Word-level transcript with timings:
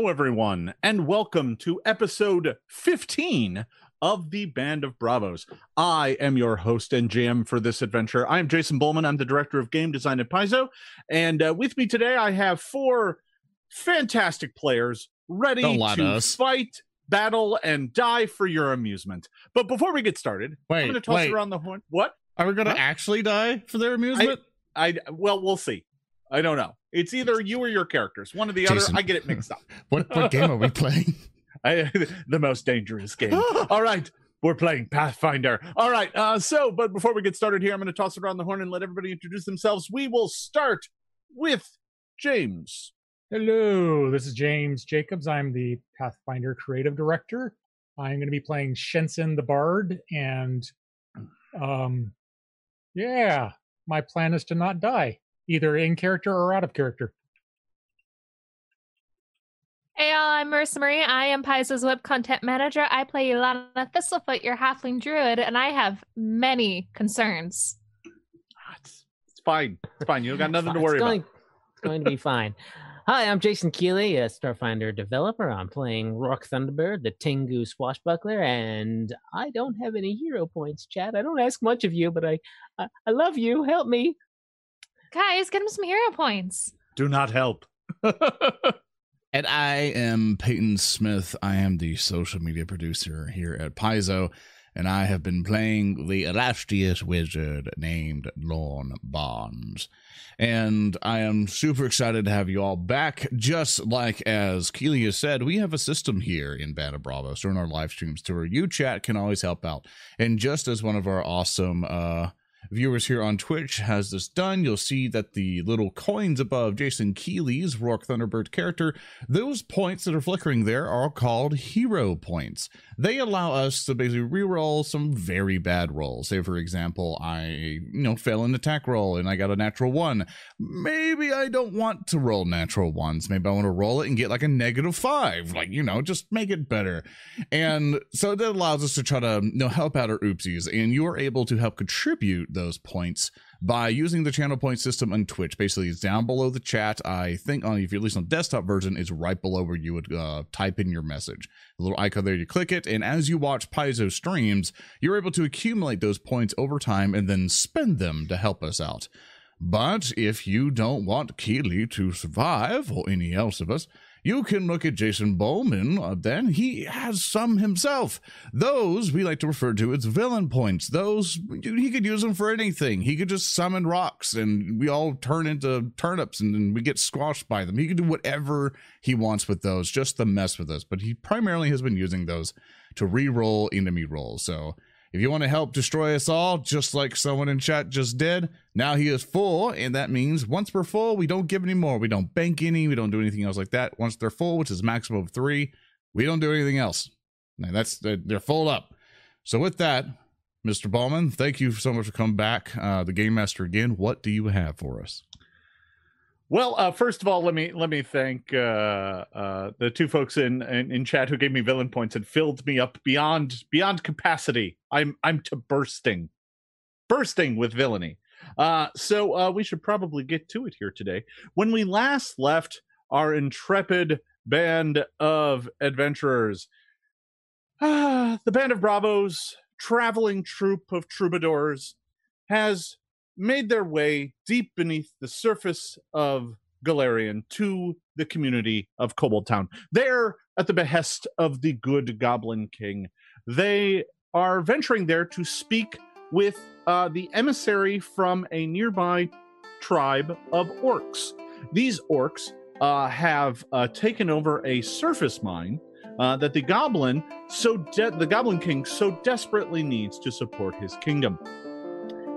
Hello, 0.00 0.08
everyone, 0.08 0.72
and 0.82 1.06
welcome 1.06 1.56
to 1.56 1.78
episode 1.84 2.56
15 2.68 3.66
of 4.00 4.30
the 4.30 4.46
Band 4.46 4.82
of 4.82 4.98
Bravos. 4.98 5.44
I 5.76 6.16
am 6.18 6.38
your 6.38 6.56
host 6.56 6.94
and 6.94 7.10
GM 7.10 7.46
for 7.46 7.60
this 7.60 7.82
adventure. 7.82 8.26
I 8.26 8.38
am 8.38 8.48
Jason 8.48 8.80
Bulmahn. 8.80 9.06
I'm 9.06 9.18
the 9.18 9.26
director 9.26 9.58
of 9.58 9.70
game 9.70 9.92
design 9.92 10.18
at 10.18 10.30
Paizo. 10.30 10.68
And 11.10 11.42
uh, 11.42 11.52
with 11.54 11.76
me 11.76 11.86
today, 11.86 12.16
I 12.16 12.30
have 12.30 12.62
four 12.62 13.18
fantastic 13.68 14.56
players 14.56 15.10
ready 15.28 15.60
to 15.60 16.20
fight, 16.22 16.80
battle, 17.06 17.58
and 17.62 17.92
die 17.92 18.24
for 18.24 18.46
your 18.46 18.72
amusement. 18.72 19.28
But 19.52 19.68
before 19.68 19.92
we 19.92 20.00
get 20.00 20.16
started, 20.16 20.56
I'm 20.70 20.80
going 20.80 20.94
to 20.94 21.00
toss 21.02 21.14
wait. 21.16 21.30
around 21.30 21.50
the 21.50 21.58
horn. 21.58 21.82
What? 21.90 22.14
Are 22.38 22.46
we 22.46 22.54
going 22.54 22.68
to 22.68 22.72
Huh? 22.72 22.78
actually 22.78 23.20
die 23.20 23.64
for 23.66 23.76
their 23.76 23.92
amusement? 23.92 24.40
I 24.74 24.96
well, 25.10 25.42
we'll 25.42 25.58
see. 25.58 25.84
I 26.30 26.42
don't 26.42 26.56
know. 26.56 26.76
It's 26.92 27.12
either 27.12 27.40
you 27.40 27.58
or 27.58 27.68
your 27.68 27.84
characters. 27.84 28.34
One 28.34 28.48
or 28.50 28.52
the 28.52 28.66
Jason. 28.66 28.94
other. 28.94 28.98
I 28.98 29.02
get 29.02 29.16
it 29.16 29.26
mixed 29.26 29.50
up. 29.50 29.62
what 29.88 30.14
what 30.14 30.30
game 30.30 30.50
are 30.50 30.56
we 30.56 30.70
playing? 30.70 31.14
I, 31.64 31.90
the 32.26 32.38
most 32.38 32.64
dangerous 32.64 33.14
game. 33.14 33.34
All 33.70 33.82
right. 33.82 34.10
We're 34.42 34.54
playing 34.54 34.86
Pathfinder. 34.86 35.60
All 35.76 35.90
right. 35.90 36.14
Uh, 36.14 36.38
so, 36.38 36.70
but 36.70 36.94
before 36.94 37.12
we 37.12 37.20
get 37.20 37.36
started 37.36 37.60
here, 37.60 37.74
I'm 37.74 37.78
going 37.78 37.88
to 37.88 37.92
toss 37.92 38.16
it 38.16 38.22
around 38.22 38.38
the 38.38 38.44
horn 38.44 38.62
and 38.62 38.70
let 38.70 38.82
everybody 38.82 39.12
introduce 39.12 39.44
themselves. 39.44 39.90
We 39.92 40.08
will 40.08 40.28
start 40.28 40.86
with 41.34 41.68
James. 42.18 42.94
Hello, 43.30 44.10
this 44.10 44.26
is 44.26 44.32
James 44.32 44.84
Jacobs. 44.84 45.28
I'm 45.28 45.52
the 45.52 45.78
Pathfinder 45.98 46.54
creative 46.54 46.96
director. 46.96 47.54
I'm 47.98 48.16
going 48.16 48.22
to 48.22 48.30
be 48.30 48.40
playing 48.40 48.74
Shenson 48.74 49.36
the 49.36 49.42
Bard, 49.42 50.00
and 50.10 50.68
um, 51.60 52.12
yeah, 52.94 53.52
my 53.86 54.00
plan 54.00 54.34
is 54.34 54.44
to 54.46 54.54
not 54.54 54.80
die, 54.80 55.18
either 55.50 55.76
in 55.76 55.96
character 55.96 56.32
or 56.32 56.54
out 56.54 56.62
of 56.62 56.72
character. 56.72 57.12
Hey, 59.96 60.12
all, 60.12 60.30
I'm 60.30 60.48
Marissa 60.48 60.78
Marie. 60.78 61.02
I 61.02 61.26
am 61.26 61.42
Paizo's 61.42 61.84
web 61.84 62.02
content 62.02 62.42
manager. 62.42 62.86
I 62.88 63.04
play 63.04 63.30
Ilana 63.30 63.92
Thistlefoot, 63.92 64.42
your 64.44 64.56
halfling 64.56 65.00
druid, 65.00 65.38
and 65.38 65.58
I 65.58 65.70
have 65.70 66.02
many 66.16 66.88
concerns. 66.94 67.76
Ah, 68.06 68.76
It's, 68.78 69.04
it's 69.28 69.40
fine. 69.44 69.76
It's 70.00 70.06
fine. 70.06 70.24
You 70.24 70.30
don't 70.30 70.38
got 70.38 70.50
nothing 70.52 70.72
to 70.72 70.78
It's 70.78 70.84
worry 70.84 70.98
going, 71.00 71.20
about. 71.20 71.30
It's 71.72 71.80
going 71.80 72.04
to 72.04 72.10
be 72.10 72.16
fine. 72.16 72.54
Hi, 73.08 73.24
I'm 73.24 73.40
Jason 73.40 73.72
Keeley, 73.72 74.18
a 74.18 74.26
Starfinder 74.26 74.94
developer. 74.94 75.50
I'm 75.50 75.68
playing 75.68 76.14
Rock 76.14 76.46
Thunderbird, 76.48 77.02
the 77.02 77.10
Tengu 77.10 77.64
swashbuckler, 77.64 78.40
and 78.40 79.12
I 79.34 79.50
don't 79.50 79.74
have 79.82 79.96
any 79.96 80.14
hero 80.14 80.46
points, 80.46 80.86
Chad. 80.86 81.16
I 81.16 81.22
don't 81.22 81.40
ask 81.40 81.60
much 81.60 81.82
of 81.82 81.92
you, 81.92 82.12
but 82.12 82.24
I, 82.24 82.38
I, 82.78 82.86
I 83.06 83.10
love 83.10 83.36
you. 83.36 83.64
Help 83.64 83.88
me. 83.88 84.16
Guys, 85.12 85.50
get 85.50 85.62
him 85.62 85.68
some 85.68 85.84
hero 85.84 86.10
points. 86.12 86.72
Do 86.96 87.08
not 87.08 87.30
help. 87.30 87.66
And 89.32 89.46
I 89.46 89.76
am 89.76 90.36
Peyton 90.38 90.76
Smith. 90.76 91.36
I 91.40 91.54
am 91.56 91.78
the 91.78 91.94
social 91.94 92.40
media 92.40 92.66
producer 92.66 93.28
here 93.28 93.56
at 93.60 93.76
Paizo, 93.76 94.30
and 94.74 94.88
I 94.88 95.04
have 95.04 95.22
been 95.22 95.44
playing 95.44 96.08
the 96.08 96.24
illustrious 96.24 97.04
wizard 97.04 97.70
named 97.76 98.28
Lorne 98.36 98.94
Barnes. 99.04 99.88
And 100.36 100.96
I 101.00 101.20
am 101.20 101.46
super 101.46 101.86
excited 101.86 102.24
to 102.24 102.30
have 102.32 102.48
you 102.48 102.60
all 102.60 102.74
back. 102.74 103.28
Just 103.36 103.86
like 103.86 104.20
as 104.26 104.72
Kelia 104.72 105.14
said, 105.14 105.44
we 105.44 105.58
have 105.58 105.72
a 105.72 105.78
system 105.78 106.22
here 106.22 106.52
in 106.52 106.74
Band 106.74 106.96
of 106.96 107.04
Bravos 107.04 107.40
during 107.40 107.56
our 107.56 107.68
live 107.68 107.92
streams 107.92 108.22
to 108.22 108.34
where 108.34 108.44
you 108.44 108.66
chat 108.66 109.04
can 109.04 109.16
always 109.16 109.42
help 109.42 109.64
out. 109.64 109.86
And 110.18 110.40
just 110.40 110.66
as 110.66 110.82
one 110.82 110.96
of 110.96 111.06
our 111.06 111.24
awesome 111.24 111.84
uh 111.88 112.30
viewers 112.70 113.06
here 113.06 113.22
on 113.22 113.36
Twitch 113.36 113.78
has 113.78 114.10
this 114.10 114.28
done, 114.28 114.64
you'll 114.64 114.76
see 114.76 115.08
that 115.08 115.34
the 115.34 115.62
little 115.62 115.90
coins 115.90 116.40
above 116.40 116.76
Jason 116.76 117.14
Keeley's 117.14 117.80
Rourke 117.80 118.06
Thunderbird 118.06 118.50
character, 118.50 118.94
those 119.28 119.62
points 119.62 120.04
that 120.04 120.14
are 120.14 120.20
flickering 120.20 120.64
there 120.64 120.88
are 120.88 121.10
called 121.10 121.56
hero 121.56 122.14
points. 122.14 122.68
They 122.96 123.18
allow 123.18 123.52
us 123.52 123.84
to 123.86 123.94
basically 123.94 124.28
reroll 124.28 124.84
some 124.84 125.12
very 125.12 125.58
bad 125.58 125.92
rolls. 125.92 126.28
Say, 126.28 126.42
for 126.42 126.56
example, 126.56 127.18
I, 127.22 127.46
you 127.46 128.02
know, 128.02 128.16
fell 128.16 128.44
an 128.44 128.54
attack 128.54 128.86
roll 128.86 129.16
and 129.16 129.28
I 129.28 129.36
got 129.36 129.50
a 129.50 129.56
natural 129.56 129.92
one. 129.92 130.26
Maybe 130.58 131.32
I 131.32 131.48
don't 131.48 131.72
want 131.72 132.06
to 132.08 132.18
roll 132.18 132.44
natural 132.44 132.92
ones. 132.92 133.30
Maybe 133.30 133.48
I 133.48 133.52
want 133.52 133.64
to 133.64 133.70
roll 133.70 134.02
it 134.02 134.08
and 134.08 134.16
get 134.16 134.30
like 134.30 134.42
a 134.42 134.48
negative 134.48 134.96
five. 134.96 135.52
Like, 135.54 135.70
you 135.70 135.82
know, 135.82 136.02
just 136.02 136.30
make 136.30 136.50
it 136.50 136.68
better. 136.68 137.02
And 137.50 138.00
so 138.12 138.34
that 138.34 138.48
allows 138.50 138.84
us 138.84 138.94
to 138.94 139.02
try 139.02 139.20
to 139.20 139.40
you 139.42 139.52
know 139.54 139.68
help 139.68 139.96
out 139.96 140.10
our 140.10 140.18
oopsies, 140.18 140.66
and 140.66 140.92
you 140.92 141.06
are 141.06 141.18
able 141.18 141.44
to 141.46 141.56
help 141.56 141.76
contribute 141.76 142.52
those 142.60 142.78
points 142.78 143.30
by 143.62 143.88
using 143.88 144.22
the 144.22 144.30
channel 144.30 144.56
point 144.56 144.80
system 144.80 145.12
on 145.12 145.26
Twitch. 145.26 145.56
Basically, 145.56 145.88
it's 145.88 146.00
down 146.00 146.26
below 146.26 146.50
the 146.50 146.60
chat. 146.60 147.00
I 147.04 147.36
think 147.36 147.64
on 147.64 147.78
if 147.78 147.92
you're 147.92 148.00
at 148.00 148.04
least 148.04 148.16
on 148.16 148.24
the 148.24 148.28
desktop 148.28 148.64
version, 148.64 148.96
it's 148.96 149.10
right 149.10 149.40
below 149.40 149.62
where 149.62 149.76
you 149.76 149.94
would 149.94 150.12
uh, 150.12 150.44
type 150.52 150.78
in 150.78 150.90
your 150.90 151.02
message. 151.02 151.48
The 151.78 151.84
little 151.84 152.00
icon 152.00 152.24
there, 152.24 152.34
you 152.34 152.46
click 152.46 152.70
it, 152.70 152.86
and 152.86 153.02
as 153.02 153.28
you 153.28 153.38
watch 153.38 153.70
Paizo 153.70 154.12
streams, 154.12 154.72
you're 155.00 155.16
able 155.16 155.30
to 155.32 155.44
accumulate 155.44 156.00
those 156.00 156.18
points 156.18 156.54
over 156.58 156.78
time 156.78 157.14
and 157.14 157.28
then 157.28 157.48
spend 157.48 157.98
them 157.98 158.26
to 158.28 158.36
help 158.36 158.62
us 158.62 158.80
out. 158.80 159.08
But 159.60 160.12
if 160.16 160.46
you 160.46 160.70
don't 160.70 161.04
want 161.04 161.36
Keeley 161.36 161.86
to 161.88 162.12
survive, 162.12 162.90
or 162.90 163.08
any 163.08 163.34
else 163.34 163.60
of 163.60 163.70
us, 163.70 163.86
you 164.22 164.42
can 164.42 164.66
look 164.66 164.84
at 164.84 164.94
Jason 164.94 165.36
Bulmahn. 165.36 165.98
Uh, 166.00 166.14
then 166.18 166.48
he 166.48 166.84
has 166.84 167.24
some 167.24 167.58
himself. 167.58 168.20
Those 168.52 169.12
we 169.12 169.22
like 169.22 169.40
to 169.40 169.46
refer 169.46 169.72
to 169.74 169.92
as 169.92 170.04
villain 170.04 170.48
points. 170.48 170.88
Those 170.88 171.38
he 171.62 171.90
could 171.90 172.04
use 172.04 172.22
them 172.22 172.34
for 172.34 172.50
anything. 172.50 173.02
He 173.02 173.16
could 173.16 173.28
just 173.28 173.54
summon 173.54 173.86
rocks, 173.86 174.34
and 174.34 174.78
we 174.78 174.88
all 174.88 175.14
turn 175.14 175.46
into 175.46 175.92
turnips, 175.96 176.40
and 176.40 176.74
we 176.74 176.82
get 176.82 176.98
squashed 176.98 177.48
by 177.48 177.64
them. 177.64 177.78
He 177.78 177.86
can 177.86 177.96
do 177.96 178.04
whatever 178.04 178.72
he 179.00 179.14
wants 179.14 179.48
with 179.48 179.62
those, 179.62 179.90
just 179.90 180.16
to 180.18 180.24
mess 180.24 180.58
with 180.58 180.70
us. 180.70 180.84
But 180.84 181.00
he 181.00 181.14
primarily 181.14 181.70
has 181.70 181.82
been 181.82 181.96
using 181.96 182.26
those 182.26 182.52
to 182.96 183.06
re-roll 183.06 183.70
enemy 183.72 184.04
rolls. 184.04 184.42
So 184.42 184.76
if 185.12 185.20
you 185.20 185.30
want 185.30 185.42
to 185.42 185.48
help 185.48 185.72
destroy 185.72 186.14
us 186.14 186.28
all, 186.28 186.58
just 186.58 186.94
like 186.94 187.16
someone 187.16 187.48
in 187.48 187.58
chat 187.58 187.90
just 187.90 188.16
did, 188.16 188.48
now 188.74 188.94
he 188.94 189.08
is 189.08 189.22
full, 189.22 189.70
and 189.70 189.94
that 189.94 190.10
means 190.10 190.46
once 190.46 190.72
we're 190.72 190.84
full, 190.84 191.16
we 191.16 191.26
don't 191.26 191.48
give 191.48 191.64
any 191.64 191.74
more. 191.74 191.98
We 191.98 192.08
don't 192.08 192.32
bank 192.32 192.62
any, 192.62 192.86
we 192.86 192.94
don't 192.94 193.10
do 193.10 193.20
anything 193.20 193.42
else 193.42 193.56
like 193.56 193.70
that. 193.70 193.98
Once 193.98 194.16
they're 194.16 194.30
full, 194.30 194.58
which 194.58 194.70
is 194.70 194.82
maximum 194.82 195.22
of 195.22 195.30
three, 195.30 195.72
we 196.14 196.24
don't 196.24 196.40
do 196.40 196.52
anything 196.52 196.78
else. 196.78 197.10
That's 197.58 197.98
they're 197.98 198.16
they're 198.16 198.40
full 198.40 198.68
up. 198.68 198.94
So 199.44 199.58
with 199.58 199.78
that, 199.78 200.06
Mr. 200.66 200.90
Bulmahn, 200.90 201.32
thank 201.32 201.60
you 201.60 201.72
so 201.72 201.92
much 201.92 202.06
for 202.06 202.12
coming 202.12 202.36
back. 202.36 202.76
Uh, 202.76 203.04
the 203.04 203.12
game 203.12 203.34
master 203.34 203.64
again. 203.64 203.96
What 203.96 204.22
do 204.22 204.30
you 204.30 204.46
have 204.48 204.78
for 204.78 205.02
us? 205.02 205.22
Well, 206.52 206.74
uh, 206.76 206.90
first 206.90 207.22
of 207.22 207.28
all, 207.28 207.44
let 207.44 207.54
me 207.54 207.70
let 207.72 207.90
me 207.90 208.02
thank 208.02 208.52
uh, 208.52 209.24
uh, 209.32 209.70
the 209.78 209.88
two 209.88 210.08
folks 210.08 210.36
in, 210.36 210.62
in 210.62 210.90
in 210.90 211.04
chat 211.04 211.28
who 211.28 211.36
gave 211.36 211.52
me 211.52 211.60
villain 211.60 211.88
points 211.88 212.16
and 212.16 212.26
filled 212.26 212.66
me 212.66 212.80
up 212.80 212.98
beyond 213.04 213.62
beyond 213.70 214.02
capacity. 214.02 214.76
I'm 214.90 215.16
I'm 215.22 215.42
to 215.42 215.54
bursting, 215.54 216.28
bursting 217.08 217.54
with 217.54 217.72
villainy. 217.72 218.18
Uh, 218.58 218.88
so 218.96 219.38
uh, 219.38 219.50
we 219.52 219.62
should 219.62 219.80
probably 219.80 220.24
get 220.24 220.48
to 220.48 220.66
it 220.66 220.74
here 220.76 220.90
today. 220.90 221.22
When 221.54 221.70
we 221.70 221.84
last 221.84 222.36
left 222.36 222.82
our 223.12 223.32
intrepid 223.32 224.18
band 224.44 225.04
of 225.20 225.68
adventurers, 225.80 226.66
the 227.80 228.40
band 228.46 228.72
of 228.72 228.80
Bravos, 228.80 229.56
traveling 229.78 230.42
troupe 230.42 230.90
of 230.90 231.06
troubadours, 231.06 231.94
has 232.48 232.96
made 233.40 233.68
their 233.68 233.84
way 233.84 234.34
deep 234.46 234.70
beneath 234.76 235.10
the 235.20 235.28
surface 235.28 235.98
of 236.12 236.54
Golarion 236.84 237.42
to 237.50 237.96
the 238.16 238.24
community 238.24 238.88
of 238.98 239.16
Kobold 239.16 239.46
Town. 239.46 239.68
There, 239.92 240.36
at 240.58 240.66
the 240.66 240.72
behest 240.72 241.26
of 241.38 241.60
the 241.62 241.72
good 241.74 242.18
Goblin 242.18 242.68
King, 242.68 243.08
they 243.46 244.04
are 244.34 244.60
venturing 244.60 245.06
there 245.06 245.24
to 245.24 245.44
speak 245.44 245.98
with 246.30 246.60
uh, 246.86 247.08
the 247.08 247.28
emissary 247.32 247.98
from 247.98 248.46
a 248.52 248.66
nearby 248.66 249.28
tribe 249.80 250.36
of 250.52 250.68
orcs. 250.82 251.32
These 251.72 252.00
orcs 252.10 252.52
uh, 252.80 253.08
have 253.08 253.64
uh, 253.72 253.88
taken 253.88 254.30
over 254.30 254.64
a 254.66 254.80
surface 254.82 255.42
mine 255.42 255.80
uh, 256.18 256.36
that 256.36 256.52
the 256.52 256.62
goblin 256.62 257.22
so 257.48 257.78
de- 257.78 258.10
the 258.10 258.26
Goblin 258.26 258.58
King 258.58 258.84
so 258.84 259.10
desperately 259.22 259.82
needs 259.82 260.18
to 260.20 260.30
support 260.30 260.74
his 260.76 260.96
kingdom. 260.96 261.38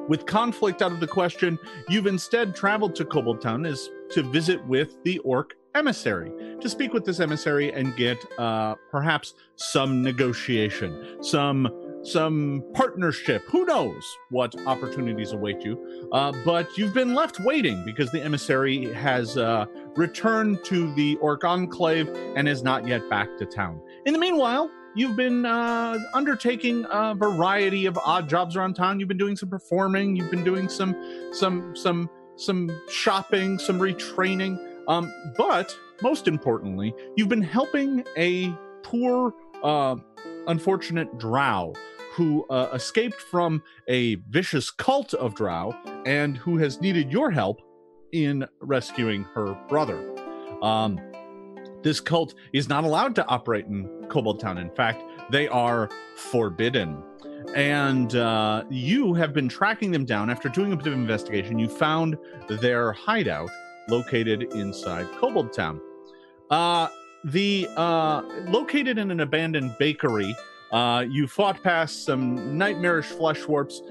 With 0.10 0.26
conflict 0.26 0.82
out 0.82 0.92
of 0.92 1.00
the 1.00 1.08
question, 1.08 1.58
you've 1.88 2.08
instead 2.08 2.56
traveled 2.56 2.96
to 2.96 3.06
Kobold 3.06 3.42
Town 3.42 3.66
as 3.66 3.90
to 4.12 4.24
visit 4.24 4.66
with 4.68 5.02
the 5.04 5.20
orc 5.20 5.54
emissary 5.76 6.32
to 6.60 6.70
speak 6.70 6.94
with 6.94 7.06
this 7.06 7.20
emissary 7.20 7.72
and 7.74 7.96
get 7.96 8.18
uh, 8.38 8.76
perhaps 8.92 9.34
some 9.56 10.04
negotiation, 10.04 11.24
some 11.24 11.70
some 12.04 12.62
partnership. 12.74 13.44
Who 13.48 13.66
knows 13.66 14.04
what 14.30 14.54
opportunities 14.68 15.32
await 15.32 15.62
you? 15.64 16.10
Uh, 16.12 16.34
but 16.44 16.78
you've 16.78 16.94
been 16.94 17.14
left 17.14 17.40
waiting 17.40 17.82
because 17.86 18.12
the 18.12 18.22
emissary 18.22 18.94
has 18.94 19.38
uh, 19.38 19.66
returned 19.96 20.66
to 20.66 20.94
the 20.96 21.16
orc 21.22 21.46
enclave 21.46 22.10
and 22.36 22.50
is 22.50 22.62
not 22.62 22.86
yet 22.86 23.10
back 23.10 23.30
to 23.38 23.46
town. 23.46 23.82
In 24.06 24.12
the 24.12 24.20
meanwhile, 24.20 24.70
you've 24.96 25.16
been 25.16 25.46
uh, 25.46 25.98
undertaking 26.14 26.86
a 26.90 27.16
variety 27.16 27.86
of 27.86 27.98
odd 27.98 28.30
jobs 28.30 28.56
around 28.56 28.76
town. 28.76 29.00
You've 29.00 29.10
been 29.10 29.18
doing 29.18 29.36
some 29.36 29.50
performing. 29.50 30.16
You've 30.16 30.32
been 30.32 30.44
doing 30.44 30.70
some 30.70 30.96
some 31.34 31.76
some 31.76 32.10
some 32.36 32.72
shopping, 32.90 33.60
some 33.60 33.80
retraining. 33.80 34.60
Um, 34.88 35.12
but 35.38 35.76
most 36.02 36.28
importantly, 36.28 36.94
you've 37.16 37.30
been 37.30 37.42
helping 37.42 38.04
a 38.18 38.54
poor, 38.84 39.34
uh, 39.64 39.96
unfortunate 40.48 41.18
drow 41.18 41.74
who 42.14 42.46
uh, 42.50 42.70
escaped 42.74 43.20
from 43.20 43.64
a 43.88 44.16
vicious 44.30 44.70
cult 44.70 45.14
of 45.16 45.34
drow 45.34 45.76
and 46.06 46.38
who 46.38 46.58
has 46.58 46.80
needed 46.82 47.12
your 47.12 47.32
help 47.32 47.62
in 48.12 48.46
rescuing 48.62 49.24
her 49.24 49.58
brother. 49.68 50.14
Um, 50.62 51.00
this 51.84 52.00
cult 52.00 52.34
is 52.54 52.70
not 52.70 52.84
allowed 52.84 53.16
to 53.16 53.26
operate 53.28 53.66
in 53.66 53.88
Kobold 54.10 54.40
Town. 54.40 54.58
In 54.58 54.70
fact, 54.72 55.04
they 55.30 55.48
are 55.48 55.90
forbidden. 56.16 57.04
And 57.56 58.16
uh, 58.16 58.64
you 58.70 59.14
have 59.14 59.34
been 59.34 59.50
tracking 59.50 59.92
them 59.92 60.06
down. 60.06 60.30
After 60.30 60.50
doing 60.50 60.74
a 60.74 60.78
bit 60.78 60.88
of 60.88 60.94
investigation, 60.94 61.60
you 61.60 61.68
found 61.68 62.18
their 62.48 62.94
hideout 62.94 63.50
located 63.90 64.44
inside 64.54 65.08
Kobold 65.20 65.54
Town. 65.54 65.80
Uh, 66.50 66.88
the 67.26 67.68
uh, 67.78 68.22
located 68.48 68.98
in 68.98 69.12
an 69.12 69.20
abandoned 69.20 69.76
bakery. 69.80 70.36
Uh, 70.74 71.06
you 71.08 71.28
fought 71.28 71.62
past 71.62 72.04
some 72.04 72.58
nightmarish 72.58 73.06
flesh 73.06 73.48
warps, 73.48 73.84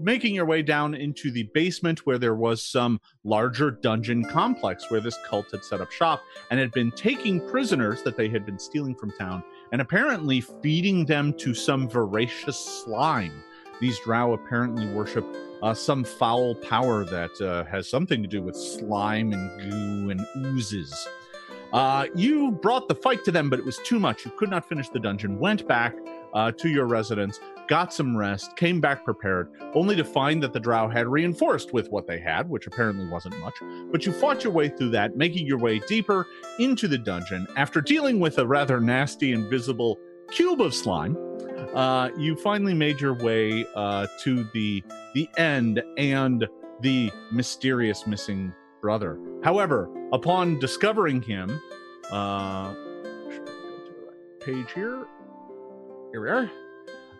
making 0.00 0.34
your 0.34 0.44
way 0.44 0.62
down 0.62 0.92
into 0.92 1.30
the 1.30 1.44
basement 1.54 2.04
where 2.06 2.18
there 2.18 2.34
was 2.34 2.60
some 2.60 3.00
larger 3.22 3.70
dungeon 3.70 4.24
complex 4.24 4.90
where 4.90 5.00
this 5.00 5.16
cult 5.24 5.48
had 5.52 5.64
set 5.64 5.80
up 5.80 5.92
shop 5.92 6.24
and 6.50 6.58
had 6.58 6.72
been 6.72 6.90
taking 6.90 7.40
prisoners 7.48 8.02
that 8.02 8.16
they 8.16 8.28
had 8.28 8.44
been 8.44 8.58
stealing 8.58 8.96
from 8.96 9.12
town 9.12 9.44
and 9.70 9.80
apparently 9.80 10.40
feeding 10.40 11.06
them 11.06 11.32
to 11.34 11.54
some 11.54 11.88
voracious 11.88 12.58
slime. 12.58 13.44
These 13.80 14.00
drow 14.00 14.32
apparently 14.32 14.88
worship 14.88 15.24
uh, 15.62 15.72
some 15.72 16.02
foul 16.02 16.56
power 16.56 17.04
that 17.04 17.40
uh, 17.40 17.62
has 17.70 17.88
something 17.88 18.22
to 18.22 18.28
do 18.28 18.42
with 18.42 18.56
slime 18.56 19.32
and 19.32 19.70
goo 19.70 20.10
and 20.10 20.20
oozes. 20.36 21.06
Uh, 21.72 22.06
you 22.14 22.52
brought 22.52 22.88
the 22.88 22.94
fight 22.94 23.24
to 23.24 23.32
them, 23.32 23.50
but 23.50 23.58
it 23.58 23.64
was 23.64 23.78
too 23.78 23.98
much. 23.98 24.24
You 24.24 24.32
could 24.36 24.48
not 24.48 24.68
finish 24.68 24.88
the 24.88 25.00
dungeon. 25.00 25.38
Went 25.40 25.66
back 25.66 25.96
uh, 26.34 26.50
to 26.52 26.68
your 26.68 26.86
residence, 26.86 27.40
got 27.68 27.92
some 27.92 28.16
rest, 28.16 28.56
came 28.56 28.80
back 28.80 29.04
prepared, 29.04 29.50
only 29.74 29.96
to 29.96 30.04
find 30.04 30.42
that 30.42 30.52
the 30.52 30.60
drow 30.60 30.88
had 30.88 31.06
reinforced 31.06 31.72
with 31.72 31.90
what 31.90 32.06
they 32.06 32.18
had, 32.18 32.48
which 32.48 32.66
apparently 32.66 33.06
wasn't 33.06 33.38
much. 33.38 33.54
But 33.90 34.04
you 34.04 34.12
fought 34.12 34.44
your 34.44 34.52
way 34.52 34.68
through 34.68 34.90
that, 34.90 35.16
making 35.16 35.46
your 35.46 35.58
way 35.58 35.78
deeper 35.80 36.26
into 36.58 36.88
the 36.88 36.98
dungeon. 36.98 37.46
After 37.56 37.80
dealing 37.80 38.20
with 38.20 38.38
a 38.38 38.46
rather 38.46 38.80
nasty, 38.80 39.32
invisible 39.32 39.98
cube 40.30 40.60
of 40.60 40.74
slime, 40.74 41.16
uh, 41.74 42.10
you 42.18 42.36
finally 42.36 42.74
made 42.74 43.00
your 43.00 43.14
way 43.14 43.64
uh, 43.74 44.06
to 44.22 44.44
the 44.52 44.82
the 45.14 45.28
end 45.36 45.82
and 45.96 46.46
the 46.80 47.10
mysterious 47.32 48.06
missing 48.06 48.52
brother. 48.80 49.18
However, 49.42 49.88
upon 50.12 50.58
discovering 50.58 51.22
him, 51.22 51.60
uh, 52.10 52.74
page 54.40 54.72
here? 54.74 55.06
Here 56.14 56.22
we 56.22 56.30
are. 56.30 56.50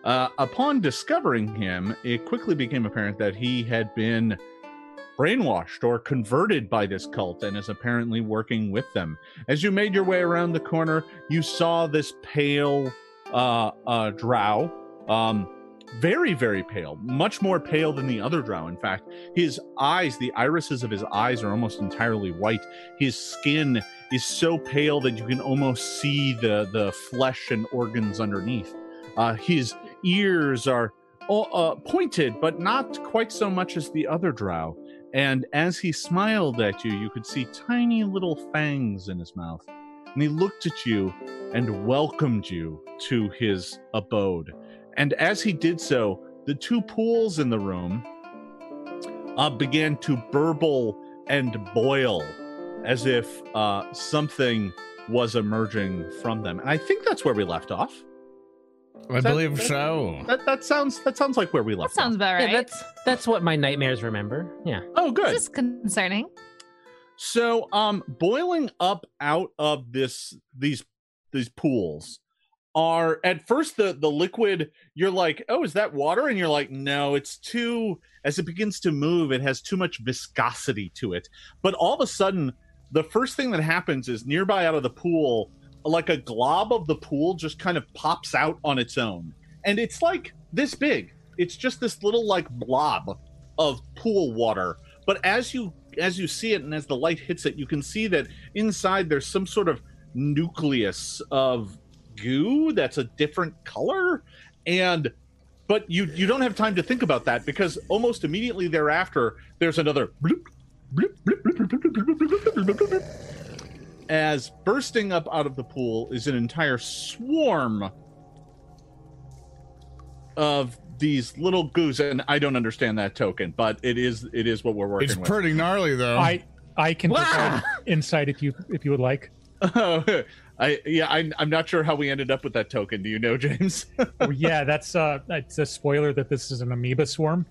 Uh, 0.05 0.29
upon 0.37 0.79
discovering 0.79 1.53
him, 1.53 1.97
it 2.05 2.23
quickly 2.23 2.55
became 2.55 2.85
apparent 2.85 3.17
that 3.17 3.35
he 3.35 3.61
had 3.61 3.93
been 3.93 4.37
brainwashed 5.19 5.83
or 5.83 5.99
converted 5.99 6.69
by 6.69 6.85
this 6.85 7.05
cult 7.05 7.43
and 7.43 7.57
is 7.57 7.67
apparently 7.67 8.21
working 8.21 8.71
with 8.71 8.85
them. 8.93 9.17
As 9.49 9.61
you 9.61 9.69
made 9.69 9.93
your 9.93 10.05
way 10.05 10.21
around 10.21 10.53
the 10.53 10.61
corner, 10.61 11.03
you 11.29 11.41
saw 11.41 11.87
this 11.87 12.13
pale 12.23 12.89
uh, 13.33 13.71
uh, 13.85 14.11
drow, 14.11 14.71
um, 15.09 15.49
very, 15.99 16.33
very 16.33 16.63
pale, 16.63 16.97
much 17.01 17.41
more 17.41 17.59
pale 17.59 17.91
than 17.91 18.07
the 18.07 18.21
other 18.21 18.41
drow. 18.41 18.67
In 18.67 18.77
fact, 18.77 19.09
his 19.35 19.59
eyes, 19.77 20.17
the 20.17 20.31
irises 20.35 20.83
of 20.83 20.91
his 20.91 21.03
eyes, 21.11 21.43
are 21.43 21.51
almost 21.51 21.81
entirely 21.81 22.31
white. 22.31 22.65
His 22.97 23.17
skin 23.17 23.81
is 24.11 24.23
so 24.23 24.57
pale 24.57 25.01
that 25.01 25.17
you 25.17 25.25
can 25.25 25.41
almost 25.41 25.99
see 25.99 26.33
the 26.33 26.69
the 26.71 26.91
flesh 26.91 27.51
and 27.51 27.65
organs 27.71 28.21
underneath. 28.21 28.73
Uh, 29.17 29.33
his 29.33 29.75
ears 30.03 30.67
are 30.67 30.93
uh, 31.29 31.75
pointed, 31.75 32.39
but 32.39 32.59
not 32.59 33.03
quite 33.03 33.31
so 33.31 33.49
much 33.49 33.77
as 33.77 33.91
the 33.91 34.07
other 34.07 34.31
drow. 34.31 34.77
And 35.13 35.45
as 35.53 35.77
he 35.77 35.91
smiled 35.91 36.59
at 36.61 36.83
you, 36.83 36.91
you 36.91 37.09
could 37.09 37.25
see 37.25 37.45
tiny 37.45 38.03
little 38.03 38.35
fangs 38.51 39.07
in 39.07 39.17
his 39.17 39.35
mouth. 39.35 39.63
And 39.67 40.21
he 40.21 40.27
looked 40.27 40.65
at 40.65 40.85
you 40.85 41.13
and 41.53 41.85
welcomed 41.85 42.49
you 42.49 42.83
to 43.07 43.29
his 43.29 43.79
abode. 43.93 44.53
And 44.97 45.13
as 45.13 45.41
he 45.41 45.53
did 45.53 45.79
so, 45.79 46.21
the 46.45 46.55
two 46.55 46.81
pools 46.81 47.39
in 47.39 47.49
the 47.49 47.59
room 47.59 48.05
uh, 49.37 49.49
began 49.49 49.97
to 49.97 50.17
burble 50.31 51.01
and 51.27 51.57
boil 51.73 52.23
as 52.85 53.05
if 53.05 53.41
uh, 53.55 53.91
something 53.93 54.71
was 55.09 55.35
emerging 55.35 56.09
from 56.21 56.41
them. 56.41 56.59
And 56.59 56.69
I 56.69 56.77
think 56.77 57.03
that's 57.05 57.25
where 57.25 57.33
we 57.33 57.43
left 57.43 57.71
off. 57.71 58.03
I 59.09 59.21
that- 59.21 59.23
believe 59.29 59.57
that- 59.57 59.67
so. 59.67 60.23
That 60.27 60.45
that 60.45 60.63
sounds 60.63 60.99
that 61.03 61.17
sounds 61.17 61.37
like 61.37 61.53
where 61.53 61.63
we 61.63 61.75
left. 61.75 61.95
That 61.95 62.01
sounds 62.01 62.15
off. 62.15 62.17
about 62.17 62.33
right. 62.35 62.49
Yeah, 62.51 62.57
that's 62.57 62.83
that's 63.05 63.27
what 63.27 63.43
my 63.43 63.55
nightmares 63.55 64.03
remember. 64.03 64.51
Yeah. 64.65 64.81
Oh, 64.95 65.11
good. 65.11 65.27
This 65.27 65.43
is 65.43 65.49
concerning. 65.49 66.27
So, 67.17 67.69
um, 67.71 68.03
boiling 68.07 68.69
up 68.79 69.05
out 69.21 69.51
of 69.57 69.91
this 69.91 70.35
these 70.57 70.83
these 71.31 71.49
pools 71.49 72.19
are 72.73 73.19
at 73.23 73.47
first 73.47 73.77
the 73.77 73.93
the 73.93 74.09
liquid. 74.11 74.71
You're 74.95 75.11
like, 75.11 75.43
oh, 75.47 75.63
is 75.63 75.73
that 75.73 75.93
water? 75.93 76.27
And 76.27 76.37
you're 76.37 76.47
like, 76.49 76.71
no, 76.71 77.15
it's 77.15 77.37
too. 77.37 77.99
As 78.25 78.39
it 78.39 78.45
begins 78.45 78.79
to 78.81 78.91
move, 78.91 79.31
it 79.31 79.41
has 79.41 79.61
too 79.61 79.77
much 79.77 79.99
viscosity 79.99 80.91
to 80.95 81.13
it. 81.13 81.29
But 81.61 81.73
all 81.75 81.93
of 81.93 82.01
a 82.01 82.07
sudden, 82.07 82.51
the 82.91 83.03
first 83.03 83.35
thing 83.35 83.51
that 83.51 83.61
happens 83.61 84.09
is 84.09 84.25
nearby 84.25 84.65
out 84.65 84.75
of 84.75 84.83
the 84.83 84.89
pool, 84.89 85.51
like 85.85 86.09
a 86.09 86.17
glob 86.17 86.73
of 86.73 86.87
the 86.87 86.95
pool 86.95 87.35
just 87.35 87.59
kind 87.59 87.77
of 87.77 87.91
pops 87.93 88.35
out 88.35 88.59
on 88.63 88.79
its 88.79 88.97
own, 88.97 89.33
and 89.65 89.79
it's 89.79 90.01
like 90.01 90.33
this 90.51 90.73
big. 90.73 91.13
It's 91.37 91.55
just 91.55 91.79
this 91.79 92.01
little 92.01 92.25
like 92.25 92.49
blob 92.49 93.19
of 93.57 93.81
pool 93.95 94.33
water. 94.33 94.77
But 95.05 95.23
as 95.23 95.53
you 95.53 95.73
as 95.97 96.19
you 96.19 96.27
see 96.27 96.53
it 96.53 96.63
and 96.63 96.73
as 96.73 96.85
the 96.85 96.95
light 96.95 97.19
hits 97.19 97.45
it, 97.45 97.55
you 97.55 97.65
can 97.65 97.81
see 97.81 98.07
that 98.07 98.27
inside 98.55 99.09
there's 99.09 99.27
some 99.27 99.45
sort 99.45 99.69
of 99.69 99.81
nucleus 100.13 101.21
of 101.31 101.77
goo 102.15 102.71
that's 102.71 102.97
a 102.97 103.03
different 103.03 103.53
color 103.65 104.23
and 104.65 105.11
but 105.67 105.89
you 105.89 106.05
you 106.15 106.25
don't 106.25 106.41
have 106.41 106.55
time 106.55 106.75
to 106.75 106.83
think 106.83 107.01
about 107.01 107.25
that 107.25 107.45
because 107.45 107.77
almost 107.89 108.23
immediately 108.23 108.67
thereafter 108.67 109.35
there's 109.59 109.77
another 109.79 110.11
bloop, 110.23 110.43
bloop, 110.93 111.13
bloop, 111.25 111.41
bloop, 111.41 111.57
bloop, 111.57 111.81
bloop, 111.81 112.17
bloop, 112.17 112.65
bloop, 112.65 112.77
bloop. 112.77 113.44
As 114.09 114.51
bursting 114.65 115.11
up 115.11 115.27
out 115.31 115.45
of 115.45 115.55
the 115.55 115.63
pool 115.63 116.09
is 116.11 116.27
an 116.27 116.35
entire 116.35 116.77
swarm 116.77 117.89
of 120.37 120.77
these 120.97 121.37
little 121.37 121.69
goos 121.71 121.99
and 121.99 122.23
i 122.27 122.37
don't 122.37 122.55
understand 122.55 122.97
that 122.97 123.15
token 123.15 123.53
but 123.55 123.79
it 123.83 123.97
is 123.97 124.27
it 124.33 124.47
is 124.47 124.63
what 124.63 124.75
we're 124.75 124.87
working 124.87 125.09
It's 125.09 125.17
with 125.17 125.27
pretty 125.27 125.53
gnarly 125.53 125.95
though. 125.95 126.17
I 126.17 126.43
I 126.77 126.93
can 126.93 127.09
Wow. 127.11 127.23
provide 127.23 127.63
insight 127.85 128.27
if 128.27 128.41
you 128.41 128.53
if 128.69 128.83
you 128.83 128.91
would 128.91 128.99
like. 128.99 129.31
Oh, 129.61 130.03
I 130.59 130.79
yeah, 130.85 131.07
I, 131.09 131.31
I'm 131.39 131.49
not 131.49 131.69
sure 131.69 131.83
how 131.83 131.95
we 131.95 132.09
ended 132.09 132.31
up 132.31 132.43
with 132.43 132.51
that 132.53 132.69
token. 132.69 133.01
Do 133.01 133.09
you 133.09 133.17
know, 133.17 133.37
James? 133.37 133.85
Oh, 134.19 134.29
yeah, 134.29 134.65
that's 134.65 134.93
uh 134.93 135.19
it's 135.29 135.57
a 135.57 135.65
spoiler 135.65 136.11
that 136.13 136.29
this 136.29 136.51
is 136.51 136.59
an 136.59 136.73
amoeba 136.73 137.05
swarm. 137.05 137.45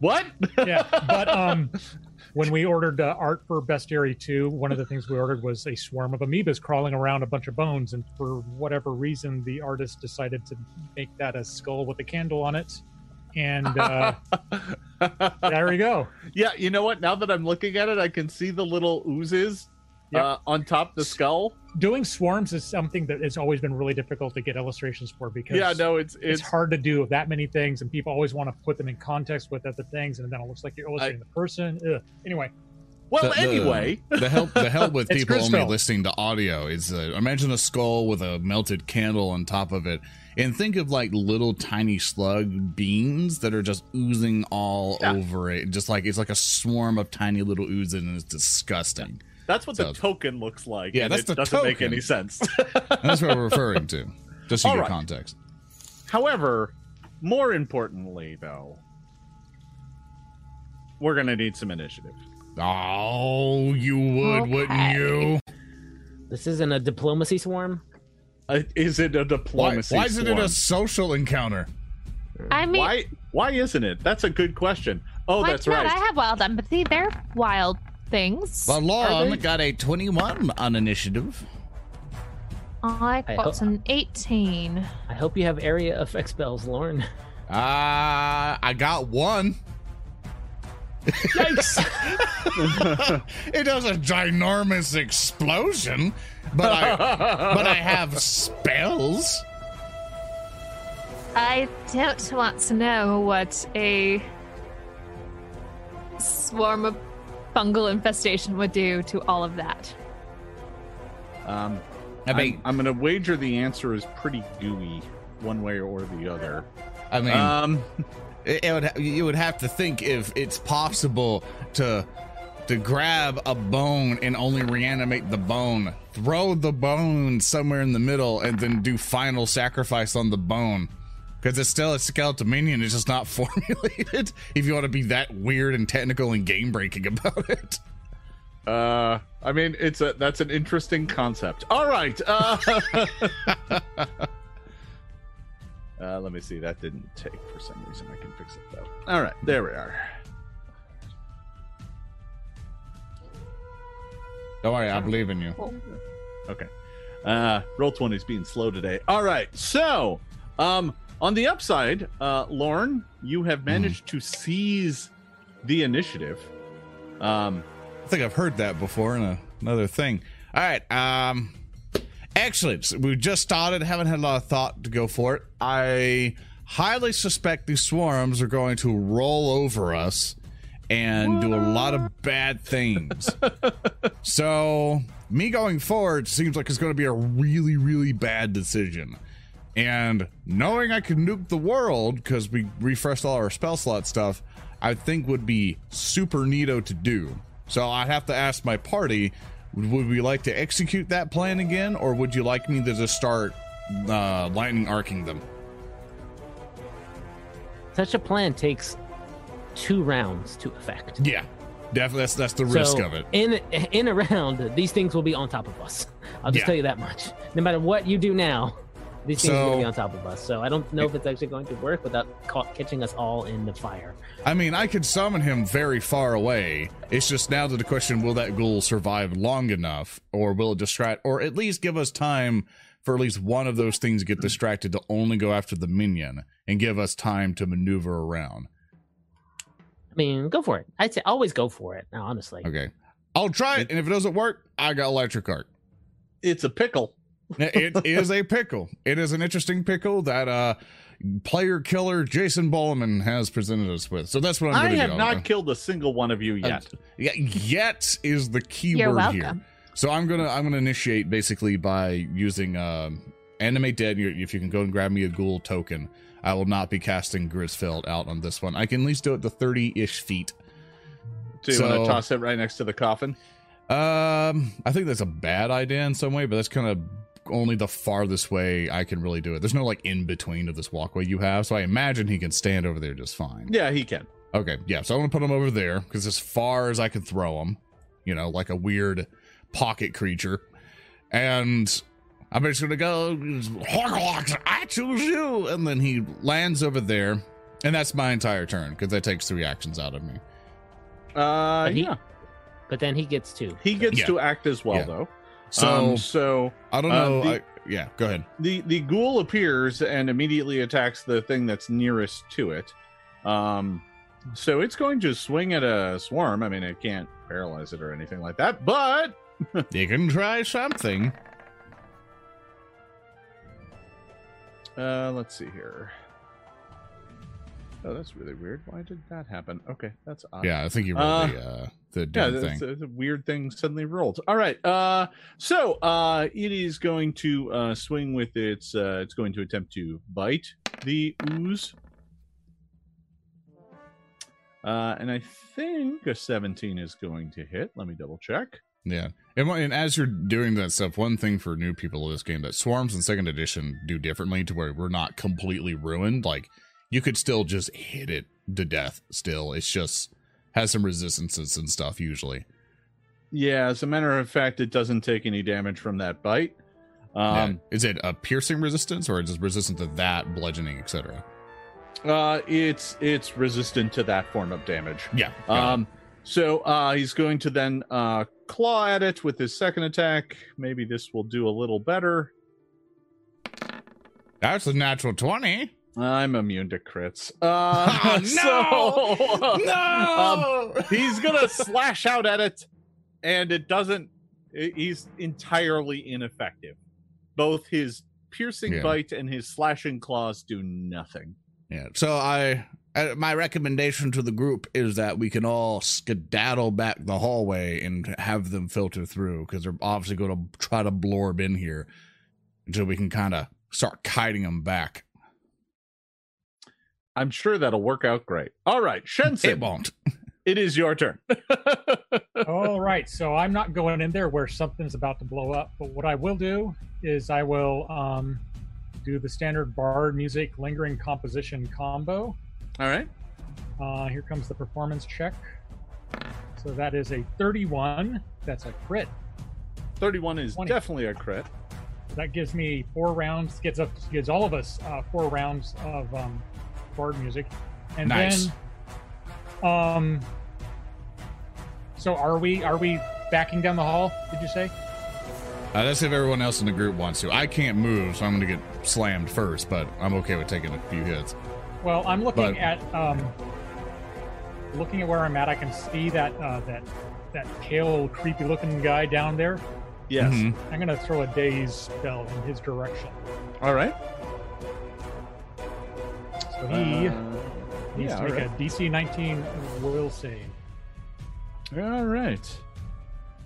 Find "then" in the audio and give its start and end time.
30.32-30.40, 128.58-128.80, 295.86-296.00, 303.00-303.14, 377.70-378.02, 449.82-449.90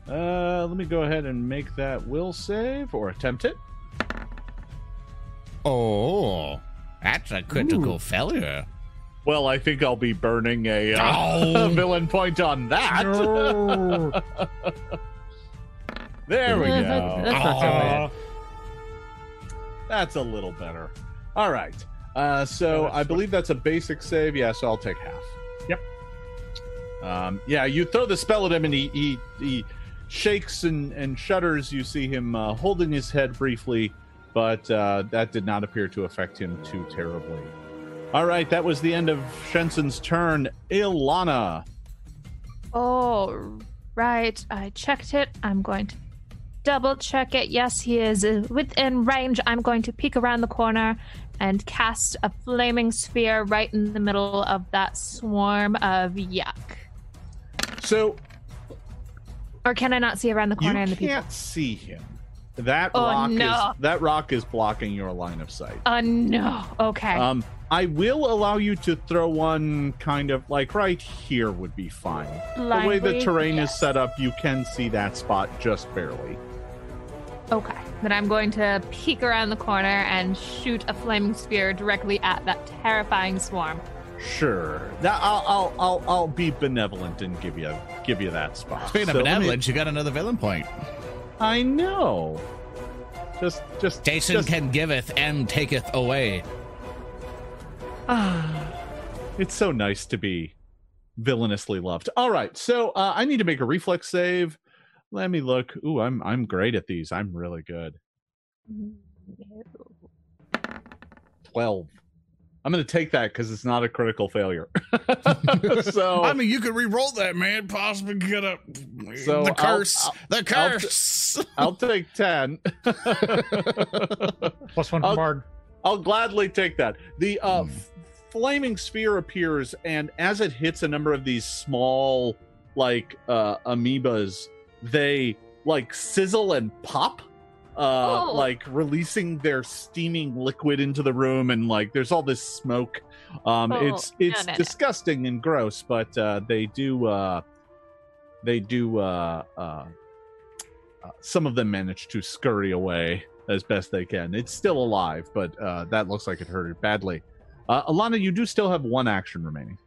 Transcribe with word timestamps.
Uh, 0.09 0.67
let 0.67 0.77
me 0.77 0.85
go 0.85 1.03
ahead 1.03 1.25
and 1.27 1.49
make 1.49 1.75
that 1.77 2.07
will 2.07 2.33
save 2.33 2.95
or 2.95 3.09
attempt 3.11 3.45
it. 3.45 3.57
Oh, 5.65 6.61
that's 7.03 7.31
a 7.33 7.43
critical 7.43 7.99
failure. 7.99 8.65
Well, 9.27 9.47
I 9.49 9.59
think 9.59 9.83
I'll 9.83 9.97
be 9.97 10.13
burning 10.15 10.67
a, 10.67 10.95
uh, 10.95 11.13
Oh. 11.35 11.69
villain 11.75 12.07
point 12.07 12.41
on 12.41 12.69
that. 12.71 13.03
No. 13.05 14.11
there 16.29 16.59
we 16.59 16.69
Yeah, 16.69 16.83
go. 16.83 16.89
that- 16.89 17.25
that's 17.25 17.45
not 17.45 17.61
so 17.61 17.67
Oh. 17.67 18.11
That's 19.89 20.17
a 20.17 20.23
little 20.23 20.53
better. 20.53 20.91
All 21.37 21.51
right. 21.51 21.75
Uh, 22.17 22.45
so 22.45 22.83
Yeah, 22.83 22.83
that's 22.83 22.97
I 22.97 23.03
believe 23.05 23.31
that's 23.31 23.51
a 23.51 23.55
basic 23.55 24.03
save. 24.03 24.37
Yeah, 24.37 24.53
so 24.53 24.67
I'll 24.67 24.77
take 24.77 24.99
half. 24.99 25.23
Yep. 25.69 25.81
Um, 27.03 27.41
yeah, 27.47 27.65
you 27.65 27.85
throw 27.85 28.07
the 28.07 28.17
spell 28.17 28.47
at 28.47 28.53
him 28.53 28.65
and 28.65 28.75
he 28.75 28.89
he, 28.89 29.19
he 29.39 29.65
shakes 30.09 30.65
and, 30.65 30.93
and 30.93 31.19
shudders. 31.19 31.73
You 31.73 31.85
see 31.85 32.09
him 32.09 32.35
uh, 32.35 32.55
holding 32.55 32.91
his 32.91 33.11
head 33.11 33.39
briefly, 33.39 33.93
but 34.35 34.69
uh, 34.71 35.05
that 35.11 35.33
did 35.33 35.47
not 35.47 35.63
appear 35.65 35.89
to 35.89 36.05
affect 36.05 36.39
him 36.39 36.59
too 36.65 36.87
terribly. 36.91 37.41
All 38.15 38.25
right, 38.25 38.49
that 38.49 38.65
was 38.65 38.81
the 38.81 38.93
end 38.93 39.11
of 39.11 39.19
Shensen's 39.51 40.01
turn. 40.01 40.49
Ilana. 40.71 41.67
Oh, 42.73 43.59
right. 43.95 44.45
I 44.51 44.71
checked 44.71 45.13
it. 45.15 45.29
I'm 45.43 45.61
going 45.61 45.89
to 45.89 45.97
double 46.65 46.97
check 46.97 47.35
it. 47.35 47.51
Yes, 47.51 47.81
he 47.81 47.99
is 47.99 48.25
uh, 48.25 48.45
within 48.49 49.05
range. 49.05 49.41
I'm 49.47 49.61
going 49.61 49.83
to 49.83 49.93
peek 49.93 50.17
around 50.17 50.41
the 50.41 50.47
corner 50.49 50.99
and 51.41 51.65
cast 51.67 52.17
a 52.23 52.31
flaming 52.45 52.91
sphere 52.93 53.45
right 53.45 53.73
in 53.73 53.93
the 53.93 54.01
middle 54.01 54.43
of 54.45 54.65
that 54.73 54.97
swarm 54.97 55.77
of 55.77 56.13
yuck. 56.13 56.55
So 57.83 58.17
Or 59.65 59.75
can 59.75 59.93
I 59.93 59.99
not 59.99 60.19
see 60.19 60.33
around 60.33 60.51
the 60.51 60.57
you 60.57 60.67
corner 60.69 60.81
and 60.81 60.91
the 60.91 60.97
people? 60.97 61.09
You 61.09 61.15
can't 61.15 61.25
people? 61.27 61.33
see 61.35 61.75
him. 61.75 62.03
That 62.57 62.91
Oh, 62.95 63.03
rock 63.03 63.31
no. 63.31 63.53
is 63.53 63.81
that 63.81 64.01
rock 64.01 64.33
is 64.33 64.45
blocking 64.45 64.93
your 64.93 65.13
line 65.13 65.41
of 65.41 65.51
sight. 65.51 65.81
Oh 65.87 66.01
no. 66.01 66.65
Okay. 66.81 67.15
Um, 67.15 67.45
I 67.71 67.85
will 67.87 68.33
allow 68.33 68.57
you 68.57 68.75
to 68.77 68.97
throw 68.97 69.29
one 69.29 69.93
kind 70.01 70.31
of 70.31 70.49
like 70.51 70.75
right 70.75 71.01
here 71.01 71.53
would 71.53 71.77
be 71.77 71.89
fine. 71.89 72.27
the 72.57 72.83
way 72.87 72.99
the 72.99 73.21
terrain 73.21 73.59
is 73.59 73.73
set 73.73 73.97
up, 73.97 74.19
you 74.19 74.33
can 74.41 74.65
see 74.65 74.89
that 74.89 75.17
spot 75.17 75.49
just 75.61 75.93
barely. 75.95 76.37
Okay. 77.53 77.77
Then 78.03 78.13
I'm 78.13 78.29
going 78.29 78.51
to 78.53 78.81
peek 78.91 79.23
around 79.23 79.51
the 79.51 79.57
corner 79.57 79.87
and 79.89 80.37
shoot 80.37 80.85
a 80.89 80.95
flaming 80.95 81.35
spear 81.35 81.73
directly 81.73 82.21
at 82.21 82.45
that 82.45 82.65
terrifying 82.83 83.39
swarm. 83.39 83.81
Sure. 84.21 84.91
That 85.01 85.19
I'll 85.23 85.45
I'll 85.47 85.73
I'll, 85.79 86.05
I'll 86.09 86.29
be 86.29 86.51
benevolent 86.51 87.23
and 87.23 87.41
give 87.41 87.59
you 87.59 87.75
give 88.05 88.21
you 88.21 88.31
that 88.31 88.57
spot. 88.57 88.89
Speaking 88.89 89.09
of 89.11 89.17
So 89.17 89.23
let 89.23 89.41
me- 89.41 89.57
you 89.61 89.73
got 89.73 89.89
another 89.89 90.11
villain 90.11 90.37
point. 90.37 90.67
I 91.41 91.63
know. 91.63 92.41
Just 93.41 93.63
just 93.81 94.03
Jason 94.05 94.35
just- 94.37 94.49
can 94.49 94.71
giveth 94.71 95.13
and 95.17 95.49
taketh 95.49 95.89
away. 95.95 96.43
It's 99.39 99.55
so 99.55 99.71
nice 99.71 100.05
to 100.07 100.19
be 100.19 100.55
villainously 101.17 101.79
loved. 101.79 102.09
All 102.17 102.29
right, 102.29 102.57
so 102.57 102.91
uh, 102.91 103.13
I 103.15 103.25
need 103.25 103.37
to 103.37 103.45
make 103.45 103.61
a 103.61 103.65
reflex 103.65 104.09
save. 104.09 104.59
Let 105.11 105.31
me 105.31 105.41
look. 105.41 105.73
Ooh, 105.85 106.01
I'm 106.01 106.23
I'm 106.23 106.45
great 106.47 106.75
at 106.75 106.87
these. 106.87 107.13
I'm 107.13 107.35
really 107.35 107.63
good. 107.63 107.95
Twelve. 111.45 111.87
I'm 112.65 112.73
going 112.73 112.85
to 112.85 112.91
take 112.93 113.13
that 113.13 113.33
because 113.33 113.51
it's 113.51 113.65
not 113.65 113.83
a 113.85 113.89
critical 113.89 114.29
failure. 114.29 114.69
so 115.83 116.23
I 116.23 116.35
mean, 116.35 116.51
you 116.51 116.61
could 116.61 116.75
re-roll 116.75 117.13
that, 117.13 117.35
man. 117.37 117.67
Possibly 117.69 118.15
get 118.17 118.45
a 118.45 118.59
So 119.25 119.45
the 119.45 119.55
curse. 119.55 120.05
I'll- 120.05 120.15
the 120.29 120.37
I'll 120.37 120.43
t- 120.43 120.55
curse. 120.85 121.45
I'll 121.57 121.75
take 121.75 122.13
ten. 122.13 122.59
Plus 124.75 124.93
one 124.93 125.03
I'll- 125.05 125.11
from 125.11 125.17
Bard. 125.17 125.43
I'll 125.85 125.97
gladly 125.99 126.49
take 126.49 126.77
that. 126.79 126.97
The 127.19 127.39
uh, 127.41 127.63
f- 127.63 127.91
flaming 128.31 128.77
sphere 128.77 129.17
appears, 129.19 129.75
and 129.85 130.11
as 130.19 130.41
it 130.41 130.53
hits 130.53 130.83
a 130.83 130.89
number 130.89 131.15
of 131.15 131.25
these 131.25 131.45
small, 131.45 132.37
like 132.75 133.17
uh, 133.29 133.59
amoebas, 133.65 134.49
they 134.83 135.37
like 135.65 135.93
sizzle 135.93 136.53
and 136.55 136.71
pop, 136.83 137.21
uh, 137.77 138.25
Oh. 138.27 138.33
like 138.35 138.63
releasing 138.69 139.39
their 139.39 139.63
steaming 139.63 140.35
liquid 140.37 140.81
into 140.81 141.03
the 141.03 141.13
room, 141.13 141.51
and 141.51 141.69
like 141.69 141.93
there's 141.93 142.13
all 142.13 142.23
this 142.23 142.43
smoke. 142.43 143.03
Um, 143.45 143.73
Oh, 143.73 143.87
it's 143.87 144.13
it's 144.19 144.47
no, 144.47 144.53
no, 144.53 144.53
no. 144.53 144.59
disgusting 144.59 145.27
and 145.27 145.43
gross, 145.43 145.83
but 145.83 146.17
uh, 146.17 146.41
they 146.49 146.67
do 146.67 147.07
uh, 147.07 147.43
they 148.45 148.61
do 148.61 148.99
uh, 148.99 149.43
uh, 149.57 149.61
uh, 149.61 149.87
some 151.21 151.47
of 151.47 151.55
them 151.55 151.71
manage 151.71 152.09
to 152.09 152.23
scurry 152.23 152.71
away 152.73 153.25
as 153.49 153.63
best 153.63 153.91
they 153.91 154.05
can. 154.05 154.35
It's 154.35 154.53
still 154.53 154.79
alive, 154.79 155.31
but 155.35 155.59
uh, 155.61 155.85
that 155.87 156.09
looks 156.09 156.27
like 156.27 156.41
it 156.41 156.47
hurt 156.49 156.71
it 156.71 156.81
badly. 156.81 157.23
Uh, 157.69 157.83
Alana, 157.93 158.19
you 158.19 158.31
do 158.33 158.47
still 158.47 158.71
have 158.71 158.83
one 158.85 159.07
action 159.09 159.45
remaining. 159.45 159.79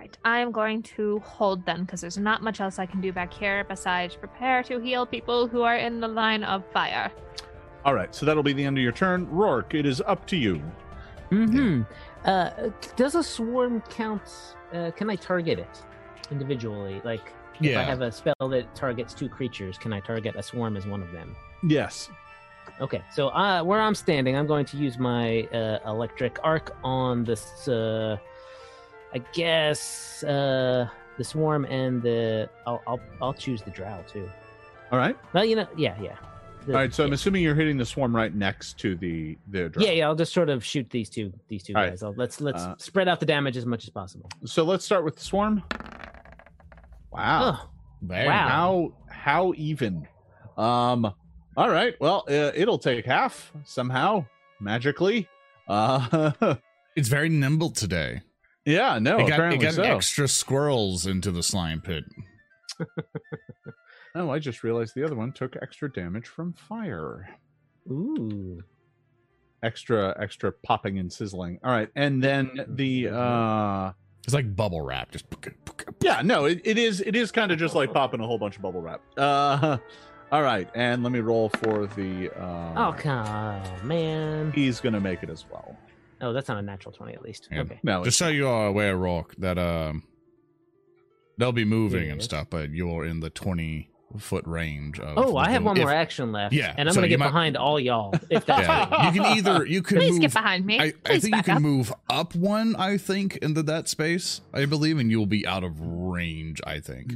Right. 0.00 0.16
I 0.24 0.38
am 0.38 0.50
going 0.50 0.82
to 0.96 1.18
hold 1.18 1.66
then 1.66 1.84
because 1.84 2.00
there's 2.00 2.16
not 2.16 2.42
much 2.42 2.58
else 2.62 2.78
I 2.78 2.86
can 2.86 3.02
do 3.02 3.12
back 3.12 3.30
here 3.30 3.64
besides 3.64 4.16
prepare 4.16 4.62
to 4.62 4.78
heal 4.80 5.04
people 5.04 5.46
who 5.46 5.60
are 5.60 5.76
in 5.76 6.00
the 6.00 6.08
line 6.08 6.42
of 6.42 6.64
fire. 6.72 7.12
All 7.84 7.92
right, 7.94 8.14
so 8.14 8.24
that'll 8.24 8.42
be 8.42 8.54
the 8.54 8.64
end 8.64 8.78
of 8.78 8.82
your 8.82 8.92
turn. 8.92 9.28
Rourke, 9.30 9.74
it 9.74 9.84
is 9.84 10.00
up 10.00 10.26
to 10.28 10.38
you. 10.38 10.56
Hmm. 11.28 11.82
Uh, 12.24 12.70
does 12.96 13.14
a 13.14 13.22
swarm 13.22 13.82
count? 13.90 14.22
Uh, 14.72 14.90
can 14.92 15.10
I 15.10 15.16
target 15.16 15.58
it 15.58 15.82
individually? 16.30 17.02
Like, 17.04 17.30
if 17.56 17.66
Yeah. 17.66 17.80
I 17.80 17.82
have 17.82 18.00
a 18.00 18.10
spell 18.10 18.48
that 18.48 18.74
targets 18.74 19.12
two 19.12 19.28
creatures, 19.28 19.76
can 19.76 19.92
I 19.92 20.00
target 20.00 20.34
a 20.34 20.42
swarm 20.42 20.78
as 20.78 20.86
one 20.86 21.02
of 21.02 21.12
them? 21.12 21.36
Yes. 21.62 22.08
Okay, 22.80 23.02
so 23.12 23.28
uh, 23.28 23.62
where 23.62 23.82
I'm 23.82 23.94
standing, 23.94 24.34
I'm 24.34 24.46
going 24.46 24.64
to 24.64 24.78
use 24.78 24.98
my 24.98 25.42
uh, 25.52 25.80
electric 25.86 26.38
arc 26.42 26.74
on 26.82 27.24
this. 27.24 27.68
I 29.14 29.18
guess 29.32 30.22
uh, 30.24 30.88
the 31.18 31.24
swarm 31.24 31.64
and 31.66 32.02
the. 32.02 32.48
I'll, 32.66 32.82
I'll 32.86 33.00
I'll 33.20 33.34
choose 33.34 33.62
the 33.62 33.70
drow 33.70 34.02
too. 34.08 34.28
All 34.92 34.98
right. 34.98 35.16
Well, 35.32 35.44
you 35.44 35.56
know, 35.56 35.66
yeah, 35.76 36.00
yeah. 36.00 36.16
The- 36.66 36.72
All 36.74 36.78
right. 36.78 36.92
So 36.94 37.04
I'm 37.04 37.12
assuming 37.12 37.42
you're 37.42 37.54
hitting 37.54 37.76
the 37.78 37.86
swarm 37.86 38.14
right 38.14 38.34
next 38.34 38.78
to 38.80 38.94
the 38.96 39.36
the 39.48 39.68
drone. 39.68 39.86
yeah, 39.86 39.92
yeah. 39.92 40.06
I'll 40.06 40.14
just 40.14 40.32
sort 40.32 40.48
of 40.48 40.64
shoot 40.64 40.88
these 40.90 41.08
two 41.10 41.32
these 41.48 41.62
two 41.62 41.74
All 41.74 41.82
right. 41.82 41.90
guys. 41.90 42.02
I'll, 42.02 42.14
let's 42.16 42.40
let's 42.40 42.62
Uh, 42.62 42.74
spread 42.78 43.08
out 43.08 43.18
the 43.20 43.26
damage 43.26 43.56
as 43.56 43.66
much 43.66 43.84
as 43.84 43.90
possible. 43.90 44.28
So 44.44 44.62
let's 44.64 44.84
start 44.84 45.04
with 45.04 45.16
the 45.16 45.22
swarm. 45.24 45.62
Wow. 47.10 47.58
Oh, 47.62 47.70
There. 48.02 48.26
Wow. 48.26 48.48
How 48.48 48.92
how 49.08 49.52
even? 49.56 50.06
Um. 50.56 51.12
All 51.56 51.68
right. 51.70 51.94
Well, 52.00 52.24
uh, 52.28 52.52
it'll 52.54 52.78
take 52.78 53.04
half 53.06 53.52
somehow 53.64 54.24
magically. 54.60 55.28
Uh. 55.68 56.54
It's 56.96 57.08
very 57.08 57.28
nimble 57.28 57.70
today. 57.70 58.20
Yeah. 58.64 58.98
No. 58.98 59.18
it 59.18 59.28
got, 59.28 59.52
it 59.52 59.60
got 59.60 59.74
so. 59.74 59.82
extra 59.82 60.28
squirrels 60.28 61.06
into 61.06 61.30
the 61.30 61.42
slime 61.42 61.80
pit. 61.80 62.04
Oh, 64.14 64.30
I 64.30 64.40
just 64.40 64.64
realized 64.64 64.94
the 64.96 65.04
other 65.04 65.14
one 65.14 65.30
took 65.32 65.54
extra 65.62 65.90
damage 65.92 66.26
from 66.26 66.52
fire. 66.52 67.28
ooh. 67.88 68.60
Extra, 69.62 70.16
extra 70.20 70.50
popping 70.50 70.98
and 70.98 71.12
sizzling. 71.12 71.60
All 71.62 71.70
right, 71.70 71.88
and 71.94 72.20
then 72.22 72.50
the 72.70 73.08
uh 73.08 73.92
It's 74.24 74.34
like 74.34 74.56
bubble 74.56 74.80
wrap. 74.82 75.12
Just 75.12 75.26
yeah, 76.02 76.22
no, 76.24 76.46
it, 76.46 76.60
it 76.64 76.76
is 76.76 77.00
it 77.02 77.14
is 77.14 77.30
kind 77.30 77.52
of 77.52 77.58
just 77.58 77.74
like 77.76 77.92
popping 77.92 78.20
a 78.20 78.26
whole 78.26 78.38
bunch 78.38 78.56
of 78.56 78.62
bubble 78.62 78.80
wrap. 78.80 79.00
Uh 79.16 79.78
all 80.32 80.42
right, 80.42 80.68
and 80.74 81.02
let 81.04 81.12
me 81.12 81.20
roll 81.20 81.48
for 81.62 81.86
the 81.86 82.30
uh 82.36 82.88
Oh, 82.88 82.96
come 82.98 83.26
on, 83.28 83.86
man. 83.86 84.50
he's 84.52 84.80
gonna 84.80 84.98
make 85.00 85.22
it 85.22 85.30
as 85.30 85.44
well. 85.52 85.76
Oh, 86.20 86.32
that's 86.32 86.48
not 86.48 86.58
a 86.58 86.62
natural 86.62 86.92
twenty 86.92 87.14
at 87.14 87.22
least. 87.22 87.48
Yeah. 87.50 87.60
Okay. 87.62 87.80
No, 87.82 88.04
just 88.04 88.18
so 88.18 88.28
you 88.28 88.46
are 88.48 88.66
aware, 88.66 88.96
Rock, 88.96 89.34
that 89.38 89.58
um, 89.58 90.02
they'll 91.38 91.52
be 91.52 91.64
moving 91.64 92.10
and 92.10 92.22
stuff, 92.22 92.48
but 92.50 92.70
you're 92.70 93.04
in 93.04 93.20
the 93.20 93.30
twenty 93.30 93.90
foot 94.18 94.44
range. 94.46 94.98
Of 94.98 95.16
Oh, 95.16 95.36
I 95.36 95.50
have 95.50 95.62
one 95.64 95.76
if- 95.76 95.82
more 95.84 95.92
action 95.92 96.32
left. 96.32 96.52
Yeah, 96.52 96.74
and 96.76 96.88
I'm 96.88 96.94
so 96.94 96.98
gonna 97.00 97.08
get 97.08 97.18
might- 97.20 97.26
behind 97.28 97.56
all 97.56 97.78
y'all 97.78 98.12
if 98.28 98.44
that's 98.44 98.60
Yeah, 98.66 99.06
you 99.06 99.12
can 99.20 99.38
either 99.38 99.66
you 99.66 99.82
can 99.84 99.98
Please 99.98 100.12
move. 100.12 100.20
get 100.22 100.32
behind 100.32 100.66
me. 100.66 100.78
I, 100.80 100.84
I 100.86 100.92
Please 101.04 101.22
think 101.22 101.36
you 101.36 101.42
can 101.44 101.56
up. 101.56 101.62
move 101.62 101.92
up 102.10 102.34
one. 102.34 102.74
I 102.76 102.96
think 102.98 103.36
into 103.38 103.62
that 103.64 103.88
space. 103.88 104.40
I 104.52 104.64
believe, 104.66 104.98
and 104.98 105.10
you'll 105.10 105.26
be 105.26 105.46
out 105.46 105.62
of 105.64 105.80
range. 105.80 106.60
I 106.66 106.80
think 106.80 107.14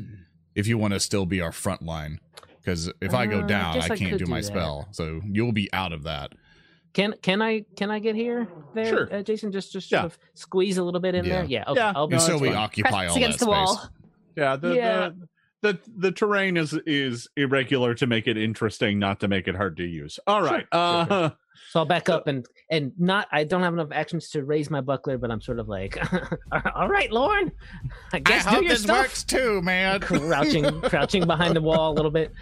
if 0.55 0.67
you 0.67 0.79
want 0.79 0.95
to 0.95 1.01
still 1.01 1.27
be 1.27 1.41
our 1.41 1.51
front 1.53 1.83
line, 1.83 2.21
because 2.63 2.93
if 3.01 3.13
I 3.13 3.27
go 3.27 3.41
Uh, 3.41 3.47
down, 3.47 3.81
I 3.81 3.87
I 3.87 3.89
can't 3.97 4.13
do 4.19 4.25
do 4.25 4.27
my 4.31 4.41
that. 4.41 4.45
spell. 4.47 4.89
So 4.93 5.21
you'll 5.27 5.53
be 5.53 5.69
out 5.73 5.93
of 5.93 6.05
that. 6.05 6.33
Can 6.95 7.15
can 7.23 7.43
I 7.43 7.65
can 7.77 7.91
I 7.91 7.99
get 7.99 8.15
here 8.15 8.49
there, 8.73 8.87
Sure. 8.87 9.15
uh, 9.15 9.23
Jason? 9.23 9.53
Just 9.53 9.73
just 9.73 9.91
Yeah. 9.93 10.03
sort 10.03 10.13
of 10.13 10.19
squeeze 10.35 10.79
a 10.79 10.83
little 10.85 11.01
bit 11.01 11.15
in 11.15 11.25
Yeah. 11.25 11.33
there. 11.43 11.45
Yeah. 11.45 11.65
Okay. 11.69 11.81
Yeah. 11.81 11.93
I'll 11.95 12.07
be 12.07 12.15
No, 12.17 12.19
so 12.21 12.39
we 12.39 12.49
fine. 12.49 12.57
occupy 12.57 12.89
Press 12.91 13.11
all 13.11 13.17
against 13.17 13.39
that 13.41 13.47
the 13.47 13.67
space. 13.67 13.77
wall. 13.77 13.91
yeah, 14.37 14.57
the, 14.57 14.75
Yeah. 14.77 15.11
the 15.61 15.73
the 15.73 15.79
the 15.97 16.13
terrain 16.13 16.57
is 16.57 16.73
is 16.87 17.29
irregular 17.37 17.95
to 17.95 18.07
make 18.07 18.27
it 18.29 18.37
interesting, 18.39 18.99
not 18.99 19.19
to 19.21 19.29
make 19.29 19.49
it 19.49 19.57
hard 19.57 19.77
to 19.79 19.85
use. 19.85 20.19
All 20.27 20.41
right. 20.43 20.67
Sure, 20.73 20.81
right. 20.83 21.07
sure, 21.09 21.17
uh 21.17 21.29
sure. 21.29 21.37
So 21.71 21.81
I'll 21.81 21.87
back 21.87 22.09
up 22.09 22.29
and 22.29 22.47
and 22.71 22.93
not. 22.99 23.27
I 23.33 23.43
don't 23.43 23.63
have 23.63 23.73
enough 23.73 23.89
actions 23.91 24.29
to 24.31 24.45
raise 24.45 24.71
my 24.71 24.81
buckler, 24.81 25.19
but 25.19 25.31
I'm 25.33 25.41
sort 25.41 25.59
of 25.59 25.69
like, 25.69 25.99
all 26.77 26.89
right, 26.89 27.11
Lauren. 27.11 27.51
I 28.13 28.17
I 28.17 28.21
guess 28.21 28.45
do 28.45 28.51
hope 28.51 28.63
your 28.63 28.73
this 28.75 28.83
stuff. 28.83 28.99
works 28.99 29.25
too, 29.25 29.61
man. 29.63 29.99
crouching 30.01 30.81
crouching 30.83 31.27
behind 31.27 31.57
the 31.57 31.61
wall 31.63 31.93
a 31.93 31.95
little 31.95 32.11
bit. 32.13 32.33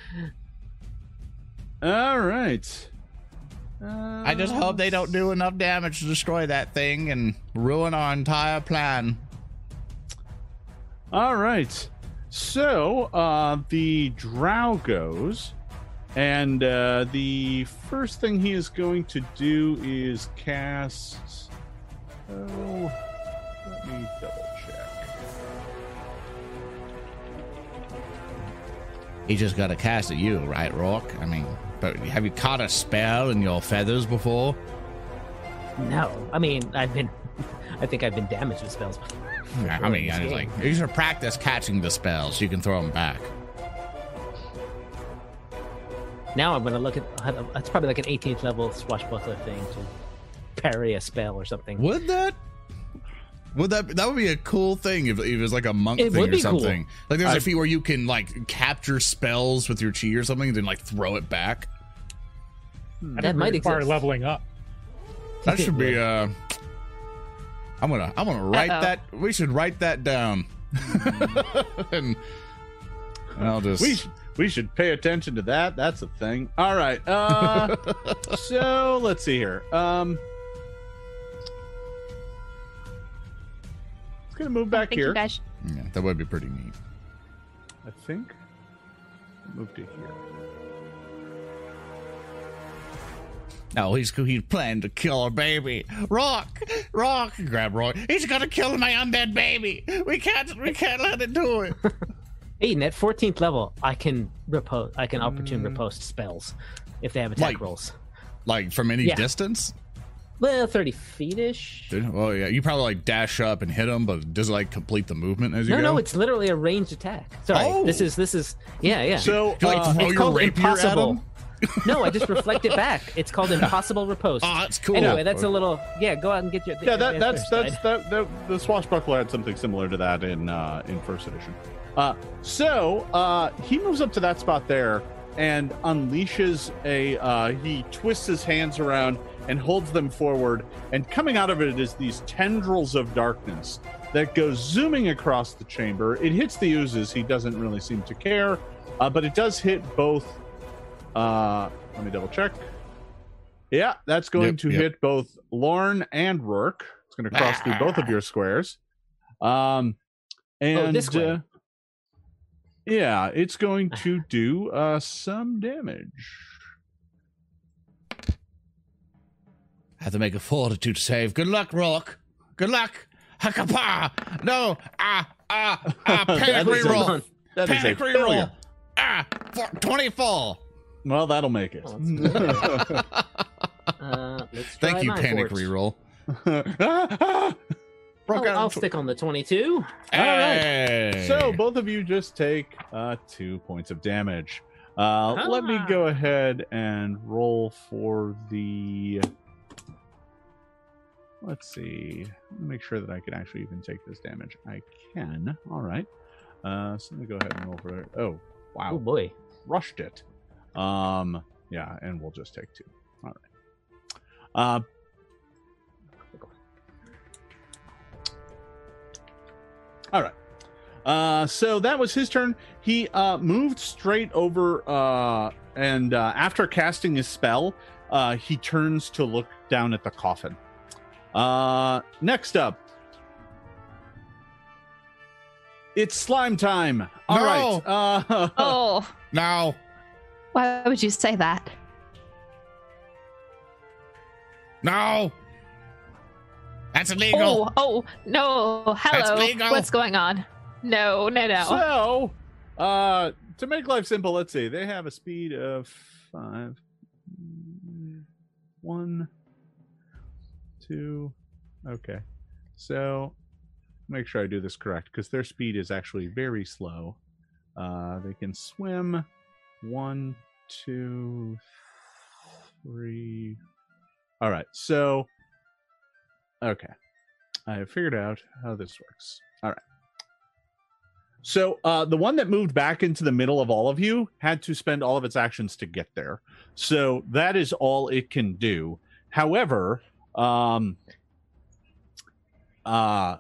all 1.83 2.21
right. 2.21 2.91
Uh, 3.83 4.23
I 4.25 4.35
just 4.37 4.55
hope 4.55 4.77
they 4.77 4.91
don't 4.91 5.11
do 5.11 5.33
enough 5.33 5.57
damage 5.57 6.01
to 6.01 6.07
destroy 6.07 6.47
that 6.47 6.73
thing 6.73 7.11
and 7.11 7.35
ruin 7.55 7.95
our 7.95 8.13
entire 8.13 8.61
plan. 8.61 9.19
All 11.13 11.35
right. 11.37 11.89
So 12.31 13.11
uh, 13.13 13.59
the 13.69 14.11
drow 14.11 14.81
goes, 14.85 15.53
and 16.15 16.63
uh, 16.63 17.07
the 17.11 17.65
first 17.65 18.21
thing 18.21 18.41
he 18.41 18.53
is 18.53 18.69
going 18.69 19.05
to 19.05 19.21
do 19.35 19.79
is 19.83 20.29
cast. 20.37 21.51
Oh, 22.31 22.93
let 23.69 23.87
me 23.87 24.09
double 24.21 24.47
check. 24.65 24.89
He 29.29 29.37
just 29.37 29.57
got 29.57 29.71
a 29.71 29.77
cast 29.77 30.11
at 30.11 30.17
you, 30.17 30.39
right, 30.39 30.73
Rock? 30.73 31.15
I 31.21 31.27
mean, 31.27 31.47
but 31.83 31.97
have 31.97 32.25
you 32.25 32.31
caught 32.31 32.61
a 32.61 32.69
spell 32.69 33.31
in 33.31 33.43
your 33.43 33.61
feathers 33.61 34.07
before? 34.07 34.57
No, 35.91 36.11
I 36.33 36.39
mean 36.39 36.63
I've 36.75 36.95
been. 36.95 37.11
I 37.81 37.87
think 37.87 38.05
I've 38.05 38.15
been 38.15 38.29
damaged 38.29 38.63
with 38.63 38.71
spells 38.71 38.97
before. 38.99 39.19
I 39.69 39.89
mean, 39.91 40.09
I 40.11 40.19
this 40.21 40.31
was 40.31 40.33
game. 40.33 40.51
like, 40.51 40.65
you 40.65 40.75
should 40.75 40.95
practice 40.95 41.37
catching 41.37 41.81
the 41.81 41.91
spells. 41.91 42.41
You 42.41 42.49
can 42.49 42.63
throw 42.63 42.81
them 42.81 42.93
back. 42.93 43.21
Now 46.37 46.55
I'm 46.55 46.63
gonna 46.63 46.79
look 46.79 46.97
at. 46.97 47.05
That's 47.53 47.69
probably 47.69 47.89
like 47.89 47.99
an 47.99 48.05
18th 48.05 48.45
level 48.45 48.73
swashbuckler 48.73 49.37
thing 49.37 49.59
to 49.59 50.63
parry 50.63 50.95
a 50.95 51.01
spell 51.01 51.35
or 51.35 51.45
something. 51.45 51.79
Would 51.83 52.07
that? 52.07 52.35
Would 53.55 53.71
that 53.71 53.97
that 53.97 54.07
would 54.07 54.17
be 54.17 54.29
a 54.29 54.37
cool 54.37 54.77
thing 54.77 55.07
if, 55.07 55.19
if 55.19 55.27
it 55.27 55.37
was 55.37 55.53
like 55.53 55.67
a 55.67 55.73
monk 55.75 56.01
It 56.01 56.13
thing 56.13 56.21
would 56.21 56.29
or 56.31 56.33
be 56.33 56.43
cool. 56.43 56.61
something? 56.61 56.87
Like 57.11 57.19
there's 57.19 57.33
I- 57.33 57.37
a 57.37 57.41
feat 57.41 57.55
where 57.55 57.67
you 57.67 57.81
can 57.81 58.07
like 58.07 58.47
capture 58.49 58.99
spells 59.01 59.69
with 59.69 59.83
your 59.83 59.93
chi 59.93 60.09
or 60.09 60.25
something, 60.25 60.49
and 60.49 60.57
then 60.57 60.65
like 60.65 60.81
throw 60.81 61.17
it 61.17 61.29
back. 61.29 61.69
That 63.03 63.23
That 63.23 63.37
might 63.37 63.53
require 63.53 63.79
exist. 63.79 63.91
leveling 63.91 64.25
up. 64.25 64.43
That 65.45 65.59
should 65.59 65.77
be 65.77 65.99
uh 65.99 66.29
I'm 67.83 67.91
gonna 67.91 68.13
I'm 68.17 68.27
gonna 68.27 68.45
write 68.45 68.71
Uh-oh. 68.71 68.81
that 68.81 69.01
we 69.13 69.33
should 69.33 69.51
write 69.51 69.81
that 69.81 70.05
down. 70.05 70.47
and, 71.91 72.17
and 73.37 73.47
I'll 73.49 73.61
just 73.61 73.83
We 73.83 73.97
sh- 73.97 74.07
we 74.39 74.49
should 74.49 74.75
pay 74.75 74.91
attention 74.93 75.35
to 75.35 75.43
that. 75.43 75.77
That's 75.77 76.01
a 76.01 76.07
thing. 76.07 76.49
All 76.57 76.75
right. 76.75 77.07
Uh, 77.07 77.77
so 78.37 78.99
let's 79.03 79.23
see 79.25 79.37
here. 79.37 79.63
Um, 79.73 80.19
it's 84.33 84.39
gonna 84.39 84.49
move 84.51 84.71
back 84.71 84.89
Thank 84.89 84.99
here. 84.99 85.09
you 85.09 85.15
guys. 85.15 85.41
yeah, 85.77 85.83
that 85.93 86.01
would 86.03 86.17
be 86.17 86.25
pretty 86.25 86.49
neat. 86.49 86.73
I 87.87 87.91
think. 88.07 88.33
Move 89.55 89.75
to 89.75 89.83
here. 89.83 89.89
No, 93.75 93.95
he's 93.95 94.11
he's 94.15 94.43
planning 94.43 94.83
to 94.83 94.89
kill 94.89 95.21
our 95.23 95.31
baby. 95.31 95.85
Rock, 96.11 96.61
Rock, 96.93 97.35
grab 97.47 97.75
Roy. 97.75 97.93
He's 98.09 98.27
gonna 98.27 98.47
kill 98.47 98.77
my 98.79 98.91
undead 98.93 99.33
baby. 99.35 99.85
We 100.07 100.19
can't 100.19 100.55
we 100.61 100.73
can't 100.73 101.01
let 101.03 101.21
it 101.23 101.33
do 101.33 101.63
it. 101.63 101.75
Aiden, 102.63 102.85
at 102.85 102.93
14th 102.95 103.41
level, 103.41 103.73
I 103.83 103.95
can 103.95 104.31
repose. 104.49 104.93
I 104.97 105.07
can 105.07 105.21
opportune 105.21 105.63
Mm. 105.63 105.69
riposte 105.71 106.03
spells 106.03 106.55
if 107.03 107.13
they 107.13 107.21
have 107.21 107.33
attack 107.33 107.55
Like- 107.55 107.61
rolls. 107.61 107.93
Like 108.47 108.73
from 108.73 108.91
any 108.91 109.05
Yeah. 109.05 109.15
distance. 109.15 109.73
Well, 110.43 110.67
30 110.67 110.91
feet 110.91 111.39
ish. 111.39 111.87
Dude, 111.89 112.13
Well, 112.13 112.35
yeah, 112.35 112.49
you 112.49 112.63
probably 112.63 112.83
like 112.83 113.05
dash 113.05 113.39
up 113.39 113.63
and 113.63 113.71
hit 113.71 113.89
him, 113.89 114.07
but 114.07 114.35
does 114.35 114.49
it 114.49 114.53
like 114.53 114.73
complete 114.73 115.07
the 115.07 115.15
movement 115.15 115.55
as 115.55 115.69
you 115.69 115.71
No, 115.71 115.77
go? 115.77 115.83
no, 115.83 115.93
no, 115.93 115.99
it's 115.99 116.17
literally 116.17 116.49
a 116.49 116.57
ranged 116.57 116.91
attack. 116.91 117.31
Sorry, 117.45 117.65
Oh. 117.65 117.85
this 117.85 118.01
is 118.01 118.17
this 118.17 118.35
is 118.35 118.57
yeah, 118.81 119.03
yeah. 119.05 119.19
So 119.19 119.57
you, 119.61 119.69
like, 119.69 119.79
uh, 119.79 119.93
throw 119.93 120.05
it's 120.05 120.13
your 120.15 120.19
called 120.19 120.43
impossible. 120.43 121.25
no, 121.87 122.03
I 122.03 122.11
just 122.11 122.29
reflect 122.29 122.65
it 122.65 122.75
back. 122.75 123.03
It's 123.15 123.31
called 123.31 123.53
impossible 123.61 124.05
riposte. 124.09 124.45
Oh, 124.45 124.53
that's 124.59 124.81
cool. 124.81 124.97
Anyway, 124.97 125.23
that's 125.23 125.45
a 125.45 125.49
little 125.49 125.79
yeah. 126.01 126.17
Go 126.17 126.33
out 126.33 126.43
and 126.43 126.51
get 126.51 126.67
your 126.67 126.75
yeah, 126.83 126.97
that, 126.97 127.21
that's 127.21 127.49
that's 127.49 127.79
that, 127.83 128.11
that 128.11 128.27
the 128.49 128.59
swashbuckler 128.59 129.19
had 129.19 129.31
something 129.31 129.55
similar 129.55 129.89
to 129.89 129.97
that 129.97 130.25
in 130.25 130.49
uh, 130.49 130.83
in 130.89 131.01
first 131.03 131.29
edition. 131.29 131.55
Uh, 131.97 132.15
so 132.41 133.07
uh, 133.15 133.51
he 133.63 133.79
moves 133.79 134.01
up 134.01 134.13
to 134.15 134.19
that 134.19 134.41
spot 134.41 134.67
there 134.67 135.05
and 135.37 135.71
unleashes 135.85 136.73
a. 136.85 137.17
Uh, 137.19 137.53
he 137.63 137.85
twists 137.93 138.27
his 138.27 138.43
hands 138.43 138.81
around 138.81 139.19
and 139.49 139.59
holds 139.59 139.91
them 139.93 140.09
forward, 140.09 140.65
and 140.93 141.09
coming 141.11 141.37
out 141.37 141.51
of 141.51 141.61
it 141.61 141.79
is 141.81 141.95
these 141.95 142.21
tendrils 142.27 142.95
of 142.95 143.13
darkness 143.15 143.81
that 144.13 144.35
go 144.35 144.53
zooming 144.55 145.09
across 145.09 145.55
the 145.55 145.65
chamber. 145.65 146.17
It 146.23 146.33
hits 146.33 146.57
the 146.57 146.73
oozes. 146.75 147.13
He 147.13 147.23
doesn't 147.23 147.59
really 147.59 147.81
seem 147.81 148.03
to 148.03 148.15
care, 148.15 148.59
uh, 149.01 149.09
but 149.11 149.25
it 149.25 149.35
does 149.35 149.59
hit 149.59 149.83
both. 149.97 150.27
Uh, 151.17 151.71
let 151.95 152.05
me 152.05 152.11
double 152.11 152.29
check. 152.29 152.53
Yeah, 153.71 153.95
that's 154.07 154.29
going 154.29 154.49
Yep, 154.49 154.57
to 154.59 154.71
yep. 154.71 154.81
hit 154.81 155.01
both 155.01 155.37
Lorne 155.51 156.05
and 156.13 156.43
Rourke. 156.43 156.85
It's 157.07 157.15
going 157.17 157.29
to 157.31 157.37
cross 157.37 157.59
through 157.61 157.79
both 157.79 157.99
of 157.99 158.09
your 158.09 158.21
squares. 158.21 158.79
Um, 159.41 159.97
and 160.61 160.79
Oh, 160.79 160.93
this 160.93 161.15
uh, 161.15 161.39
yeah, 162.87 163.29
it's 163.35 163.57
going 163.57 163.91
to 163.91 164.21
do 164.29 164.71
uh, 164.71 165.01
some 165.01 165.61
damage. 165.61 166.11
Have 170.03 170.13
to 170.13 170.19
make 170.19 170.35
a 170.35 170.41
fortitude 170.41 170.99
save. 170.99 171.35
Good 171.35 171.47
luck, 171.49 171.73
Rock. 171.73 172.19
Good 172.57 172.71
luck. 172.71 173.07
Hakapa. 173.41 174.45
No. 174.45 174.77
Ah, 174.99 175.29
ah, 175.51 175.81
ah. 176.07 176.25
Panic 176.27 176.47
That 176.47 176.69
is 176.69 176.85
reroll. 176.87 177.23
That 177.55 177.71
is 177.71 177.71
a 177.71 177.75
Panic 177.83 177.99
failure. 177.99 178.19
reroll. 178.19 178.53
Ah, 178.97 179.27
four, 179.53 179.67
24. 179.81 180.59
Well, 181.05 181.27
that'll 181.27 181.51
make 181.51 181.75
it. 181.75 181.85
Oh, 181.87 183.03
Uh, 184.01 184.47
let's 184.53 184.77
try 184.77 184.93
Thank 184.93 185.05
you, 185.05 185.13
panic 185.13 185.49
fort. 185.49 185.61
reroll. 185.61 185.95
Ah, 186.47 186.63
ah. 187.21 187.55
Broke 188.27 188.43
I'll, 188.47 188.49
out 188.51 188.57
I'll 188.57 188.71
tw- 188.71 188.75
stick 188.75 188.95
on 188.95 189.07
the 189.07 189.15
22. 189.15 189.85
All 190.13 190.21
right. 190.21 191.25
So 191.27 191.53
both 191.53 191.77
of 191.77 191.89
you 191.89 192.05
just 192.05 192.37
take 192.37 192.77
uh, 192.93 193.17
two 193.29 193.59
points 193.61 193.91
of 193.91 194.01
damage. 194.01 194.63
Uh, 194.97 195.33
Let 195.49 195.65
me 195.65 195.77
Ah. 195.81 195.87
go 195.89 196.07
ahead 196.07 196.65
and 196.71 197.19
roll 197.25 197.71
for 197.71 198.37
the. 198.51 199.21
Let's 201.45 201.75
see. 201.75 202.25
Let 202.53 202.61
me 202.61 202.69
make 202.69 202.83
sure 202.83 203.01
that 203.01 203.11
I 203.11 203.19
can 203.19 203.35
actually 203.35 203.63
even 203.63 203.81
take 203.81 204.05
this 204.07 204.21
damage. 204.21 204.57
I 204.67 204.81
can. 205.13 205.57
All 205.71 205.81
right. 205.81 206.07
Uh, 206.65 206.97
so 206.97 207.09
let 207.13 207.21
me 207.21 207.27
go 207.27 207.37
ahead 207.37 207.53
and 207.57 207.67
roll 207.67 207.79
for 207.83 207.99
it. 207.99 208.07
Oh, 208.17 208.39
wow. 208.75 208.91
Oh 208.93 208.99
boy. 208.99 209.33
Rushed 209.67 209.99
it. 209.99 210.23
Um, 210.77 211.43
yeah, 211.71 211.99
and 212.03 212.21
we'll 212.21 212.31
just 212.31 212.55
take 212.55 212.73
two. 212.73 212.85
All 213.25 213.31
right. 213.31 213.37
Uh, 214.55 214.81
all 220.13 220.23
right. 220.23 220.35
Uh, 221.05 221.47
so 221.47 221.81
that 221.81 221.99
was 221.99 222.15
his 222.15 222.29
turn. 222.29 222.55
He 222.81 223.09
uh, 223.09 223.39
moved 223.39 223.79
straight 223.79 224.31
over, 224.33 224.89
uh, 224.89 225.51
and 225.75 226.15
uh, 226.15 226.33
after 226.37 226.67
casting 226.67 227.17
his 227.17 227.27
spell, 227.27 227.75
uh, 228.11 228.37
he 228.37 228.57
turns 228.57 229.11
to 229.11 229.25
look 229.25 229.49
down 229.69 229.95
at 229.95 230.05
the 230.05 230.11
coffin. 230.11 230.57
Uh, 231.35 232.01
next 232.21 232.57
up, 232.57 232.79
it's 235.97 236.15
slime 236.15 236.57
time. 236.57 237.09
All 237.29 237.39
No. 237.39 237.45
right. 237.45 237.83
Uh, 237.87 238.49
Oh, 238.59 239.09
now, 239.33 239.75
why 240.53 240.83
would 240.87 241.03
you 241.03 241.11
say 241.11 241.37
that? 241.37 241.69
no. 244.83 245.31
That's 246.95 247.11
illegal. 247.11 247.73
Oh, 247.77 248.05
oh, 248.05 248.05
no. 248.27 248.95
Hello. 248.99 249.37
legal. 249.37 249.71
What's 249.71 249.89
going 249.89 250.15
on? 250.15 250.45
No, 250.83 251.31
no, 251.31 251.47
no. 251.47 251.65
So, 251.65 252.31
uh, 252.77 253.31
to 253.59 253.67
make 253.67 253.87
life 253.89 254.05
simple, 254.07 254.33
let's 254.33 254.53
see. 254.53 254.69
They 254.69 254.85
have 254.85 255.07
a 255.07 255.11
speed 255.11 255.55
of 255.55 255.89
five, 256.31 256.79
one, 258.83 259.29
two. 260.93 261.33
Okay. 261.89 262.19
So, 262.77 263.33
make 264.09 264.27
sure 264.27 264.43
I 264.43 264.47
do 264.47 264.61
this 264.61 264.77
correct 264.77 265.11
because 265.11 265.29
their 265.29 265.45
speed 265.45 265.77
is 265.77 265.91
actually 265.91 266.27
very 266.27 266.65
slow. 266.65 267.17
Uh, 267.77 268.19
they 268.25 268.35
can 268.35 268.53
swim 268.55 269.25
one, 269.83 270.35
two, 270.69 271.57
three. 272.83 273.57
All 274.41 274.51
right. 274.51 274.67
So, 274.73 275.27
okay. 276.63 276.93
I 277.67 277.75
have 277.75 277.91
figured 277.91 278.15
out 278.15 278.43
how 278.63 278.75
this 278.75 278.99
works. 279.01 279.41
All 279.63 279.71
right. 279.71 279.79
So 281.45 281.79
uh, 281.85 282.05
the 282.05 282.17
one 282.17 282.37
that 282.37 282.49
moved 282.49 282.73
back 282.75 283.03
into 283.03 283.25
the 283.25 283.33
middle 283.33 283.61
of 283.61 283.71
all 283.71 283.89
of 283.89 283.99
you 283.99 284.29
had 284.39 284.63
to 284.63 284.75
spend 284.75 285.03
all 285.03 285.17
of 285.17 285.25
its 285.25 285.37
actions 285.37 285.75
to 285.77 285.87
get 285.87 286.09
there. 286.15 286.41
So 286.75 287.25
that 287.31 287.57
is 287.57 287.73
all 287.73 288.09
it 288.09 288.31
can 288.31 288.55
do. 288.55 288.99
However, 289.31 290.03
um, 290.35 290.97
uh, 292.85 293.37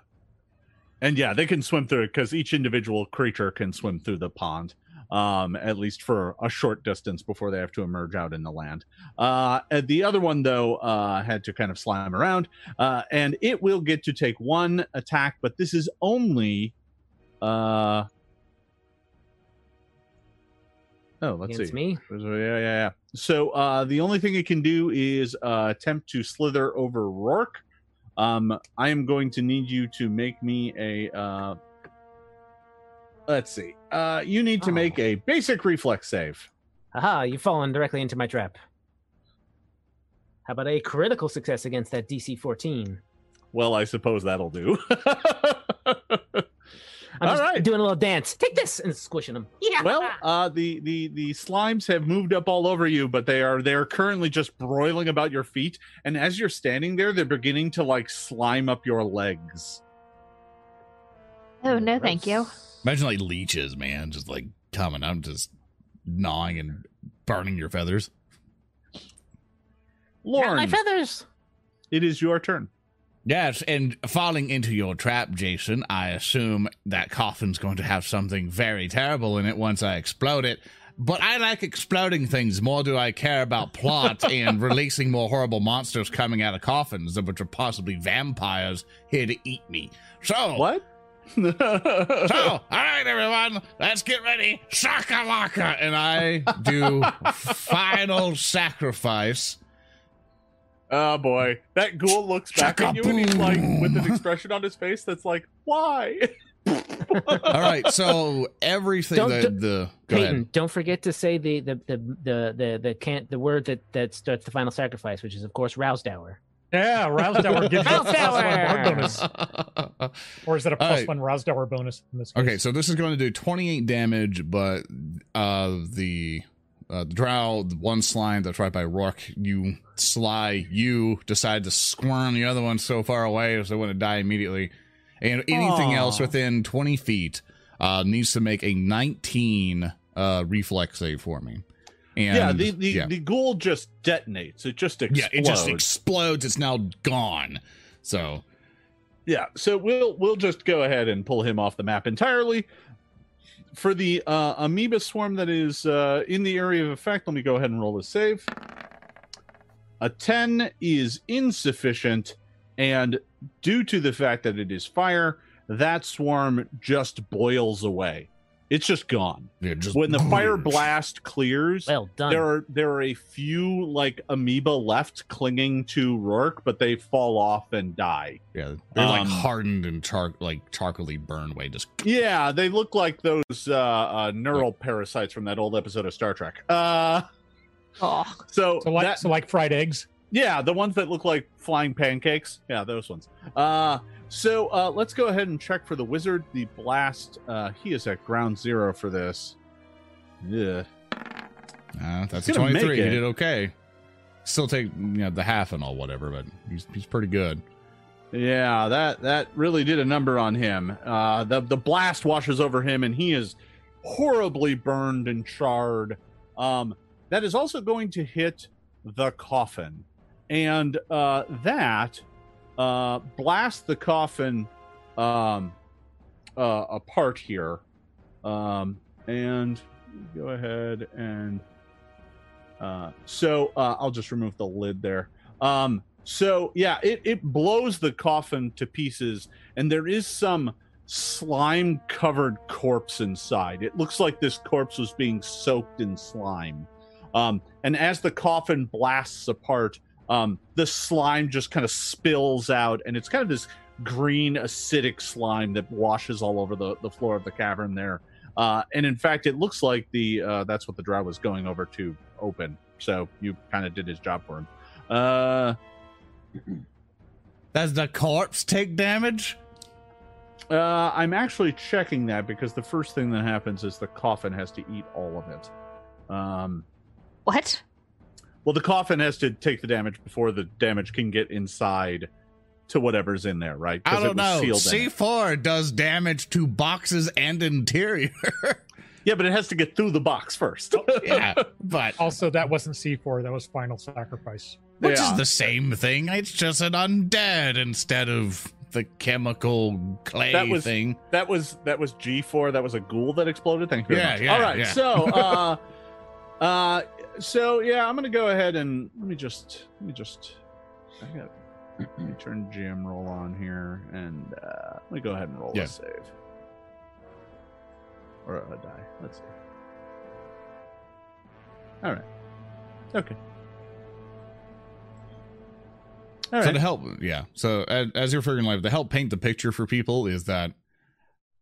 and 1.00 1.18
yeah, 1.18 1.34
they 1.34 1.46
can 1.46 1.62
swim 1.62 1.86
through 1.86 2.02
it 2.02 2.06
because 2.08 2.32
each 2.34 2.54
individual 2.54 3.06
creature 3.06 3.50
can 3.50 3.72
swim 3.72 3.98
through 3.98 4.18
the 4.18 4.30
pond, 4.30 4.74
um, 5.10 5.56
at 5.56 5.76
least 5.76 6.02
for 6.02 6.36
a 6.40 6.48
short 6.48 6.84
distance 6.84 7.22
before 7.22 7.50
they 7.50 7.58
have 7.58 7.72
to 7.72 7.82
emerge 7.82 8.14
out 8.14 8.32
in 8.32 8.42
the 8.42 8.52
land. 8.52 8.84
Uh, 9.18 9.60
the 9.84 10.04
other 10.04 10.20
one, 10.20 10.42
though, 10.42 10.76
uh, 10.76 11.22
had 11.22 11.42
to 11.44 11.52
kind 11.52 11.70
of 11.70 11.78
slime 11.78 12.14
around, 12.14 12.48
uh, 12.78 13.02
and 13.10 13.36
it 13.42 13.60
will 13.60 13.80
get 13.80 14.04
to 14.04 14.12
take 14.12 14.38
one 14.38 14.84
attack, 14.94 15.38
but 15.42 15.56
this 15.56 15.74
is 15.74 15.88
only 16.00 16.72
uh 17.42 18.04
oh 21.22 21.34
let's 21.34 21.56
Against 21.56 21.72
see 21.72 21.74
me. 21.74 21.98
yeah 22.12 22.18
yeah 22.18 22.58
yeah 22.58 22.90
so 23.14 23.50
uh 23.50 23.84
the 23.84 24.00
only 24.00 24.18
thing 24.18 24.34
it 24.34 24.46
can 24.46 24.62
do 24.62 24.90
is 24.90 25.36
uh 25.42 25.66
attempt 25.76 26.08
to 26.08 26.22
slither 26.22 26.74
over 26.76 27.10
rourke 27.10 27.58
um 28.16 28.58
i 28.78 28.88
am 28.88 29.04
going 29.04 29.30
to 29.30 29.42
need 29.42 29.68
you 29.68 29.86
to 29.86 30.08
make 30.08 30.42
me 30.42 30.72
a 30.78 31.10
uh 31.16 31.54
let's 33.28 33.50
see 33.50 33.74
uh 33.90 34.22
you 34.24 34.42
need 34.42 34.62
to 34.62 34.70
Oh. 34.70 34.74
make 34.74 34.98
a 34.98 35.14
basic 35.16 35.64
reflex 35.64 36.08
save 36.08 36.48
Aha, 36.94 37.22
you've 37.22 37.40
fallen 37.40 37.72
directly 37.72 38.02
into 38.02 38.16
my 38.16 38.26
trap. 38.26 38.58
How 40.42 40.52
about 40.52 40.68
a 40.68 40.78
critical 40.80 41.26
success 41.26 41.64
against 41.64 41.90
that 41.92 42.06
DC 42.08 42.38
14? 42.38 43.00
well 43.54 43.74
i 43.74 43.84
suppose 43.84 44.22
that'll 44.22 44.48
do 44.50 44.78
I'm 47.22 47.28
All 47.28 47.34
just 47.36 47.42
right. 47.42 47.62
doing 47.62 47.78
a 47.78 47.82
little 47.82 47.94
dance. 47.96 48.34
Take 48.34 48.56
this 48.56 48.80
and 48.80 48.94
squishing 48.96 49.34
them. 49.34 49.46
Yeah. 49.60 49.82
Well, 49.82 50.10
uh, 50.22 50.48
the 50.48 50.80
the 50.80 51.06
the 51.08 51.30
slimes 51.30 51.86
have 51.86 52.04
moved 52.08 52.32
up 52.32 52.48
all 52.48 52.66
over 52.66 52.84
you, 52.86 53.06
but 53.06 53.26
they 53.26 53.42
are 53.42 53.62
they're 53.62 53.86
currently 53.86 54.28
just 54.28 54.58
broiling 54.58 55.06
about 55.06 55.30
your 55.30 55.44
feet. 55.44 55.78
And 56.04 56.16
as 56.16 56.36
you're 56.36 56.48
standing 56.48 56.96
there, 56.96 57.12
they're 57.12 57.24
beginning 57.24 57.70
to 57.72 57.84
like 57.84 58.10
slime 58.10 58.68
up 58.68 58.84
your 58.86 59.04
legs. 59.04 59.82
Oh, 61.62 61.78
no, 61.78 62.00
thank 62.00 62.26
you. 62.26 62.44
Imagine 62.84 63.06
like 63.06 63.20
leeches, 63.20 63.76
man, 63.76 64.10
just 64.10 64.28
like 64.28 64.46
coming 64.72 65.04
out, 65.04 65.20
just 65.20 65.52
gnawing 66.04 66.58
and 66.58 66.84
burning 67.24 67.56
your 67.56 67.70
feathers. 67.70 68.10
Not 68.92 69.02
Lauren, 70.24 70.56
my 70.56 70.66
feathers. 70.66 71.24
it 71.92 72.02
is 72.02 72.20
your 72.20 72.40
turn. 72.40 72.68
Yes, 73.24 73.62
and 73.68 73.96
falling 74.06 74.50
into 74.50 74.74
your 74.74 74.94
trap, 74.94 75.30
Jason, 75.30 75.84
I 75.88 76.10
assume 76.10 76.68
that 76.86 77.10
coffin's 77.10 77.58
going 77.58 77.76
to 77.76 77.82
have 77.82 78.04
something 78.04 78.48
very 78.50 78.88
terrible 78.88 79.38
in 79.38 79.46
it 79.46 79.56
once 79.56 79.82
I 79.82 79.96
explode 79.96 80.44
it. 80.44 80.60
But 80.98 81.22
I 81.22 81.38
like 81.38 81.62
exploding 81.62 82.26
things 82.26 82.60
more 82.60 82.82
do 82.82 82.96
I 82.96 83.12
care 83.12 83.42
about 83.42 83.72
plot 83.72 84.24
and 84.30 84.60
releasing 84.60 85.10
more 85.10 85.28
horrible 85.28 85.60
monsters 85.60 86.10
coming 86.10 86.42
out 86.42 86.54
of 86.54 86.60
coffins, 86.60 87.20
which 87.20 87.40
are 87.40 87.46
possibly 87.46 87.94
vampires 87.94 88.84
here 89.08 89.26
to 89.26 89.36
eat 89.44 89.62
me. 89.70 89.90
So, 90.22 90.56
What? 90.56 90.84
so, 91.34 91.42
all 91.56 92.60
right, 92.70 93.06
everyone, 93.06 93.62
let's 93.78 94.02
get 94.02 94.22
ready. 94.22 94.60
Shakalaka! 94.70 95.76
And 95.80 95.94
I 95.94 96.38
do 96.62 97.02
final 97.32 98.34
sacrifice. 98.34 99.56
Oh 100.92 101.18
boy, 101.18 101.58
that 101.74 101.98
ghoul 101.98 102.28
looks 102.28 102.52
back 102.52 102.80
at 102.80 102.94
you 102.94 103.02
and 103.02 103.18
he's 103.18 103.34
like 103.34 103.58
with 103.80 103.96
an 103.96 104.06
expression 104.06 104.52
on 104.52 104.62
his 104.62 104.76
face 104.76 105.02
that's 105.04 105.24
like, 105.24 105.48
"Why?" 105.64 106.18
All 106.68 107.60
right, 107.60 107.84
so 107.88 108.46
everything 108.62 109.16
Don't- 109.16 109.30
the, 109.30 109.42
don't- 109.42 109.60
the 109.60 109.90
Peyton, 110.06 110.48
don't 110.52 110.70
forget 110.70 111.02
to 111.02 111.12
say 111.12 111.38
the 111.38 111.60
the 111.60 111.74
the 111.86 111.96
the 111.96 112.54
the, 112.56 112.80
the 112.82 112.94
can't 112.94 113.28
the 113.30 113.38
word 113.38 113.64
that 113.64 113.82
that 113.92 114.14
starts 114.14 114.44
the 114.44 114.50
final 114.52 114.70
sacrifice, 114.70 115.22
which 115.22 115.34
is 115.34 115.42
of 115.42 115.52
course 115.52 115.76
roused 115.76 116.06
hour. 116.06 116.38
Yeah, 116.72 117.08
Rousdower 117.10 117.68
gives 117.68 117.86
you 117.86 117.96
a 117.96 118.00
plus 118.02 118.16
one 118.32 118.44
Rousdower! 118.54 118.84
bonus. 118.84 120.10
Or 120.46 120.56
is 120.56 120.64
it 120.64 120.72
a 120.72 120.76
plus 120.78 120.90
Alright. 120.90 121.06
one 121.08 121.18
Rousdower 121.18 121.68
bonus 121.68 122.02
in 122.14 122.18
this 122.18 122.32
case? 122.32 122.42
Okay, 122.42 122.56
so 122.56 122.72
this 122.72 122.88
is 122.88 122.94
going 122.94 123.10
to 123.10 123.16
do 123.18 123.30
28 123.30 123.84
damage, 123.84 124.50
but 124.50 124.84
uh 125.34 125.76
the 125.90 126.42
uh, 126.92 127.04
the 127.04 127.14
drow, 127.14 127.62
the 127.62 127.74
one 127.76 128.02
slime 128.02 128.42
that's 128.42 128.58
right 128.58 128.72
by 128.72 128.84
Rourke, 128.84 129.22
you 129.34 129.78
sly, 129.96 130.66
you 130.70 131.20
decide 131.26 131.64
to 131.64 131.70
squirm 131.70 132.34
the 132.34 132.44
other 132.44 132.60
one 132.60 132.78
so 132.78 133.02
far 133.02 133.24
away 133.24 133.58
as 133.58 133.70
they 133.70 133.76
want 133.76 133.90
to 133.90 133.94
die 133.94 134.16
immediately. 134.16 134.70
And 135.22 135.42
anything 135.48 135.94
Aw. 135.94 135.96
else 135.96 136.20
within 136.20 136.62
20 136.62 136.96
feet 136.98 137.40
uh, 137.80 138.02
needs 138.04 138.32
to 138.34 138.40
make 138.40 138.62
a 138.62 138.74
19 138.74 139.92
uh, 140.14 140.44
reflex 140.46 140.98
save 140.98 141.22
for 141.22 141.40
me. 141.40 141.62
And 142.14 142.36
yeah, 142.36 142.52
the 142.52 142.70
the, 142.72 142.90
yeah. 142.90 143.06
the 143.06 143.18
ghoul 143.18 143.54
just 143.54 143.88
detonates. 144.02 144.66
It 144.66 144.76
just 144.76 145.00
explodes. 145.00 145.32
yeah, 145.32 145.40
it 145.40 145.46
just 145.46 145.66
explodes. 145.66 146.44
It's 146.44 146.58
now 146.58 146.76
gone. 147.02 147.58
So 148.02 148.44
Yeah, 149.24 149.46
so 149.56 149.78
we'll 149.78 150.14
we'll 150.18 150.36
just 150.36 150.66
go 150.66 150.82
ahead 150.82 151.08
and 151.08 151.24
pull 151.24 151.42
him 151.42 151.58
off 151.58 151.78
the 151.78 151.84
map 151.84 152.06
entirely. 152.06 152.66
For 153.74 153.94
the 153.94 154.22
uh, 154.26 154.54
amoeba 154.58 155.00
swarm 155.00 155.34
that 155.36 155.48
is 155.48 155.86
uh, 155.86 156.24
in 156.28 156.42
the 156.42 156.58
area 156.58 156.84
of 156.84 156.90
effect, 156.90 157.26
let 157.26 157.34
me 157.34 157.42
go 157.42 157.56
ahead 157.56 157.70
and 157.70 157.80
roll 157.80 157.98
a 157.98 158.02
save. 158.02 158.44
A 160.00 160.10
10 160.10 160.72
is 160.80 161.20
insufficient, 161.28 162.36
and 162.76 163.18
due 163.62 163.84
to 163.84 164.00
the 164.00 164.12
fact 164.12 164.42
that 164.42 164.58
it 164.58 164.70
is 164.72 164.84
fire, 164.84 165.38
that 165.68 166.04
swarm 166.04 166.68
just 166.80 167.30
boils 167.30 167.84
away. 167.84 168.28
It's 168.74 168.86
just 168.86 169.06
gone. 169.06 169.50
Yeah, 169.60 169.74
just 169.74 169.94
When 169.94 170.10
the 170.10 170.18
fire 170.18 170.56
blast 170.70 171.22
clears, 171.22 171.86
Well 171.86 172.08
done. 172.16 172.32
there 172.32 172.44
are 172.44 172.64
there 172.70 172.90
are 172.90 173.02
a 173.02 173.12
few 173.14 173.84
like 173.84 174.20
amoeba 174.30 174.70
left 174.70 175.28
clinging 175.28 175.84
to 175.86 176.16
Rourke, 176.18 176.64
but 176.64 176.78
they 176.78 176.96
fall 176.96 177.36
off 177.38 177.72
and 177.74 177.94
die. 177.94 178.40
Yeah, 178.54 178.76
they're 178.94 179.06
like 179.06 179.20
Um, 179.22 179.26
hardened 179.28 179.84
and 179.84 180.02
char 180.02 180.32
like 180.40 180.70
charcoaly 180.72 181.18
burned 181.18 181.54
way. 181.54 181.68
Just 181.68 181.88
Yeah, 182.04 182.50
they 182.52 182.68
look 182.70 182.94
like 182.94 183.20
those 183.22 183.68
uh, 183.68 183.74
uh, 183.76 184.32
neural 184.34 184.72
parasites 184.72 185.32
from 185.34 185.44
that 185.44 185.58
old 185.58 185.76
episode 185.76 186.06
of 186.06 186.14
Star 186.14 186.32
Trek. 186.34 186.62
Uh, 186.68 187.22
Oh, 188.00 188.24
so, 188.46 188.80
So 188.82 188.90
like 188.90 189.04
that- 189.04 189.18
so 189.18 189.28
like 189.28 189.48
fried 189.50 189.70
eggs. 189.72 190.06
yeah, 190.30 190.62
the 190.62 190.72
ones 190.72 190.94
that 190.94 191.08
look 191.10 191.26
like 191.26 191.46
flying 191.58 191.92
pancakes. 191.92 192.60
Yeah, 192.70 192.84
those 192.84 193.10
ones. 193.10 193.28
Uh, 193.54 193.98
so 194.32 194.68
uh, 194.72 194.90
let's 194.90 195.12
go 195.12 195.26
ahead 195.26 195.48
and 195.48 195.60
check 195.60 195.86
for 195.86 195.94
the 195.94 196.04
wizard. 196.04 196.42
The 196.54 196.64
blast. 196.64 197.38
Uh, 197.46 197.70
he 197.84 197.92
is 197.92 198.06
at 198.06 198.24
ground 198.24 198.58
zero 198.58 198.94
for 198.94 199.10
this. 199.10 199.56
Yeah. 200.48 200.84
uh, 202.02 202.26
that's 202.26 202.48
a 202.48 202.54
twenty 202.54 202.80
three. 202.80 202.96
He 202.96 203.10
did 203.10 203.22
okay. 203.24 203.74
Still 204.44 204.66
take 204.66 204.86
you 204.96 205.06
know 205.06 205.30
the 205.30 205.42
half 205.42 205.72
and 205.72 205.84
all 205.84 205.96
whatever, 205.96 206.30
but 206.30 206.46
he's 206.70 206.86
he's 206.94 207.04
pretty 207.04 207.26
good. 207.26 207.60
Yeah, 208.32 208.88
that 208.88 209.20
that 209.20 209.48
really 209.54 209.84
did 209.84 209.98
a 209.98 210.04
number 210.04 210.38
on 210.38 210.54
him. 210.54 210.96
Uh, 211.04 211.44
the 211.44 211.60
the 211.60 211.76
blast 211.76 212.24
washes 212.24 212.58
over 212.58 212.80
him, 212.80 213.04
and 213.04 213.14
he 213.14 213.34
is 213.34 213.54
horribly 214.02 214.74
burned 214.74 215.28
and 215.28 215.44
charred. 215.44 216.16
Um, 216.56 216.94
that 217.28 217.44
is 217.44 217.54
also 217.54 217.82
going 217.82 218.08
to 218.12 218.24
hit 218.24 218.68
the 219.04 219.32
coffin, 219.32 220.04
and 220.48 220.98
uh, 221.10 221.44
that 221.62 222.18
uh, 222.82 223.20
blast 223.36 223.86
the 223.86 223.94
coffin 223.94 224.66
um, 225.16 225.72
uh, 226.56 226.84
apart 226.90 227.38
here. 227.38 227.80
Um, 228.42 228.98
and 229.28 229.80
go 230.34 230.48
ahead 230.48 231.06
and 231.16 231.60
uh, 232.80 233.12
so 233.24 233.70
uh, 233.76 233.94
I'll 234.00 234.10
just 234.10 234.32
remove 234.32 234.56
the 234.56 234.66
lid 234.66 235.00
there. 235.00 235.28
Um, 235.60 236.02
so 236.24 236.72
yeah, 236.74 236.98
it, 237.04 237.20
it 237.24 237.42
blows 237.42 238.00
the 238.00 238.10
coffin 238.10 238.72
to 238.74 238.86
pieces, 238.86 239.48
and 239.76 239.90
there 239.90 240.08
is 240.08 240.26
some 240.26 240.74
slime 241.06 242.00
covered 242.08 242.56
corpse 242.68 243.20
inside. 243.20 243.84
It 243.84 243.96
looks 243.96 244.18
like 244.18 244.40
this 244.40 244.58
corpse 244.58 244.98
was 244.98 245.12
being 245.12 245.40
soaked 245.40 246.00
in 246.00 246.16
slime. 246.16 246.88
Um, 247.32 247.62
and 247.84 247.96
as 247.96 248.20
the 248.20 248.30
coffin 248.32 248.86
blasts 248.86 249.46
apart, 249.46 250.00
um, 250.28 250.58
the 250.74 250.86
slime 250.86 251.48
just 251.50 251.70
kind 251.70 251.84
of 251.84 251.90
spills 251.90 252.70
out, 252.70 253.00
and 253.06 253.16
it's 253.16 253.28
kind 253.28 253.42
of 253.42 253.48
this 253.48 253.68
green 254.02 254.54
acidic 254.54 255.20
slime 255.20 255.72
that 255.74 255.90
washes 255.90 256.42
all 256.42 256.60
over 256.60 256.74
the, 256.76 256.96
the 257.02 257.10
floor 257.10 257.36
of 257.36 257.44
the 257.44 257.50
cavern 257.50 257.94
there. 257.94 258.20
Uh, 258.56 258.82
and 258.94 259.06
in 259.06 259.16
fact, 259.16 259.46
it 259.46 259.56
looks 259.58 259.82
like 259.82 260.06
the 260.12 260.42
uh, 260.42 260.64
that's 260.64 260.86
what 260.86 260.96
the 260.96 261.02
drow 261.02 261.22
was 261.22 261.38
going 261.38 261.66
over 261.66 261.86
to 261.86 262.16
open. 262.40 262.76
So 262.98 263.28
you 263.40 263.56
kind 263.70 263.86
of 263.86 263.94
did 263.94 264.06
his 264.06 264.18
job 264.18 264.42
for 264.46 264.58
him. 264.58 264.68
Uh, 265.08 265.74
Does 267.74 267.94
the 267.94 268.08
corpse 268.08 268.64
take 268.64 268.96
damage? 268.96 269.56
Uh, 270.70 271.10
I'm 271.14 271.32
actually 271.32 271.72
checking 271.72 272.26
that 272.26 272.46
because 272.46 272.72
the 272.72 272.82
first 272.82 273.14
thing 273.14 273.30
that 273.30 273.44
happens 273.44 273.84
is 273.84 273.98
the 273.98 274.06
coffin 274.06 274.52
has 274.52 274.70
to 274.72 274.84
eat 274.92 275.04
all 275.14 275.38
of 275.38 275.48
it. 275.50 275.70
Um, 276.32 276.84
what? 277.44 277.82
Well, 278.64 278.72
the 278.72 278.80
coffin 278.80 279.20
has 279.20 279.38
to 279.38 279.50
take 279.50 279.80
the 279.80 279.86
damage 279.86 280.22
before 280.24 280.52
the 280.52 280.64
damage 280.64 281.12
can 281.12 281.30
get 281.30 281.50
inside 281.50 282.28
to 282.88 283.00
whatever's 283.00 283.46
in 283.46 283.58
there, 283.58 283.76
right? 283.76 284.02
I 284.04 284.20
don't 284.22 284.36
was 284.36 284.62
know. 284.62 284.72
C 284.74 285.04
it. 285.06 285.12
four 285.12 285.56
does 285.56 285.90
damage 285.92 286.50
to 286.50 286.66
boxes 286.66 287.28
and 287.36 287.62
interior. 287.62 288.30
Yeah, 289.24 289.36
but 289.36 289.46
it 289.46 289.52
has 289.52 289.68
to 289.68 289.76
get 289.76 289.94
through 289.94 290.10
the 290.10 290.20
box 290.20 290.56
first. 290.56 290.96
yeah, 291.22 291.54
but 291.84 292.18
Also, 292.18 292.50
that 292.50 292.68
wasn't 292.68 292.96
C4. 292.96 293.44
That 293.44 293.52
was 293.52 293.66
Final 293.66 293.96
Sacrifice. 293.96 294.78
which 294.98 295.16
Yeah. 295.16 295.30
is 295.30 295.36
the 295.36 295.44
same 295.46 295.92
thing. 295.92 296.28
It's 296.28 296.50
just 296.50 296.80
an 296.80 296.94
undead 296.94 297.76
instead 297.78 298.28
of 298.28 298.72
the 298.90 299.04
chemical 299.20 300.18
clay 300.24 300.50
That 300.50 300.66
was- 300.66 300.82
thing. 300.82 301.14
That 301.30 301.46
was 301.48 301.76
that 301.84 302.00
was 302.00 302.14
G4. 302.14 302.72
That 302.72 302.82
was 302.82 302.94
a 302.94 303.00
ghoul 303.00 303.32
that 303.34 303.46
exploded. 303.46 303.88
Thank 303.90 304.08
you 304.08 304.16
very 304.16 304.26
Yeah, 304.26 304.32
much. 304.32 304.40
yeah, 304.42 304.54
All 304.54 304.60
right. 304.60 304.78
yeah. 304.78 304.92
So, 304.92 305.04
uh, 306.60 306.64
uh, 306.64 307.02
so 307.38 307.80
yeah, 307.80 308.06
I'm 308.08 308.14
gonna 308.14 308.28
go 308.28 308.48
ahead 308.48 308.76
and 308.76 309.10
let 309.18 309.28
me 309.28 309.34
just 309.34 309.84
let 310.00 310.06
me 310.08 310.12
just 310.12 310.56
I 311.22 311.26
got 311.36 311.50
let 311.98 312.18
me 312.18 312.34
turn 312.38 312.68
GM 312.72 313.04
roll 313.04 313.26
on 313.28 313.54
here 313.54 314.02
and 314.12 314.54
uh, 314.62 314.94
let 315.10 315.12
me 315.12 315.20
go 315.20 315.32
ahead 315.32 315.48
and 315.48 315.58
roll 315.58 315.72
Yeah. 315.74 315.82
a 315.84 315.88
save 315.88 316.22
or 318.46 318.56
a 318.56 318.76
die. 318.82 319.00
Let's 319.20 319.36
see. 319.38 319.42
All 322.04 322.12
right. 322.12 322.24
Okay. 323.14 323.36
All 326.52 326.60
so 326.60 326.66
right. 326.66 326.72
to 326.74 326.80
help, 326.80 327.02
yeah. 327.20 327.44
So 327.54 327.84
as, 327.84 328.08
as 328.14 328.32
you're 328.32 328.42
figuring 328.42 328.66
life, 328.66 328.82
to 328.82 328.90
help 328.90 329.08
paint 329.10 329.30
the 329.30 329.36
picture 329.36 329.72
for 329.72 329.86
people 329.86 330.26
is 330.26 330.44
that 330.44 330.72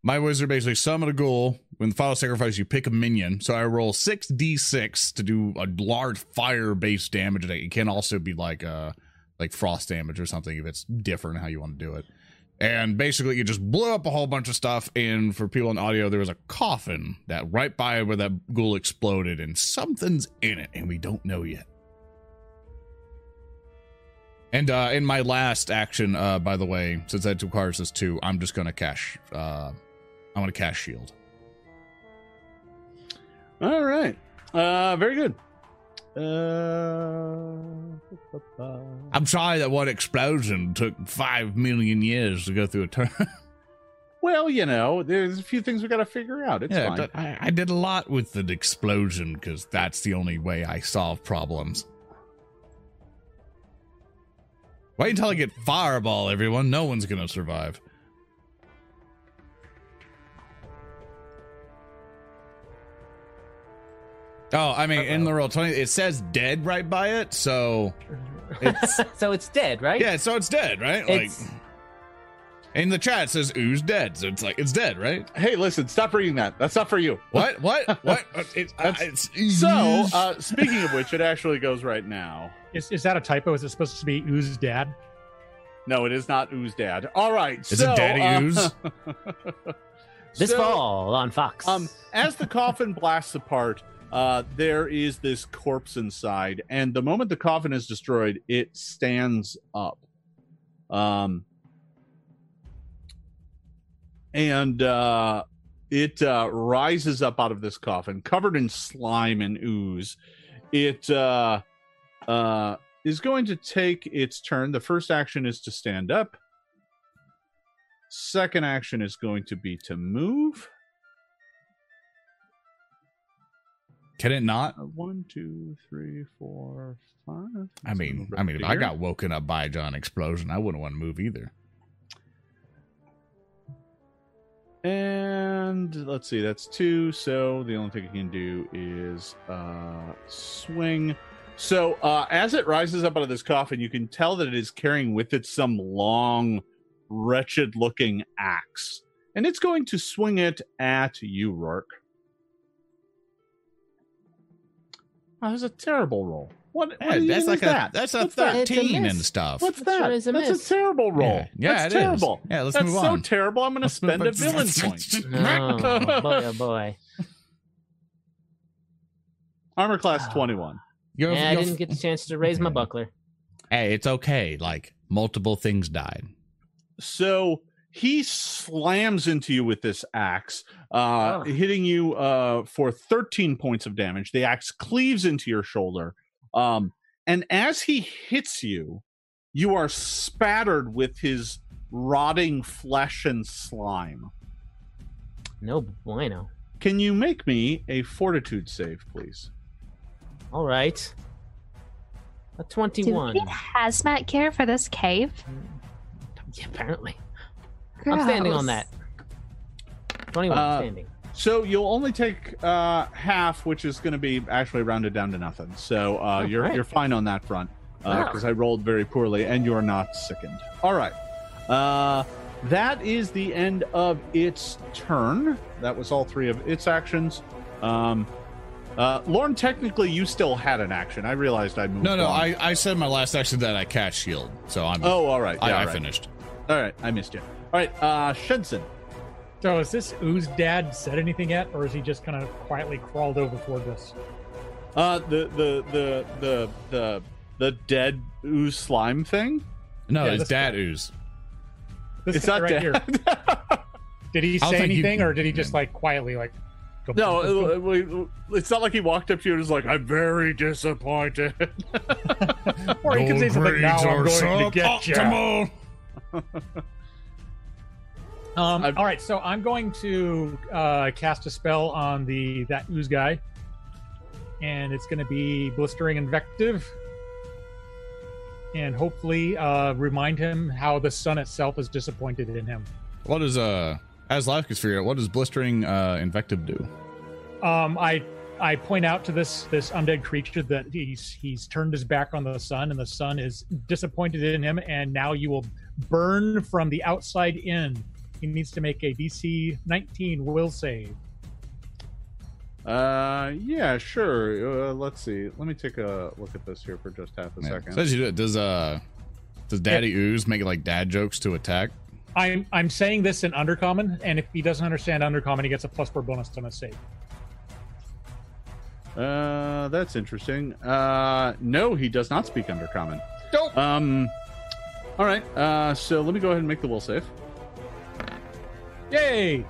my 0.03 0.19
wizard 0.19 0.49
basically 0.49 0.75
summoned 0.75 1.11
a 1.11 1.13
ghoul. 1.13 1.61
When 1.81 1.89
the 1.89 1.97
final 1.97 2.15
sacrifice, 2.15 2.59
you 2.59 2.67
pick 2.67 2.87
a 2.87 2.91
minion. 2.91 3.41
So 3.41 3.55
I 3.55 3.65
roll 3.65 3.95
six 3.95 4.27
d6 4.27 5.15
to 5.15 5.23
do 5.23 5.55
a 5.57 5.67
large 5.83 6.19
fire-based 6.19 7.11
damage. 7.11 7.49
It 7.49 7.71
can 7.71 7.89
also 7.89 8.19
be 8.19 8.35
like 8.35 8.63
uh 8.63 8.93
like 9.39 9.55
frost 9.55 9.89
damage 9.89 10.21
or 10.21 10.27
something 10.27 10.59
if 10.59 10.67
it's 10.67 10.85
different 10.85 11.39
how 11.39 11.47
you 11.47 11.59
want 11.59 11.79
to 11.79 11.83
do 11.87 11.95
it. 11.95 12.05
And 12.61 12.99
basically, 12.99 13.39
you 13.39 13.45
just 13.45 13.63
blew 13.63 13.95
up 13.95 14.05
a 14.05 14.11
whole 14.11 14.27
bunch 14.27 14.47
of 14.51 14.55
stuff. 14.55 14.91
And 14.95 15.35
for 15.35 15.49
people 15.49 15.71
on 15.71 15.79
audio, 15.79 16.11
there 16.11 16.21
was 16.21 16.29
a 16.29 16.37
coffin 16.49 17.17
that 17.29 17.51
right 17.51 17.75
by 17.75 18.03
where 18.03 18.17
that 18.17 18.53
ghoul 18.53 18.77
exploded, 18.77 19.41
and 19.41 19.57
something's 19.57 20.29
in 20.43 20.59
it, 20.59 20.69
and 20.75 20.87
we 20.87 20.99
don't 20.99 21.25
know 21.25 21.45
yet. 21.45 21.67
And 24.53 24.71
uh, 24.71 24.91
in 24.93 25.07
my 25.07 25.23
last 25.23 25.71
action, 25.71 26.15
uh, 26.15 26.41
by 26.41 26.59
the 26.59 26.67
way, 26.67 27.03
since 27.07 27.25
that 27.25 27.43
requires 27.43 27.79
this 27.79 27.91
too, 27.91 28.21
I'm 28.23 28.39
just 28.39 28.53
gonna 28.53 28.75
cash. 28.75 29.17
Uh, 29.33 29.73
I'm 30.37 30.43
gonna 30.43 30.53
cash 30.53 30.83
shield. 30.83 31.15
All 33.61 33.85
right. 33.85 34.17
Uh, 34.55 34.97
very 34.97 35.15
good. 35.15 35.35
Uh, 36.17 37.61
I'm 39.13 39.27
sorry 39.27 39.59
that 39.59 39.71
one 39.71 39.89
explosion 39.89 40.75
took 40.75 41.07
five 41.07 41.57
million 41.57 42.03
years 42.03 42.47
to 42.47 42.53
go 42.53 42.67
through 42.67 42.85
a 42.85 42.87
turn. 42.89 43.11
well, 44.23 44.51
you 44.51 44.67
know, 44.67 45.03
there's 45.03 45.39
a 45.39 45.43
few 45.43 45.63
things 45.63 45.83
we 45.83 45.89
got 45.89 45.99
to 45.99 46.05
figure 46.05 46.43
out. 46.43 46.63
It's 46.63 46.75
yeah, 46.75 46.89
fine. 46.89 46.97
but 46.97 47.11
I, 47.15 47.39
I 47.41 47.51
did 47.51 47.71
a 47.71 47.75
lot 47.75 48.11
with 48.11 48.33
the 48.33 48.45
explosion 48.53 49.35
because 49.35 49.67
that's 49.67 50.01
the 50.01 50.15
only 50.15 50.39
way 50.39 50.65
I 50.65 50.81
solve 50.81 51.23
problems. 51.23 51.87
Wait 54.97 55.11
until 55.11 55.29
I 55.29 55.35
get 55.35 55.53
fireball, 55.65 56.29
everyone. 56.29 56.71
No 56.71 56.85
one's 56.85 57.07
gonna 57.07 57.29
survive. 57.29 57.81
Oh, 64.53 64.75
I 64.77 64.87
mean, 64.87 65.01
in 65.01 65.25
the 65.25 65.33
roll 65.33 65.49
twenty, 65.49 65.73
it 65.75 65.89
says 65.89 66.23
dead 66.33 66.65
right 66.67 66.89
by 66.89 67.21
it, 67.21 67.33
so 67.33 67.95
it's 68.61 69.01
so 69.17 69.33
it's 69.33 69.49
dead, 69.49 69.81
right? 69.83 70.01
yeah, 70.01 70.17
so 70.17 70.37
it's 70.37 70.49
dead, 70.49 70.81
right? 70.81 71.09
It's- 71.09 71.41
Like 71.43 71.51
in 72.73 72.89
the 72.89 72.99
chat 72.99 73.25
it 73.25 73.31
says 73.31 73.53
ooze 73.57 73.83
dead, 73.83 74.17
so 74.17 74.29
it's 74.29 74.43
like 74.45 74.59
it's 74.59 74.71
dead, 74.73 74.97
right? 74.99 75.29
hey, 75.37 75.57
listen, 75.57 75.89
stop 75.89 76.15
reading 76.15 76.37
that. 76.37 76.57
That's 76.59 76.77
not 76.77 76.89
for 76.89 76.99
you. 76.99 77.19
What? 77.33 77.61
What? 77.61 77.99
What? 78.05 78.25
It, 78.55 78.73
uh, 78.79 78.93
it's 79.01 79.29
So, 79.61 80.07
uh, 80.13 80.39
speaking 80.41 80.83
of 80.85 80.93
which, 80.93 81.13
it 81.13 81.21
actually 81.21 81.59
goes 81.59 81.83
right 81.83 82.07
now. 82.07 82.53
Is, 82.73 82.91
is 82.93 83.03
that 83.03 83.17
a 83.17 83.21
typo? 83.21 83.55
Is 83.55 83.65
it 83.65 83.71
supposed 83.71 83.99
to 83.99 84.05
be 84.07 84.21
Ooze's 84.29 84.57
dad? 84.57 84.95
No, 85.89 86.05
it 86.05 86.13
is 86.13 86.29
not 86.29 86.53
Ooze 86.53 86.75
Dad. 86.75 87.11
All 87.17 87.33
right. 87.33 87.59
Is 87.59 87.79
so, 87.81 87.93
it 87.93 87.97
Daddy 87.97 88.21
uh, 88.21 88.41
Ooze? 88.41 88.71
This 90.39 90.51
so, 90.51 90.59
fall 90.59 91.15
on 91.15 91.33
Fox. 91.33 91.67
Um, 91.67 91.89
as 92.13 92.37
the 92.37 92.47
coffin 92.47 92.93
blasts 92.93 93.35
apart, 93.35 93.83
uh, 94.13 94.43
there 94.57 94.89
is 94.89 95.19
this 95.19 95.45
corpse 95.45 95.97
inside, 95.97 96.63
and 96.69 96.93
the 96.93 97.03
moment 97.03 97.31
the 97.31 97.37
coffin 97.37 97.73
is 97.73 97.87
destroyed, 97.87 98.41
it 98.49 98.77
stands 98.77 99.57
up. 99.75 99.99
Um, 100.91 101.45
and 104.35 104.83
uh, 104.83 105.45
it 105.91 106.23
uh, 106.23 106.49
rises 106.53 107.23
up 107.23 107.41
out 107.41 107.53
of 107.53 107.61
this 107.61 107.79
coffin, 107.79 108.23
covered 108.23 108.57
in 108.57 108.69
slime 108.69 109.41
and 109.41 109.59
ooze. 109.63 110.17
It 110.73 111.09
uh, 111.11 111.63
uh, 112.29 112.77
is 113.05 113.21
going 113.21 113.47
to 113.47 113.57
take 113.57 114.07
its 114.07 114.41
turn. 114.41 114.73
The 114.73 114.81
first 114.81 115.11
action 115.11 115.47
is 115.47 115.61
to 115.63 115.71
stand 115.71 116.11
up. 116.11 116.37
Second 118.09 118.65
action 118.65 119.03
is 119.03 119.17
going 119.17 119.45
to 119.45 119.57
be 119.57 119.77
to 119.85 119.97
move. 119.97 120.69
Can 124.21 124.33
it 124.33 124.43
not? 124.43 124.79
Uh, 124.79 124.83
one, 124.83 125.25
two, 125.31 125.75
three, 125.89 126.27
four, 126.39 126.99
five. 127.25 127.71
I 127.87 127.95
mean, 127.95 128.29
I 128.37 128.43
mean, 128.43 128.57
if 128.57 128.65
I 128.65 128.77
got 128.77 128.99
woken 128.99 129.33
up 129.33 129.47
by 129.47 129.65
a 129.65 129.69
giant 129.71 129.97
explosion, 129.97 130.51
I 130.51 130.59
wouldn't 130.59 130.83
want 130.83 130.93
to 130.93 130.99
move 130.99 131.19
either. 131.19 131.51
And 134.85 136.07
let's 136.07 136.29
see, 136.29 136.43
that's 136.43 136.67
two. 136.67 137.13
So 137.13 137.63
the 137.63 137.77
only 137.77 137.93
thing 137.93 138.05
you 138.05 138.11
can 138.11 138.29
do 138.29 138.69
is 138.75 139.37
uh, 139.49 140.13
swing. 140.27 141.17
So 141.57 141.95
uh, 142.03 142.27
as 142.31 142.53
it 142.53 142.67
rises 142.67 143.05
up 143.05 143.17
out 143.17 143.23
of 143.23 143.31
this 143.31 143.43
coffin, 143.43 143.81
you 143.81 143.89
can 143.89 144.07
tell 144.07 144.37
that 144.37 144.49
it 144.49 144.55
is 144.55 144.71
carrying 144.71 145.15
with 145.15 145.33
it 145.33 145.47
some 145.47 145.79
long, 145.79 146.61
wretched 147.09 147.75
looking 147.75 148.23
axe. 148.39 149.01
And 149.35 149.47
it's 149.47 149.59
going 149.59 149.87
to 149.87 149.97
swing 149.97 150.37
it 150.37 150.61
at 150.79 151.23
you, 151.23 151.53
Rourke. 151.53 152.00
Oh, 155.43 155.47
that 155.47 155.53
was 155.53 155.63
a 155.63 155.69
terrible 155.69 156.27
roll. 156.27 156.53
What, 156.73 156.91
what 156.91 156.99
Yeah, 157.01 157.15
even 157.17 157.27
that's 157.29 157.43
is 157.43 157.49
like 157.49 157.61
that? 157.61 157.91
a 157.91 157.93
that's 157.93 158.15
a 158.15 158.19
What's 158.19 158.35
that? 158.37 158.57
It's 158.57 158.71
a 158.71 158.75
thirteen 158.75 159.03
miss. 159.03 159.13
and 159.15 159.25
stuff. 159.25 159.61
What's 159.63 159.81
That 159.81 159.91
sure 159.99 160.01
that? 160.09 160.13
is 160.13 160.27
a 160.29 160.33
That's 160.33 160.51
miss. 160.51 160.67
a 160.67 160.69
terrible 160.75 161.11
roll. 161.13 161.29
Yeah, 161.29 161.47
yeah, 161.57 161.73
That's 161.73 161.95
it 161.95 161.97
is. 161.99 162.03
terrible. 162.05 162.41
Yeah, 162.51 162.63
let's 162.63 162.75
That's 162.77 162.87
move 162.87 163.01
so 163.01 163.17
terrible. 163.17 163.63
I'm 163.65 163.73
going 163.73 163.83
to 163.83 163.89
spend 163.89 164.23
a 164.23 164.27
on. 164.29 164.33
villain 164.35 164.69
point. 164.69 165.25
No, 165.31 165.79
oh, 165.83 166.21
boy, 166.21 166.43
oh 166.45 166.53
boy. 166.53 166.97
Armor 169.77 169.99
class 169.99 170.25
ah. 170.29 170.33
21. 170.33 170.79
You're- 171.17 171.35
Yeah, 171.35 171.49
I 171.49 171.53
you're- 171.53 171.65
didn't 171.65 171.79
get 171.79 171.89
the 171.91 171.97
chance 171.97 172.27
to 172.27 172.39
raise 172.39 172.61
my 172.61 172.71
buckler. 172.71 173.11
Hey, 173.71 173.95
it's 173.95 174.07
okay. 174.07 174.57
Like 174.61 174.95
multiple 175.09 175.57
things 175.57 175.89
died. 175.89 176.25
So 176.99 177.63
he 177.91 178.23
slams 178.23 179.27
into 179.27 179.53
you 179.53 179.65
with 179.65 179.83
this 179.83 180.05
axe, 180.15 180.65
uh, 180.93 181.41
Oh. 181.41 181.43
hitting 181.45 181.85
you 181.85 182.15
uh, 182.15 182.65
for 182.65 182.93
13 182.93 183.57
points 183.57 183.87
of 183.87 183.97
damage. 183.97 184.33
The 184.33 184.45
axe 184.45 184.71
cleaves 184.71 185.25
into 185.25 185.51
your 185.51 185.63
shoulder. 185.63 186.15
Um, 186.55 186.93
and 187.27 187.45
as 187.51 187.83
he 187.83 188.01
hits 188.01 188.63
you, 188.63 189.03
you 189.53 189.75
are 189.75 189.89
spattered 189.89 190.95
with 190.95 191.19
his 191.19 191.59
rotting 191.91 192.63
flesh 192.63 193.25
and 193.25 193.45
slime. 193.47 194.31
No 195.61 195.81
bueno. 195.81 196.49
Can 196.79 196.99
you 197.01 197.13
make 197.13 197.47
me 197.47 197.85
a 197.89 198.03
fortitude 198.03 198.69
save, 198.69 199.05
please? 199.13 199.51
All 200.53 200.65
right. 200.65 201.13
A 202.59 202.63
Do 202.63 202.69
21. 202.69 203.35
we 203.35 203.41
need 203.41 203.49
hazmat 203.49 204.27
gear 204.27 204.51
for 204.53 204.65
this 204.67 204.89
cave? 204.89 205.33
Yeah, 206.55 206.67
apparently. 206.67 207.17
I'm 208.07 208.21
standing 208.23 208.53
on 208.53 208.67
that. 208.67 208.87
21 210.33 210.57
Uh, 210.59 210.79
standing. 210.81 211.07
So 211.33 211.63
you'll 211.63 211.87
only 211.87 212.13
take 212.13 212.55
uh, 212.63 213.07
half, 213.13 213.65
which 213.65 213.85
is 213.85 213.99
going 214.01 214.13
to 214.13 214.19
be 214.19 214.43
actually 214.51 214.83
rounded 214.83 215.15
down 215.15 215.31
to 215.33 215.39
nothing. 215.39 215.73
So 215.77 216.19
uh, 216.19 216.41
Oh, 216.43 216.47
you're 216.47 216.63
great. 216.63 216.75
you're 216.75 216.85
fine 216.85 217.13
on 217.13 217.25
that 217.25 217.45
front 217.45 217.71
Wow. 218.05 218.25
because 218.25 218.45
I 218.45 218.51
rolled 218.53 218.83
very 218.83 219.05
poorly, 219.05 219.45
and 219.47 219.65
you're 219.65 219.83
not 219.83 220.15
sickened. 220.17 220.59
All 220.83 220.95
right, 220.95 221.13
uh, 221.69 222.25
that 222.65 223.01
is 223.03 223.31
the 223.31 223.55
end 223.55 223.85
of 223.95 224.19
its 224.33 224.79
turn. 224.93 225.57
That 225.81 225.97
was 225.97 226.11
all 226.11 226.25
three 226.25 226.49
of 226.49 226.67
its 226.69 226.87
actions. 226.89 227.43
Um, 227.83 228.27
uh, 228.99 229.23
Lorne, 229.27 229.55
technically, 229.55 230.11
you 230.11 230.27
still 230.27 230.57
had 230.57 230.81
an 230.81 230.93
action. 230.93 231.25
I 231.25 231.33
realized 231.33 231.79
I 231.79 231.87
moved. 231.87 232.05
No, 232.05 232.17
no. 232.17 232.27
on. 232.27 232.41
I, 232.41 232.57
I 232.71 232.75
said 232.75 232.99
my 232.99 233.07
last 233.07 233.35
action 233.35 233.61
that 233.61 233.77
I 233.77 233.85
cast 233.85 234.19
shield, 234.19 234.51
so 234.67 234.85
I'm. 234.87 235.03
Oh, 235.05 235.27
all 235.27 235.41
right. 235.41 235.59
I, 235.63 235.69
Yeah, 235.69 235.77
I 235.77 235.79
all 235.81 235.87
right. 235.87 235.93
finished. 235.93 236.29
All 236.69 236.81
right, 236.81 236.95
I 237.03 237.11
missed 237.11 237.35
you. 237.35 237.41
All 237.73 237.79
right, 237.81 237.93
uh, 238.03 238.33
Shenson. 238.35 238.83
So 239.63 239.79
is 239.79 239.91
this 239.91 240.15
Ooze 240.23 240.47
dad 240.49 240.95
said 240.95 241.19
anything 241.19 241.51
yet, 241.51 241.69
or 241.75 241.85
is 241.85 241.93
he 241.93 242.01
just 242.01 242.25
kind 242.25 242.43
of 242.43 242.49
quietly 242.67 242.99
crawled 242.99 243.37
over 243.39 243.57
toward 243.65 243.87
us? 243.89 244.15
Uh, 244.97 245.19
the 245.19 245.49
the 245.57 245.85
the 245.93 246.27
the 246.41 246.69
the 246.91 247.23
the 247.59 247.73
dead 247.87 248.21
ooze 248.45 248.77
slime 248.77 249.23
thing. 249.25 249.65
No, 250.09 250.25
Yeah, 250.25 250.33
it's 250.33 250.41
this 250.43 250.49
dad 250.49 250.73
guy. 250.73 250.79
ooze. 250.79 251.13
This 252.25 252.37
it's 252.37 252.47
guy 252.47 252.53
not 252.59 252.63
right 252.63 252.71
dead. 252.71 252.83
here. 252.83 252.93
Did 254.33 254.45
he 254.45 254.59
I'll 254.63 254.71
say 254.71 254.79
think 254.79 254.93
you- 254.93 254.99
anything, 255.01 255.23
or 255.23 255.33
did 255.35 255.45
he 255.45 255.53
just 255.53 255.75
like 255.75 255.93
quietly 255.93 256.37
like? 256.37 256.53
go- 257.07 257.13
No, 257.17 257.41
it- 257.95 258.01
it- 258.11 258.29
it's 258.53 258.71
not 258.71 258.81
like 258.83 258.93
he 258.93 259.01
walked 259.01 259.31
up 259.31 259.41
to 259.43 259.49
you 259.49 259.55
and 259.55 259.61
was 259.61 259.71
like, 259.71 259.87
"I'm 259.87 260.07
very 260.07 260.55
disappointed." 260.55 261.55
or 263.05 263.17
he 263.19 263.27
could 263.27 263.39
say 263.41 263.49
something. 263.51 263.81
Now 263.81 263.99
I'm 263.99 264.25
going 264.25 264.71
to 264.71 264.71
get 264.73 265.07
you. 265.07 265.71
Optimal. 268.61 268.85
Um, 268.85 268.95
all 268.97 269.05
right, 269.05 269.21
so 269.21 269.39
I'm 269.39 269.63
going 269.63 269.91
to 269.93 270.59
uh, 270.73 271.11
cast 271.15 271.47
a 271.47 271.51
spell 271.51 271.91
on 271.91 272.27
the 272.27 272.65
that 272.65 272.85
ooze 272.91 273.09
guy, 273.09 273.39
and 274.63 274.93
it's 274.93 275.07
going 275.07 275.19
to 275.19 275.25
be 275.25 275.71
blistering 275.71 276.17
invective, 276.17 276.87
and 278.75 278.95
hopefully 278.95 279.57
uh, 279.57 279.95
remind 279.95 280.39
him 280.39 280.69
how 280.69 280.99
the 280.99 281.11
sun 281.11 281.39
itself 281.39 281.79
is 281.79 281.89
disappointed 281.89 282.51
in 282.51 282.67
him. 282.67 282.85
What 283.25 283.39
does 283.39 283.57
uh 283.57 283.97
as 284.29 284.47
life 284.47 284.69
gets 284.69 284.81
figured 284.81 285.01
out? 285.01 285.05
What 285.05 285.17
does 285.17 285.29
blistering 285.29 285.85
uh 285.85 286.19
invective 286.21 286.67
do? 286.67 286.89
Um, 287.63 287.99
I 287.99 288.23
I 288.61 288.77
point 288.77 289.05
out 289.07 289.25
to 289.25 289.33
this 289.33 289.65
this 289.71 289.91
undead 289.91 290.23
creature 290.23 290.63
that 290.65 290.87
he's 290.93 291.31
he's 291.31 291.67
turned 291.67 291.93
his 291.93 292.05
back 292.05 292.35
on 292.35 292.45
the 292.45 292.59
sun, 292.59 292.91
and 292.91 293.01
the 293.01 293.07
sun 293.07 293.39
is 293.39 293.65
disappointed 293.89 294.43
in 294.43 294.63
him, 294.63 294.79
and 294.87 295.13
now 295.13 295.33
you 295.33 295.51
will 295.51 295.65
burn 296.09 296.63
from 296.63 296.91
the 296.91 297.03
outside 297.05 297.57
in. 297.57 298.03
He 298.41 298.47
needs 298.47 298.71
to 298.73 298.81
make 298.81 299.03
a 299.03 299.15
DC 299.15 299.79
19 299.87 300.45
will 300.45 300.71
save. 300.71 301.15
uh, 302.87 303.53
yeah, 303.63 303.99
sure. 303.99 304.89
Uh, 304.89 304.93
let's 304.95 305.21
see. 305.21 305.51
Let 305.59 305.69
me 305.69 305.75
take 305.75 305.99
a 305.99 306.33
look 306.39 306.55
at 306.55 306.65
this 306.65 306.83
here 306.83 306.97
for 306.99 307.11
just 307.11 307.33
half 307.37 307.57
a 307.59 307.61
Yeah. 307.63 307.69
second. 307.69 307.93
Says 307.93 308.13
you 308.13 308.19
do 308.21 308.25
it. 308.27 308.35
Does 308.35 308.57
uh 308.57 309.01
does 309.69 309.81
Daddy 309.81 310.13
Ooze 310.15 310.47
make 310.49 310.63
like 310.65 310.83
dad 310.83 311.11
jokes 311.11 311.39
to 311.41 311.55
attack? 311.55 311.91
I'm 312.37 312.65
I'm 312.73 312.89
saying 312.89 313.23
this 313.23 313.45
in 313.45 313.53
undercommon, 313.53 314.19
and 314.25 314.39
if 314.39 314.47
he 314.53 314.63
doesn't 314.63 314.85
understand 314.85 315.23
undercommon, 315.23 315.63
he 315.65 315.69
gets 315.69 315.85
a 315.85 315.89
plus 315.89 316.09
four 316.09 316.23
bonus 316.23 316.51
on 316.57 316.65
a 316.65 316.73
save. 316.73 316.97
Uh, 319.17 319.89
that's 319.89 320.17
interesting. 320.17 320.73
Uh, 320.83 321.55
no, 321.61 321.95
he 321.95 322.09
does 322.09 322.31
not 322.31 322.47
speak 322.47 322.69
undercommon. 322.69 323.21
Nope. 323.53 323.77
Um, 323.77 324.29
all 325.19 325.27
right. 325.27 325.45
Uh, 325.57 325.93
so 325.95 326.21
let 326.23 326.33
me 326.33 326.41
go 326.41 326.49
ahead 326.49 326.59
and 326.61 326.69
make 326.69 326.81
the 326.81 326.89
will 326.89 327.01
save. 327.01 327.25
Yay! 329.11 329.65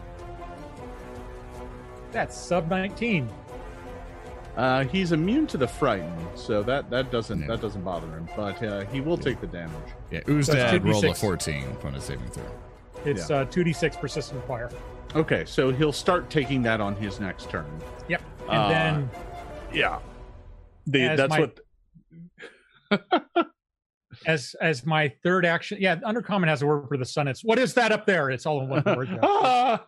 That's 2.13 2.37
sub 2.37 2.69
19. 2.69 3.29
Uh, 4.57 4.85
he's 4.85 5.13
immune 5.13 5.47
to 5.47 5.57
the 5.57 5.67
frightened, 5.69 6.27
so 6.35 6.63
that 6.65 6.91
that 6.91 7.11
doesn't 7.13 7.41
Yeah. 7.41 7.47
that 7.47 7.61
doesn't 7.61 7.83
bother 7.83 8.09
him. 8.09 8.29
But 8.37 8.63
uh, 8.63 8.85
he 8.87 9.01
will 9.01 9.17
take 9.17 9.41
the 9.41 9.47
damage. 9.47 9.73
Yeah, 10.11 10.21
Ooze 10.29 10.47
So 10.47 10.55
it's 10.55 10.85
rolled 10.85 11.05
a 11.05 11.15
14 11.15 11.77
on 11.85 11.95
his 11.95 12.05
saving 12.05 12.29
throw. 12.29 12.45
It's 13.05 13.31
uh, 13.31 13.47
2d6 13.47 13.99
persistent 14.01 14.45
fire. 14.47 14.69
Okay, 15.15 15.45
so 15.47 15.71
he'll 15.73 15.93
start 15.93 16.29
taking 16.31 16.63
that 16.63 16.81
on 16.81 16.95
his 16.97 17.21
next 17.21 17.49
turn. 17.49 17.67
Yep. 18.09 18.23
And 18.49 18.51
Uh, 18.59 18.69
then 18.69 19.11
Yeah. 19.73 19.99
The, 20.87 21.15
that's 21.17 21.31
my- 21.31 21.41
what. 22.91 23.47
as 24.27 24.55
as 24.61 24.85
my 24.85 25.13
third 25.23 25.47
action, 25.47 25.79
yeah, 25.81 25.97
undercommon 25.97 26.49
has 26.49 26.63
a 26.63 26.67
word 26.67 26.89
for 26.89 26.97
the 26.97 27.05
sun. 27.05 27.29
It's 27.29 27.43
what 27.45 27.59
is 27.59 27.75
that 27.75 27.93
up 27.93 28.07
there? 28.07 28.31
It's 28.31 28.47
all 28.47 28.61
in 28.63 28.69
one 28.69 28.83
word. 28.85 29.09
uh, 29.23 29.79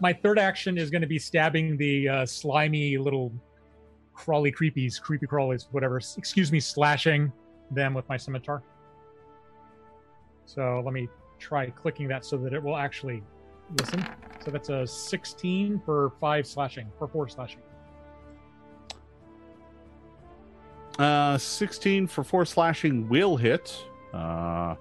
my 0.00 0.12
third 0.12 0.38
action 0.38 0.78
is 0.78 0.90
going 0.90 1.02
to 1.02 1.08
be 1.08 1.18
stabbing 1.18 1.76
the 1.76 2.08
uh, 2.08 2.26
slimy 2.26 2.96
little 2.96 3.32
crawly 4.14 4.52
creepies, 4.52 5.00
creepy 5.00 5.26
crawlies, 5.26 5.66
whatever. 5.70 5.98
Excuse 5.98 6.50
me, 6.50 6.60
slashing 6.60 7.32
them 7.70 7.94
with 7.94 8.08
my 8.08 8.16
scimitar. 8.16 8.62
So 10.46 10.82
let 10.84 10.94
me 10.94 11.08
try 11.38 11.70
clicking 11.70 12.08
that 12.08 12.24
so 12.24 12.36
that 12.38 12.52
it 12.52 12.62
will 12.62 12.76
actually 12.76 13.22
listen. 13.80 14.06
So 14.44 14.50
that's 14.50 14.68
a 14.68 14.86
16 14.86 15.82
for 15.84 16.12
five 16.20 16.46
slashing, 16.46 16.90
for 16.98 17.08
four 17.08 17.28
slashing. 17.28 17.60
Uh, 20.98 21.36
16 21.38 22.06
for 22.06 22.22
four 22.24 22.44
slashing 22.44 23.08
will 23.08 23.36
hit. 23.36 23.76
Uh, 24.12 24.76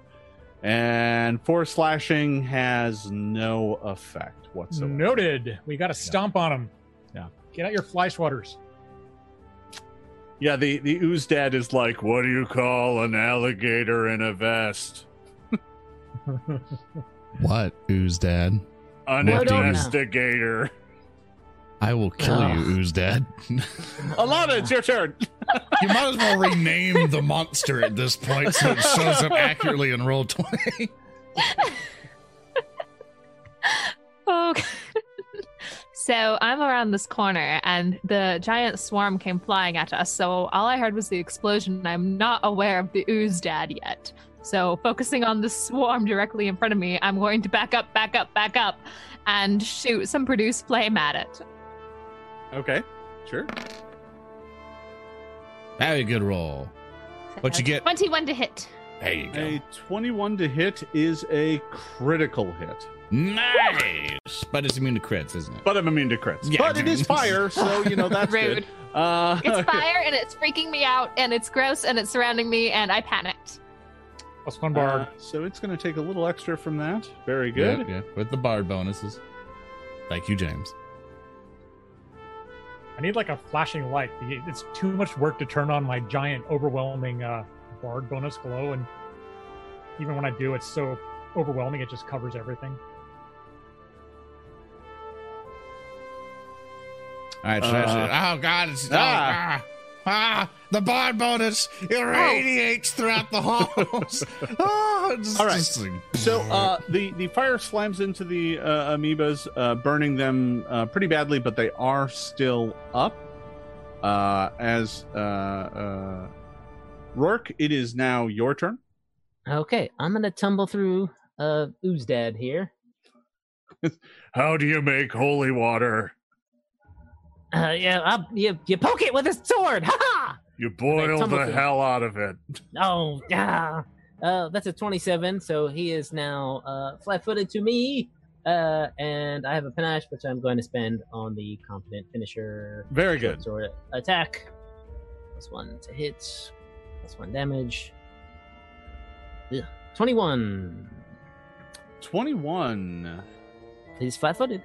and 0.62 1.42
four 1.44 1.66
slashing 1.66 2.44
has 2.44 3.10
no 3.12 3.76
effect 3.84 4.48
whatsoever. 4.54 4.94
Noted. 4.94 5.60
We 5.66 5.76
got 5.78 5.88
to 5.88 5.94
stomp 5.94 6.36
on 6.36 6.52
them. 6.52 6.70
Yeah. 7.16 7.28
Get 7.54 7.66
out 7.66 7.72
your 7.72 7.82
fly 7.84 8.08
swatters. 8.10 8.58
Yeah, 10.40 10.56
the, 10.56 10.80
the 10.80 10.98
ooze 10.98 11.26
dad 11.26 11.54
is 11.56 11.74
like, 11.74 12.04
what 12.04 12.24
do 12.24 12.30
you 12.30 12.46
call 12.46 13.04
an 13.04 13.16
alligator 13.16 14.10
in 14.10 14.22
a 14.22 14.34
vest? 14.34 15.06
What, 17.42 17.74
Ooze 17.90 18.18
dad? 18.20 18.54
An 18.54 18.62
I 19.08 19.24
don't 19.24 19.50
know. 19.50 19.64
investigator. 19.64 20.70
I 21.84 21.94
will 21.94 22.12
kill 22.12 22.36
Ugh. 22.36 22.58
you, 22.58 22.78
Ooze 22.78 22.94
dad. 22.94 23.26
Alana, 24.18 24.60
it's 24.60 24.72
your 24.72 24.82
turn. 24.82 25.14
you 25.82 25.90
might 25.90 26.12
as 26.12 26.16
well 26.18 26.38
rename 26.40 27.10
the 27.10 27.22
monster 27.22 27.84
at 27.84 27.98
this 27.98 28.16
point 28.16 28.56
so 28.56 28.72
it 28.72 28.80
shows 28.82 29.22
up 29.22 29.34
accurately 29.34 29.92
in 29.92 30.00
Roll20. 30.02 30.90
Okay. 34.26 34.64
so 35.94 36.38
I'm 36.42 36.62
around 36.62 36.92
this 36.92 37.06
corner, 37.06 37.60
and 37.64 38.00
the 38.06 38.40
giant 38.42 38.80
swarm 38.80 39.20
came 39.20 39.40
flying 39.40 39.76
at 39.76 39.92
us. 39.92 40.10
So 40.10 40.48
all 40.54 40.66
I 40.66 40.78
heard 40.78 40.94
was 40.94 41.10
the 41.10 41.18
explosion. 41.18 41.80
and 41.80 41.88
I'm 41.88 42.18
not 42.18 42.40
aware 42.44 42.80
of 42.80 42.92
the 42.94 43.06
ooze 43.10 43.42
dad 43.42 43.74
yet. 43.84 44.12
So, 44.42 44.78
focusing 44.84 45.24
on 45.24 45.42
the 45.42 45.50
swarm 45.50 46.06
directly 46.06 46.48
in 46.48 46.56
front 46.58 46.72
of 46.74 46.78
me, 46.78 47.00
I'm 47.02 47.20
going 47.20 47.42
to 47.42 47.50
back 47.50 47.74
up, 47.74 47.94
back 47.94 48.16
up, 48.16 48.34
back 48.34 48.58
up, 48.58 48.80
and 49.28 49.62
shoot 49.62 50.08
some 50.08 50.26
produce 50.26 50.62
flame 50.62 50.98
at 50.98 51.16
it. 51.16 51.42
Okay, 52.54 52.84
sure. 53.30 53.46
Very 55.80 56.04
good 56.04 56.22
roll. 56.24 56.70
What 57.42 57.58
you 57.58 57.64
get? 57.64 57.82
21 57.82 58.26
to 58.28 58.34
hit. 58.34 58.68
There 59.02 59.14
you 59.14 59.32
go. 59.32 59.40
A 59.42 59.62
21 59.88 60.38
to 60.38 60.48
hit 60.48 60.84
is 60.94 61.26
a 61.32 61.60
critical 61.72 62.52
hit. 62.54 62.88
Nice. 63.12 64.44
But 64.52 64.66
it's 64.66 64.78
immune 64.78 64.94
to 64.96 65.00
crits, 65.02 65.36
isn't 65.36 65.54
it? 65.56 65.64
But 65.64 65.76
I'm 65.78 65.88
immune 65.88 66.10
to 66.10 66.18
crits. 66.18 66.50
Yeah. 66.52 66.60
But 66.60 66.78
it 66.78 66.88
is 66.88 67.02
fire, 67.02 67.50
so 67.50 67.84
you 67.88 67.96
know 67.96 68.08
that's 68.08 68.32
Rude. 68.32 68.66
good. 68.94 68.96
Uh, 68.96 69.42
It's 69.44 69.70
fire 69.72 70.02
and 70.06 70.16
it's 70.16 70.36
freaking 70.36 70.70
me 70.70 70.84
out 70.86 71.10
and 71.18 71.34
it's 71.34 71.50
gross 71.50 71.84
and 71.86 71.98
it's 72.00 72.10
surrounding 72.12 72.50
me 72.50 72.72
and 72.72 72.92
I 72.92 73.02
panicked. 73.02 73.60
Plus 74.44 74.62
one 74.62 74.74
bard. 74.74 75.02
uh, 75.02 75.06
so 75.18 75.44
it's 75.44 75.60
going 75.60 75.76
to 75.76 75.82
take 75.82 75.98
a 75.98 76.02
little 76.02 76.28
extra 76.28 76.56
from 76.58 76.78
that. 76.78 77.10
Very 77.26 77.48
Yeah, 77.50 77.76
good. 77.78 77.88
yeah. 77.90 78.02
With 78.16 78.30
the 78.30 78.38
bard 78.38 78.68
bonuses. 78.68 79.20
Thank 80.10 80.28
you, 80.30 80.36
James. 80.36 80.74
I 82.98 83.02
need 83.02 83.16
like 83.16 83.30
a 83.30 83.38
flashing 83.38 83.92
light. 83.92 84.12
It's 84.22 84.66
too 84.74 84.92
much 84.92 85.18
work 85.18 85.40
to 85.40 85.46
turn 85.46 85.72
on 85.72 85.84
my 85.84 86.00
giant, 86.02 86.46
overwhelming 86.50 87.24
uh, 87.24 87.44
bard 87.82 88.10
bonus 88.10 88.38
glow, 88.38 88.74
and 88.74 88.86
even 90.00 90.16
when 90.16 90.26
I 90.26 90.32
do, 90.32 90.54
it's 90.54 90.68
so 90.68 90.98
overwhelming 91.36 91.82
it 91.82 91.90
just 91.90 92.06
covers 92.08 92.36
everything. 92.36 92.78
All 97.44 97.50
right, 97.52 97.64
should 97.64 97.76
I- 97.76 97.82
Uh, 97.84 97.88
should- 97.88 98.38
oh 98.38 98.42
god, 98.42 98.70
it's 98.70 98.92
oh, 98.92 98.96
ah. 98.98 99.62
ah, 99.62 99.66
ah, 100.06 100.50
the 100.72 100.82
bond 100.82 101.18
bonus 101.20 101.70
irradiates 101.90 102.92
throughout 102.92 103.30
the 103.32 103.42
halls. 103.42 104.24
oh, 104.60 105.16
it's 105.20 105.40
All 105.40 105.46
right. 105.46 105.56
just 105.58 105.80
like- 105.82 105.92
So 106.16 106.42
uh, 106.44 106.80
the 106.90 107.12
the 107.14 107.28
fire 107.28 107.58
slams 107.58 108.00
into 108.00 108.24
the 108.24 108.60
uh, 108.60 108.96
amoebas, 108.98 109.48
uh, 109.56 109.76
burning 109.76 110.16
them 110.16 110.66
uh, 110.68 110.86
pretty 110.86 111.08
badly, 111.08 111.40
but 111.40 111.56
they 111.56 111.70
are 111.72 112.10
still 112.10 112.76
up. 112.94 113.16
Uh, 114.02 114.50
as 114.60 115.06
uh, 115.16 115.18
uh, 115.18 116.28
Rourke, 117.16 117.54
it 117.58 117.72
is 117.72 117.96
now 117.96 118.28
your 118.28 118.54
turn. 118.54 118.78
Okay, 119.48 119.90
I'm 120.00 120.12
gonna 120.14 120.32
tumble 120.32 120.68
through 120.68 121.10
uh 121.40 121.68
Oozdad 121.86 122.36
here. 122.38 122.72
How 124.34 124.58
do 124.58 124.66
you 124.66 124.82
make 124.82 125.12
holy 125.12 125.52
water? 125.52 126.14
Uh, 127.54 127.70
yeah, 127.72 128.00
I'll, 128.04 128.28
you 128.34 128.58
you 128.66 128.78
poke 128.78 129.02
it 129.02 129.14
with 129.14 129.28
a 129.28 129.34
sword. 129.34 129.84
Ha 129.84 129.98
ha! 130.00 130.40
You 130.58 130.70
boil 130.70 131.20
tumble 131.20 131.38
the 131.38 131.46
through. 131.46 131.54
hell 131.54 131.82
out 131.82 132.04
of 132.04 132.18
it. 132.18 132.36
Oh, 132.82 133.22
yeah. 133.30 133.84
Uh, 134.22 134.50
that's 134.50 134.68
a 134.68 134.72
27, 134.74 135.42
so 135.42 135.68
he 135.68 135.92
is 135.92 136.14
now 136.14 136.62
uh, 136.66 136.98
flat-footed 136.98 137.50
to 137.50 137.62
me. 137.62 138.10
Uh, 138.46 138.88
and 139.00 139.46
I 139.46 139.54
have 139.56 139.66
a 139.66 139.72
panache, 139.72 140.06
which 140.10 140.24
I'm 140.26 140.40
going 140.40 140.58
to 140.58 140.64
spend 140.64 141.02
on 141.12 141.36
the 141.36 141.60
competent 141.68 142.06
finisher. 142.12 142.86
Very 142.92 143.18
good. 143.18 143.42
Sword 143.42 143.72
attack. 143.94 144.48
Plus 145.34 145.52
one 145.52 145.78
to 145.82 145.94
hit. 145.94 146.52
Plus 147.02 147.18
one 147.20 147.32
damage. 147.34 147.92
Ugh. 149.52 149.64
21. 149.96 150.90
Twenty-one. 152.02 153.22
He's 154.00 154.18
flat-footed. 154.18 154.62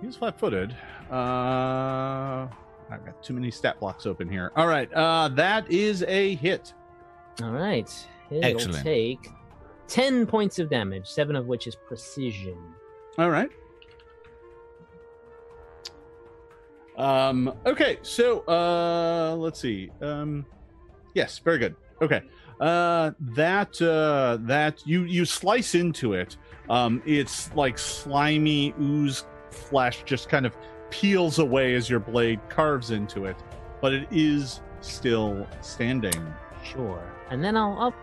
He's 0.00 0.16
flat-footed. 0.16 0.74
Uh, 1.10 2.48
I've 2.90 3.04
got 3.04 3.22
too 3.22 3.34
many 3.34 3.50
stat 3.50 3.78
blocks 3.80 4.06
open 4.06 4.28
here. 4.28 4.52
All 4.56 4.66
right, 4.66 4.92
uh, 4.92 5.28
that 5.28 5.70
is 5.70 6.02
a 6.04 6.34
hit. 6.36 6.72
All 7.42 7.50
right. 7.50 7.90
It'll 8.30 8.44
Excellent. 8.44 8.84
take 8.84 9.30
10 9.88 10.26
points 10.26 10.58
of 10.58 10.70
damage, 10.70 11.06
seven 11.08 11.36
of 11.36 11.46
which 11.46 11.66
is 11.66 11.74
precision. 11.74 12.56
All 13.18 13.30
right. 13.30 13.50
Um. 16.96 17.54
Okay. 17.64 17.98
So, 18.02 18.40
uh, 18.40 19.34
let's 19.36 19.58
see. 19.58 19.90
Um, 20.02 20.44
yes. 21.14 21.38
Very 21.38 21.58
good. 21.58 21.74
Okay. 22.02 22.20
Uh, 22.60 23.12
that 23.20 23.80
uh, 23.80 24.36
that 24.42 24.86
you 24.86 25.04
you 25.04 25.24
slice 25.24 25.74
into 25.74 26.12
it. 26.12 26.36
Um, 26.68 27.02
it's 27.06 27.52
like 27.54 27.78
slimy 27.78 28.74
ooze 28.78 29.24
flesh, 29.50 30.02
just 30.04 30.28
kind 30.28 30.46
of 30.46 30.56
peels 30.90 31.38
away 31.38 31.74
as 31.74 31.88
your 31.88 32.00
blade 32.00 32.40
carves 32.48 32.90
into 32.90 33.24
it, 33.24 33.36
but 33.80 33.92
it 33.92 34.08
is 34.10 34.60
still 34.80 35.46
standing. 35.60 36.34
Sure. 36.62 37.02
And 37.30 37.42
then 37.42 37.56
I'll 37.56 37.76
I'll, 37.78 37.94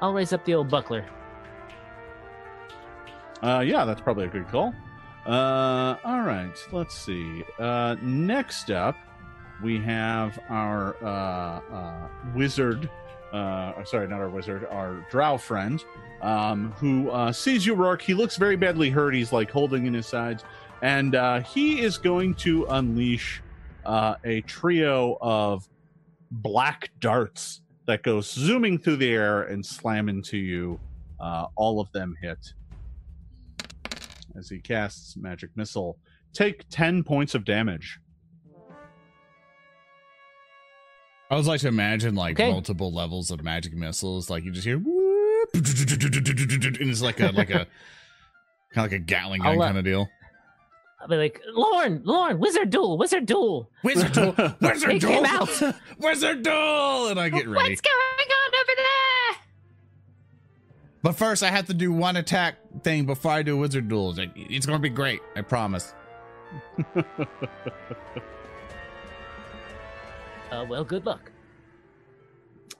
I'll 0.00 0.12
raise 0.12 0.32
up 0.32 0.44
the 0.44 0.54
old 0.54 0.68
buckler. 0.68 1.04
Uh, 3.42 3.60
yeah, 3.60 3.84
that's 3.84 4.00
probably 4.00 4.24
a 4.24 4.28
good 4.28 4.48
call. 4.48 4.74
Uh, 5.26 5.96
all 6.04 6.22
right, 6.22 6.56
let's 6.72 6.96
see. 6.96 7.44
Uh, 7.58 7.96
next 8.00 8.70
up, 8.70 8.96
we 9.62 9.78
have 9.80 10.38
our 10.48 10.96
uh, 11.02 11.60
uh, 11.74 12.08
wizard. 12.34 12.88
Uh, 13.32 13.84
sorry, 13.84 14.08
not 14.08 14.20
our 14.20 14.30
wizard, 14.30 14.66
our 14.70 15.06
drow 15.10 15.36
friend, 15.36 15.84
um, 16.22 16.72
who 16.72 17.10
uh, 17.10 17.32
sees 17.32 17.66
you, 17.66 17.74
Rourke. 17.74 18.02
He 18.02 18.14
looks 18.14 18.36
very 18.36 18.56
badly 18.56 18.90
hurt. 18.90 19.14
He's 19.14 19.32
like 19.32 19.50
holding 19.50 19.86
in 19.86 19.94
his 19.94 20.06
sides, 20.06 20.44
and 20.82 21.14
uh, 21.14 21.40
he 21.40 21.80
is 21.80 21.98
going 21.98 22.34
to 22.36 22.64
unleash 22.66 23.42
uh, 23.84 24.14
a 24.24 24.40
trio 24.42 25.18
of 25.20 25.68
black 26.30 26.90
darts 27.00 27.60
that 27.86 28.02
go 28.02 28.20
zooming 28.20 28.78
through 28.78 28.96
the 28.96 29.10
air 29.10 29.42
and 29.42 29.64
slam 29.64 30.08
into 30.08 30.36
you. 30.36 30.78
Uh, 31.20 31.46
all 31.56 31.80
of 31.80 31.90
them 31.92 32.14
hit 32.20 32.52
as 34.38 34.48
he 34.48 34.58
casts 34.60 35.16
magic 35.16 35.50
missile. 35.56 35.98
Take 36.32 36.68
10 36.70 37.02
points 37.02 37.34
of 37.34 37.44
damage. 37.44 37.98
I 41.30 41.36
would 41.36 41.46
like 41.46 41.60
to 41.60 41.68
imagine 41.68 42.14
like 42.14 42.38
Okay. 42.40 42.50
multiple 42.50 42.92
levels 42.92 43.30
of 43.30 43.42
magic 43.44 43.74
missiles. 43.74 44.30
Like 44.30 44.44
you 44.44 44.50
just 44.52 44.66
hear, 44.66 44.78
whoop, 44.78 45.50
and 45.54 45.62
it's 45.66 47.02
like 47.02 47.20
a 47.20 47.30
like 47.32 47.50
a 47.50 47.66
kind 48.72 48.76
of 48.76 48.82
like 48.84 48.92
a 48.92 48.98
Gatling 48.98 49.42
gun 49.42 49.60
uh, 49.60 49.64
kind 49.66 49.78
of 49.78 49.84
deal. 49.84 50.08
I'll 51.00 51.06
be 51.08 51.16
like, 51.16 51.40
Lorne, 51.52 52.00
Lorne, 52.04 52.40
wizard 52.40 52.70
duel, 52.70 52.98
wizard 52.98 53.24
duel. 53.26 53.70
Wizard 53.84 54.12
duel, 54.12 54.34
wizard 54.60 54.90
They 54.90 54.98
duel, 54.98 55.12
came 55.12 55.24
out. 55.26 55.48
wizard 55.98 56.42
duel, 56.42 57.08
and 57.08 57.20
I 57.20 57.28
get 57.28 57.46
ready. 57.46 57.70
What's 57.70 57.80
going 57.82 57.94
on 57.94 58.54
over 58.54 58.72
there? 58.76 59.42
But 61.02 61.12
first, 61.12 61.44
I 61.44 61.50
have 61.52 61.66
to 61.66 61.74
do 61.74 61.92
one 61.92 62.16
attack 62.16 62.56
thing 62.82 63.06
before 63.06 63.30
I 63.30 63.42
do 63.42 63.56
wizard 63.56 63.88
duels. 63.88 64.18
Like, 64.18 64.30
It's 64.34 64.66
going 64.66 64.78
to 64.78 64.82
be 64.82 64.88
great. 64.88 65.20
I 65.36 65.42
promise. 65.42 65.94
Uh, 70.50 70.64
well, 70.68 70.84
good 70.84 71.04
luck. 71.06 71.30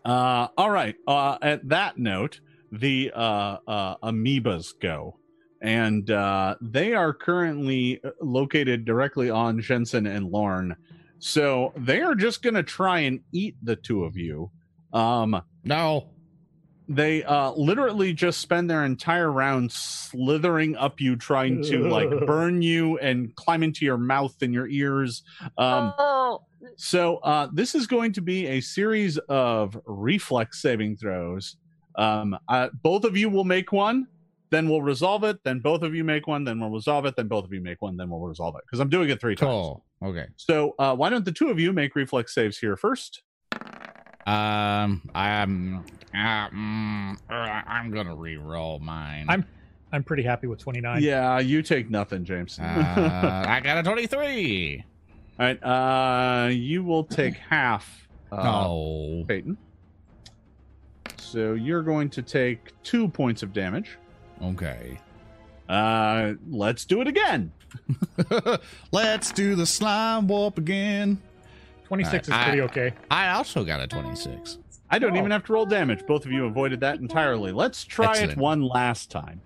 Uh, 0.05 0.49
all 0.57 0.71
right. 0.71 0.97
Uh, 1.07 1.37
at 1.43 1.69
that 1.69 1.99
note, 1.99 2.41
the 2.73 3.12
uh, 3.14 3.59
uh, 3.66 3.97
amoebas 4.03 4.73
go. 4.81 5.19
And 5.61 6.11
uh, 6.11 6.55
they 6.61 6.95
are 6.95 7.12
currently 7.12 8.01
uh, 8.03 8.11
located 8.21 8.85
directly 8.85 9.29
on 9.29 9.61
Jensen 9.61 10.07
and 10.07 10.31
Lorne. 10.31 10.77
So 11.19 11.73
they 11.77 12.01
are 12.01 12.14
just 12.14 12.43
going 12.43 12.55
to 12.55 12.62
try 12.62 13.01
and 13.01 13.21
eat 13.33 13.57
the 13.62 13.77
two 13.77 14.05
of 14.05 14.16
you. 14.16 14.51
Um, 14.93 15.43
No. 15.64 16.11
They 16.89 17.22
uh 17.24 17.51
literally 17.53 18.12
just 18.12 18.41
spend 18.41 18.68
their 18.70 18.84
entire 18.84 19.30
round 19.30 19.70
slithering 19.70 20.74
up 20.76 21.01
you 21.01 21.16
trying 21.16 21.62
to 21.62 21.86
like 21.89 22.09
burn 22.26 22.62
you 22.62 22.97
and 22.99 23.34
climb 23.36 23.62
into 23.62 23.84
your 23.84 23.99
mouth 23.99 24.34
and 24.41 24.55
your 24.55 24.66
ears 24.68 25.22
um 25.59 25.93
oh, 25.99 26.41
so 26.76 27.18
uh 27.18 27.47
this 27.53 27.74
is 27.74 27.86
going 27.86 28.12
to 28.12 28.22
be 28.22 28.47
a 28.47 28.61
series 28.61 29.18
of 29.28 29.78
reflex 29.86 30.62
saving 30.62 30.97
throws 30.97 31.57
um 31.97 32.36
uh, 32.49 32.68
both 32.82 33.05
of 33.05 33.16
you 33.16 33.28
will 33.28 33.45
make 33.45 33.70
one 33.70 34.07
then 34.51 34.66
we'll 34.66 34.80
resolve 34.82 35.24
it 35.24 35.36
then 35.45 35.59
both 35.59 35.82
of 35.82 35.95
you 35.95 36.03
make 36.05 36.26
one 36.26 36.43
then 36.43 36.59
we'll 36.59 36.70
resolve 36.70 37.05
it 37.05 37.14
then 37.16 37.28
both 37.28 37.45
of 37.45 37.53
you 37.53 37.61
make 37.61 37.82
one 37.82 37.99
then 37.99 38.09
we'll 38.09 38.20
resolve 38.20 38.55
it 38.57 38.62
because 38.66 38.80
i'm 38.80 38.89
doing 38.89 39.11
it 39.11 39.20
three 39.20 39.36
times 39.36 39.51
Cool. 39.51 39.84
Okay. 40.03 40.26
so 40.36 40.74
uh 40.78 40.95
why 40.95 41.11
don't 41.11 41.24
the 41.26 41.32
two 41.32 41.49
of 41.51 41.61
you 41.61 41.70
make 41.72 41.95
reflex 41.95 42.34
saves 42.34 42.57
here 42.57 42.76
first 42.76 43.22
Um, 44.29 45.03
I'm, 45.14 45.85
uh, 46.14 46.49
mm, 46.51 47.16
uh, 47.31 47.33
I'm 47.33 47.91
gonna 47.91 48.14
re-roll 48.14 48.79
mine. 48.81 49.26
I'm- 49.29 49.47
I'm 49.91 50.05
pretty 50.05 50.22
happy 50.22 50.47
with 50.47 50.59
29. 50.59 51.03
yeah 51.03 51.39
you 51.39 51.62
take 51.62 51.89
nothing 51.89 52.22
james 52.22 52.59
uh, 52.59 52.62
I 53.49 53.61
got 53.61 53.79
a 53.79 53.83
twenty-three. 53.83 54.85
All 55.41 55.47
right, 55.47 55.62
uh, 55.64 56.49
you 56.49 56.85
will 56.85 57.05
take 57.05 57.35
half, 57.37 58.07
uh, 58.31 58.66
oh, 58.66 59.24
Peyton. 59.26 59.57
So 61.16 61.55
you're 61.55 61.83
going 61.83 62.11
to 62.11 62.22
take 62.22 62.72
two 62.83 63.09
points 63.09 63.43
of 63.43 63.53
damage. 63.55 63.97
okay. 64.43 64.99
Uh, 65.70 66.33
let's 66.51 66.85
do 66.85 67.01
it 67.03 67.09
again. 67.09 67.53
Let's 68.93 69.31
do 69.33 69.55
the 69.55 69.66
slime 69.66 70.26
warp 70.26 70.57
again. 70.57 71.20
26 71.89 72.28
Alright, 72.28 72.41
is 72.41 72.45
pretty 72.49 72.61
I- 72.61 72.64
okay. 72.64 72.97
I 73.11 73.28
also 73.30 73.64
got 73.64 73.80
a 73.80 73.86
twenty-six. 73.86 74.59
I 74.91 74.99
don't 74.99 75.14
Oh. 75.14 75.18
even 75.18 75.30
have 75.30 75.45
to 75.45 75.53
roll 75.53 75.66
damage. 75.66 76.07
Both 76.07 76.24
of 76.24 76.32
you 76.32 76.47
avoided 76.47 76.80
that 76.80 76.99
entirely. 77.01 77.53
Let's 77.53 77.84
try 77.84 78.11
Excellent. 78.11 78.32
it 78.32 78.39
one 78.39 78.62
last 78.62 79.11
time. 79.11 79.41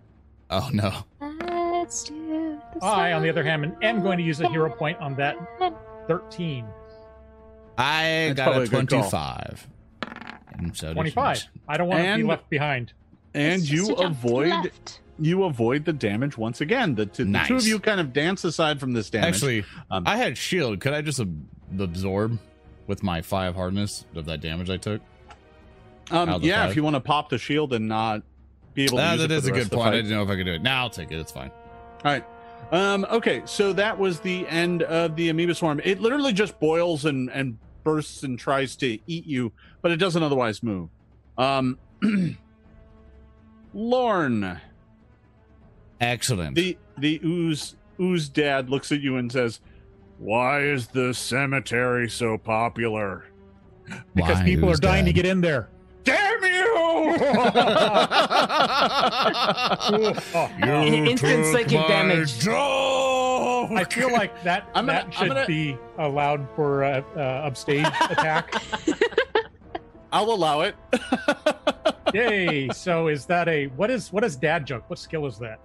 Oh 0.50 0.68
no. 0.72 0.92
Let's 1.20 2.04
do 2.04 2.60
I, 2.80 3.12
on 3.12 3.22
the 3.22 3.28
other 3.30 3.42
hand, 3.44 3.74
am 3.82 4.02
going 4.02 4.18
to 4.18 4.24
use 4.24 4.40
a 4.40 4.48
hero 4.48 4.70
point 4.70 4.98
on 4.98 5.14
that 5.16 5.36
13. 6.08 6.64
I 7.78 8.32
That's 8.34 8.36
got 8.36 8.44
probably 8.44 8.60
a 8.62 8.66
a 8.66 8.68
25. 8.68 9.68
And 10.58 10.76
so 10.76 10.92
25. 10.94 11.44
I 11.68 11.76
don't 11.76 11.88
want 11.88 11.98
to 12.00 12.02
be 12.04 12.08
And- 12.08 12.28
left 12.28 12.48
behind. 12.50 12.92
And 13.34 13.62
you 13.62 13.78
just 13.78 13.90
a 13.92 13.94
jump 13.94 14.20
to 14.20 14.22
the 14.22 14.28
avoid 14.28 14.48
left. 14.50 15.00
you 15.18 15.44
avoid 15.44 15.84
the 15.86 15.92
damage 15.94 16.36
once 16.36 16.60
again. 16.60 16.94
The, 16.94 17.06
t- 17.06 17.22
the 17.24 17.44
two 17.46 17.56
of 17.56 17.66
you 17.66 17.78
kind 17.80 17.98
of 17.98 18.12
dance 18.12 18.44
aside 18.44 18.78
from 18.78 18.92
this 18.92 19.08
damage. 19.10 19.34
Actually, 19.36 19.64
Um, 19.90 20.04
I 20.06 20.16
had 20.18 20.36
shield. 20.36 20.80
Could 20.80 20.92
I 20.92 21.00
just 21.00 21.18
ab- 21.18 21.46
absorb 21.80 22.38
with 22.86 23.02
my 23.02 23.22
five 23.22 23.54
hardness 23.54 24.04
of 24.14 24.24
that 24.26 24.40
damage 24.40 24.68
I 24.70 24.76
took? 24.76 25.00
um, 26.10 26.28
out 26.28 26.36
of 26.36 26.42
the 26.42 26.48
yeah, 26.48 26.62
five. 26.62 26.70
if 26.70 26.76
you 26.76 26.82
want 26.82 26.94
to 26.96 27.00
pop 27.00 27.28
the 27.28 27.38
shield 27.38 27.72
and 27.72 27.88
not 27.88 28.22
be 28.74 28.84
able 28.84 28.98
to 28.98 29.02
Ah, 29.04 29.12
use 29.12 29.20
that 29.22 29.28
the 29.28 29.48
a 29.48 29.52
good 29.52 29.70
point. 29.70 29.88
I 29.88 29.90
didn't 29.92 30.10
know 30.10 30.22
if 30.22 30.28
I 30.28 30.36
could 30.36 30.46
do 30.46 30.52
it. 30.54 30.62
Now 30.62 30.82
I'll 30.82 30.90
take 30.90 31.10
it. 31.12 31.18
It's 31.18 31.32
fine. 31.32 31.50
All 32.04 32.12
right. 32.12 32.24
Um, 32.72 33.06
okay, 33.10 33.42
so 33.44 33.72
that 33.74 33.98
was 33.98 34.20
the 34.20 34.46
end 34.48 34.82
of 34.84 35.14
the 35.16 35.28
amoeba 35.28 35.54
swarm. 35.54 35.80
It 35.84 36.00
literally 36.00 36.32
just 36.32 36.58
boils 36.58 37.04
and, 37.04 37.30
and 37.30 37.58
bursts 37.84 38.22
and 38.22 38.38
tries 38.38 38.76
to 38.76 38.98
eat 39.06 39.26
you, 39.26 39.52
but 39.82 39.90
it 39.90 39.96
doesn't 39.96 40.22
otherwise 40.22 40.62
move. 40.62 40.88
Um, 41.36 41.78
Lorne, 43.74 44.60
Excellent. 46.00 46.54
the 46.56 46.76
the 46.98 47.20
ooze 47.24 47.74
ooze 48.00 48.28
dad 48.28 48.68
looks 48.70 48.90
at 48.92 49.00
you 49.00 49.16
and 49.16 49.30
says, 49.30 49.60
"Why 50.22 50.60
is 50.60 50.86
the 50.88 51.12
cemetery 51.14 52.08
so 52.08 52.38
popular?" 52.38 53.24
Because 54.14 54.38
Why, 54.38 54.44
people 54.44 54.68
are 54.68 54.72
who's 54.72 54.80
dying 54.80 55.04
to 55.06 55.12
get 55.12 55.26
in 55.26 55.40
there. 55.40 55.68
Damn 56.04 56.42
you! 56.44 57.16
In- 60.62 61.06
instant 61.06 61.46
psychic 61.46 61.86
damage. 61.88 62.44
dog! 62.44 63.72
I 63.72 63.84
feel 63.84 64.12
like 64.12 64.42
that, 64.44 64.68
I'm 64.74 64.86
gonna- 64.86 64.98
that 64.98 65.04
I'm 65.06 65.10
should 65.12 65.28
gonna- 65.28 65.46
be 65.46 65.76
allowed 65.98 66.46
for 66.56 66.84
uh, 66.84 67.02
uh, 67.16 67.20
upstage 67.20 67.86
attack. 68.10 68.52
I'll 70.12 70.30
allow 70.30 70.60
it. 70.62 70.74
Yay! 72.12 72.68
So 72.70 73.08
is 73.08 73.24
that 73.26 73.48
a 73.48 73.66
what 73.68 73.90
is 73.90 74.12
what 74.12 74.24
is 74.24 74.36
dad 74.36 74.66
joke? 74.66 74.88
What 74.90 74.98
skill 74.98 75.26
is 75.26 75.38
that? 75.38 75.58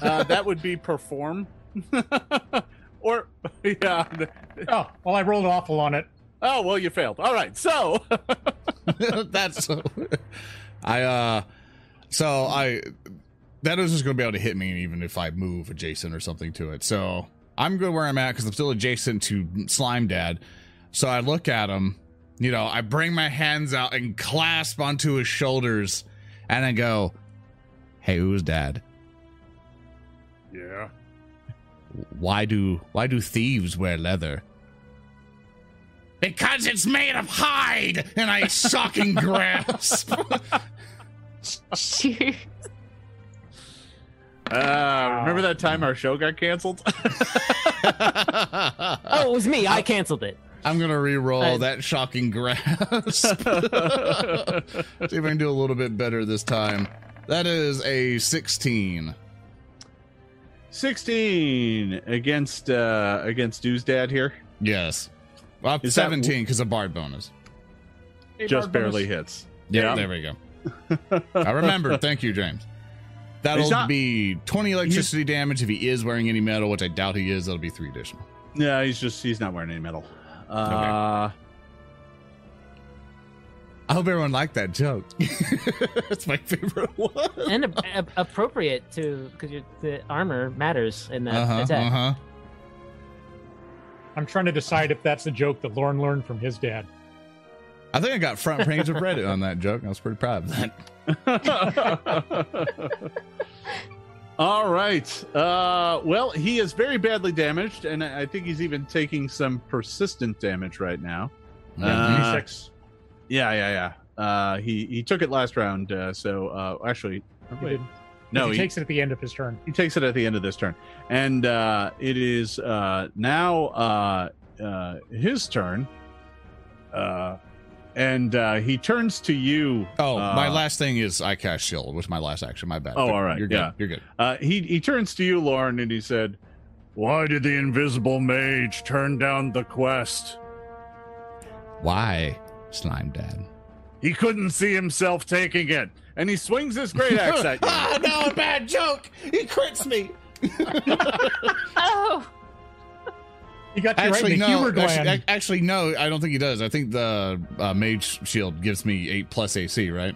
uh, 0.00 0.22
that 0.24 0.44
would 0.46 0.62
be 0.62 0.76
perform, 0.76 1.46
or 3.02 3.26
yeah. 3.64 4.06
Oh, 4.68 4.90
well, 5.04 5.14
I 5.14 5.22
rolled 5.22 5.46
awful 5.46 5.80
on 5.80 5.94
it. 5.94 6.06
Oh 6.40 6.62
well, 6.62 6.78
you 6.78 6.90
failed. 6.90 7.20
All 7.20 7.34
right, 7.34 7.56
so 7.56 8.02
That's 9.30 9.68
I 10.82 11.02
uh 11.02 11.42
so 12.08 12.46
I 12.46 12.82
that 13.62 13.78
is 13.78 13.92
just 13.92 14.04
gonna 14.04 14.14
be 14.14 14.22
able 14.24 14.32
to 14.32 14.38
hit 14.40 14.56
me 14.56 14.82
even 14.82 15.02
if 15.02 15.16
I 15.16 15.30
move 15.30 15.70
adjacent 15.70 16.14
or 16.14 16.20
something 16.20 16.52
to 16.54 16.72
it. 16.72 16.82
So 16.82 17.26
I'm 17.56 17.76
good 17.76 17.92
where 17.92 18.06
I'm 18.06 18.18
at 18.18 18.32
because 18.32 18.46
I'm 18.46 18.52
still 18.52 18.70
adjacent 18.70 19.22
to 19.24 19.46
Slime 19.68 20.08
Dad. 20.08 20.40
So 20.90 21.06
I 21.08 21.20
look 21.20 21.48
at 21.48 21.70
him, 21.70 21.96
you 22.38 22.50
know, 22.50 22.64
I 22.66 22.80
bring 22.80 23.12
my 23.12 23.28
hands 23.28 23.72
out 23.72 23.94
and 23.94 24.16
clasp 24.16 24.80
onto 24.80 25.14
his 25.14 25.28
shoulders 25.28 26.04
and 26.48 26.64
I 26.64 26.72
go, 26.72 27.12
Hey, 28.00 28.18
who's 28.18 28.42
dad? 28.42 28.82
yeah. 30.52 30.88
Why 32.18 32.44
do 32.44 32.80
why 32.92 33.06
do 33.06 33.20
thieves 33.20 33.76
wear 33.76 33.96
leather? 33.98 34.42
Because 36.20 36.66
it's 36.66 36.86
made 36.86 37.16
of 37.16 37.28
hide 37.28 38.08
and 38.16 38.30
I 38.30 38.46
shocking 38.46 39.14
grasp. 39.14 40.12
Shoot. 41.74 42.34
Uh, 44.50 45.18
remember 45.20 45.40
that 45.40 45.58
time 45.58 45.82
our 45.82 45.94
show 45.94 46.16
got 46.18 46.36
canceled? 46.36 46.82
Oh, 47.84 49.22
it 49.26 49.32
was 49.32 49.48
me. 49.48 49.66
I 49.66 49.82
canceled 49.82 50.22
it. 50.22 50.38
I'm 50.64 50.78
gonna 50.78 51.00
re-roll 51.00 51.42
I- 51.42 51.56
that 51.58 51.82
shocking 51.82 52.30
grasp. 52.30 52.62
See 53.10 53.28
if 55.16 55.24
I 55.24 55.28
can 55.28 55.38
do 55.38 55.48
a 55.48 55.50
little 55.50 55.74
bit 55.74 55.96
better 55.96 56.24
this 56.24 56.42
time. 56.44 56.86
That 57.28 57.46
is 57.46 57.82
a 57.84 58.18
16. 58.18 59.14
Sixteen 60.72 62.00
against 62.06 62.68
uh 62.70 63.20
against 63.24 63.62
Dew's 63.62 63.84
dad 63.84 64.10
here. 64.10 64.32
Yes. 64.60 65.10
Well, 65.60 65.76
Is 65.82 65.94
that- 65.94 66.02
17 66.02 66.42
because 66.42 66.60
of 66.60 66.68
bard 66.68 66.92
bonus. 66.92 67.30
Hey, 68.38 68.46
Just 68.46 68.72
Bard 68.72 68.84
bonus. 68.84 68.92
barely 68.92 69.06
hits. 69.06 69.46
Yeah, 69.70 69.94
there 69.94 70.08
we 70.08 70.22
go. 70.22 71.20
I 71.34 71.50
remember. 71.52 71.96
Thank 71.98 72.22
you, 72.22 72.32
James. 72.32 72.66
That'll 73.42 73.62
He's 73.64 73.70
not- 73.70 73.88
be 73.88 74.36
20 74.46 74.72
electricity 74.72 75.24
damage 75.24 75.62
if 75.62 75.68
he 75.68 75.88
is 75.88 76.04
wearing 76.04 76.28
any 76.28 76.40
metal, 76.40 76.70
which 76.70 76.82
I 76.82 76.88
doubt 76.88 77.16
he 77.16 77.30
is. 77.30 77.46
That'll 77.46 77.58
be 77.60 77.70
three 77.70 77.88
additional. 77.90 78.26
Yeah, 78.54 78.82
he's 78.82 78.98
just 79.00 79.22
he's 79.22 79.40
not 79.40 79.52
wearing 79.52 79.70
any 79.70 79.80
metal. 79.80 80.04
Uh, 80.48 81.30
I 83.88 83.94
hope 83.94 84.06
everyone 84.08 84.32
liked 84.32 84.54
that 84.54 84.72
joke. 84.72 85.04
That's 86.08 86.26
my 86.26 86.36
favorite 86.38 86.90
one. 86.96 87.10
And 87.50 87.64
a- 87.66 87.98
a- 88.00 88.06
appropriate 88.16 88.90
to 88.92 89.30
because 89.38 89.62
the 89.82 90.00
armor 90.08 90.50
matters 90.50 91.08
in 91.12 91.24
that 91.24 91.34
Uh-huh, 91.34 91.62
attack. 91.62 91.86
uh-huh. 91.92 92.14
I'm 94.16 94.26
trying 94.26 94.44
to 94.46 94.52
decide 94.52 94.90
if 94.90 95.02
that's 95.02 95.26
a 95.26 95.30
joke 95.30 95.60
that 95.62 95.74
Lauren 95.74 95.98
learned 96.00 96.26
from 96.26 96.38
his 96.38 96.58
dad. 96.58 96.86
I 97.94 98.00
think 98.00 98.12
I 98.12 98.18
got 98.18 98.38
front 98.38 98.66
page 98.68 98.88
of 98.90 98.96
Reddit 98.96 99.26
on 99.28 99.40
that 99.40 99.58
joke. 99.58 99.84
I 99.84 99.88
was 99.88 99.98
pretty 100.00 100.16
proud 100.18 100.44
of 100.44 100.50
that. 101.16 103.12
All 104.38 104.68
right. 104.70 105.36
Uh, 105.36 106.00
well, 106.04 106.30
he 106.30 106.58
is 106.58 106.72
very 106.72 106.96
badly 106.96 107.32
damaged, 107.32 107.84
and 107.84 108.02
I 108.02 108.20
I 108.20 108.26
think 108.26 108.46
he's 108.46 108.62
even 108.62 108.84
taking 108.86 109.28
some 109.28 109.60
persistent 109.68 110.40
damage 110.40 110.80
right 110.80 111.00
now. 111.00 111.30
Mhm. 111.78 111.84
Uh, 111.84 112.34
D6. 112.36 112.70
Yeah, 113.32 113.50
yeah, 113.52 113.92
yeah. 114.18 114.22
Uh, 114.22 114.58
he 114.58 114.84
he 114.84 115.02
took 115.02 115.22
it 115.22 115.30
last 115.30 115.56
round. 115.56 115.90
Uh, 115.90 116.12
so 116.12 116.48
uh, 116.48 116.86
actually, 116.86 117.22
He 117.48 117.64
wait, 117.64 117.70
didn't. 117.72 117.86
no, 118.30 118.48
he, 118.48 118.52
he, 118.52 118.58
takes 118.58 118.76
it 118.76 118.82
at 118.82 118.88
the 118.88 119.00
end 119.00 119.10
of 119.10 119.18
his 119.18 119.32
turn. 119.32 119.58
he 119.64 119.72
takes 119.72 119.96
it 119.96 120.02
at 120.02 120.12
the 120.12 120.26
end 120.26 120.36
of 120.36 120.42
this 120.42 120.54
turn, 120.54 120.74
and 121.08 121.46
uh, 121.46 121.92
it 121.98 122.18
is 122.18 122.58
uh, 122.58 123.08
now 123.16 123.68
uh, 123.68 124.28
uh, 124.62 124.96
his 125.10 125.48
turn. 125.48 125.88
Uh, 126.92 127.38
and 127.96 128.34
uh, 128.36 128.54
he 128.56 128.76
turns 128.76 129.18
to 129.20 129.32
you. 129.32 129.86
Oh, 129.98 130.18
my 130.18 130.48
uh, 130.48 130.52
last 130.52 130.78
thing 130.78 130.98
is 130.98 131.22
I 131.22 131.34
cast 131.34 131.64
shield, 131.64 131.94
which 131.94 132.04
is 132.06 132.10
my 132.10 132.18
last 132.18 132.42
action. 132.42 132.68
My 132.68 132.78
bad. 132.78 132.94
Oh, 132.96 133.08
all 133.08 133.22
right, 133.22 133.38
You're 133.38 133.48
good. 133.48 133.54
yeah. 133.54 133.72
You're 133.78 133.88
good. 133.88 134.02
Uh, 134.18 134.36
he 134.36 134.60
he 134.60 134.78
turns 134.78 135.14
to 135.14 135.24
you, 135.24 135.40
Lauren, 135.40 135.80
and 135.80 135.90
he 135.90 136.02
said, 136.02 136.36
"Why 136.94 137.26
did 137.26 137.44
the 137.44 137.54
invisible 137.56 138.20
mage 138.20 138.84
turn 138.84 139.16
down 139.16 139.52
the 139.52 139.64
quest? 139.64 140.38
Why, 141.80 142.38
Slime 142.74 143.10
Dad? 143.10 143.44
He 144.00 144.12
couldn't 144.14 144.50
see 144.50 144.74
himself 144.74 145.24
taking 145.26 145.68
it." 145.70 145.90
And 146.16 146.28
he 146.28 146.36
swings 146.36 146.74
his 146.74 146.92
great 146.92 147.18
axe 147.18 147.44
at 147.44 147.54
you. 147.62 147.68
oh, 147.70 147.98
no, 148.02 148.30
a 148.30 148.34
bad 148.34 148.68
joke. 148.68 149.10
He 149.22 149.44
crits 149.44 149.86
me. 149.86 150.10
Oh, 151.76 152.28
He 153.74 153.80
got 153.80 153.96
you 153.98 154.04
Actually, 154.04 154.22
right 154.22 154.32
in 154.32 154.38
the 154.40 154.46
no. 154.46 154.46
humor 154.58 154.70
gland. 154.72 154.90
Actually, 154.90 155.08
ac- 155.14 155.24
actually, 155.28 155.60
no. 155.62 155.94
I 155.98 156.08
don't 156.10 156.20
think 156.20 156.32
he 156.32 156.38
does. 156.38 156.60
I 156.60 156.68
think 156.68 156.90
the 156.90 157.40
uh, 157.58 157.72
mage 157.72 158.26
shield 158.28 158.60
gives 158.62 158.84
me 158.84 159.08
eight 159.08 159.30
plus 159.30 159.56
AC, 159.56 159.90
right? 159.90 160.14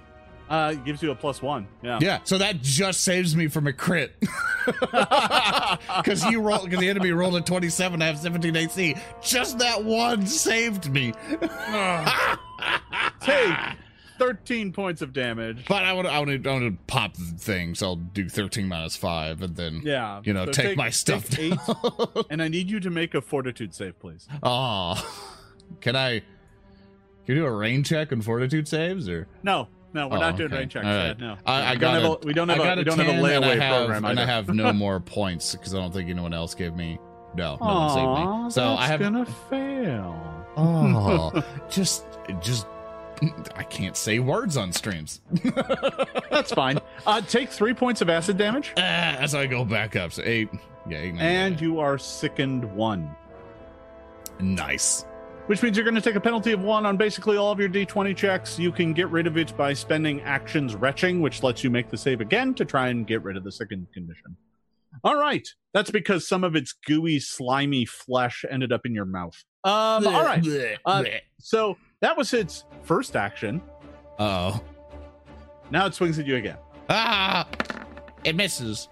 Uh, 0.48 0.72
it 0.74 0.84
gives 0.84 1.02
you 1.02 1.10
a 1.10 1.14
plus 1.14 1.42
one. 1.42 1.66
Yeah. 1.82 1.98
Yeah. 2.00 2.20
So 2.24 2.38
that 2.38 2.62
just 2.62 3.00
saves 3.02 3.34
me 3.36 3.48
from 3.48 3.66
a 3.66 3.72
crit. 3.72 4.14
Because 5.96 6.24
you 6.24 6.40
rolled, 6.40 6.64
because 6.64 6.80
the 6.80 6.88
enemy 6.88 7.12
rolled 7.12 7.36
a 7.36 7.40
twenty-seven. 7.40 8.02
I 8.02 8.06
have 8.06 8.18
seventeen 8.18 8.56
AC. 8.56 8.96
Just 9.22 9.58
that 9.58 9.82
one 9.84 10.26
saved 10.26 10.90
me. 10.90 11.12
Take 13.20 13.54
thirteen 14.18 14.72
points 14.72 15.02
of 15.02 15.12
damage. 15.12 15.64
But 15.68 15.84
I 15.84 15.92
would, 15.92 16.06
I 16.06 16.18
would, 16.20 16.46
I 16.46 16.58
would 16.58 16.86
pop 16.86 17.14
the 17.14 17.24
thing, 17.38 17.74
so 17.74 17.86
I'll 17.88 17.96
do 17.96 18.28
thirteen 18.28 18.66
minus 18.68 18.96
five, 18.96 19.42
and 19.42 19.54
then 19.56 19.82
Yeah. 19.84 20.20
you 20.24 20.32
know 20.32 20.46
So 20.46 20.52
take, 20.52 20.76
my 20.76 20.90
stuff 20.90 21.28
take 21.28 21.52
eight, 21.52 21.58
and 22.30 22.42
I 22.42 22.48
need 22.48 22.70
you 22.70 22.80
to 22.80 22.90
make 22.90 23.14
a 23.14 23.20
fortitude 23.20 23.74
save, 23.74 23.98
please. 24.00 24.26
oh, 24.42 24.94
can 25.80 25.96
I? 25.96 26.20
Can 26.20 27.34
you 27.34 27.42
do 27.42 27.46
a 27.46 27.50
rain 27.52 27.82
check 27.82 28.12
and 28.12 28.24
fortitude 28.24 28.68
saves, 28.68 29.08
or 29.08 29.26
No, 29.42 29.68
no, 29.96 30.08
we're 30.08 30.16
Oh, 30.18 30.20
not 30.20 30.36
doing 30.36 30.50
okay. 30.52 30.58
rain 30.60 30.68
checks. 30.68 30.84
Right. 30.86 31.18
No, 31.18 31.36
I, 31.44 31.62
I 31.62 31.72
we 31.72 31.78
don't 31.78 31.94
have 31.94 32.04
a, 32.04 32.06
a, 32.06 32.18
we 32.18 32.32
don't 32.32 32.48
have 32.48 32.58
a 32.58 32.76
we 32.76 32.84
don't 32.84 32.98
have 32.98 33.08
a 33.08 33.12
10 33.12 33.16
and 33.16 33.26
I 33.26 33.30
layaway 33.30 33.60
have, 33.60 33.76
program. 33.78 34.04
and 34.04 34.20
I 34.20 34.24
have 34.26 34.48
no 34.54 34.72
more 34.84 35.00
points 35.00 35.52
because 35.56 35.74
I 35.74 35.78
don't 35.78 35.92
think 35.92 36.08
anyone 36.08 36.32
else 36.32 36.54
gave 36.54 36.74
me. 36.74 36.98
No, 37.34 37.56
no 37.60 37.66
one 37.66 37.90
saved 37.90 38.44
me. 38.46 38.50
So 38.50 38.74
I 38.74 38.86
have. 38.86 39.00
gonna 39.00 39.26
fail. 39.50 40.22
Oh, 40.58 41.42
just, 41.68 42.06
just. 42.40 42.66
I 43.56 43.62
can't 43.62 43.94
say 43.94 44.20
words 44.20 44.56
on 44.56 44.72
streams. 44.72 45.20
That's 46.30 46.50
fine. 46.52 46.78
Uh, 47.06 47.20
take 47.20 47.50
three 47.50 47.74
points 47.74 48.00
of 48.00 48.08
acid 48.08 48.38
damage, 48.38 48.72
Ah, 48.78 48.80
as 48.80 49.34
I 49.34 49.46
go 49.46 49.66
back 49.66 49.96
up, 49.96 50.12
so 50.12 50.22
eight. 50.24 50.48
Yeah, 50.88 50.98
eight, 50.98 51.14
nine, 51.14 51.22
and 51.26 51.54
nine. 51.56 51.62
you 51.62 51.78
are 51.80 51.98
sickened 51.98 52.64
one. 52.74 53.14
nice. 54.40 55.04
Which 55.46 55.62
means 55.62 55.76
you're 55.76 55.84
going 55.84 55.94
to 55.94 56.00
take 56.00 56.14
a 56.16 56.20
penalty 56.20 56.52
of 56.52 56.60
one 56.60 56.86
on 56.86 56.96
basically 56.96 57.36
all 57.36 57.52
of 57.52 57.58
your 57.60 57.68
d20 57.68 58.16
checks. 58.16 58.58
You 58.58 58.72
can 58.72 58.92
get 58.92 59.08
rid 59.10 59.26
of 59.26 59.36
it 59.36 59.56
by 59.56 59.72
spending 59.72 60.20
actions 60.22 60.74
retching, 60.74 61.20
which 61.20 61.42
lets 61.42 61.62
you 61.64 61.70
make 61.70 61.88
the 61.90 61.96
save 61.96 62.20
again 62.20 62.54
to 62.54 62.64
try 62.64 62.88
and 62.88 63.06
get 63.06 63.22
rid 63.22 63.36
of 63.36 63.44
the 63.44 63.52
second 63.52 63.86
condition. 63.92 64.36
All 65.04 65.16
right, 65.16 65.46
that's 65.74 65.90
because 65.90 66.26
some 66.26 66.42
of 66.42 66.56
its 66.56 66.72
gooey, 66.86 67.18
slimy 67.20 67.84
flesh 67.84 68.44
ended 68.50 68.72
up 68.72 68.86
in 68.86 68.94
your 68.94 69.04
mouth. 69.04 69.36
Um, 69.64 70.06
all 70.06 70.24
right, 70.24 70.46
Uh, 70.84 71.04
so 71.38 71.76
that 72.00 72.16
was 72.16 72.32
its 72.32 72.64
first 72.82 73.16
action. 73.16 73.60
Oh. 74.18 74.62
Now 75.70 75.86
it 75.86 75.94
swings 75.94 76.18
at 76.18 76.26
you 76.26 76.36
again. 76.36 76.56
Ah! 76.88 77.46
It 78.24 78.36
misses. 78.36 78.88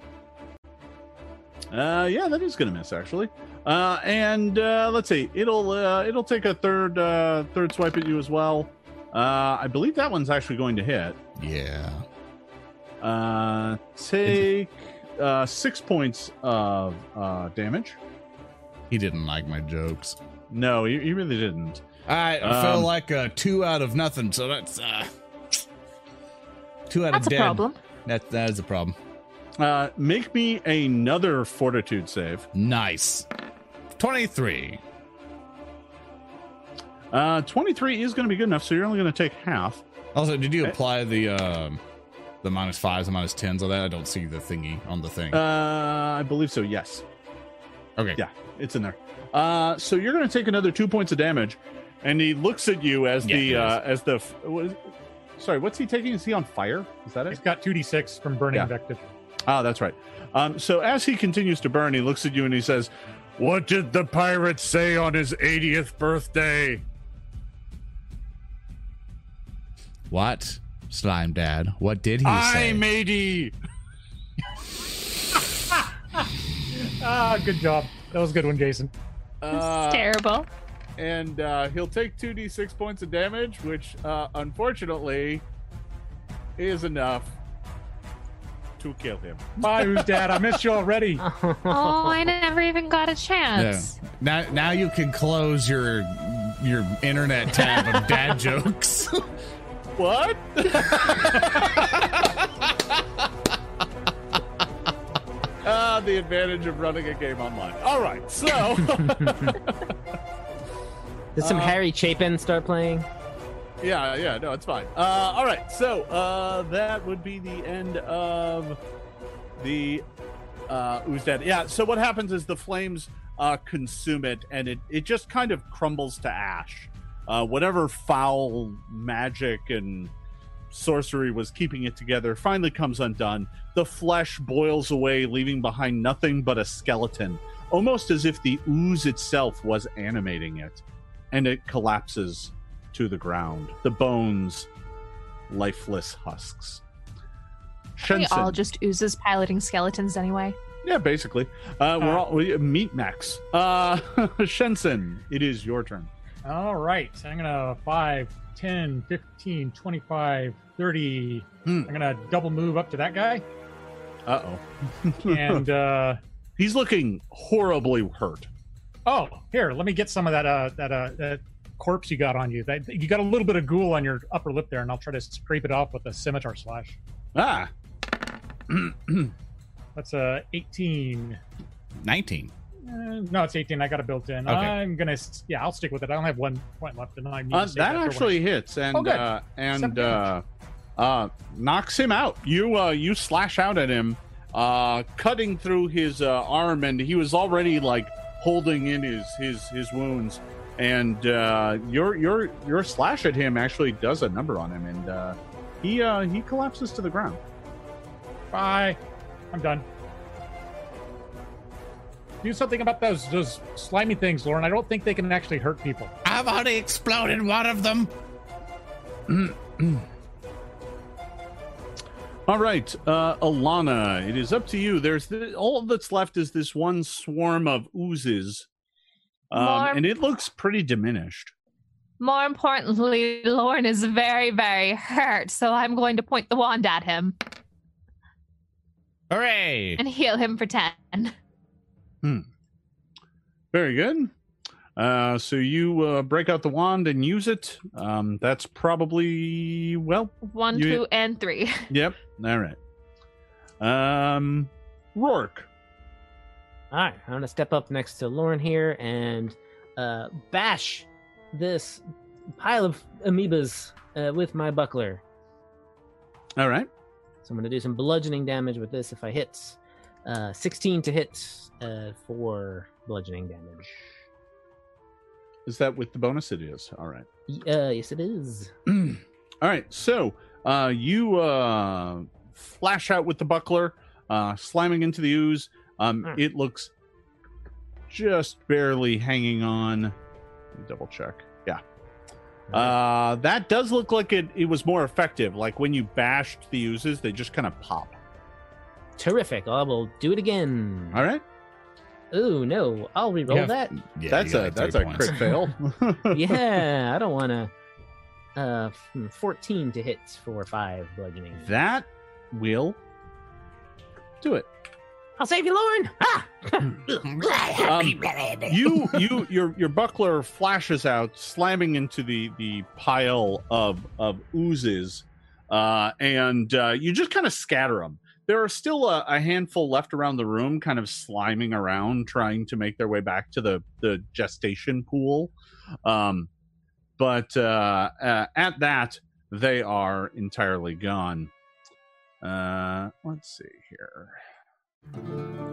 Uh, 1.72 2.09
yeah, 2.11 2.28
that 2.28 2.42
is 2.42 2.57
going 2.57 2.72
to 2.72 2.78
miss 2.78 2.92
actually. 2.92 3.28
Uh, 3.66 3.98
and 4.04 4.58
uh, 4.58 4.90
let's 4.92 5.08
see, 5.08 5.30
it'll 5.34 5.70
uh, 5.70 6.04
it'll 6.04 6.24
take 6.24 6.44
a 6.44 6.54
third 6.54 6.98
uh, 6.98 7.44
third 7.54 7.72
swipe 7.72 7.96
at 7.96 8.06
you 8.06 8.18
as 8.18 8.28
well. 8.28 8.68
Uh, 9.14 9.58
I 9.60 9.68
believe 9.68 9.94
that 9.94 10.10
one's 10.10 10.28
actually 10.28 10.56
going 10.56 10.76
to 10.76 10.84
hit. 10.84 11.14
Yeah. 11.42 11.90
Uh, 13.00 13.76
take 13.96 14.68
uh, 15.20 15.46
six 15.46 15.80
points 15.80 16.30
of 16.42 16.94
uh, 17.16 17.48
damage. 17.50 17.94
He 18.90 18.98
didn't 18.98 19.24
like 19.24 19.46
my 19.46 19.60
jokes. 19.60 20.16
No, 20.50 20.84
he, 20.84 20.98
he 21.00 21.12
really 21.12 21.38
didn't. 21.38 21.82
I 22.06 22.38
Um, 22.38 22.62
felt 22.62 22.84
like 22.84 23.10
a 23.10 23.28
two 23.30 23.64
out 23.64 23.80
of 23.82 23.94
nothing, 23.94 24.30
so 24.32 24.46
that's 24.48 24.78
uh, 24.78 25.04
two 26.88 27.06
out 27.06 27.12
That's 27.12 27.26
of 27.26 27.30
dead. 27.30 27.38
That's 27.40 27.40
a 27.40 27.54
problem. 27.54 27.74
That 28.06 28.30
that 28.30 28.50
is 28.50 28.58
a 28.58 28.62
problem. 28.62 28.94
Uh, 29.58 29.88
make 29.96 30.34
me 30.34 30.60
another 30.66 31.44
fortitude 31.44 32.08
save. 32.08 32.46
Nice. 32.54 33.26
Twenty-three. 34.05 34.78
Uh, 37.11 37.40
23 37.40 38.02
is 38.02 38.12
going 38.12 38.24
to 38.24 38.28
be 38.28 38.36
good 38.36 38.44
enough, 38.44 38.62
so 38.62 38.74
you're 38.74 38.84
only 38.84 38.98
going 38.98 39.11
to 39.11 39.16
take 39.16 39.32
half. 39.32 39.82
Also, 40.14 40.36
did 40.36 40.52
you 40.52 40.66
apply 40.66 41.05
the 41.05 41.30
um, 41.30 41.80
the 42.42 42.50
minus 42.50 42.76
fives 42.76 43.09
and 43.09 43.14
minus 43.14 43.32
tens 43.32 43.62
on 43.62 43.70
that? 43.70 43.82
I 43.82 43.88
don't 43.88 44.07
see 44.07 44.26
the 44.26 44.36
thingy 44.36 44.78
on 44.88 45.00
the 45.00 45.09
thing. 45.09 45.32
Uh, 45.32 46.16
I 46.20 46.22
believe 46.22 46.52
so, 46.52 46.61
yes. 46.61 47.02
okay. 47.96 48.14
Yeah, 48.18 48.28
it's 48.59 48.76
in 48.76 48.82
there. 48.82 48.94
Uh, 49.32 49.78
so 49.78 49.96
you're 49.96 50.12
going 50.12 50.28
to 50.28 50.38
take 50.38 50.48
another 50.48 50.70
two 50.70 50.86
points 50.86 51.11
of 51.11 51.16
damage, 51.16 51.57
and 52.02 52.20
he 52.20 52.34
looks 52.34 52.68
at 52.68 52.82
you 52.84 53.07
as 53.07 53.24
Yeah, 53.24 53.36
the 53.36 53.57
uh, 53.57 53.80
as 53.84 54.02
the. 54.02 54.18
What 54.42 54.66
is, 54.66 54.72
sorry, 55.38 55.61
what's 55.61 55.78
he 55.78 55.86
taking? 55.86 56.12
Is 56.12 56.26
he 56.26 56.34
on 56.34 56.44
fire? 56.44 56.84
Is 57.07 57.14
that 57.14 57.26
it? 57.26 57.30
He's 57.30 57.38
got 57.38 57.62
2d6 57.62 58.20
from 58.20 58.36
burning 58.36 58.57
Yeah. 58.59 58.64
invective. 58.64 58.98
Ah, 59.46 59.62
that's 59.62 59.80
right. 59.80 59.94
Um, 60.34 60.59
so 60.59 60.80
as 60.80 61.05
he 61.05 61.16
continues 61.16 61.61
to 61.61 61.68
burn, 61.68 61.94
he 61.94 62.00
looks 62.00 62.26
at 62.26 62.34
you 62.34 62.44
and 62.44 62.52
he 62.55 62.61
says, 62.61 62.90
"What 63.39 63.66
did 63.66 63.93
the 63.93 64.05
pirate 64.05 64.61
say 64.61 64.97
on 64.97 65.14
his 65.14 65.32
80th 65.35 65.97
birthday?" 65.99 66.80
What? 70.11 70.59
Slime 70.91 71.32
Dad. 71.32 71.68
What 71.80 72.03
did 72.03 72.20
he 72.20 72.26
say? 72.26 72.70
I 72.70 72.72
matey. 72.72 73.53
Ah, 77.07 77.39
good 77.45 77.57
job. 77.57 77.85
That 78.12 78.20
was 78.20 78.30
a 78.30 78.32
good 78.32 78.47
one, 78.47 78.57
Jason. 78.57 78.91
Uh, 79.43 79.91
Terrible. 79.91 80.47
and 80.97 81.39
uh, 81.39 81.68
he'll 81.68 81.87
take 81.87 82.16
2d6 82.16 82.78
points 82.78 83.03
of 83.03 83.11
damage, 83.11 83.59
which 83.61 83.95
uh, 84.07 84.28
unfortunately 84.35 85.43
is 86.57 86.85
enough 86.85 87.28
to 88.85 88.95
kill 88.95 89.16
him. 89.18 89.37
Bye, 89.57 89.85
who's 89.85 90.05
dad? 90.05 90.30
I 90.30 90.39
missed 90.39 90.62
you 90.62 90.70
already. 90.70 91.18
Oh, 91.66 92.07
I 92.07 92.22
never 92.24 92.61
even 92.61 92.89
got 92.89 93.09
a 93.09 93.14
chance. 93.14 93.99
Now, 94.20 94.45
now 94.53 94.70
you 94.70 94.89
can 94.91 95.11
close 95.11 95.68
your 95.68 96.03
your 96.62 96.87
internet 97.03 97.53
tab 97.53 97.93
of 97.95 98.07
dad 98.07 98.39
jokes. 98.47 99.07
What? 99.97 100.37
Ah, 105.66 106.03
the 106.05 106.18
advantage 106.18 106.66
of 106.66 106.78
running 106.78 107.09
a 107.09 107.14
game 107.14 107.41
online. 107.41 107.72
All 107.85 107.99
right, 108.03 108.30
so 108.30 108.76
Did 111.35 111.43
some 111.45 111.57
Uh, 111.57 111.61
Harry 111.61 111.91
Chapin 111.91 112.37
start 112.39 112.66
playing? 112.66 113.03
Yeah, 113.85 114.14
yeah, 114.16 114.39
no, 114.39 114.53
it's 114.53 114.66
fine. 114.66 114.87
Uh, 114.97 115.32
all 115.37 115.45
right, 115.45 115.70
so 115.70 116.03
uh, 116.05 116.62
that 116.62 117.05
would 117.07 117.22
be 117.22 117.39
the 117.39 117.64
end 117.66 117.99
of 117.99 118.78
the 119.62 120.03
uh, 120.68 121.01
dead. 121.24 121.43
Yeah. 121.43 121.66
So 121.66 121.85
what 121.85 121.99
happens 121.99 122.32
is 122.32 122.47
the 122.47 122.57
flames 122.57 123.09
uh, 123.39 123.57
consume 123.59 124.24
it, 124.24 124.45
and 124.51 124.68
it 124.68 124.78
it 124.89 125.05
just 125.05 125.28
kind 125.28 125.53
of 125.53 125.68
crumbles 125.70 126.18
to 126.18 126.30
ash. 126.30 126.89
Uh, 127.26 127.45
whatever 127.45 127.89
foul 127.89 128.72
magic 128.91 129.61
and 129.70 130.11
sorcery 130.70 131.30
was 131.30 131.51
keeping 131.51 131.85
it 131.85 131.97
together 131.97 132.35
finally 132.35 132.70
comes 132.70 133.01
undone. 133.01 133.47
The 133.74 133.85
flesh 133.85 134.39
boils 134.39 134.91
away, 134.91 135.24
leaving 135.24 135.62
behind 135.62 136.03
nothing 136.03 136.43
but 136.43 136.59
a 136.59 136.64
skeleton, 136.64 137.39
almost 137.70 138.11
as 138.11 138.24
if 138.24 138.43
the 138.43 138.59
ooze 138.68 139.07
itself 139.07 139.64
was 139.64 139.87
animating 139.97 140.59
it, 140.59 140.82
and 141.32 141.47
it 141.47 141.66
collapses 141.66 142.53
to 142.95 143.09
the 143.09 143.16
ground. 143.18 143.68
The 143.82 143.90
bones, 143.90 144.66
lifeless 145.51 146.14
husks. 146.14 146.80
We 148.11 148.26
all 148.26 148.51
just 148.51 148.78
oozes 148.82 149.14
piloting 149.16 149.61
skeletons 149.61 150.16
anyway. 150.16 150.55
Yeah, 150.84 150.99
basically. 150.99 151.47
Uh, 151.80 151.99
we're 152.03 152.09
Uh, 152.12 152.16
all 152.16 152.32
we, 152.34 152.57
meat 152.59 152.95
max. 152.95 153.38
Uh, 153.53 153.97
Shensen, 154.40 155.18
it 155.30 155.42
is 155.42 155.64
your 155.64 155.82
turn. 155.82 156.07
All 156.47 156.76
right. 156.76 157.11
I'm 157.24 157.38
going 157.38 157.45
to 157.45 157.76
5, 157.84 158.28
10, 158.57 159.03
15, 159.09 159.70
25, 159.70 160.55
30. 160.76 161.45
Hmm. 161.64 161.70
I'm 161.70 161.84
going 161.95 162.01
to 162.01 162.16
double 162.30 162.51
move 162.51 162.76
up 162.76 162.90
to 162.90 162.97
that 162.99 163.14
guy. 163.14 163.40
Uh 164.26 164.42
oh. 164.45 165.11
And, 165.30 165.70
uh, 165.70 166.16
He's 166.59 166.74
looking 166.74 167.20
horribly 167.30 168.09
hurt. 168.18 168.47
oh, 169.07 169.28
here, 169.53 169.72
let 169.72 169.86
me 169.86 169.92
get 169.92 170.09
some 170.11 170.26
of 170.26 170.32
that, 170.32 170.47
uh, 170.47 170.70
that, 170.76 170.92
uh, 170.92 171.11
that 171.16 171.40
corpse 171.85 172.11
you 172.11 172.16
got 172.16 172.35
on 172.35 172.51
you. 172.51 172.64
That 172.64 172.89
You 172.89 173.07
got 173.07 173.20
a 173.20 173.22
little 173.22 173.45
bit 173.47 173.57
of 173.57 173.66
ghoul 173.66 173.93
on 173.93 174.03
your 174.05 174.22
upper 174.32 174.53
lip 174.53 174.68
there, 174.70 174.80
and 174.80 174.91
I'll 174.91 174.97
try 174.99 175.12
to 175.12 175.20
scrape 175.20 175.64
it 175.66 175.70
off 175.70 175.93
with 175.93 176.07
a 176.07 176.12
scimitar 176.12 176.55
slash. 176.55 176.99
Ah. 177.37 177.68
That's 179.95 180.12
a 180.14 180.43
18. 180.53 181.39
Nineteen. 182.05 182.51
Uh, 182.87 183.20
no, 183.30 183.45
it's 183.45 183.55
18. 183.57 183.80
I 183.80 183.89
got 183.89 184.01
it 184.01 184.07
built 184.07 184.28
in. 184.28 184.47
Okay. 184.49 184.57
I'm 184.57 184.97
gonna, 184.97 185.16
yeah, 185.49 185.62
I'll 185.62 185.72
stick 185.72 185.93
with 185.93 186.03
it. 186.03 186.11
I 186.11 186.14
don't 186.14 186.24
have 186.24 186.39
one 186.39 186.61
point 186.80 186.97
left, 186.99 187.16
and 187.18 187.28
I 187.28 187.43
need 187.43 187.55
Uh, 187.55 187.66
that 187.76 187.95
when- 187.95 188.03
actually 188.05 188.41
hits 188.41 188.76
and 188.78 188.97
Oh, 188.97 189.11
uh, 189.11 189.41
and 189.57 189.99
uh, 189.99 190.43
uh, 190.99 191.28
knocks 191.57 191.99
him 191.99 192.12
out. 192.12 192.37
You 192.45 192.78
uh, 192.78 192.91
you 192.91 193.14
slash 193.14 193.59
out 193.59 193.78
at 193.78 193.89
him, 193.89 194.16
uh, 194.53 195.03
cutting 195.16 195.57
through 195.57 195.89
his 195.89 196.20
uh, 196.20 196.43
arm, 196.45 196.82
and 196.85 196.99
he 197.01 197.14
was 197.14 197.32
already 197.35 197.78
like 197.80 198.09
holding 198.43 198.87
in 198.89 199.03
his 199.03 199.24
his 199.39 199.68
his 199.70 199.93
wounds. 199.93 200.41
And 200.79 201.25
uh, 201.27 201.79
your 201.89 202.16
your 202.16 202.51
your 202.66 202.83
slash 202.83 203.27
at 203.27 203.37
him 203.37 203.57
actually 203.57 203.93
does 203.93 204.22
a 204.22 204.29
number 204.29 204.59
on 204.59 204.72
him, 204.72 204.87
and 204.87 205.09
uh, 205.09 205.35
he 205.83 206.03
uh, 206.03 206.22
he 206.22 206.41
collapses 206.43 206.91
to 206.93 207.03
the 207.03 207.11
ground. 207.11 207.37
Bye. 208.51 208.97
I'm 209.53 209.61
done. 209.61 209.85
Do 212.43 212.53
something 212.53 212.81
about 212.81 213.01
those 213.01 213.29
those 213.29 213.61
slimy 213.77 214.16
things, 214.16 214.45
Lauren. 214.45 214.64
I 214.64 214.68
don't 214.68 214.89
think 214.89 215.05
they 215.05 215.14
can 215.14 215.31
actually 215.31 215.59
hurt 215.59 215.83
people. 215.83 216.11
I've 216.27 216.49
already 216.49 216.77
exploded 216.77 217.41
one 217.41 217.66
of 217.66 217.83
them. 217.83 218.09
All 222.47 222.59
right, 222.59 222.95
uh, 223.07 223.37
Alana, 223.37 224.29
it 224.29 224.37
is 224.37 224.53
up 224.53 224.66
to 224.66 224.77
you. 224.77 225.01
There's 225.01 225.27
the, 225.27 225.55
all 225.55 225.81
that's 225.81 226.12
left 226.12 226.37
is 226.37 226.51
this 226.51 226.75
one 226.75 227.03
swarm 227.03 227.66
of 227.66 227.89
oozes, 227.97 228.66
um, 229.55 229.64
More- 229.64 229.88
and 229.96 230.05
it 230.05 230.18
looks 230.18 230.48
pretty 230.48 230.82
diminished. 230.82 231.52
More 232.20 232.44
importantly, 232.44 233.42
Lauren 233.44 233.86
is 233.86 234.05
very, 234.05 234.50
very 234.50 234.92
hurt, 234.94 235.50
so 235.50 235.72
I'm 235.72 235.94
going 235.94 236.16
to 236.16 236.22
point 236.22 236.48
the 236.48 236.57
wand 236.57 236.86
at 236.86 237.02
him 237.05 237.34
Hooray! 239.30 239.96
and 239.98 240.09
heal 240.09 240.36
him 240.36 240.57
for 240.57 240.66
10. 240.66 240.92
Hmm. 242.22 242.38
Very 243.72 243.94
good. 243.94 244.30
Uh, 244.96 245.36
so 245.38 245.57
you 245.57 246.02
uh, 246.02 246.22
break 246.22 246.48
out 246.48 246.62
the 246.62 246.68
wand 246.68 247.09
and 247.09 247.24
use 247.24 247.48
it. 247.48 247.78
Um, 247.96 248.38
that's 248.40 248.64
probably 248.66 249.96
well. 249.96 250.30
One, 250.52 250.78
You- 250.78 250.84
two, 250.84 251.07
and 251.11 251.40
three. 251.40 251.70
Yep. 251.90 252.14
All 252.44 252.59
right. 252.59 252.76
Um, 253.80 254.68
Rourke. 255.16 255.64
All 256.95 257.01
right, 257.01 257.14
I'm 257.26 257.32
gonna 257.32 257.49
step 257.49 257.72
up 257.72 257.90
next 257.90 258.18
to 258.18 258.28
Lauren 258.28 258.61
here 258.61 258.97
and 259.01 259.57
uh, 259.97 260.28
bash 260.53 261.07
this 261.53 262.03
pile 262.57 262.84
of 262.84 263.05
amoebas 263.26 263.90
uh, 264.14 264.32
with 264.32 264.55
my 264.55 264.70
buckler. 264.70 265.20
All 266.57 266.68
right. 266.68 266.88
So 267.42 267.51
I'm 267.51 267.57
gonna 267.57 267.68
do 267.68 267.80
some 267.80 267.95
bludgeoning 267.95 268.47
damage 268.47 268.76
with 268.76 268.92
this 268.92 269.11
if 269.11 269.24
I 269.24 269.32
hit. 269.32 269.59
Uh, 270.24 270.53
16 270.53 271.03
to 271.03 271.11
hit 271.11 271.45
uh, 271.80 272.12
for 272.28 272.86
bludgeoning 273.09 273.49
damage. 273.49 273.88
Is 275.66 275.76
that 275.78 275.97
with 275.97 276.12
the 276.12 276.20
bonus? 276.20 276.53
It 276.53 276.62
is. 276.62 276.92
All 276.97 277.09
right. 277.09 277.26
Uh, 277.66 277.88
yes, 277.88 278.12
it 278.12 278.20
is. 278.20 278.70
All 278.88 279.68
right. 279.68 279.92
So 279.92 280.32
uh, 280.64 280.92
you 280.95 281.40
uh, 281.40 282.20
flash 282.53 283.11
out 283.11 283.24
with 283.24 283.38
the 283.38 283.45
buckler, 283.45 283.95
uh, 284.30 284.55
slamming 284.55 285.03
into 285.03 285.20
the 285.20 285.32
ooze. 285.32 285.70
Um, 285.99 286.24
Hmm. 286.24 286.34
It 286.38 286.55
looks 286.55 286.90
just 288.09 288.66
barely 288.68 289.18
hanging 289.18 289.62
on. 289.62 290.03
Let 290.03 290.12
me 290.78 290.84
double 290.88 291.07
check. 291.09 291.42
Yeah. 291.66 291.80
Uh, 292.72 293.34
that 293.36 293.68
does 293.68 293.92
look 293.92 294.11
like 294.12 294.32
it, 294.32 294.49
it 294.55 294.64
was 294.66 294.86
more 294.86 295.05
effective. 295.05 295.55
Like 295.55 295.78
when 295.78 295.92
you 295.92 296.05
bashed 296.05 296.70
the 296.70 296.84
oozes, 296.86 297.20
they 297.20 297.32
just 297.32 297.53
kind 297.53 297.66
of 297.66 297.78
pop. 297.80 298.14
Terrific. 299.16 299.68
I 299.68 299.82
will 299.82 300.09
do 300.20 300.32
it 300.32 300.38
again. 300.38 301.12
All 301.14 301.24
right. 301.24 301.42
Ooh, 302.34 302.66
no. 302.66 303.09
I'll 303.14 303.32
re-roll 303.32 303.59
Yeah. 303.59 303.66
that. 303.66 303.92
Yeah, 304.20 304.30
that's 304.30 304.55
a 304.55 304.62
like 304.62 304.74
that's 304.74 304.95
a 304.97 305.03
points. 305.03 305.26
crit 305.28 305.38
fail. 305.38 305.68
yeah, 306.36 307.12
I 307.14 307.18
don't 307.18 307.32
want 307.32 307.51
to. 307.51 307.70
Uh, 308.61 308.90
hmm, 309.12 309.26
14 309.28 309.92
to 309.92 310.03
hit 310.03 310.18
for 310.45 310.64
5 310.64 311.09
bludgeoning. 311.16 311.55
that 311.68 312.05
will 312.55 312.95
do 314.40 314.55
it. 314.55 314.64
I'll 315.39 315.47
save 315.47 315.64
you, 315.66 315.74
Lauren! 315.74 316.11
Ah! 316.20 316.47
Um, 317.85 318.07
you 318.72 319.07
you 319.18 319.47
your 319.51 319.74
your 319.76 319.89
buckler 319.91 320.43
flashes 320.43 321.05
out, 321.05 321.37
slamming 321.37 321.95
into 321.97 322.22
the 322.22 322.51
the 322.57 322.82
pile 322.97 323.62
of 323.70 324.01
of 324.18 324.41
oozes, 324.55 325.24
uh, 325.70 326.12
and 326.20 326.72
uh, 326.72 326.93
you 326.99 327.12
just 327.12 327.30
kind 327.30 327.47
of 327.47 327.53
scatter 327.53 328.01
them. 328.01 328.18
There 328.47 328.62
are 328.62 328.68
still 328.68 329.09
a, 329.11 329.24
a 329.28 329.41
handful 329.41 329.91
left 329.91 330.14
around 330.14 330.37
the 330.39 330.47
room, 330.47 330.80
kind 330.80 330.99
of 330.99 331.05
sliming 331.05 331.74
around, 331.74 332.28
trying 332.28 332.64
to 332.66 332.76
make 332.76 332.97
their 332.97 333.09
way 333.09 333.20
back 333.20 333.51
to 333.53 333.61
the 333.61 333.82
the 334.01 334.24
gestation 334.32 335.05
pool. 335.05 335.51
Um, 336.05 336.49
but 337.18 337.55
uh, 337.57 338.11
uh, 338.22 338.47
at 338.57 338.78
that, 338.80 339.20
they 339.53 339.82
are 339.82 340.28
entirely 340.35 340.95
gone. 340.95 341.51
Uh, 342.43 343.11
let's 343.22 343.59
see 343.59 343.64
here. 343.91 344.28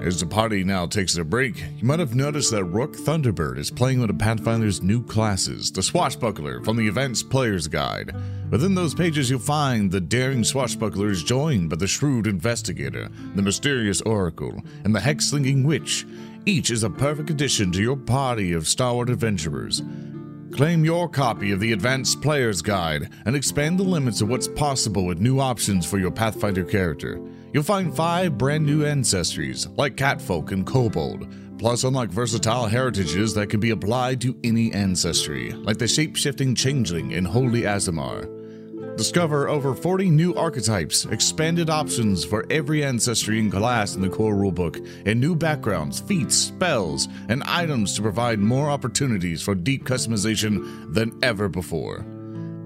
As 0.01 0.19
the 0.19 0.25
party 0.25 0.63
now 0.63 0.87
takes 0.87 1.15
a 1.15 1.23
break, 1.23 1.63
you 1.77 1.85
might 1.85 1.99
have 1.99 2.15
noticed 2.15 2.49
that 2.51 2.63
Rourke 2.63 2.95
Thunderbird 2.95 3.59
is 3.59 3.69
playing 3.69 3.99
one 3.99 4.09
of 4.09 4.17
Pathfinder's 4.17 4.81
new 4.81 5.03
classes, 5.03 5.71
the 5.71 5.83
Swashbuckler, 5.83 6.63
from 6.63 6.75
the 6.75 6.87
Advanced 6.87 7.29
Player's 7.29 7.67
Guide. 7.67 8.15
Within 8.49 8.73
those 8.73 8.95
pages, 8.95 9.29
you'll 9.29 9.39
find 9.39 9.91
the 9.91 10.01
daring 10.01 10.43
swashbuckler 10.43 11.09
is 11.09 11.23
joined 11.23 11.69
by 11.69 11.75
the 11.75 11.85
shrewd 11.85 12.25
investigator, 12.25 13.09
the 13.35 13.43
mysterious 13.43 14.01
oracle, 14.01 14.59
and 14.83 14.95
the 14.95 14.99
hex-slinging 14.99 15.63
witch. 15.63 16.05
Each 16.47 16.71
is 16.71 16.83
a 16.83 16.89
perfect 16.89 17.29
addition 17.29 17.71
to 17.73 17.81
your 17.81 17.95
party 17.95 18.53
of 18.53 18.67
stalwart 18.67 19.11
adventurers. 19.11 19.83
Claim 20.51 20.83
your 20.83 21.07
copy 21.07 21.51
of 21.51 21.59
the 21.59 21.73
Advanced 21.73 22.21
Player's 22.21 22.63
Guide 22.63 23.09
and 23.25 23.35
expand 23.35 23.77
the 23.77 23.83
limits 23.83 24.19
of 24.19 24.29
what's 24.29 24.47
possible 24.47 25.05
with 25.05 25.21
new 25.21 25.39
options 25.39 25.85
for 25.85 25.99
your 25.99 26.11
Pathfinder 26.11 26.63
character. 26.63 27.21
You'll 27.53 27.63
find 27.63 27.95
five 27.95 28.37
brand 28.37 28.65
new 28.65 28.83
ancestries, 28.83 29.67
like 29.77 29.97
Catfolk 29.97 30.51
and 30.51 30.65
Kobold, 30.65 31.59
plus 31.59 31.83
unlock 31.83 32.09
versatile 32.09 32.65
heritages 32.65 33.33
that 33.33 33.49
can 33.49 33.59
be 33.59 33.71
applied 33.71 34.21
to 34.21 34.37
any 34.43 34.71
ancestry, 34.71 35.51
like 35.51 35.77
the 35.77 35.87
shape-shifting 35.87 36.55
Changeling 36.55 37.11
in 37.11 37.25
Holy 37.25 37.63
Aasimar. 37.63 38.37
Discover 38.95 39.49
over 39.49 39.73
40 39.73 40.09
new 40.09 40.33
archetypes, 40.35 41.05
expanded 41.05 41.69
options 41.69 42.23
for 42.23 42.45
every 42.49 42.83
ancestry 42.83 43.39
and 43.39 43.51
class 43.51 43.95
in 43.95 44.01
the 44.01 44.09
core 44.09 44.35
rulebook, 44.35 44.85
and 45.05 45.19
new 45.19 45.35
backgrounds, 45.35 45.99
feats, 45.99 46.35
spells, 46.35 47.07
and 47.27 47.43
items 47.43 47.95
to 47.95 48.01
provide 48.01 48.39
more 48.39 48.69
opportunities 48.69 49.41
for 49.41 49.55
deep 49.55 49.83
customization 49.85 50.93
than 50.93 51.17
ever 51.21 51.49
before. 51.49 52.05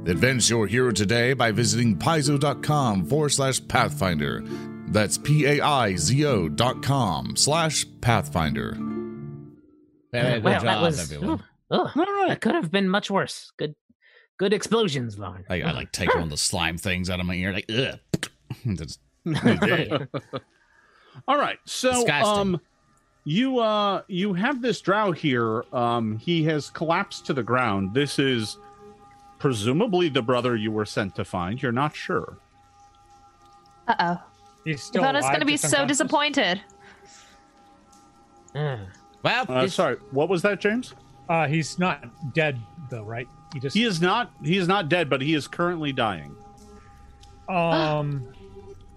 Advance 0.07 0.49
your 0.49 0.67
hero 0.67 0.91
today 0.91 1.33
by 1.33 1.51
visiting 1.51 1.97
paizo.com 1.97 3.05
forward 3.05 3.29
slash 3.29 3.65
pathfinder. 3.67 4.43
That's 4.87 5.17
P 5.17 5.45
A 5.45 5.61
I 5.61 5.95
Z 5.95 6.25
O 6.25 6.47
dot 6.47 6.81
com 6.83 7.35
slash 7.35 7.85
pathfinder. 8.01 8.71
Very 10.11 10.35
good 10.35 10.43
well, 10.43 10.61
that 10.61 10.63
job, 10.63 10.81
was. 10.81 10.99
everyone. 11.11 11.39
ooh, 11.39 11.43
ugh, 11.71 11.91
All 11.95 12.03
right. 12.05 12.29
that 12.29 12.41
could 12.41 12.55
have 12.55 12.71
been 12.71 12.87
much 12.87 13.11
worse. 13.11 13.51
Good, 13.57 13.75
good 14.37 14.53
explosions, 14.53 15.19
Lauren. 15.19 15.43
I, 15.49 15.61
I 15.63 15.71
like 15.71 15.91
take 15.91 16.13
one 16.13 16.23
of 16.23 16.29
the 16.29 16.37
slime 16.37 16.77
things 16.77 17.09
out 17.09 17.19
of 17.19 17.25
my 17.25 17.33
ear, 17.35 17.51
like 17.53 17.69
ugh. 17.69 17.99
That's- 18.65 18.99
All 21.27 21.37
right. 21.37 21.57
So 21.65 21.91
Disgusting. 21.91 22.39
um 22.39 22.61
you 23.23 23.59
uh 23.59 24.03
you 24.07 24.33
have 24.33 24.61
this 24.61 24.79
drow 24.81 25.11
here. 25.11 25.63
Um 25.73 26.17
he 26.19 26.43
has 26.43 26.69
collapsed 26.69 27.25
to 27.25 27.33
the 27.33 27.41
ground. 27.43 27.93
This 27.95 28.19
is 28.19 28.57
presumably 29.39 30.09
the 30.09 30.21
brother 30.21 30.55
you 30.55 30.71
were 30.71 30.85
sent 30.85 31.15
to 31.15 31.25
find. 31.25 31.61
You're 31.61 31.71
not 31.71 31.95
sure. 31.95 32.37
Uh 33.87 33.95
oh. 33.99 34.23
He's 34.65 34.83
still 34.83 35.03
Ivona's 35.03 35.21
alive, 35.23 35.31
going 35.33 35.39
to 35.41 35.45
be 35.45 35.57
so 35.57 35.85
disappointed. 35.85 36.59
Ah. 38.55 38.79
well, 39.23 39.45
Uh, 39.49 39.67
sorry. 39.67 39.97
What 40.11 40.27
was 40.29 40.41
that, 40.41 40.59
James? 40.59 40.93
Uh, 41.29 41.47
he's 41.47 41.79
not 41.79 42.33
dead 42.33 42.59
though, 42.89 43.03
right? 43.03 43.27
He 43.53 43.59
just 43.59 43.75
He 43.75 43.83
is 43.83 44.01
not 44.01 44.31
he 44.43 44.57
is 44.57 44.67
not 44.67 44.89
dead, 44.89 45.09
but 45.09 45.21
he 45.21 45.33
is 45.33 45.47
currently 45.47 45.91
dying. 45.93 46.35
um. 47.49 48.27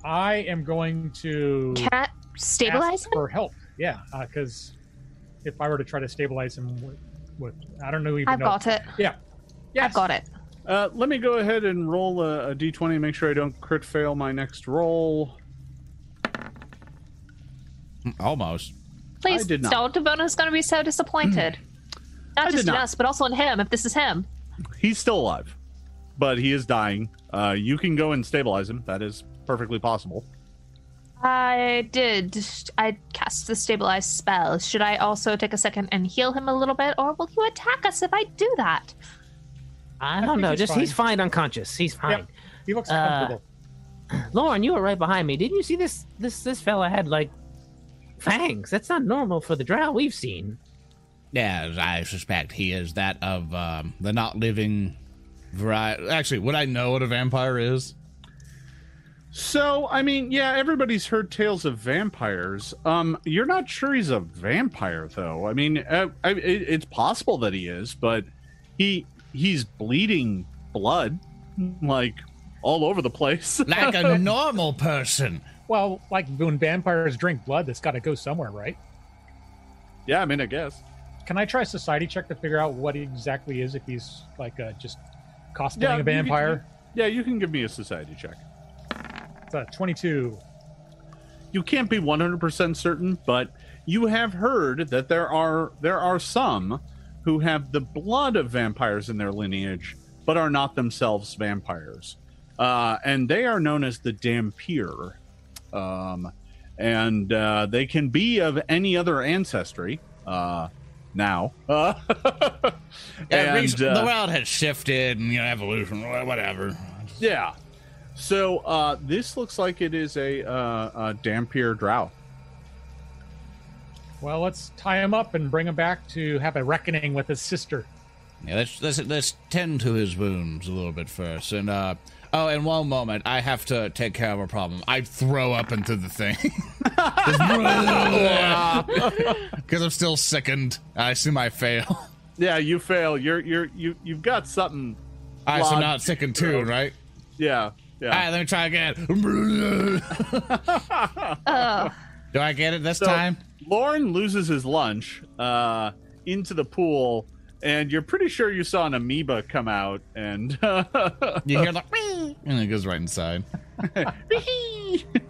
I 0.04 0.36
am 0.36 0.62
going 0.64 1.10
to 1.22 1.74
Can 1.76 1.88
I 1.92 2.08
stabilize 2.36 3.00
ask 3.00 3.06
him? 3.06 3.12
for 3.12 3.28
help. 3.28 3.52
Yeah, 3.78 3.98
because 4.20 4.74
if 5.44 5.60
I 5.60 5.68
were 5.68 5.76
to 5.76 5.84
try 5.84 5.98
to 6.00 6.08
stabilize 6.08 6.56
him 6.56 6.76
with, 6.80 6.96
with 7.38 7.54
I 7.84 7.90
don't 7.90 8.04
know 8.04 8.16
even 8.16 8.28
I've 8.28 8.38
know. 8.38 8.44
got 8.46 8.66
it. 8.68 8.82
Yes. 8.96 9.16
I've 9.78 9.92
got 9.92 10.10
it. 10.12 10.30
Uh, 10.66 10.88
let 10.94 11.08
me 11.08 11.18
go 11.18 11.34
ahead 11.38 11.64
and 11.64 11.90
roll 11.90 12.22
a, 12.22 12.50
a 12.50 12.54
d20 12.54 12.92
and 12.92 13.00
make 13.00 13.14
sure 13.16 13.28
I 13.28 13.34
don't 13.34 13.60
crit 13.60 13.84
fail 13.84 14.14
my 14.14 14.30
next 14.32 14.68
roll. 14.68 15.36
Almost. 18.20 18.74
Please 19.20 19.46
did 19.46 19.62
not. 19.62 19.72
don't. 19.72 19.96
Ivona's 19.96 20.34
going 20.34 20.46
to 20.48 20.52
be 20.52 20.62
so 20.62 20.82
disappointed. 20.82 21.58
I 22.36 22.42
Not 22.42 22.50
did 22.50 22.56
just 22.58 22.68
in 22.68 22.74
not. 22.74 22.82
us, 22.84 22.94
but 22.94 23.04
also 23.06 23.24
in 23.24 23.32
him, 23.32 23.58
if 23.60 23.68
this 23.70 23.84
is 23.84 23.92
him. 23.94 24.26
He's 24.78 24.98
still 24.98 25.16
alive, 25.18 25.56
but 26.18 26.38
he 26.38 26.52
is 26.52 26.66
dying. 26.66 27.08
Uh, 27.32 27.54
you 27.58 27.76
can 27.78 27.96
go 27.96 28.12
and 28.12 28.24
stabilize 28.24 28.70
him. 28.70 28.82
That 28.86 29.02
is 29.02 29.24
perfectly 29.46 29.78
possible. 29.78 30.24
I 31.22 31.88
did. 31.90 32.38
I 32.78 32.96
cast 33.12 33.48
the 33.48 33.56
stabilize 33.56 34.06
spell. 34.06 34.58
Should 34.58 34.82
I 34.82 34.96
also 34.96 35.34
take 35.36 35.52
a 35.52 35.56
second 35.58 35.88
and 35.90 36.06
heal 36.06 36.32
him 36.32 36.48
a 36.48 36.54
little 36.56 36.76
bit, 36.76 36.94
or 36.96 37.14
will 37.14 37.28
you 37.36 37.44
attack 37.46 37.84
us 37.84 38.02
if 38.02 38.10
I 38.14 38.22
do 38.36 38.52
that? 38.56 38.94
I 40.00 40.18
I 40.18 40.20
don't 40.20 40.28
think 40.36 40.40
know. 40.42 40.50
he's 40.50 40.60
Just 40.60 40.74
he's 40.74 40.92
fine. 40.92 41.08
fine 41.08 41.20
unconscious. 41.20 41.76
He's 41.76 41.94
fine. 41.94 42.28
He 42.66 42.74
looks 42.74 42.88
Uh, 42.88 43.08
comfortable. 43.08 43.42
Lauren, 44.32 44.62
you 44.62 44.74
were 44.74 44.80
right 44.80 44.98
behind 44.98 45.26
me. 45.26 45.36
Didn't 45.36 45.56
you 45.56 45.62
see 45.64 45.74
this? 45.76 46.06
This 46.20 46.44
this 46.44 46.60
fella 46.60 46.88
had 46.88 47.08
like 47.08 47.30
fangs. 48.20 48.70
That's 48.70 48.88
not 48.88 49.04
normal 49.04 49.40
for 49.40 49.56
the 49.56 49.64
drow 49.64 49.92
we've 49.92 50.14
seen. 50.14 50.58
Yeah, 51.32 51.74
I 51.78 52.04
suspect 52.04 52.52
he 52.52 52.72
is 52.72 52.94
that 52.94 53.22
of 53.22 53.52
um, 53.54 53.94
the 54.00 54.12
not 54.12 54.38
living 54.38 54.96
variety. 55.52 56.08
Actually, 56.08 56.40
would 56.40 56.54
I 56.54 56.64
know 56.64 56.92
what 56.92 57.02
a 57.02 57.06
vampire 57.06 57.58
is? 57.58 57.94
So, 59.30 59.88
I 59.90 60.02
mean, 60.02 60.32
yeah, 60.32 60.56
everybody's 60.56 61.06
heard 61.06 61.30
tales 61.30 61.66
of 61.66 61.76
vampires. 61.78 62.72
Um, 62.84 63.18
you're 63.24 63.46
not 63.46 63.68
sure 63.68 63.92
he's 63.92 64.08
a 64.08 64.20
vampire, 64.20 65.06
though. 65.14 65.46
I 65.46 65.52
mean, 65.52 65.78
uh, 65.78 66.08
I, 66.24 66.30
it, 66.30 66.62
it's 66.62 66.84
possible 66.86 67.38
that 67.38 67.52
he 67.52 67.68
is, 67.68 67.94
but 67.94 68.24
he 68.78 69.06
he's 69.34 69.64
bleeding 69.64 70.46
blood, 70.72 71.18
like 71.82 72.14
all 72.62 72.84
over 72.86 73.02
the 73.02 73.10
place. 73.10 73.60
Like 73.60 73.94
a 73.94 74.18
normal 74.18 74.72
person. 74.72 75.42
Well, 75.68 76.00
like 76.10 76.26
when 76.36 76.58
vampires 76.58 77.16
drink 77.16 77.44
blood, 77.44 77.66
that's 77.66 77.80
got 77.80 77.92
to 77.92 78.00
go 78.00 78.14
somewhere, 78.14 78.50
right? 78.50 78.76
yeah, 80.06 80.22
I 80.22 80.24
mean, 80.24 80.40
I 80.40 80.46
guess. 80.46 80.82
Can 81.26 81.36
I 81.36 81.44
try 81.44 81.60
a 81.62 81.66
society 81.66 82.06
check 82.06 82.26
to 82.28 82.34
figure 82.34 82.58
out 82.58 82.72
what 82.72 82.94
he 82.94 83.02
exactly 83.02 83.60
is 83.60 83.74
if 83.74 83.82
he's 83.84 84.22
like 84.38 84.58
uh, 84.58 84.72
just 84.80 84.96
cosplaying 85.54 85.82
Yeah, 85.82 85.88
a 85.94 85.98
you 85.98 86.04
can- 86.04 86.04
vampire? 86.04 86.64
Yeah, 86.94 87.06
you 87.06 87.22
can 87.22 87.38
give 87.38 87.50
me 87.50 87.64
a 87.64 87.68
society 87.68 88.16
check. 88.18 88.34
It's 89.44 89.54
a 89.54 89.66
22. 89.72 90.38
You 91.52 91.62
can't 91.62 91.88
be 91.90 91.98
100% 91.98 92.74
certain, 92.76 93.18
but 93.26 93.50
you 93.84 94.06
have 94.06 94.32
heard 94.32 94.88
that 94.88 95.08
there 95.08 95.28
are 95.28 95.72
there 95.82 95.98
are 96.00 96.18
some 96.18 96.80
who 97.22 97.38
have 97.40 97.72
the 97.72 97.80
blood 97.80 98.36
of 98.36 98.50
vampires 98.50 99.10
in 99.10 99.18
their 99.18 99.30
lineage, 99.32 99.96
but 100.24 100.36
are 100.38 100.50
not 100.50 100.74
themselves 100.74 101.34
vampires. 101.34 102.16
Uh, 102.58 102.96
and 103.04 103.28
they 103.28 103.44
are 103.44 103.60
known 103.60 103.84
as 103.84 103.98
the 103.98 104.12
Dhampir. 104.12 105.12
Um, 105.72 106.32
and 106.78 107.32
uh, 107.32 107.66
they 107.66 107.86
can 107.86 108.08
be 108.08 108.38
of 108.40 108.60
any 108.68 108.96
other 108.96 109.20
ancestry 109.22 110.00
uh, 110.26 110.68
now. 111.14 111.52
Uh, 111.68 111.94
Yeah, 113.30 113.54
and, 113.54 113.54
recent- 113.62 113.82
uh, 113.82 114.00
the 114.00 114.06
world 114.06 114.30
has 114.30 114.48
shifted 114.48 115.18
and 115.18 115.30
you 115.32 115.38
know 115.38 115.44
evolution, 115.44 116.02
whatever. 116.26 116.76
yeah. 117.18 117.54
So 118.14 118.58
uh, 118.58 118.96
this 119.00 119.36
looks 119.36 119.58
like 119.58 119.80
it 119.80 119.94
is 119.94 120.16
a, 120.16 120.42
uh, 120.48 121.10
a 121.10 121.14
Dhampir 121.22 121.78
drow. 121.78 122.10
Well, 124.20 124.40
let's 124.40 124.72
tie 124.76 124.98
him 125.02 125.14
up 125.14 125.34
and 125.34 125.50
bring 125.50 125.68
him 125.68 125.74
back 125.76 126.06
to 126.08 126.38
have 126.40 126.56
a 126.56 126.64
reckoning 126.64 127.14
with 127.14 127.28
his 127.28 127.40
sister. 127.40 127.84
Yeah, 128.46 128.56
let's 128.56 128.80
let's 128.82 129.00
let's 129.04 129.36
tend 129.50 129.80
to 129.82 129.92
his 129.92 130.16
wounds 130.16 130.66
a 130.68 130.72
little 130.72 130.92
bit 130.92 131.08
first. 131.08 131.52
And 131.52 131.68
uh 131.70 131.94
oh, 132.32 132.48
in 132.48 132.64
one 132.64 132.88
moment, 132.88 133.22
I 133.26 133.40
have 133.40 133.64
to 133.66 133.90
take 133.90 134.14
care 134.14 134.32
of 134.32 134.40
a 134.40 134.46
problem. 134.46 134.82
I 134.88 135.00
throw 135.02 135.52
up 135.52 135.72
into 135.72 135.96
the 135.96 136.08
thing 136.08 136.36
because 139.56 139.82
I'm 139.82 139.90
still 139.90 140.16
sickened. 140.16 140.78
I 140.96 141.10
assume 141.12 141.36
I 141.36 141.50
fail. 141.50 142.08
Yeah, 142.36 142.58
you 142.58 142.78
fail. 142.78 143.18
You're 143.18 143.40
you're 143.40 143.66
you 143.76 143.94
you've 144.04 144.22
got 144.22 144.46
something. 144.46 144.96
So 145.46 145.52
I'm 145.52 145.80
not 145.80 146.02
sickened 146.02 146.36
too, 146.36 146.62
right? 146.62 146.92
Yeah, 147.36 147.70
yeah. 148.00 148.08
All 148.10 148.14
right, 148.14 148.30
let 148.30 148.40
me 148.40 148.46
try 148.46 148.66
again. 148.66 148.94
Oh, 151.46 151.88
Do 152.32 152.40
I 152.40 152.52
get 152.52 152.74
it 152.74 152.82
this 152.82 152.98
So- 152.98 153.06
time? 153.06 153.38
Lauren 153.66 154.12
loses 154.12 154.46
his 154.48 154.64
lunch 154.64 155.22
uh, 155.38 155.90
into 156.26 156.54
the 156.54 156.64
pool, 156.64 157.26
and 157.62 157.90
you're 157.90 158.02
pretty 158.02 158.28
sure 158.28 158.50
you 158.52 158.64
saw 158.64 158.86
an 158.86 158.94
amoeba 158.94 159.42
come 159.42 159.68
out, 159.68 160.00
and 160.14 160.52
You 161.44 161.58
hear 161.60 161.72
like, 161.72 161.90
"Wee," 161.92 162.36
and 162.44 162.60
it 162.60 162.66
goes 162.66 162.86
right 162.86 163.00
inside. 163.00 163.44
All 163.96 164.04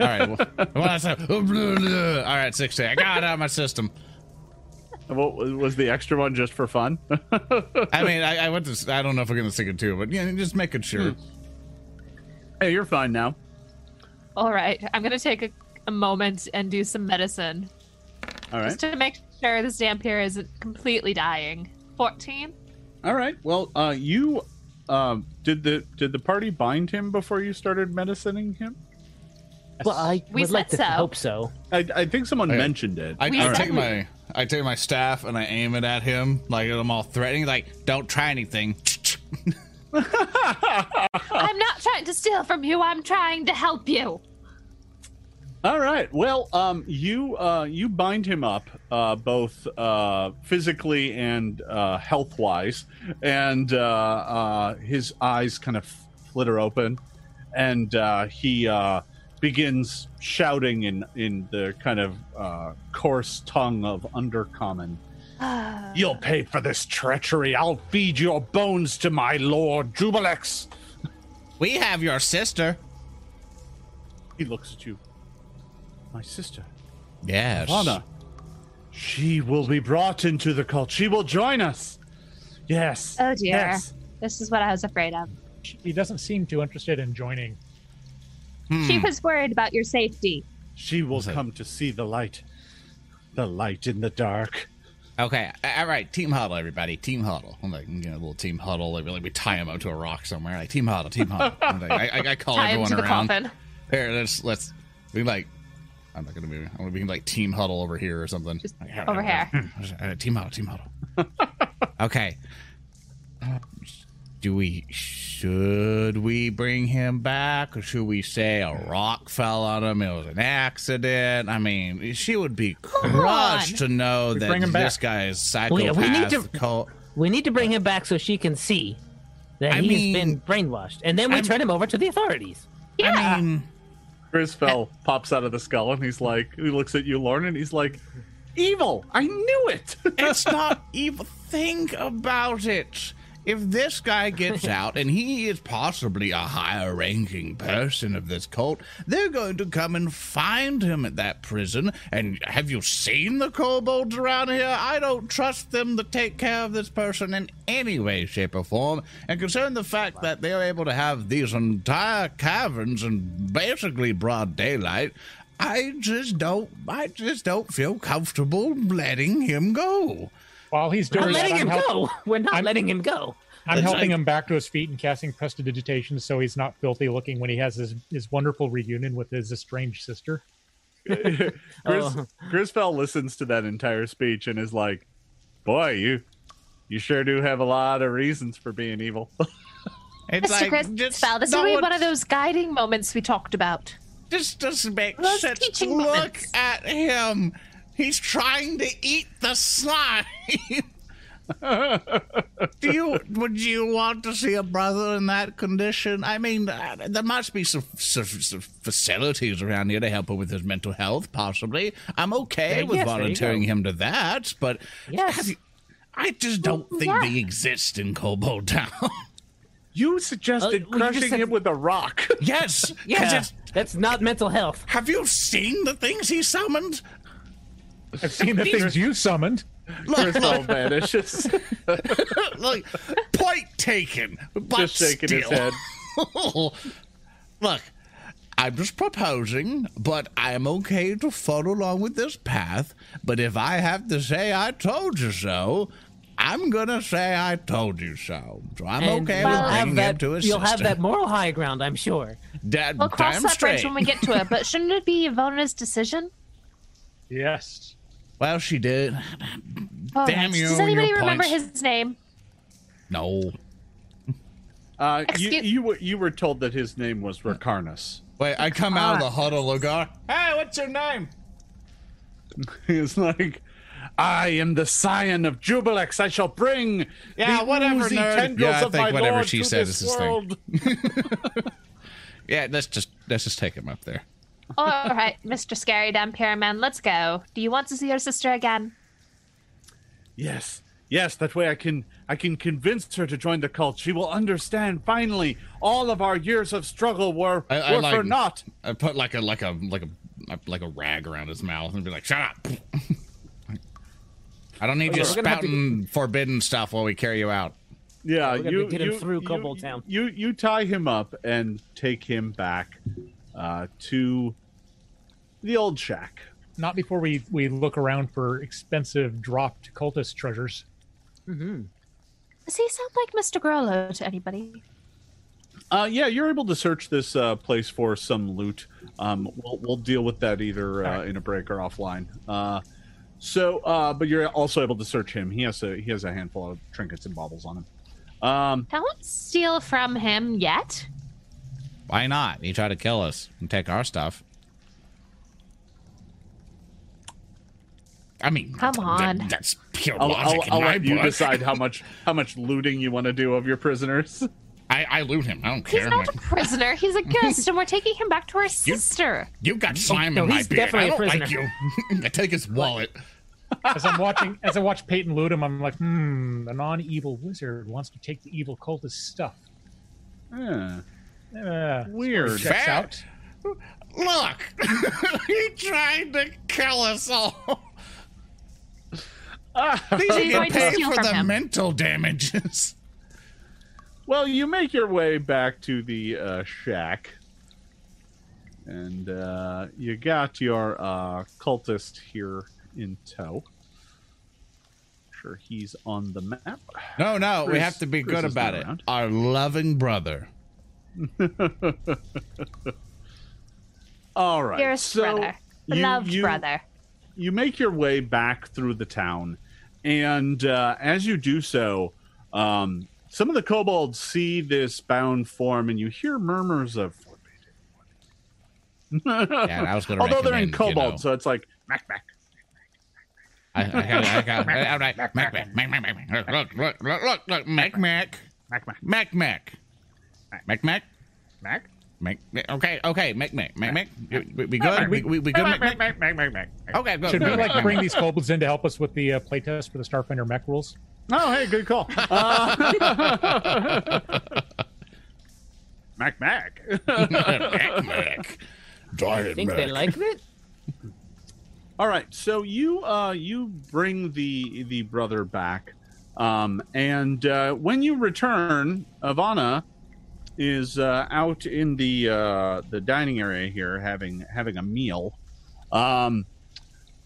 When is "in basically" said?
163.03-164.13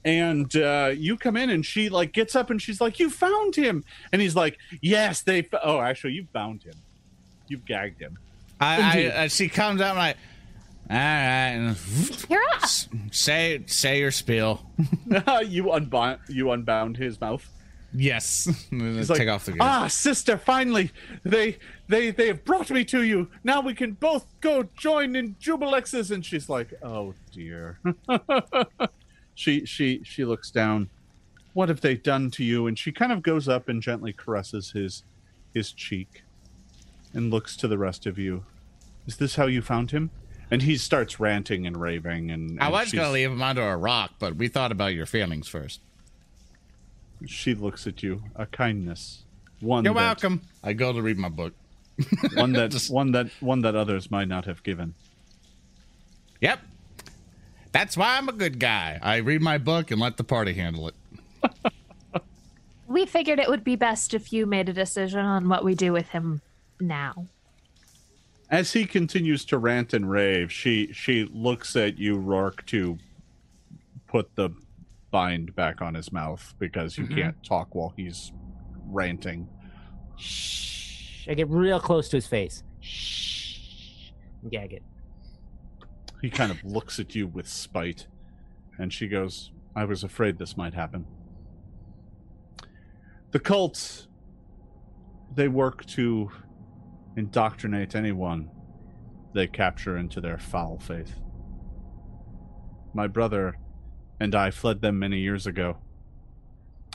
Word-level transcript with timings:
and 0.05 0.55
uh, 0.55 0.93
you 0.95 1.17
come 1.17 1.37
in 1.37 1.51
and 1.51 1.65
she 1.65 1.89
like 1.89 2.13
gets 2.13 2.37
up 2.37 2.51
and 2.51 2.61
she's 2.61 2.81
like, 2.81 3.01
"You 3.01 3.11
found 3.11 3.57
him," 3.57 3.85
and 4.13 4.23
he's 4.23 4.37
like, 4.37 4.59
"Yes, 4.81 5.23
they." 5.23 5.41
F- 5.41 5.61
oh, 5.65 5.81
actually, 5.81 6.13
you 6.13 6.27
found 6.33 6.63
him. 6.63 6.75
You've 7.49 7.65
gagged 7.65 8.01
him. 8.01 8.19
I, 8.61 8.97
Indeed. 8.99 9.11
I, 9.11 9.25
uh, 9.25 9.29
she 9.29 9.49
comes 9.49 9.81
out 9.81 9.91
and 9.91 9.99
like, 9.99 10.17
all 10.91 10.97
right, 10.97 11.75
You're 12.29 12.43
up. 12.55 12.69
say, 13.11 13.63
say 13.67 13.99
your 13.99 14.11
spiel. 14.11 14.65
you 15.47 15.73
unbound 15.73 16.21
you 16.29 16.51
unbound 16.51 16.97
his 16.97 17.21
mouth. 17.21 17.49
Yes, 17.95 18.45
He's 18.71 19.09
take 19.09 19.19
like, 19.19 19.29
off 19.29 19.45
the. 19.45 19.57
Ah, 19.61 19.87
sister, 19.87 20.39
finally, 20.39 20.91
they 21.25 21.59
they 21.89 22.11
they 22.11 22.29
have 22.29 22.45
brought 22.45 22.71
me 22.71 22.85
to 22.87 23.03
you. 23.03 23.29
Now 23.45 23.61
we 23.61 23.75
can 23.75 23.93
both 23.93 24.27
go 24.41 24.69
join 24.77 25.15
in 25.15 25.35
Jubilexes. 25.35 26.11
And 26.11 26.25
she's 26.25 26.49
like, 26.49 26.73
oh 26.83 27.15
dear. 27.33 27.79
she 29.35 29.67
she 29.67 30.03
she 30.05 30.25
looks 30.25 30.51
down. 30.51 30.89
What 31.53 31.69
have 31.69 31.83
they 31.83 31.97
done 31.97 32.31
to 32.33 32.45
you? 32.45 32.67
And 32.67 32.79
she 32.79 32.93
kind 32.93 33.13
of 33.13 33.23
goes 33.23 33.47
up 33.47 33.69
and 33.69 33.83
gently 33.83 34.13
caresses 34.13 34.71
his 34.71 35.05
his 35.53 35.71
cheek, 35.73 36.25
and 37.13 37.31
looks 37.31 37.57
to 37.59 37.69
the 37.69 37.79
rest 37.79 38.07
of 38.07 38.19
you. 38.19 38.45
Is 39.07 39.17
this 39.17 39.37
how 39.37 39.47
you 39.47 39.61
found 39.61 39.91
him? 39.91 40.11
And 40.51 40.63
he 40.63 40.77
starts 40.77 41.19
ranting 41.19 41.67
and 41.67 41.79
raving. 41.79 42.31
And, 42.31 42.61
I 42.61 42.67
and 42.67 42.73
was 42.73 42.93
gonna 42.93 43.11
leave 43.11 43.31
him 43.31 43.43
under 43.43 43.63
a 43.63 43.77
rock, 43.77 44.13
but 44.19 44.37
we 44.37 44.49
thought 44.49 44.73
about 44.73 44.95
your 44.95 45.07
feelings 45.07 45.49
first. 45.49 45.81
She 47.27 47.55
looks 47.55 47.87
at 47.87 48.03
you. 48.03 48.23
A 48.37 48.47
kindness. 48.47 49.23
One 49.61 49.85
You're 49.85 49.95
that- 49.95 50.01
welcome. 50.01 50.43
I 50.63 50.73
go 50.73 50.93
to 50.93 51.01
read 51.03 51.19
my 51.19 51.29
book. 51.29 51.55
one 52.35 52.53
that 52.55 52.71
Just- 52.73 52.91
one 52.91 53.13
that 53.13 53.29
one 53.41 53.61
that 53.63 53.75
others 53.77 54.11
might 54.11 54.29
not 54.29 54.45
have 54.47 54.63
given. 54.63 54.95
Yep. 56.41 56.61
That's 57.73 57.97
why 57.97 58.19
I'm 58.19 58.29
a 58.29 58.33
good 58.33 58.59
guy. 58.59 58.99
I 59.01 59.17
read 59.17 59.41
my 59.41 59.57
book 59.59 59.91
and 59.91 60.01
let 60.01 60.17
the 60.17 60.25
party 60.25 60.53
handle 60.55 60.89
it. 60.89 60.95
We 62.89 63.07
figured 63.07 63.39
it 63.39 63.49
would 63.49 63.65
be 63.65 63.77
best 63.77 64.13
if 64.13 64.35
you 64.35 64.45
made 64.45 64.69
a 64.69 64.73
decision 64.75 65.21
on 65.21 65.49
what 65.49 65.65
we 65.65 65.75
do 65.75 65.95
with 65.95 66.09
him 66.11 66.43
now. 66.79 67.27
As 68.51 68.75
he 68.75 68.85
continues 68.85 69.47
to 69.47 69.57
rant 69.57 69.95
and 69.95 70.11
rave, 70.11 70.53
she 70.53 70.93
she 70.93 71.25
looks 71.33 71.75
at 71.75 71.97
you, 71.99 72.17
Rourke, 72.19 72.67
to 72.67 72.99
put 74.09 74.35
the 74.35 74.51
bind 75.13 75.55
back 75.55 75.81
on 75.81 75.95
his 75.95 76.11
mouth 76.11 76.55
because 76.59 76.99
you 76.99 77.07
Mhm. 77.07 77.15
can't 77.15 77.45
talk 77.45 77.75
while 77.75 77.93
he's 77.97 78.33
ranting. 78.87 79.49
Shh. 80.17 81.29
I 81.29 81.35
get 81.35 81.49
real 81.49 81.79
close 81.79 82.09
to 82.09 82.17
his 82.17 82.27
face. 82.27 82.65
Shh. 82.81 84.11
Gag 84.51 84.73
it. 84.73 84.83
He 86.21 86.31
kind 86.31 86.51
of 86.51 86.65
looks 86.65 86.99
at 86.99 87.15
you 87.15 87.29
with 87.29 87.47
spite, 87.47 88.09
and 88.79 88.93
she 88.93 89.07
goes, 89.07 89.53
"I 89.77 89.85
was 89.85 90.03
afraid 90.03 90.39
this 90.39 90.57
might 90.57 90.75
happen." 90.75 91.07
The 93.31 93.41
cults, 93.41 94.09
they 95.35 95.49
work 95.49 95.85
to 95.87 96.31
indoctrinate 97.17 97.95
anyone 97.95 98.51
they 99.35 99.47
capture 99.47 99.97
into 99.97 100.21
their 100.21 100.39
foul 100.39 100.79
faith. 100.79 101.21
My 102.95 103.07
brother 103.07 103.57
and 104.23 104.37
I 104.37 104.53
fled 104.53 104.83
them 104.83 105.01
many 105.01 105.19
years 105.19 105.49
ago, 105.49 105.79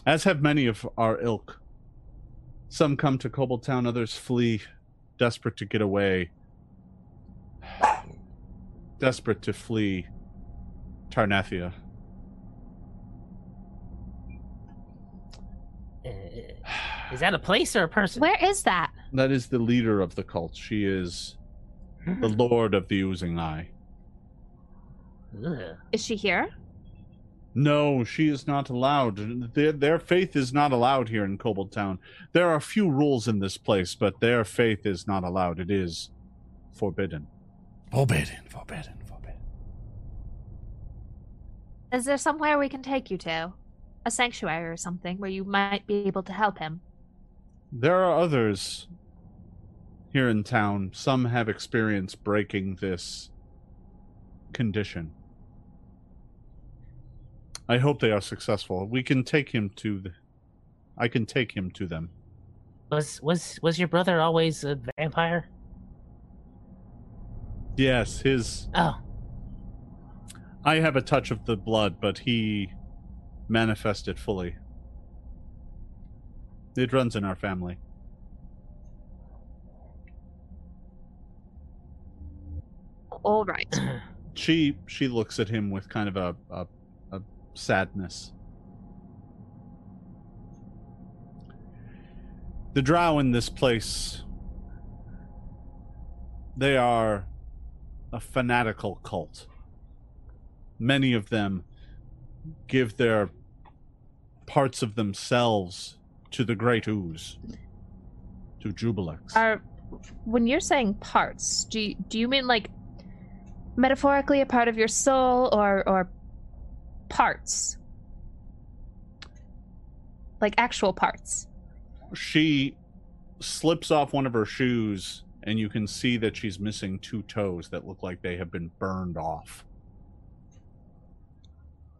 as 0.05 0.23
have 0.23 0.41
many 0.41 0.65
of 0.65 0.87
our 0.97 1.19
ilk. 1.19 1.59
Some 2.69 2.95
come 2.95 3.17
to 3.17 3.29
Kobold 3.29 3.63
Town, 3.63 3.85
others 3.85 4.15
flee, 4.15 4.61
desperate 5.19 5.57
to 5.57 5.65
get 5.65 5.81
away, 5.81 6.29
desperate 8.99 9.41
to 9.41 9.51
flee 9.51 10.07
Tarnathia. 11.09 11.73
Uh, 16.05 16.09
is 17.11 17.19
that 17.19 17.33
a 17.33 17.39
place 17.39 17.75
or 17.75 17.83
a 17.83 17.89
person? 17.89 18.21
Where 18.21 18.37
is 18.41 18.63
that? 18.63 18.91
That 19.11 19.31
is 19.31 19.47
the 19.47 19.59
leader 19.59 19.99
of 19.99 20.15
the 20.15 20.23
cult. 20.23 20.55
She 20.55 20.85
is 20.85 21.35
the 22.05 22.29
lord 22.29 22.73
of 22.73 22.87
the 22.87 23.01
oozing 23.01 23.37
eye. 23.37 23.67
Ugh. 25.45 25.75
Is 25.91 26.05
she 26.05 26.15
here? 26.15 26.51
No, 27.57 28.03
she 28.03 28.27
is 28.27 28.45
not 28.45 28.69
allowed. 28.69 29.55
Their, 29.55 29.71
their 29.71 29.97
faith 29.97 30.35
is 30.35 30.53
not 30.53 30.71
allowed 30.71 31.09
here 31.09 31.25
in 31.25 31.39
Kobold 31.39 31.71
Town. 31.71 31.97
There 32.31 32.47
are 32.47 32.59
few 32.59 32.87
rules 32.87 33.27
in 33.27 33.39
this 33.39 33.57
place, 33.57 33.95
but 33.95 34.19
their 34.19 34.43
faith 34.43 34.85
is 34.85 35.07
not 35.07 35.23
allowed. 35.23 35.59
It 35.59 35.71
is 35.71 36.11
forbidden. 36.71 37.25
Forbidden, 37.91 38.43
forbidden, 38.47 38.93
forbidden. 39.07 39.41
Is 41.91 42.05
there 42.05 42.19
somewhere 42.19 42.59
we 42.59 42.69
can 42.69 42.83
take 42.83 43.09
you 43.09 43.17
to? 43.17 43.53
A 44.05 44.11
sanctuary 44.11 44.69
or 44.69 44.77
something 44.77 45.17
where 45.17 45.31
you 45.31 45.43
might 45.43 45.87
be 45.87 46.05
able 46.05 46.21
to 46.21 46.33
help 46.33 46.59
him? 46.59 46.81
There 47.71 47.95
are 47.95 48.19
others 48.19 48.87
here 50.13 50.29
in 50.29 50.43
town. 50.43 50.91
Some 50.93 51.25
have 51.25 51.49
experience 51.49 52.13
breaking 52.13 52.75
this 52.81 53.31
condition. 54.53 55.11
I 57.69 57.77
hope 57.77 57.99
they 57.99 58.11
are 58.11 58.21
successful. 58.21 58.87
We 58.87 59.03
can 59.03 59.23
take 59.23 59.49
him 59.49 59.69
to 59.77 59.99
the. 59.99 60.13
I 60.97 61.07
can 61.07 61.25
take 61.25 61.51
him 61.51 61.69
to 61.71 61.85
them. 61.85 62.09
Was 62.89 63.21
was 63.21 63.59
was 63.61 63.77
your 63.77 63.89
brother 63.89 64.21
always 64.21 64.63
a 64.63 64.79
vampire? 64.97 65.49
Yes, 67.75 68.21
his. 68.21 68.69
Oh, 68.73 68.99
I 70.63 70.75
have 70.75 70.95
a 70.95 71.01
touch 71.01 71.29
of 71.31 71.45
the 71.45 71.57
blood, 71.57 71.97
but 71.99 72.19
he 72.19 72.71
manifested 73.49 74.19
fully. 74.19 74.55
It 76.77 76.93
runs 76.93 77.15
in 77.15 77.23
our 77.23 77.35
family. 77.35 77.77
All 83.23 83.45
right. 83.45 83.73
She 84.33 84.77
she 84.85 85.07
looks 85.07 85.39
at 85.39 85.49
him 85.49 85.71
with 85.71 85.89
kind 85.89 86.07
of 86.07 86.15
a 86.15 86.35
a, 86.51 86.61
a 86.61 86.67
sadness. 87.57 88.31
The 92.73 92.81
drow 92.81 93.19
in 93.19 93.31
this 93.31 93.49
place 93.49 94.21
they 96.57 96.75
are 96.75 97.27
a 98.11 98.19
fanatical 98.19 98.95
cult. 99.03 99.45
Many 100.79 101.13
of 101.13 101.29
them 101.29 101.63
give 102.67 102.97
their 102.97 103.29
parts 104.47 104.81
of 104.81 104.95
themselves 104.95 105.97
to 106.31 106.43
the 106.43 106.55
great 106.55 106.87
ooze, 106.87 107.37
to 108.61 108.69
Jubilex. 108.69 109.35
Are 109.35 109.61
when 110.25 110.47
you're 110.47 110.59
saying 110.59 110.95
parts, 110.95 111.65
do 111.65 111.79
you, 111.79 111.95
do 112.09 112.19
you 112.19 112.27
mean 112.27 112.47
like 112.47 112.69
metaphorically 113.75 114.41
a 114.41 114.45
part 114.45 114.67
of 114.67 114.77
your 114.77 114.87
soul 114.87 115.49
or 115.53 115.87
or 115.87 116.09
parts? 117.09 117.77
Like 120.39 120.53
actual 120.57 120.93
parts. 120.93 121.47
she 122.13 122.75
slips 123.39 123.91
off 123.91 124.13
one 124.13 124.25
of 124.25 124.33
her 124.33 124.45
shoes 124.45 125.23
and 125.43 125.57
you 125.59 125.69
can 125.69 125.87
see 125.87 126.17
that 126.17 126.35
she's 126.35 126.59
missing 126.59 126.99
two 126.99 127.21
toes 127.23 127.69
that 127.69 127.87
look 127.87 128.03
like 128.03 128.21
they 128.21 128.35
have 128.37 128.51
been 128.51 128.69
burned 128.79 129.17
off. 129.17 129.65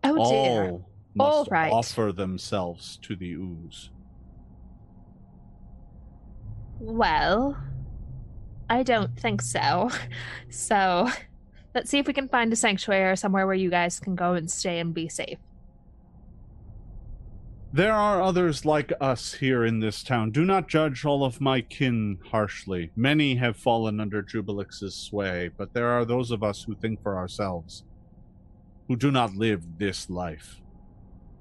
Oh 0.04 0.30
dear. 0.30 0.70
All 0.72 0.90
must 1.16 1.38
All 1.38 1.46
right. 1.50 1.72
offer 1.72 2.12
themselves 2.12 2.98
to 3.02 3.16
the 3.16 3.32
ooze. 3.32 3.90
Well, 6.80 7.58
I 8.70 8.84
don't 8.84 9.18
think 9.20 9.42
so. 9.42 9.90
So, 10.50 11.10
let's 11.78 11.92
see 11.92 12.00
if 12.00 12.08
we 12.08 12.14
can 12.14 12.28
find 12.28 12.52
a 12.52 12.56
sanctuary 12.56 13.12
or 13.12 13.16
somewhere 13.16 13.46
where 13.46 13.54
you 13.54 13.70
guys 13.70 14.00
can 14.00 14.16
go 14.16 14.34
and 14.34 14.50
stay 14.50 14.80
and 14.80 14.96
be 14.96 15.08
safe. 15.08 15.38
There 17.72 17.94
are 17.94 18.20
others 18.20 18.66
like 18.66 18.92
us 19.00 19.36
here 19.36 19.64
in 19.64 19.80
this 19.80 20.02
town. 20.02 20.32
Do 20.32 20.44
not 20.44 20.68
judge 20.68 21.06
all 21.06 21.24
of 21.24 21.40
my 21.40 21.62
kin 21.62 22.18
harshly. 22.32 22.90
Many 22.96 23.36
have 23.36 23.58
fallen 23.58 24.00
under 24.00 24.24
Jubilex's 24.24 24.96
sway, 24.96 25.52
but 25.56 25.72
there 25.76 25.90
are 25.90 26.04
those 26.04 26.32
of 26.32 26.42
us 26.42 26.64
who 26.64 26.74
think 26.74 27.04
for 27.04 27.16
ourselves, 27.16 27.84
who 28.88 28.96
do 28.96 29.12
not 29.12 29.36
live 29.36 29.78
this 29.78 30.10
life. 30.10 30.60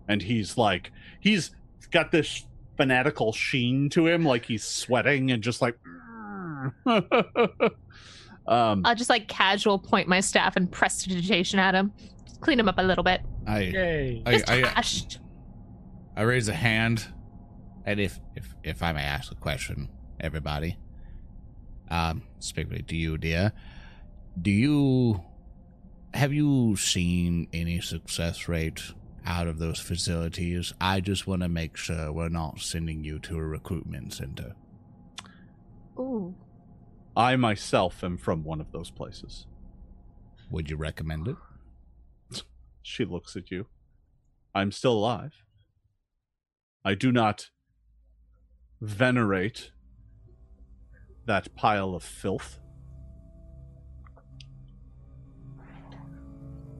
And 0.06 0.20
he's 0.20 0.58
like, 0.58 0.92
he's 1.18 1.52
got 1.90 2.12
this 2.12 2.46
fanatical 2.76 3.32
sheen 3.32 3.88
to 3.90 4.06
him, 4.06 4.22
like 4.22 4.44
he's 4.44 4.64
sweating 4.64 5.30
and 5.30 5.42
just 5.42 5.62
like. 5.62 5.78
Mm. 6.86 7.70
um, 8.48 8.82
I'll 8.84 8.94
just 8.94 9.10
like 9.10 9.28
casual 9.28 9.78
point 9.78 10.08
my 10.08 10.20
staff 10.20 10.56
and 10.56 10.70
prestidigitation 10.70 11.58
at 11.58 11.74
him. 11.74 11.92
Clean 12.40 12.58
him 12.58 12.68
up 12.68 12.78
a 12.78 12.82
little 12.82 13.04
bit. 13.04 13.22
I, 13.46 13.60
Yay. 13.60 14.22
I, 14.26 14.32
Just 14.32 14.50
I, 14.50 14.56
hashed. 14.68 15.18
I 16.16 16.22
raise 16.22 16.48
a 16.48 16.54
hand, 16.54 17.06
and 17.84 18.00
if 18.00 18.20
if 18.34 18.54
if 18.62 18.82
I 18.82 18.92
may 18.92 19.02
ask 19.02 19.32
a 19.32 19.34
question, 19.34 19.88
everybody, 20.20 20.76
um, 21.90 22.22
specifically 22.38 22.82
to 22.82 22.96
you, 22.96 23.18
dear, 23.18 23.52
do 24.40 24.50
you 24.50 25.22
have 26.14 26.32
you 26.32 26.76
seen 26.76 27.48
any 27.52 27.80
success 27.80 28.48
rate 28.48 28.82
out 29.24 29.46
of 29.46 29.58
those 29.58 29.78
facilities? 29.78 30.72
I 30.80 31.00
just 31.00 31.26
want 31.26 31.42
to 31.42 31.48
make 31.48 31.76
sure 31.76 32.12
we're 32.12 32.28
not 32.28 32.60
sending 32.60 33.04
you 33.04 33.18
to 33.20 33.36
a 33.36 33.42
recruitment 33.42 34.12
center. 34.14 34.54
Ooh. 35.98 36.34
I 37.16 37.36
myself 37.36 38.04
am 38.04 38.18
from 38.18 38.44
one 38.44 38.60
of 38.60 38.72
those 38.72 38.90
places. 38.90 39.46
Would 40.50 40.68
you 40.70 40.76
recommend 40.76 41.28
it? 41.28 41.36
She 42.82 43.04
looks 43.04 43.34
at 43.36 43.50
you. 43.50 43.66
I'm 44.54 44.70
still 44.70 44.92
alive. 44.92 45.32
I 46.84 46.94
do 46.94 47.10
not 47.10 47.50
venerate 48.80 49.72
that 51.26 51.54
pile 51.56 51.94
of 51.94 52.04
filth. 52.04 52.58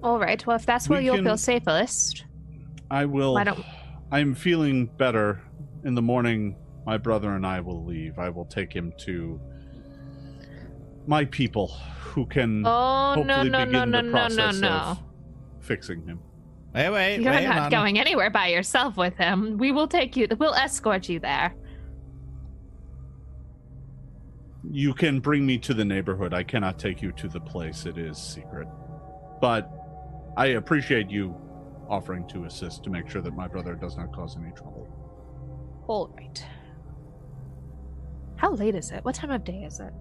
All 0.03 0.21
right. 0.21 0.47
Well, 0.47 0.57
if 0.57 0.65
that's 0.67 0.89
where 0.89 1.01
We 1.01 1.07
you'll 1.07 1.17
can- 1.17 1.25
feel 1.25 1.37
safest, 1.39 2.25
I 2.91 3.05
will. 3.07 3.35
Why 3.35 3.45
don't- 3.45 3.65
I'm 4.13 4.35
feeling 4.35 4.87
better. 4.87 5.43
In 5.83 5.95
the 5.95 6.03
morning, 6.03 6.57
my 6.85 6.99
brother 6.99 7.35
and 7.35 7.45
I 7.47 7.61
will 7.61 7.85
leave. 7.85 8.19
I 8.19 8.29
will 8.29 8.45
take 8.45 8.73
him 8.73 8.93
to 9.01 9.41
my 11.07 11.25
people 11.27 11.69
who 12.01 12.27
can 12.27 12.63
Oh 12.67 13.15
hopefully 13.15 13.27
no 13.27 13.43
no 13.43 13.65
begin 13.67 13.73
no 13.73 13.81
the 13.81 13.87
no 13.87 14.01
no 14.01 14.11
process 14.11 14.61
no! 14.61 14.69
of 14.69 15.03
fixing 15.61 16.07
him. 16.07 16.21
Wait, 16.75 16.91
wait, 16.91 17.21
You're 17.21 17.33
wait, 17.33 17.45
not 17.45 17.57
Lana. 17.57 17.71
going 17.71 17.99
anywhere 17.99 18.29
by 18.31 18.49
yourself 18.49 18.97
with 18.97 19.17
him. 19.17 19.57
We 19.57 19.73
will 19.73 19.89
take 19.89 20.15
you. 20.17 20.29
We'll 20.39 20.55
escort 20.55 21.09
you 21.09 21.19
there. 21.21 21.55
You 24.71 24.93
can 24.93 25.21
bring 25.21 25.47
me 25.47 25.59
to 25.59 25.73
the 25.75 25.85
neighborhood. 25.85 26.35
I 26.35 26.43
cannot 26.43 26.79
take 26.79 27.01
you 27.01 27.13
to 27.13 27.29
the 27.29 27.41
place. 27.41 27.87
It 27.87 27.97
is 27.97 28.19
secret. 28.19 28.69
But 29.41 29.71
I 30.37 30.47
appreciate 30.49 31.09
you 31.09 31.35
offering 31.89 32.27
to 32.29 32.45
assist 32.45 32.83
to 32.85 32.91
make 32.91 33.09
sure 33.09 33.23
that 33.23 33.35
my 33.35 33.47
brother 33.47 33.75
does 33.75 33.97
not 33.97 34.13
cause 34.13 34.37
any 34.37 34.51
trouble. 34.51 34.87
All 35.87 36.13
right. 36.17 36.45
How 38.37 38.53
late 38.53 38.75
is 38.75 38.91
it? 38.91 39.05
What 39.05 39.15
time 39.15 39.31
of 39.31 39.45
day 39.45 39.63
is 39.65 39.81
it? 39.81 39.93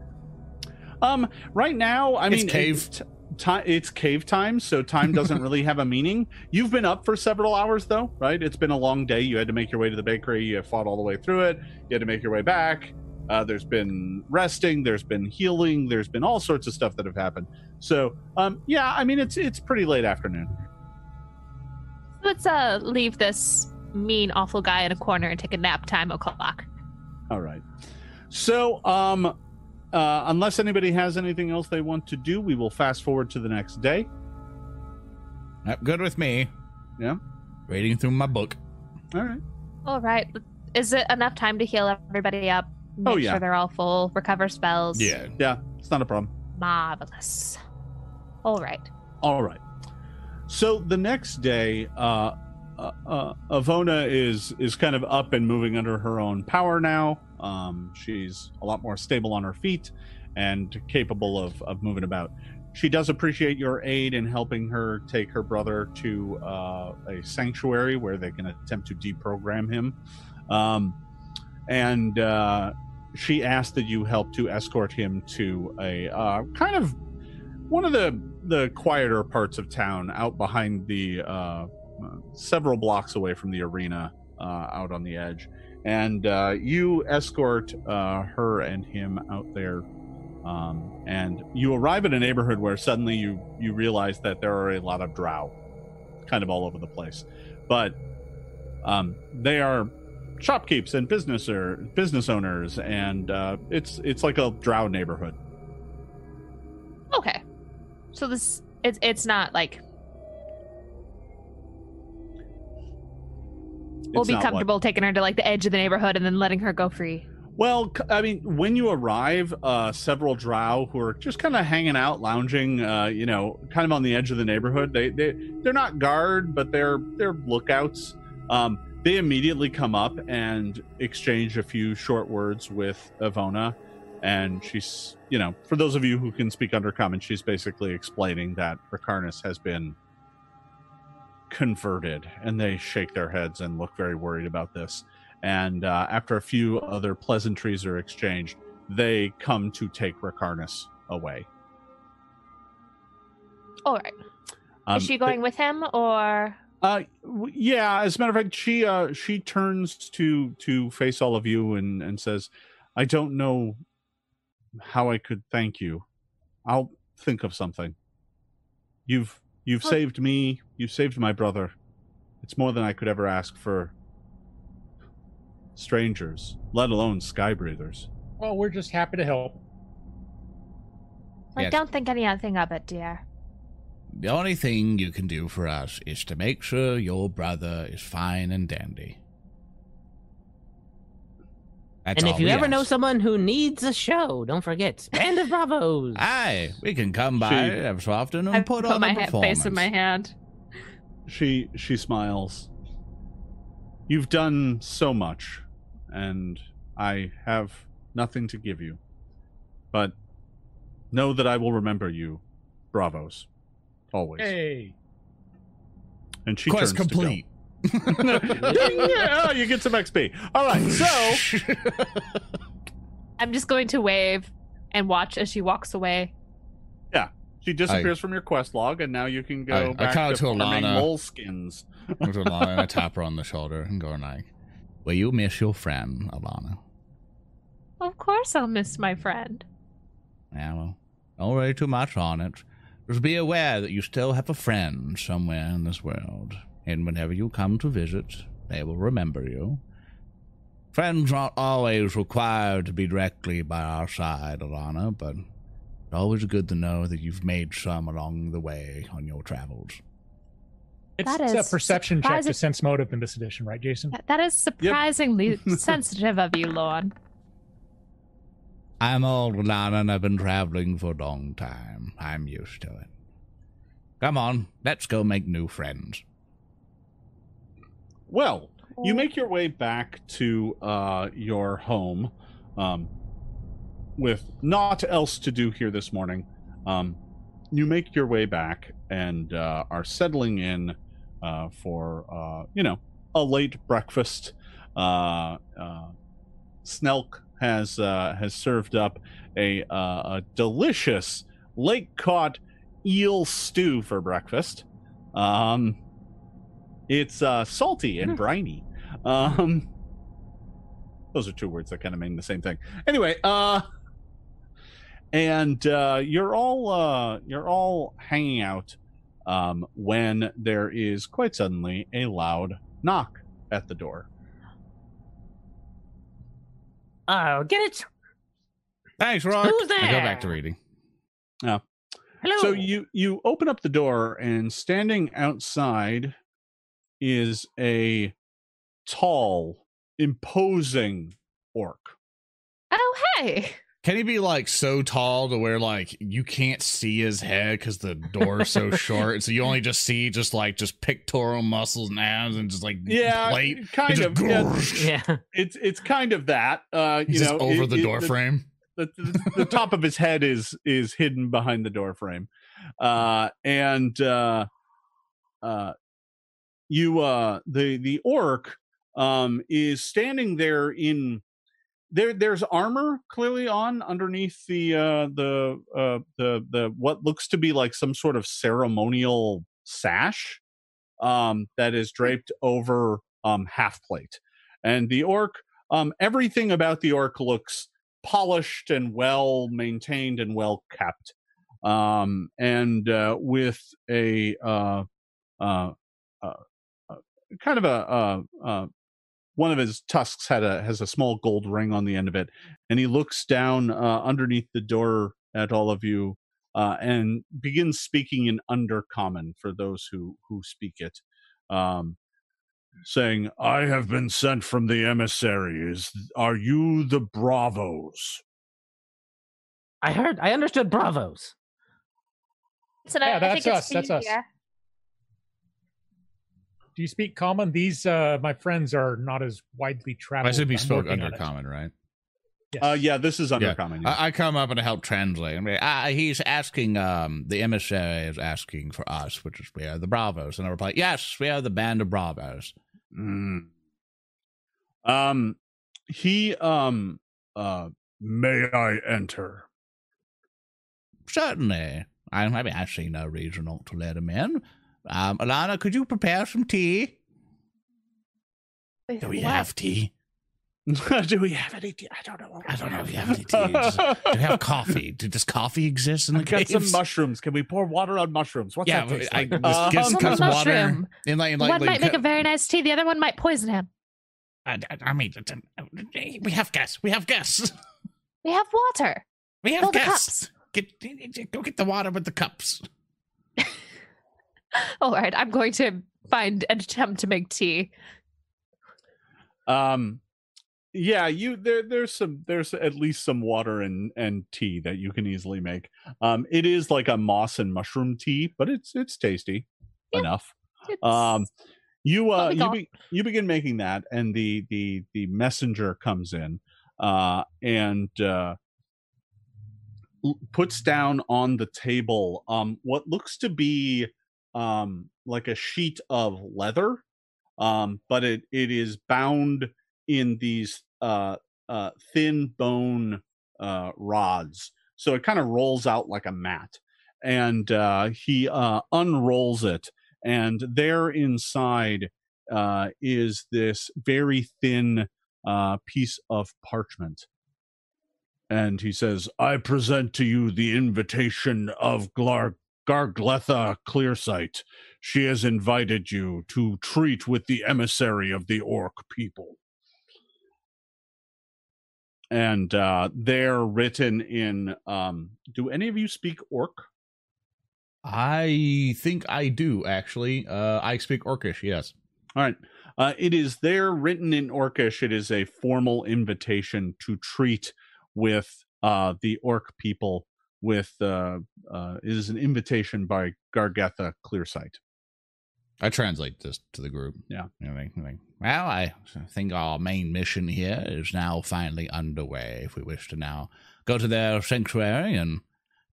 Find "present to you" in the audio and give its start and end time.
539.57-540.52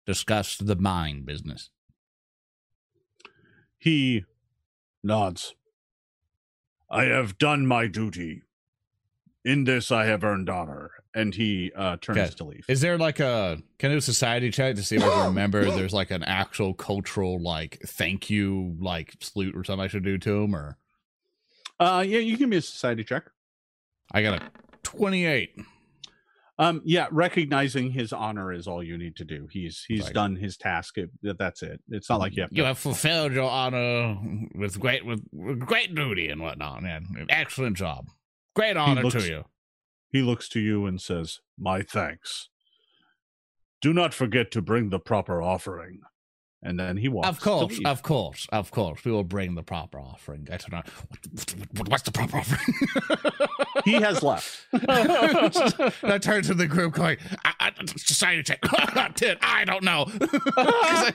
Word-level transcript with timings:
discuss 0.05 0.57
the 0.57 0.75
mine 0.75 1.23
business. 1.23 1.69
He 3.77 4.25
nods. 5.03 5.55
I 6.89 7.03
have 7.05 7.37
done 7.37 7.65
my 7.65 7.87
duty. 7.87 8.43
In 9.45 9.65
this, 9.65 9.91
I 9.91 10.05
have 10.05 10.23
earned 10.23 10.49
honor. 10.49 10.91
And 11.15 11.35
he 11.35 11.71
uh, 11.75 11.97
turns 11.97 12.17
Okay. 12.17 12.29
to 12.37 12.43
leave. 12.45 12.65
Is 12.67 12.81
there 12.81 12.97
like 12.97 13.19
a 13.19 13.61
can 13.77 13.91
I 13.91 13.93
do 13.93 13.97
a 13.99 14.01
society 14.01 14.49
check 14.49 14.75
to 14.77 14.83
see 14.83 14.95
if 14.95 15.03
I 15.03 15.09
can 15.09 15.27
remember? 15.27 15.69
There's 15.69 15.93
like 15.93 16.09
an 16.09 16.23
actual 16.23 16.73
cultural 16.73 17.39
like 17.41 17.79
thank 17.85 18.29
you 18.31 18.75
like 18.79 19.13
salute 19.19 19.55
or 19.55 19.63
something 19.63 19.83
I 19.83 19.87
should 19.87 20.03
do 20.03 20.17
to 20.17 20.41
him, 20.43 20.55
or 20.55 20.77
Uh, 21.79 22.03
yeah, 22.07 22.17
you 22.19 22.35
can 22.37 22.49
be 22.49 22.57
a 22.57 22.61
society 22.61 23.03
check. 23.03 23.25
I 24.11 24.23
got 24.23 24.41
a 24.41 24.51
twenty 24.81 25.25
eight. 25.25 25.55
Um, 26.57 26.81
yeah, 26.83 27.07
recognizing 27.11 27.91
his 27.91 28.11
honor 28.11 28.51
is 28.51 28.67
all 28.67 28.81
you 28.83 28.97
need 28.97 29.15
to 29.17 29.25
do. 29.25 29.47
He's 29.51 29.85
he's 29.87 30.05
Right. 30.05 30.13
done 30.13 30.35
his 30.35 30.57
task. 30.57 30.97
It, 30.97 31.11
that's 31.37 31.61
it. 31.61 31.79
It's 31.89 32.09
not 32.09 32.19
like 32.21 32.35
you 32.35 32.41
have 32.43 32.51
You 32.51 32.63
have 32.63 32.79
fulfilled 32.79 33.33
your 33.33 33.49
honor 33.51 34.17
with 34.55 34.79
great 34.79 35.05
with, 35.05 35.21
with 35.31 35.59
great 35.59 35.93
duty 35.93 36.29
and 36.29 36.41
whatnot. 36.41 36.81
Yeah, 36.81 37.01
excellent 37.29 37.77
job. 37.77 38.07
Great 38.55 38.77
honor 38.77 39.03
looks- 39.03 39.23
to 39.23 39.29
you. 39.29 39.45
He 40.09 40.21
looks 40.21 40.47
to 40.49 40.59
you 40.59 40.85
and 40.85 41.01
says, 41.01 41.39
My 41.57 41.81
thanks. 41.81 42.49
do 43.81 43.93
not 43.93 44.13
forget 44.13 44.51
to 44.51 44.61
bring 44.61 44.89
the 44.89 44.99
proper 44.99 45.41
offering. 45.41 46.01
And 46.65 46.79
then 46.79 46.95
he 46.95 47.09
walks. 47.09 47.27
Of 47.27 47.41
course, 47.41 47.77
of 47.83 48.03
course, 48.03 48.47
of 48.53 48.71
course. 48.71 49.03
We 49.03 49.11
will 49.11 49.25
bring 49.25 49.55
the 49.55 49.63
proper 49.63 49.99
offering. 49.99 50.47
I 50.49 50.55
don't 50.57 50.71
know. 50.71 50.81
What, 51.09 51.55
what- 51.79 51.89
what's 51.89 52.03
the 52.03 52.11
proper 52.11 52.37
offering? 52.37 53.49
he 53.83 53.93
has 53.93 54.23
left. 54.23 54.65
I 54.73 56.17
turn 56.21 56.43
to 56.43 56.53
the 56.53 56.67
group 56.67 56.93
going, 56.93 57.17
I, 57.43 57.53
I, 57.59 57.71
society 57.97 58.43
check. 58.43 58.61
Ten, 59.15 59.35
I 59.41 59.65
don't 59.65 59.83
know. 59.83 60.05
I, 60.57 61.13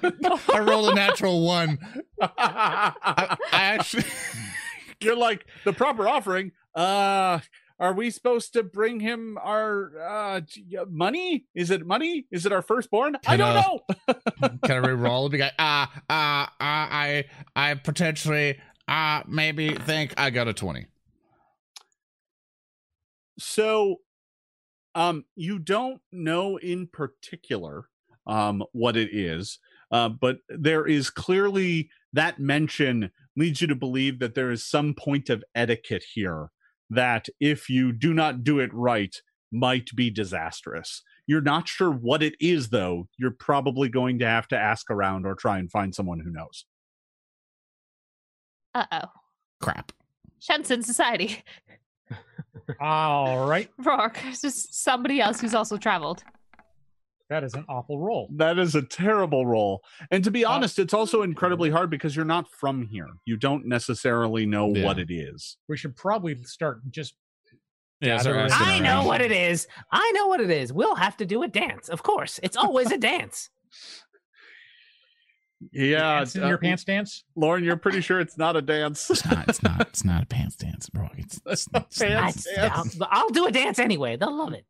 I 0.52 0.59
rolled 0.59 0.90
a 0.90 0.94
natural 0.94 1.43
one. 1.47 1.78
I, 2.20 2.93
I 2.98 3.39
actually. 3.52 4.05
You're 5.00 5.16
like 5.16 5.46
the 5.64 5.72
proper 5.72 6.08
offering. 6.08 6.52
Uh, 6.74 7.40
are 7.80 7.92
we 7.92 8.10
supposed 8.10 8.54
to 8.54 8.64
bring 8.64 8.98
him 8.98 9.38
our 9.40 9.92
uh 10.00 10.40
uh, 10.40 10.84
money? 10.90 11.46
Is 11.54 11.70
it 11.70 11.86
money? 11.86 12.26
Is 12.30 12.44
it 12.44 12.52
our 12.52 12.62
firstborn? 12.62 13.16
I 13.26 13.36
don't 13.36 13.56
uh, 13.56 13.62
know. 13.62 14.48
Can 14.64 14.72
I 14.72 14.86
re-roll? 14.88 15.28
Be 15.28 15.38
like, 15.38 15.52
ah, 15.58 15.90
ah, 16.10 16.52
ah, 16.60 16.88
I, 16.90 17.24
I 17.54 17.74
potentially, 17.74 18.58
ah, 18.88 19.22
maybe 19.28 19.74
think 19.74 20.14
I 20.16 20.30
got 20.30 20.48
a 20.48 20.52
twenty. 20.52 20.86
So, 23.38 24.00
um, 24.96 25.24
you 25.36 25.60
don't 25.60 26.00
know 26.10 26.56
in 26.56 26.88
particular 26.88 27.88
um 28.26 28.64
what 28.72 28.96
it 28.96 29.10
is, 29.14 29.60
uh, 29.92 30.08
but 30.08 30.38
there 30.48 30.84
is 30.84 31.10
clearly 31.10 31.90
that 32.12 32.40
mention 32.40 33.10
leads 33.39 33.60
you 33.60 33.66
to 33.69 33.74
believe 33.74 34.19
that 34.19 34.35
there 34.35 34.51
is 34.51 34.66
some 34.66 34.94
point 34.94 35.31
of 35.31 35.44
etiquette 35.55 36.05
here 36.15 36.51
that 36.90 37.28
if 37.40 37.69
you 37.70 37.93
do 37.93 38.12
not 38.12 38.43
do 38.43 38.59
it 38.59 38.73
right 38.73 39.20
might 39.52 39.89
be 39.94 40.10
disastrous. 40.10 41.02
You're 41.27 41.40
not 41.40 41.69
sure 41.69 41.90
what 41.90 42.23
it 42.23 42.35
is 42.40 42.70
though. 42.70 43.09
You're 43.19 43.31
probably 43.31 43.89
going 43.89 44.19
to 44.19 44.27
have 44.27 44.48
to 44.48 44.59
ask 44.59 44.90
around 44.90 45.27
or 45.27 45.35
try 45.35 45.59
and 45.59 45.70
find 45.70 45.94
someone 45.94 46.20
who 46.20 46.31
knows. 46.31 46.65
Uh 48.74 48.86
oh. 48.93 49.09
Crap. 49.60 49.93
Shenson 50.40 50.82
Society. 50.82 51.43
All 52.81 53.47
right. 53.47 53.70
Rourke. 53.78 54.20
It's 54.24 54.43
just 54.43 54.82
somebody 54.82 55.20
else 55.20 55.40
who's 55.40 55.55
also 55.55 55.77
traveled. 55.77 56.23
That 57.30 57.44
is 57.44 57.52
an 57.55 57.64
awful 57.68 57.98
roll. 58.00 58.28
That 58.36 58.59
is 58.59 58.74
a 58.74 58.80
terrible 58.82 59.44
role. 59.46 59.82
And 60.10 60.24
to 60.24 60.30
be 60.30 60.44
Uh, 60.46 60.50
honest, 60.52 60.78
it's 60.78 60.94
also 60.94 61.22
incredibly 61.22 61.68
hard 61.70 61.90
because 61.90 62.16
you're 62.16 62.24
not 62.24 62.50
from 62.50 62.86
here. 62.86 63.09
You 63.26 63.36
don't 63.36 63.66
necessarily 63.66 64.46
know 64.46 64.74
Yeah. 64.74 64.84
what 64.84 64.98
it 64.98 65.10
is. 65.10 65.59
We 65.68 65.76
should 65.76 65.94
probably 65.94 66.42
start 66.44 66.80
just 66.90 67.14
Yeah, 68.00 68.18
so 68.18 68.32
so 68.32 68.38
asking 68.38 68.66
I 68.66 68.78
know 68.78 69.05
what 69.05 69.20
it 69.20 69.32
is. 69.32 69.66
I 69.90 70.10
know 70.14 70.28
what 70.28 70.40
it 70.40 70.50
is. 70.50 70.72
We'll 70.72 70.94
have 70.94 71.16
to 71.18 71.26
do 71.26 71.42
a 71.42 71.48
dance. 71.48 71.88
Of 71.88 72.02
course. 72.02 72.38
It's 72.42 72.56
always 72.56 72.90
a 72.92 72.98
dance. 73.12 73.50
Yeah, 75.72 76.18
dance 76.20 76.36
in 76.36 76.44
uh, 76.44 76.48
your 76.48 76.59
pants 76.59 76.84
dance. 76.84 77.24
Lauren, 77.34 77.64
you're 77.64 77.76
pretty 77.76 78.00
sure 78.00 78.20
it's 78.20 78.38
not 78.38 78.55
a 78.56 78.62
dance. 78.62 79.10
It's 79.10 79.24
not. 79.26 79.48
It's 79.48 79.62
not. 79.62 79.80
It's 79.80 80.05
not 80.05 80.22
a 80.22 80.26
pants 80.26 80.55
dance, 80.55 80.88
bro. 80.88 81.09
It's, 81.16 81.40
it's, 81.46 81.66
it's 81.74 82.00
I, 82.00 82.06
Pants 82.09 82.46
dance. 82.55 82.96
will 82.96 83.09
I'll 83.10 83.28
do 83.30 83.46
a 83.46 83.50
dance 83.50 83.80
anyway. 83.80 84.16
They'll 84.16 84.36
love 84.38 84.52
it. 84.52 84.64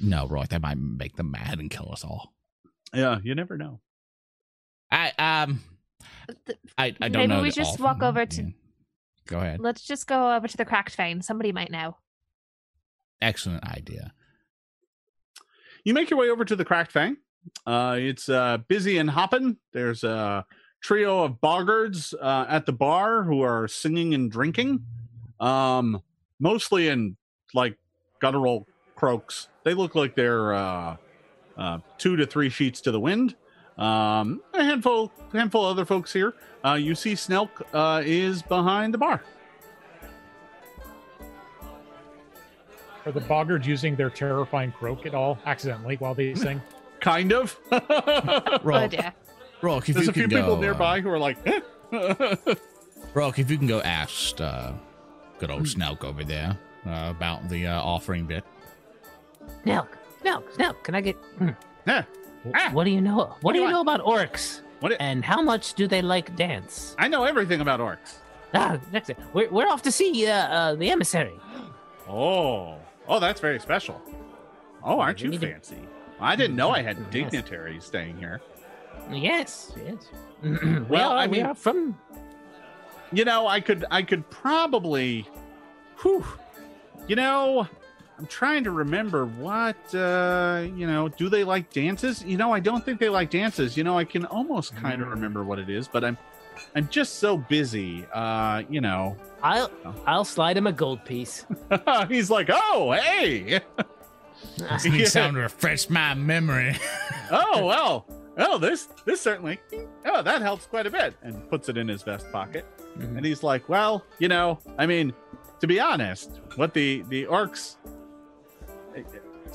No, 0.00 0.26
Roy. 0.26 0.44
That 0.48 0.62
might 0.62 0.78
make 0.78 1.16
them 1.16 1.30
mad 1.30 1.58
and 1.58 1.70
kill 1.70 1.90
us 1.92 2.04
all. 2.04 2.32
Yeah, 2.94 3.18
you 3.22 3.34
never 3.34 3.56
know. 3.58 3.80
I 4.90 5.08
um, 5.18 5.60
I 6.78 6.94
I 7.00 7.08
don't 7.08 7.12
Maybe 7.12 7.26
know. 7.28 7.42
we 7.42 7.50
just 7.50 7.80
walk 7.80 8.02
over 8.02 8.24
to- 8.26 8.42
yeah. 8.42 8.48
Go 9.26 9.38
ahead. 9.38 9.58
Let's 9.60 9.82
just 9.82 10.06
go 10.06 10.34
over 10.36 10.46
to 10.46 10.56
the 10.56 10.64
cracked 10.64 10.94
vein. 10.94 11.20
Somebody 11.20 11.50
might 11.52 11.70
know. 11.70 11.96
Excellent 13.20 13.64
idea. 13.64 14.12
You 15.84 15.94
make 15.94 16.10
your 16.10 16.18
way 16.18 16.30
over 16.30 16.44
to 16.44 16.54
the 16.56 16.64
Cracked 16.64 16.92
Fang. 16.92 17.16
Uh, 17.66 17.96
it's 17.98 18.28
uh, 18.28 18.58
busy 18.68 18.98
and 18.98 19.08
hopping. 19.10 19.56
There's 19.72 20.04
a 20.04 20.44
trio 20.82 21.24
of 21.24 21.40
boggards 21.40 22.14
uh, 22.20 22.46
at 22.48 22.66
the 22.66 22.72
bar 22.72 23.22
who 23.24 23.42
are 23.42 23.66
singing 23.68 24.14
and 24.14 24.30
drinking, 24.30 24.84
um, 25.40 26.00
mostly 26.40 26.88
in 26.88 27.16
like 27.54 27.78
guttural 28.20 28.66
croaks. 29.06 29.48
They 29.62 29.74
look 29.74 29.94
like 29.94 30.14
they're 30.16 30.52
uh, 30.54 30.96
uh, 31.56 31.78
two 31.98 32.16
to 32.16 32.26
three 32.26 32.48
sheets 32.50 32.80
to 32.82 32.90
the 32.90 32.98
wind. 33.00 33.36
Um, 33.78 34.40
a 34.54 34.64
handful, 34.64 35.12
handful 35.32 35.64
of 35.66 35.70
other 35.72 35.84
folks 35.84 36.12
here. 36.12 36.34
Uh, 36.64 36.74
you 36.74 36.94
see, 36.94 37.14
Snelk 37.14 37.62
uh, 37.74 38.02
is 38.04 38.42
behind 38.42 38.92
the 38.94 38.98
bar. 38.98 39.22
Are 43.04 43.12
the 43.12 43.20
boggards 43.20 43.66
using 43.66 43.94
their 43.94 44.10
terrifying 44.10 44.72
croak 44.72 45.06
at 45.06 45.14
all 45.14 45.38
accidentally 45.46 45.96
while 45.96 46.14
they 46.14 46.34
sing? 46.46 46.60
Kind 47.00 47.32
of. 47.32 47.56
Roll, 48.64 48.78
Oh 48.84 48.88
dear. 48.88 49.12
Rock, 49.62 49.88
if 49.88 49.94
There's 49.94 50.06
you 50.06 50.10
a 50.10 50.14
few 50.14 50.28
can 50.28 50.38
people 50.38 50.56
go, 50.56 50.60
nearby 50.60 50.98
Uh, 50.98 51.02
who 51.02 51.10
are 51.10 51.18
like, 51.18 51.38
Rock, 53.14 53.38
if 53.38 53.50
you 53.50 53.56
can 53.58 53.66
go 53.66 53.80
ask 53.82 54.40
uh, 54.40 54.72
good 55.38 55.50
Hmm. 55.50 55.56
old 55.56 55.68
Snelk 55.68 56.02
over 56.04 56.24
there 56.24 56.58
uh, 56.86 57.12
about 57.16 57.48
the 57.48 57.66
uh, 57.66 57.80
offering 57.80 58.26
bit. 58.26 58.44
Nelk, 59.64 59.88
Nelk, 60.24 60.44
Nelk. 60.56 60.82
Can 60.82 60.94
I 60.94 61.00
get? 61.00 61.16
hmm. 61.38 61.50
Yeah. 61.86 62.04
Ah. 62.54 62.70
What 62.72 62.84
do 62.84 62.90
you 62.90 63.00
know? 63.00 63.34
What 63.40 63.52
do 63.52 63.58
do 63.58 63.62
you 63.62 63.68
I- 63.68 63.72
know 63.72 63.80
about 63.80 64.00
orcs? 64.00 64.60
what? 64.80 64.92
it- 64.92 64.98
And 65.00 65.24
how 65.24 65.42
much 65.42 65.74
do 65.74 65.86
they 65.88 66.02
like 66.02 66.36
dance? 66.36 66.94
I 66.98 67.08
know 67.08 67.24
everything 67.24 67.60
about 67.60 67.80
orcs. 67.80 68.18
Ah, 68.54 68.78
next, 68.92 69.10
we're 69.32 69.50
we're 69.50 69.66
off 69.68 69.82
to 69.82 69.90
see 69.92 70.26
uh, 70.26 70.32
uh, 70.32 70.74
the 70.74 70.90
emissary. 70.90 71.34
Oh, 72.08 72.76
oh, 73.08 73.18
that's 73.18 73.40
very 73.40 73.58
special. 73.58 74.00
Oh, 74.84 75.00
aren't 75.00 75.18
We 75.18 75.24
you 75.24 75.30
need 75.30 75.40
to- 75.40 75.50
fancy? 75.52 75.78
I 76.20 76.36
didn't 76.36 76.54
know 76.54 76.70
I 76.70 76.80
had 76.82 76.96
Yes. 76.96 77.06
dignitaries 77.10 77.84
staying 77.84 78.16
here. 78.18 78.40
Yes, 79.10 79.72
yes. 79.84 80.08
we 80.42 80.78
Well, 80.88 81.10
are, 81.10 81.18
I 81.18 81.26
we 81.26 81.38
mean- 81.38 81.46
are 81.46 81.54
from. 81.56 81.98
You 83.12 83.24
know, 83.24 83.46
I 83.48 83.60
could, 83.60 83.84
I 83.90 84.02
could 84.02 84.28
probably, 84.30 85.28
whew, 86.02 86.24
you 87.08 87.16
know, 87.16 87.66
I'm 88.18 88.26
trying 88.26 88.64
to 88.64 88.70
remember 88.70 89.26
what, 89.26 89.76
uh, 89.94 90.64
you 90.74 90.86
know, 90.86 91.08
do 91.08 91.28
they 91.28 91.44
like 91.44 91.70
dances? 91.72 92.24
You 92.24 92.36
know, 92.38 92.52
I 92.52 92.60
don't 92.60 92.84
think 92.84 92.98
they 92.98 93.08
like 93.10 93.30
dances. 93.30 93.76
You 93.76 93.84
know, 93.84 93.98
I 93.98 94.04
can 94.04 94.24
almost 94.26 94.74
kind 94.76 95.02
of 95.02 95.08
Mm. 95.08 95.12
remember 95.12 95.44
what 95.44 95.58
it 95.58 95.68
is, 95.68 95.86
but 95.86 96.02
I'm, 96.02 96.16
I'm 96.74 96.88
just 96.88 97.18
so 97.18 97.36
busy. 97.36 98.06
Uh, 98.12 98.62
you 98.70 98.80
know, 98.80 99.16
I'll 99.42 99.70
Oh. 99.84 99.94
I'll 100.06 100.24
slide 100.24 100.56
him 100.56 100.66
a 100.66 100.72
gold 100.72 101.04
piece. 101.04 101.44
he's 102.08 102.30
like, 102.30 102.48
oh, 102.50 102.92
hey, 102.92 103.60
Sweet 104.78 105.00
Yeah. 105.00 105.06
sound 105.08 105.36
refresh 105.36 105.90
my 105.90 106.14
memory. 106.14 106.76
oh 107.30 107.66
well 107.66 108.06
oh 108.38 108.58
this 108.58 108.88
this 109.06 109.20
certainly 109.20 109.58
oh 110.04 110.22
that 110.22 110.42
helps 110.42 110.66
quite 110.66 110.86
a 110.86 110.90
bit 110.90 111.14
and 111.22 111.48
puts 111.48 111.68
it 111.70 111.76
in 111.78 111.88
his 111.88 112.02
vest 112.02 112.30
pocket 112.30 112.64
Mhm. 112.98 113.16
and 113.16 113.24
he's 113.26 113.42
like 113.42 113.66
well 113.68 114.04
you 114.18 114.28
know 114.28 114.58
i 114.78 114.86
mean 114.86 115.12
to 115.60 115.66
be 115.66 115.80
honest 115.80 116.40
what 116.56 116.72
the 116.74 117.02
the 117.08 117.24
orcs 117.24 117.76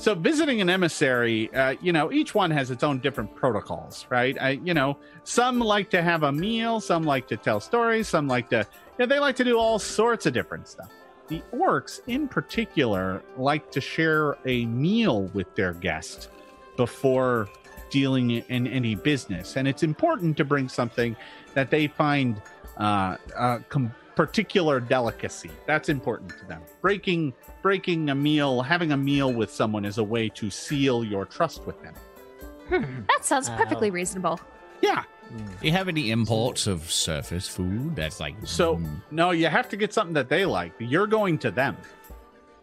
so 0.02 0.16
visiting 0.16 0.60
an 0.60 0.68
emissary 0.68 1.52
uh, 1.54 1.76
you 1.80 1.92
know 1.92 2.10
each 2.10 2.34
one 2.34 2.50
has 2.50 2.70
its 2.70 2.82
own 2.82 2.98
different 2.98 3.32
protocols 3.34 4.06
right? 4.10 4.36
I 4.40 4.50
you 4.64 4.74
know 4.74 4.98
some 5.22 5.60
like 5.60 5.90
to 5.90 6.02
have 6.02 6.24
a 6.24 6.32
meal 6.32 6.80
some 6.80 7.04
like 7.04 7.28
to 7.28 7.36
tell 7.36 7.60
stories 7.60 8.08
some 8.08 8.26
like 8.26 8.50
to 8.50 8.66
you 8.98 9.06
know, 9.06 9.06
they 9.06 9.20
like 9.20 9.36
to 9.36 9.44
do 9.44 9.58
all 9.58 9.78
sorts 9.78 10.26
of 10.26 10.34
different 10.34 10.68
stuff. 10.68 10.90
The 11.28 11.42
orcs 11.54 12.00
in 12.08 12.28
particular 12.28 13.22
like 13.36 13.70
to 13.70 13.80
share 13.80 14.36
a 14.44 14.66
meal 14.66 15.30
with 15.34 15.54
their 15.54 15.72
guest 15.72 16.28
before 16.76 17.48
dealing 17.90 18.30
in 18.30 18.66
any 18.66 18.94
business. 18.94 19.56
And 19.56 19.68
it's 19.68 19.82
important 19.82 20.36
to 20.38 20.44
bring 20.44 20.68
something 20.68 21.16
that 21.54 21.70
they 21.70 21.86
find 21.86 22.40
uh, 22.76 23.16
a 23.36 23.60
com- 23.68 23.94
particular 24.14 24.80
delicacy. 24.80 25.50
That's 25.66 25.88
important 25.88 26.30
to 26.40 26.46
them. 26.46 26.62
Breaking 26.80 27.32
breaking 27.62 28.10
a 28.10 28.14
meal 28.14 28.60
having 28.62 28.92
a 28.92 28.96
meal 28.96 29.32
with 29.32 29.50
someone 29.50 29.84
is 29.84 29.98
a 29.98 30.04
way 30.04 30.28
to 30.28 30.50
seal 30.50 31.04
your 31.04 31.24
trust 31.24 31.64
with 31.66 31.80
them 31.82 31.94
Hmm. 32.68 33.00
That 33.08 33.24
sounds 33.24 33.50
perfectly 33.50 33.90
reasonable. 33.90 34.40
yeah 34.80 35.02
Do 35.60 35.66
you 35.66 35.72
have 35.72 35.88
any 35.88 36.10
imports 36.10 36.66
of 36.66 36.90
surface 36.90 37.48
food 37.48 37.94
that's 37.96 38.18
like 38.20 38.34
So- 38.44 38.76
mm, 38.76 39.02
no 39.10 39.30
you 39.32 39.46
have 39.48 39.68
to 39.70 39.76
get 39.76 39.92
something 39.92 40.14
that 40.14 40.28
they 40.28 40.44
like 40.46 40.72
you're 40.78 41.06
going 41.06 41.38
to 41.38 41.50
them 41.50 41.76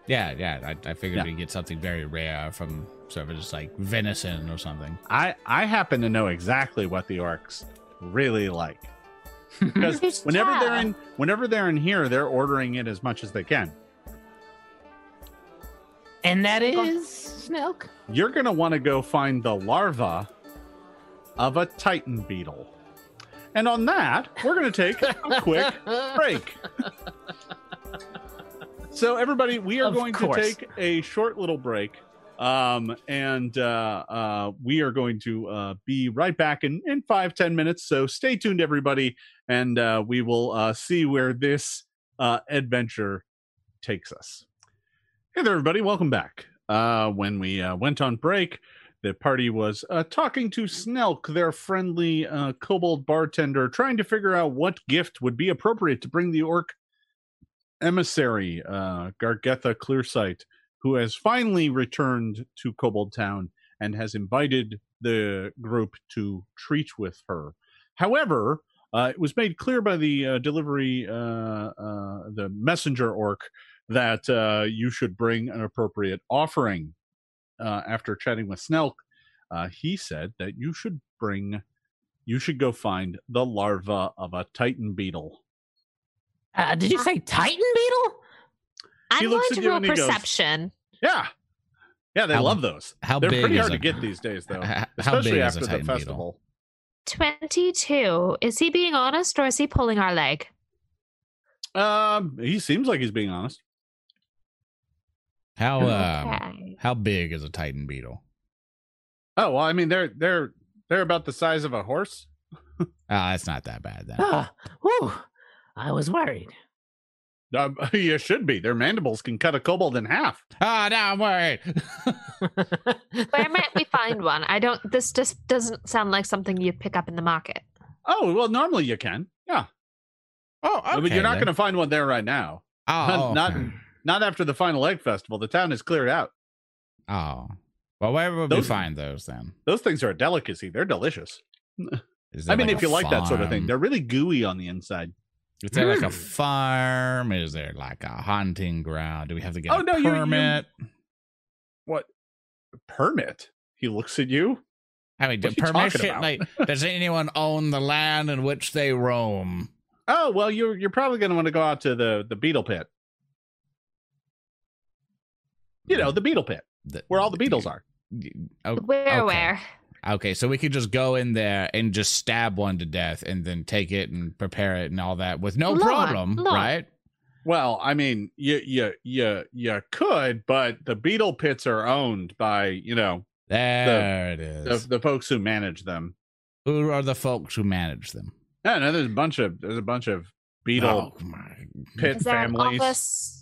yeah, 0.07 0.31
yeah. 0.35 0.59
I, 0.85 0.89
I 0.89 0.93
figured 0.95 1.17
Yeah. 1.17 1.23
we'd 1.25 1.37
get 1.37 1.51
something 1.51 1.79
very 1.79 2.05
rare 2.05 2.51
from 2.51 2.87
surface 3.09 3.53
like 3.53 3.75
venison 3.77 4.49
or 4.49 4.57
something. 4.57 4.97
i 5.09 5.35
i 5.45 5.65
happen 5.65 6.01
to 6.01 6.09
know 6.09 6.27
exactly 6.27 6.85
what 6.87 7.07
the 7.07 7.17
orcs 7.17 7.65
really 8.01 8.49
like 8.49 8.81
because 9.59 9.99
Just 9.99 10.25
whenever 10.25 10.51
they're 10.59 10.75
in 10.79 10.95
whenever 11.17 11.47
they're 11.47 11.69
in 11.69 11.77
here 11.77 12.07
they're 12.09 12.27
ordering 12.27 12.75
it 12.75 12.87
as 12.87 13.03
much 13.03 13.23
as 13.23 13.31
they 13.31 13.43
can 13.43 13.71
and 16.23 16.43
that 16.45 16.61
is 16.61 17.07
Snelk. 17.09 17.89
you're 18.11 18.29
going 18.29 18.45
to 18.45 18.51
want 18.51 18.73
to 18.73 18.79
go 18.79 19.01
find 19.01 19.41
the 19.43 19.55
larva 19.55 20.27
of 21.37 21.57
a 21.57 21.65
titan 21.65 22.21
beetle 22.21 22.67
and 23.55 23.67
on 23.67 23.85
that 23.85 24.29
we're 24.43 24.55
going 24.55 24.71
to 24.71 24.91
take 24.91 25.01
a 25.01 25.13
quick 25.41 25.73
break 26.15 26.55
so 28.89 29.15
everybody 29.15 29.59
we 29.59 29.79
are 29.81 29.87
Of 29.87 29.93
going 29.93 30.13
course. 30.13 30.35
to 30.35 30.55
take 30.55 30.69
a 30.77 31.01
short 31.01 31.37
little 31.37 31.57
break 31.57 31.97
Um, 32.39 32.95
and 33.09 33.57
uh, 33.57 34.05
uh, 34.07 34.51
we 34.63 34.79
are 34.81 34.91
going 34.91 35.19
to 35.21 35.47
uh, 35.47 35.73
be 35.85 36.07
right 36.07 36.35
back 36.37 36.63
in, 36.63 36.81
in 36.85 37.01
five, 37.01 37.33
ten 37.33 37.53
minutes. 37.53 37.83
So 37.83 38.07
stay 38.07 38.37
tuned, 38.37 38.61
everybody, 38.61 39.17
and 39.49 39.77
uh, 39.77 40.01
we 40.07 40.21
will 40.21 40.53
uh, 40.53 40.71
see 40.73 41.03
where 41.05 41.33
this 41.33 41.83
uh, 42.17 42.39
adventure 42.49 43.25
takes 43.81 44.13
us. 44.13 44.45
Hey 45.39 45.43
there, 45.43 45.53
everybody. 45.53 45.79
Welcome 45.79 46.09
back. 46.09 46.47
Uh, 46.67 47.11
when 47.11 47.39
we 47.39 47.61
uh, 47.61 47.73
went 47.73 48.01
on 48.01 48.17
break, 48.17 48.59
the 49.03 49.13
party 49.13 49.49
was 49.49 49.85
uh, 49.89 50.03
talking 50.03 50.49
to 50.49 50.67
Snelk, 50.67 51.27
their 51.29 51.53
friendly 51.53 52.27
uh, 52.27 52.51
kobold 52.59 53.05
bartender, 53.05 53.69
trying 53.69 53.95
to 53.95 54.03
figure 54.03 54.35
out 54.35 54.51
what 54.51 54.85
gift 54.89 55.21
would 55.21 55.37
be 55.37 55.47
appropriate 55.47 56.01
to 56.01 56.09
bring 56.09 56.31
the 56.31 56.41
orc 56.41 56.73
emissary, 57.81 58.61
uh, 58.67 59.11
Gargetha 59.23 59.73
Clearsight, 59.75 60.41
who 60.81 60.95
has 60.95 61.15
finally 61.15 61.69
returned 61.69 62.45
to 62.61 62.73
Kobold 62.73 63.13
Town 63.13 63.49
and 63.79 63.95
has 63.95 64.15
invited 64.15 64.81
the 64.99 65.53
group 65.61 65.93
to 66.15 66.43
treat 66.57 66.97
with 66.97 67.23
her. 67.29 67.53
However, 67.95 68.59
uh, 68.91 69.11
it 69.11 69.19
was 69.19 69.37
made 69.37 69.57
clear 69.57 69.81
by 69.81 69.95
the 69.95 70.27
uh, 70.27 70.37
delivery, 70.39 71.07
uh, 71.07 71.13
uh, 71.13 72.23
the 72.33 72.49
messenger 72.53 73.13
orc, 73.13 73.39
that 73.89 74.29
uh, 74.29 74.65
you 74.65 74.89
should 74.89 75.17
bring 75.17 75.49
an 75.49 75.61
appropriate 75.61 76.21
offering. 76.29 76.93
Uh, 77.59 77.81
after 77.87 78.15
chatting 78.15 78.47
with 78.47 78.59
Snelk, 78.59 78.95
uh, 79.51 79.67
he 79.67 79.97
said 79.97 80.31
that 80.39 80.53
you 80.57 80.71
should 80.71 81.01
bring, 81.19 81.61
you 82.25 82.39
should 82.39 82.57
go 82.57 82.71
find 82.71 83.19
the 83.27 83.45
larva 83.45 84.11
of 84.17 84.33
a 84.33 84.45
titan 84.53 84.93
beetle. 84.93 85.41
Uh, 86.55 86.75
did 86.75 86.91
you 86.91 86.99
say 86.99 87.19
Titan 87.19 87.57
Beetle? 87.75 88.15
I'm 89.11 89.29
going 89.29 89.43
to 89.51 89.61
you 89.61 89.67
roll 89.67 89.77
and 89.77 89.85
he 89.85 89.89
goes, 89.93 90.05
perception. 90.07 90.71
Yeah, 91.01 91.27
yeah, 92.15 92.25
they 92.25 92.33
How- 92.35 92.43
love 92.43 92.61
those. 92.61 92.95
How 93.03 93.19
They're 93.19 93.29
big 93.29 93.41
pretty 93.41 93.55
is 93.55 93.61
hard 93.61 93.71
a, 93.73 93.75
to 93.75 93.79
get 93.79 94.01
these 94.01 94.19
days, 94.19 94.45
though, 94.45 94.61
How 94.61 94.85
especially 94.97 95.31
big 95.31 95.39
is 95.41 95.55
after 95.55 95.59
a 95.59 95.61
the 95.61 95.67
Titan 95.67 95.85
beetle? 95.85 95.95
festival. 95.97 96.39
22. 97.05 98.37
Is 98.41 98.59
he 98.59 98.69
being 98.69 98.93
honest 98.93 99.37
or 99.39 99.45
is 99.47 99.57
he 99.57 99.67
pulling 99.67 99.99
our 99.99 100.13
leg? 100.13 100.47
Um, 101.75 102.37
he 102.41 102.59
seems 102.59 102.87
like 102.87 102.99
he's 102.99 103.11
being 103.11 103.29
honest. 103.29 103.61
How 105.59 105.81
um, 105.81 106.33
Okay. 106.33 106.75
how 106.79 106.93
big 106.93 107.33
is 107.33 107.43
a 107.43 107.49
Titan 107.49 107.85
beetle? 107.85 108.23
Oh 109.37 109.51
well, 109.51 109.63
I 109.63 109.73
mean 109.73 109.89
they're 109.89 110.07
they're 110.15 110.53
they're 110.89 111.01
about 111.01 111.25
the 111.25 111.33
size 111.33 111.63
of 111.65 111.73
a 111.73 111.83
horse. 111.83 112.27
Oh, 112.79 112.85
that's 113.09 113.45
not 113.45 113.65
that 113.65 113.81
bad 113.83 114.05
then. 114.07 114.17
Ah, 114.19 114.53
whew, 114.81 115.11
I 115.75 115.91
was 115.91 116.09
worried. 116.09 116.47
Um, 117.57 117.75
you 117.93 118.17
should 118.17 118.45
be. 118.45 118.59
Their 118.59 118.73
mandibles 118.75 119.21
can 119.21 119.37
cut 119.37 119.53
a 119.55 119.59
kobold 119.59 119.97
in 119.97 120.05
half. 120.05 120.45
Ah, 120.61 120.87
now 120.89 121.11
I'm 121.11 121.19
worried. 121.19 121.59
Where 123.31 123.49
might 123.49 123.69
we 123.75 123.83
find 123.85 124.21
one? 124.23 124.43
I 124.45 124.59
don't. 124.59 124.79
This 124.89 125.11
just 125.11 125.45
doesn't 125.47 125.89
sound 125.89 126.11
like 126.11 126.25
something 126.25 126.57
you'd 126.61 126.79
pick 126.79 126.95
up 126.95 127.09
in 127.09 127.15
the 127.17 127.21
market. 127.21 127.63
Oh 128.05 128.33
well, 128.33 128.47
normally 128.47 128.85
you 128.85 128.95
can. 128.97 129.27
Yeah, 129.47 129.65
oh, 130.63 130.81
I 130.85 130.99
mean, 131.01 131.11
you're 131.11 131.23
not 131.23 131.35
going 131.35 131.47
to 131.47 131.53
find 131.53 131.75
one 131.75 131.89
there 131.89 132.05
right 132.05 132.23
now. 132.23 132.63
Oh, 132.87 133.33
not- 133.35 133.51
okay. 133.51 133.59
Not 133.61 133.73
after 134.07 134.43
the 134.45 134.53
final 134.53 134.85
egg 134.85 135.01
festival. 135.01 135.37
The 135.37 135.47
town 135.47 135.71
is 135.71 135.81
cleared 135.81 136.09
out. 136.09 136.31
Oh, 137.07 137.47
well, 137.99 138.13
where 138.13 138.33
would 138.35 138.49
we 138.49 138.57
Those- 138.57 138.67
find 138.67 138.95
those 138.95 139.25
then? 139.25 139.53
Those 139.65 139.81
things 139.81 140.03
are 140.03 140.09
a 140.09 140.17
delicacy. 140.17 140.69
They're 140.69 140.85
delicious. 140.85 141.41
Is 142.31 142.47
I 142.47 142.55
mean, 142.55 142.67
like 142.67 142.75
if 142.75 142.81
you 142.83 142.89
like 142.89 143.09
that 143.09 143.27
sort 143.27 143.41
of 143.41 143.49
thing, 143.49 143.65
they're 143.65 143.77
really 143.79 143.99
gooey 144.01 144.43
on 144.45 144.59
the 144.59 144.67
inside. 144.67 145.13
Is 145.63 145.71
there 145.71 145.87
like 145.87 146.03
a 146.03 146.13
Mm. 146.13 146.13
farm? 146.13 147.31
Is 147.31 147.53
there 147.53 147.73
like 147.75 148.03
a 148.03 148.09
hunting 148.21 148.83
ground? 148.83 149.29
Do 149.29 149.35
we 149.35 149.41
have 149.41 149.55
to 149.55 149.61
get 149.61 149.71
Oh, 149.71 149.79
a 149.79 149.83
no, 149.83 149.97
you- 149.97 150.03
you- 150.03 150.09
permit? 150.11 150.65
What 151.85 152.05
permit? 152.87 153.49
He 153.75 153.87
looks 153.87 154.19
at 154.19 154.27
you. 154.27 154.63
I 155.19 155.27
mean, 155.27 155.41
what 155.41 155.41
do 155.41 155.47
are 155.47 155.49
you 155.49 155.55
talking 155.73 155.73
permission. 155.99 156.21
Like, 156.21 156.41
does 156.67 156.83
anyone 156.83 157.29
own 157.35 157.71
the 157.71 157.81
land 157.81 158.29
in 158.29 158.43
which 158.43 158.73
they 158.73 158.93
roam? 158.93 159.69
Oh 160.07 160.31
well, 160.31 160.49
you're 160.51 160.77
you're 160.77 160.89
probably 160.89 161.17
going 161.17 161.29
to 161.31 161.35
want 161.35 161.45
to 161.47 161.51
go 161.51 161.61
out 161.61 161.81
to 161.81 161.95
the 161.95 162.25
the 162.27 162.35
beetle 162.35 162.63
pit. 162.63 162.87
You 165.89 165.97
know, 165.97 166.11
the 166.11 166.21
beetle 166.21 166.43
pit 166.43 166.61
The- 166.85 167.03
where 167.07 167.19
all 167.19 167.29
the 167.29 167.37
beetles 167.37 167.65
are. 167.65 167.83
Oh, 168.65 168.75
Where, 168.77 169.07
okay. 169.07 169.21
where? 169.21 169.61
Okay, 170.07 170.33
so 170.33 170.47
we 170.47 170.57
could 170.57 170.71
just 170.71 170.91
go 170.91 171.15
in 171.15 171.33
there 171.33 171.69
and 171.73 171.93
just 171.93 172.13
stab 172.13 172.57
one 172.57 172.77
to 172.79 172.85
death 172.85 173.21
and 173.23 173.43
then 173.43 173.65
take 173.65 173.91
it 173.91 174.09
and 174.09 174.35
prepare 174.37 174.77
it 174.77 174.91
and 174.91 174.99
all 175.01 175.17
that 175.17 175.41
with 175.41 175.57
no 175.57 175.71
Lord, 175.71 175.81
problem, 175.81 176.35
Lord. 176.37 176.53
right? 176.53 176.85
Well, 177.45 177.79
I 177.81 177.93
mean, 177.95 178.31
you 178.37 178.61
you 178.65 178.93
you 179.03 179.43
you 179.51 179.81
could, 179.91 180.45
but 180.45 180.77
the 180.85 180.95
beetle 180.95 181.33
pits 181.33 181.67
are 181.67 181.85
owned 181.85 182.35
by 182.37 182.67
you 182.67 182.95
know 182.95 183.25
There 183.47 184.33
it 184.33 184.37
the, 184.37 184.71
is. 184.71 184.87
the 184.87 184.99
folks 184.99 185.27
who 185.27 185.37
manage 185.39 185.83
them. 185.83 186.15
Who 186.65 186.89
are 186.91 187.01
the 187.01 187.15
folks 187.15 187.55
who 187.55 187.63
manage 187.63 188.11
them? 188.11 188.31
Yeah, 188.63 188.77
no, 188.79 188.91
there's 188.91 189.05
a 189.05 189.09
bunch 189.09 189.39
of 189.39 189.59
there's 189.61 189.77
a 189.77 189.81
bunch 189.81 190.07
of 190.07 190.25
beetle 190.63 191.17
Oh, 191.17 191.17
pit 191.97 192.17
Is 192.17 192.23
there 192.23 192.35
families. 192.35 193.38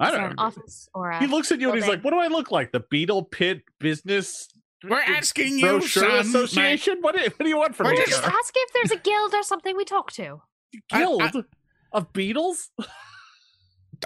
An 0.00 0.06
office? 0.06 0.14
I 0.14 0.16
don't 0.20 0.30
an 0.30 0.36
know. 0.36 0.42
office 0.42 0.88
or 0.94 1.10
a 1.10 1.18
He 1.20 1.26
looks 1.26 1.50
at 1.52 1.60
you 1.60 1.70
and 1.70 1.78
he's 1.78 1.88
like, 1.88 2.02
"What 2.02 2.10
do 2.12 2.18
I 2.18 2.28
look 2.28 2.50
like? 2.50 2.72
The 2.72 2.80
beetle 2.90 3.24
pit 3.24 3.62
business 3.80 4.48
We're 4.88 5.00
asking 5.00 5.58
you, 5.58 5.66
brochure 5.66 6.02
son. 6.08 6.18
association? 6.20 6.98
What 7.00 7.14
do, 7.16 7.22
what 7.22 7.38
do 7.40 7.48
you 7.48 7.56
want 7.58 7.74
from 7.74 7.86
We're 7.86 7.92
me? 7.92 7.98
We're 7.98 8.06
just 8.06 8.22
just 8.22 8.34
asking 8.34 8.62
if 8.66 8.72
there's 8.74 9.00
a 9.00 9.02
guild 9.02 9.34
or 9.34 9.42
something 9.42 9.76
we 9.76 9.84
talk 9.84 10.12
to. 10.12 10.40
I- 10.92 10.98
Guild 11.00 11.22
I- 11.22 11.32
of 11.92 12.12
beetles? 12.12 12.70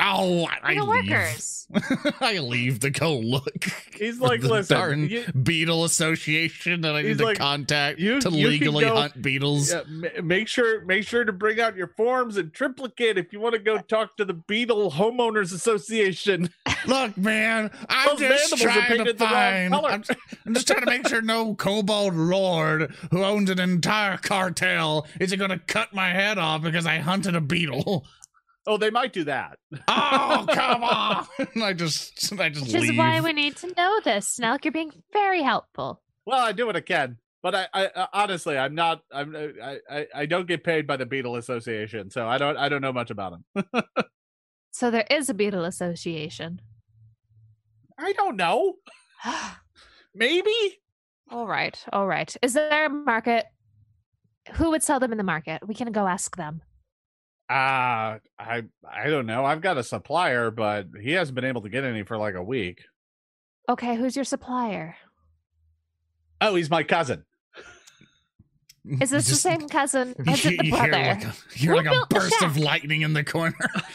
Oh, 0.00 0.46
I, 0.46 0.58
I 0.62 0.74
the 0.74 0.84
leave. 0.84 1.10
workers. 1.10 1.58
I 2.20 2.38
leave 2.38 2.80
to 2.80 2.90
go 2.90 3.16
look. 3.18 3.64
He's 3.98 4.20
like, 4.20 4.40
the 4.42 4.48
"Listen, 4.48 4.76
darn 4.76 5.08
you- 5.08 5.24
beetle 5.42 5.84
association 5.84 6.80
that 6.82 6.94
I 6.94 7.02
He's 7.02 7.18
need 7.18 7.26
to 7.28 7.34
contact 7.34 7.98
you- 7.98 8.20
to 8.20 8.30
you 8.30 8.48
legally 8.48 8.84
go- 8.84 8.94
hunt 8.96 9.20
beetles. 9.22 9.70
Yeah, 9.72 9.82
make 10.22 10.48
sure 10.48 10.84
make 10.84 11.06
sure 11.06 11.24
to 11.24 11.32
bring 11.32 11.60
out 11.60 11.76
your 11.76 11.88
forms 11.88 12.36
and 12.36 12.52
triplicate 12.52 13.16
if 13.18 13.32
you 13.32 13.40
want 13.40 13.54
to 13.54 13.58
go 13.58 13.78
talk 13.78 14.16
to 14.18 14.24
the 14.24 14.34
Beetle 14.34 14.92
Homeowners 14.92 15.52
Association. 15.54 16.50
Look, 16.86 17.16
man, 17.16 17.70
I'm 17.88 18.08
Those 18.16 18.18
just 18.20 18.50
mandibles 18.52 18.60
are 18.62 18.64
trying 18.64 18.82
to 18.90 18.96
painted 18.96 19.18
the 19.18 19.24
wrong 19.24 19.32
find. 19.32 19.74
I'm, 19.74 20.04
I'm 20.46 20.54
just 20.54 20.66
trying 20.66 20.80
to 20.80 20.86
make 20.86 21.06
sure 21.08 21.22
no 21.22 21.54
kobold 21.54 22.14
lord 22.14 22.94
who 23.10 23.22
owns 23.24 23.50
an 23.50 23.60
entire 23.60 24.16
cartel 24.16 25.06
isn't 25.20 25.38
going 25.38 25.50
to 25.50 25.58
cut 25.58 25.94
my 25.94 26.10
head 26.10 26.38
off 26.38 26.62
because 26.62 26.86
I 26.86 26.98
hunted 26.98 27.36
a 27.36 27.40
beetle. 27.40 28.04
Oh, 28.66 28.76
they 28.76 28.90
might 28.90 29.12
do 29.12 29.24
that. 29.24 29.58
Oh, 29.88 30.46
come 30.52 30.84
on! 30.84 31.26
I 31.62 31.72
just, 31.72 32.32
I 32.38 32.48
just 32.48 32.72
Which 32.72 32.82
is 32.90 32.96
why 32.96 33.20
we 33.20 33.32
need 33.32 33.56
to 33.56 33.72
know 33.76 34.00
this. 34.04 34.26
Snelk, 34.28 34.64
you're 34.64 34.72
being 34.72 34.92
very 35.12 35.42
helpful. 35.42 36.00
Well, 36.26 36.38
I 36.38 36.52
do 36.52 36.66
what 36.66 36.76
I 36.76 36.80
can, 36.80 37.18
but 37.42 37.54
I, 37.56 37.66
I 37.74 37.86
uh, 37.86 38.06
honestly, 38.12 38.56
I'm 38.56 38.74
not. 38.76 39.02
I'm. 39.10 39.34
uh, 39.34 39.48
I, 39.64 39.78
I, 39.90 40.06
I 40.14 40.26
don't 40.26 40.46
get 40.46 40.62
paid 40.62 40.86
by 40.86 40.96
the 40.96 41.06
Beetle 41.06 41.34
Association, 41.36 42.10
so 42.10 42.28
I 42.28 42.38
don't. 42.38 42.56
I 42.56 42.68
don't 42.68 42.82
know 42.82 42.92
much 42.92 43.10
about 43.10 43.38
them. 43.52 43.64
So 44.74 44.90
there 44.90 45.04
is 45.10 45.28
a 45.28 45.34
beetle 45.34 45.66
association. 45.66 46.62
I 47.98 48.14
don't 48.14 48.36
know. 48.36 48.76
Maybe. 50.14 50.50
all 51.30 51.46
right, 51.46 51.78
all 51.92 52.06
right. 52.06 52.34
Is 52.40 52.54
there 52.54 52.86
a 52.86 52.88
market? 52.88 53.44
Who 54.54 54.70
would 54.70 54.82
sell 54.82 54.98
them 54.98 55.12
in 55.12 55.18
the 55.18 55.24
market? 55.24 55.66
We 55.68 55.74
can 55.74 55.92
go 55.92 56.06
ask 56.06 56.36
them. 56.36 56.62
Uh 57.52 58.18
I. 58.38 58.62
I 58.90 59.08
don't 59.10 59.26
know. 59.26 59.44
I've 59.44 59.60
got 59.60 59.76
a 59.78 59.82
supplier, 59.82 60.50
but 60.50 60.86
he 61.00 61.12
hasn't 61.12 61.34
been 61.34 61.44
able 61.44 61.60
to 61.62 61.68
get 61.68 61.84
any 61.84 62.02
for 62.02 62.16
like 62.16 62.34
a 62.34 62.42
week. 62.42 62.82
Okay, 63.68 63.94
who's 63.96 64.16
your 64.16 64.24
supplier? 64.24 64.96
Oh, 66.40 66.54
he's 66.54 66.70
my 66.70 66.82
cousin. 66.82 67.24
Is 69.00 69.10
this 69.10 69.26
Just- 69.26 69.28
the 69.30 69.36
same 69.36 69.68
cousin? 69.68 70.14
You, 70.26 70.32
Is 70.32 70.44
it 70.46 70.58
the 70.58 70.64
you 70.66 70.72
brother? 70.72 70.96
hear 70.96 71.04
like 71.14 71.24
a, 71.24 71.26
you 71.26 71.32
hear 71.54 71.70
Who 71.72 71.76
like 71.76 71.86
a 72.02 72.06
burst 72.14 72.42
of 72.42 72.56
lightning 72.56 73.02
in 73.02 73.12
the 73.12 73.22
corner. 73.22 73.54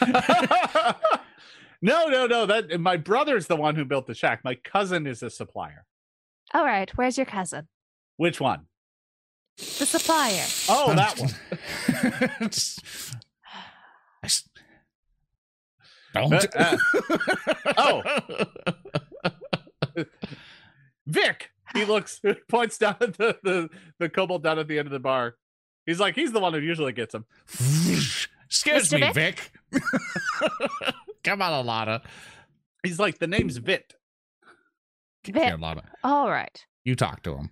no, 1.82 2.06
no, 2.08 2.26
no. 2.26 2.46
That 2.46 2.80
my 2.80 2.96
brother's 2.96 3.46
the 3.46 3.56
one 3.56 3.74
who 3.76 3.84
built 3.84 4.06
the 4.06 4.14
shack. 4.14 4.40
My 4.44 4.54
cousin 4.54 5.06
is 5.06 5.22
a 5.22 5.30
supplier. 5.30 5.84
All 6.54 6.64
right, 6.64 6.90
where's 6.96 7.16
your 7.18 7.26
cousin? 7.26 7.68
Which 8.16 8.40
one? 8.40 8.66
The 9.58 9.84
supplier. 9.86 10.44
Oh, 10.68 10.94
that 10.94 11.18
one. 12.40 12.50
It's- 14.22 14.48
I 16.14 16.22
s- 16.22 16.30
Don't. 16.30 16.56
Uh, 16.56 16.76
oh. 19.96 20.04
Vic. 21.06 21.50
He 21.74 21.84
looks 21.84 22.20
points 22.48 22.78
down 22.78 22.96
at 23.00 23.16
the, 23.18 23.36
the 23.42 23.68
the 23.98 24.08
kobold 24.08 24.42
down 24.42 24.58
at 24.58 24.68
the 24.68 24.78
end 24.78 24.86
of 24.86 24.92
the 24.92 24.98
bar. 24.98 25.36
He's 25.86 26.00
like, 26.00 26.14
he's 26.14 26.32
the 26.32 26.40
one 26.40 26.52
who 26.54 26.60
usually 26.60 26.92
gets 26.92 27.14
him. 27.14 27.24
Excuse 27.48 28.88
Mr. 28.90 29.00
me, 29.00 29.12
Vic? 29.12 29.52
Vic. 29.70 29.82
Come 31.24 31.42
on, 31.42 31.64
Alana. 31.66 32.02
He's 32.82 32.98
like, 32.98 33.18
the 33.18 33.26
name's 33.26 33.56
Vit. 33.58 33.94
Here, 35.24 35.34
Vic. 35.34 35.52
Alana. 35.54 35.82
All 36.04 36.30
right. 36.30 36.64
You 36.84 36.94
talk 36.94 37.22
to 37.24 37.34
him. 37.36 37.50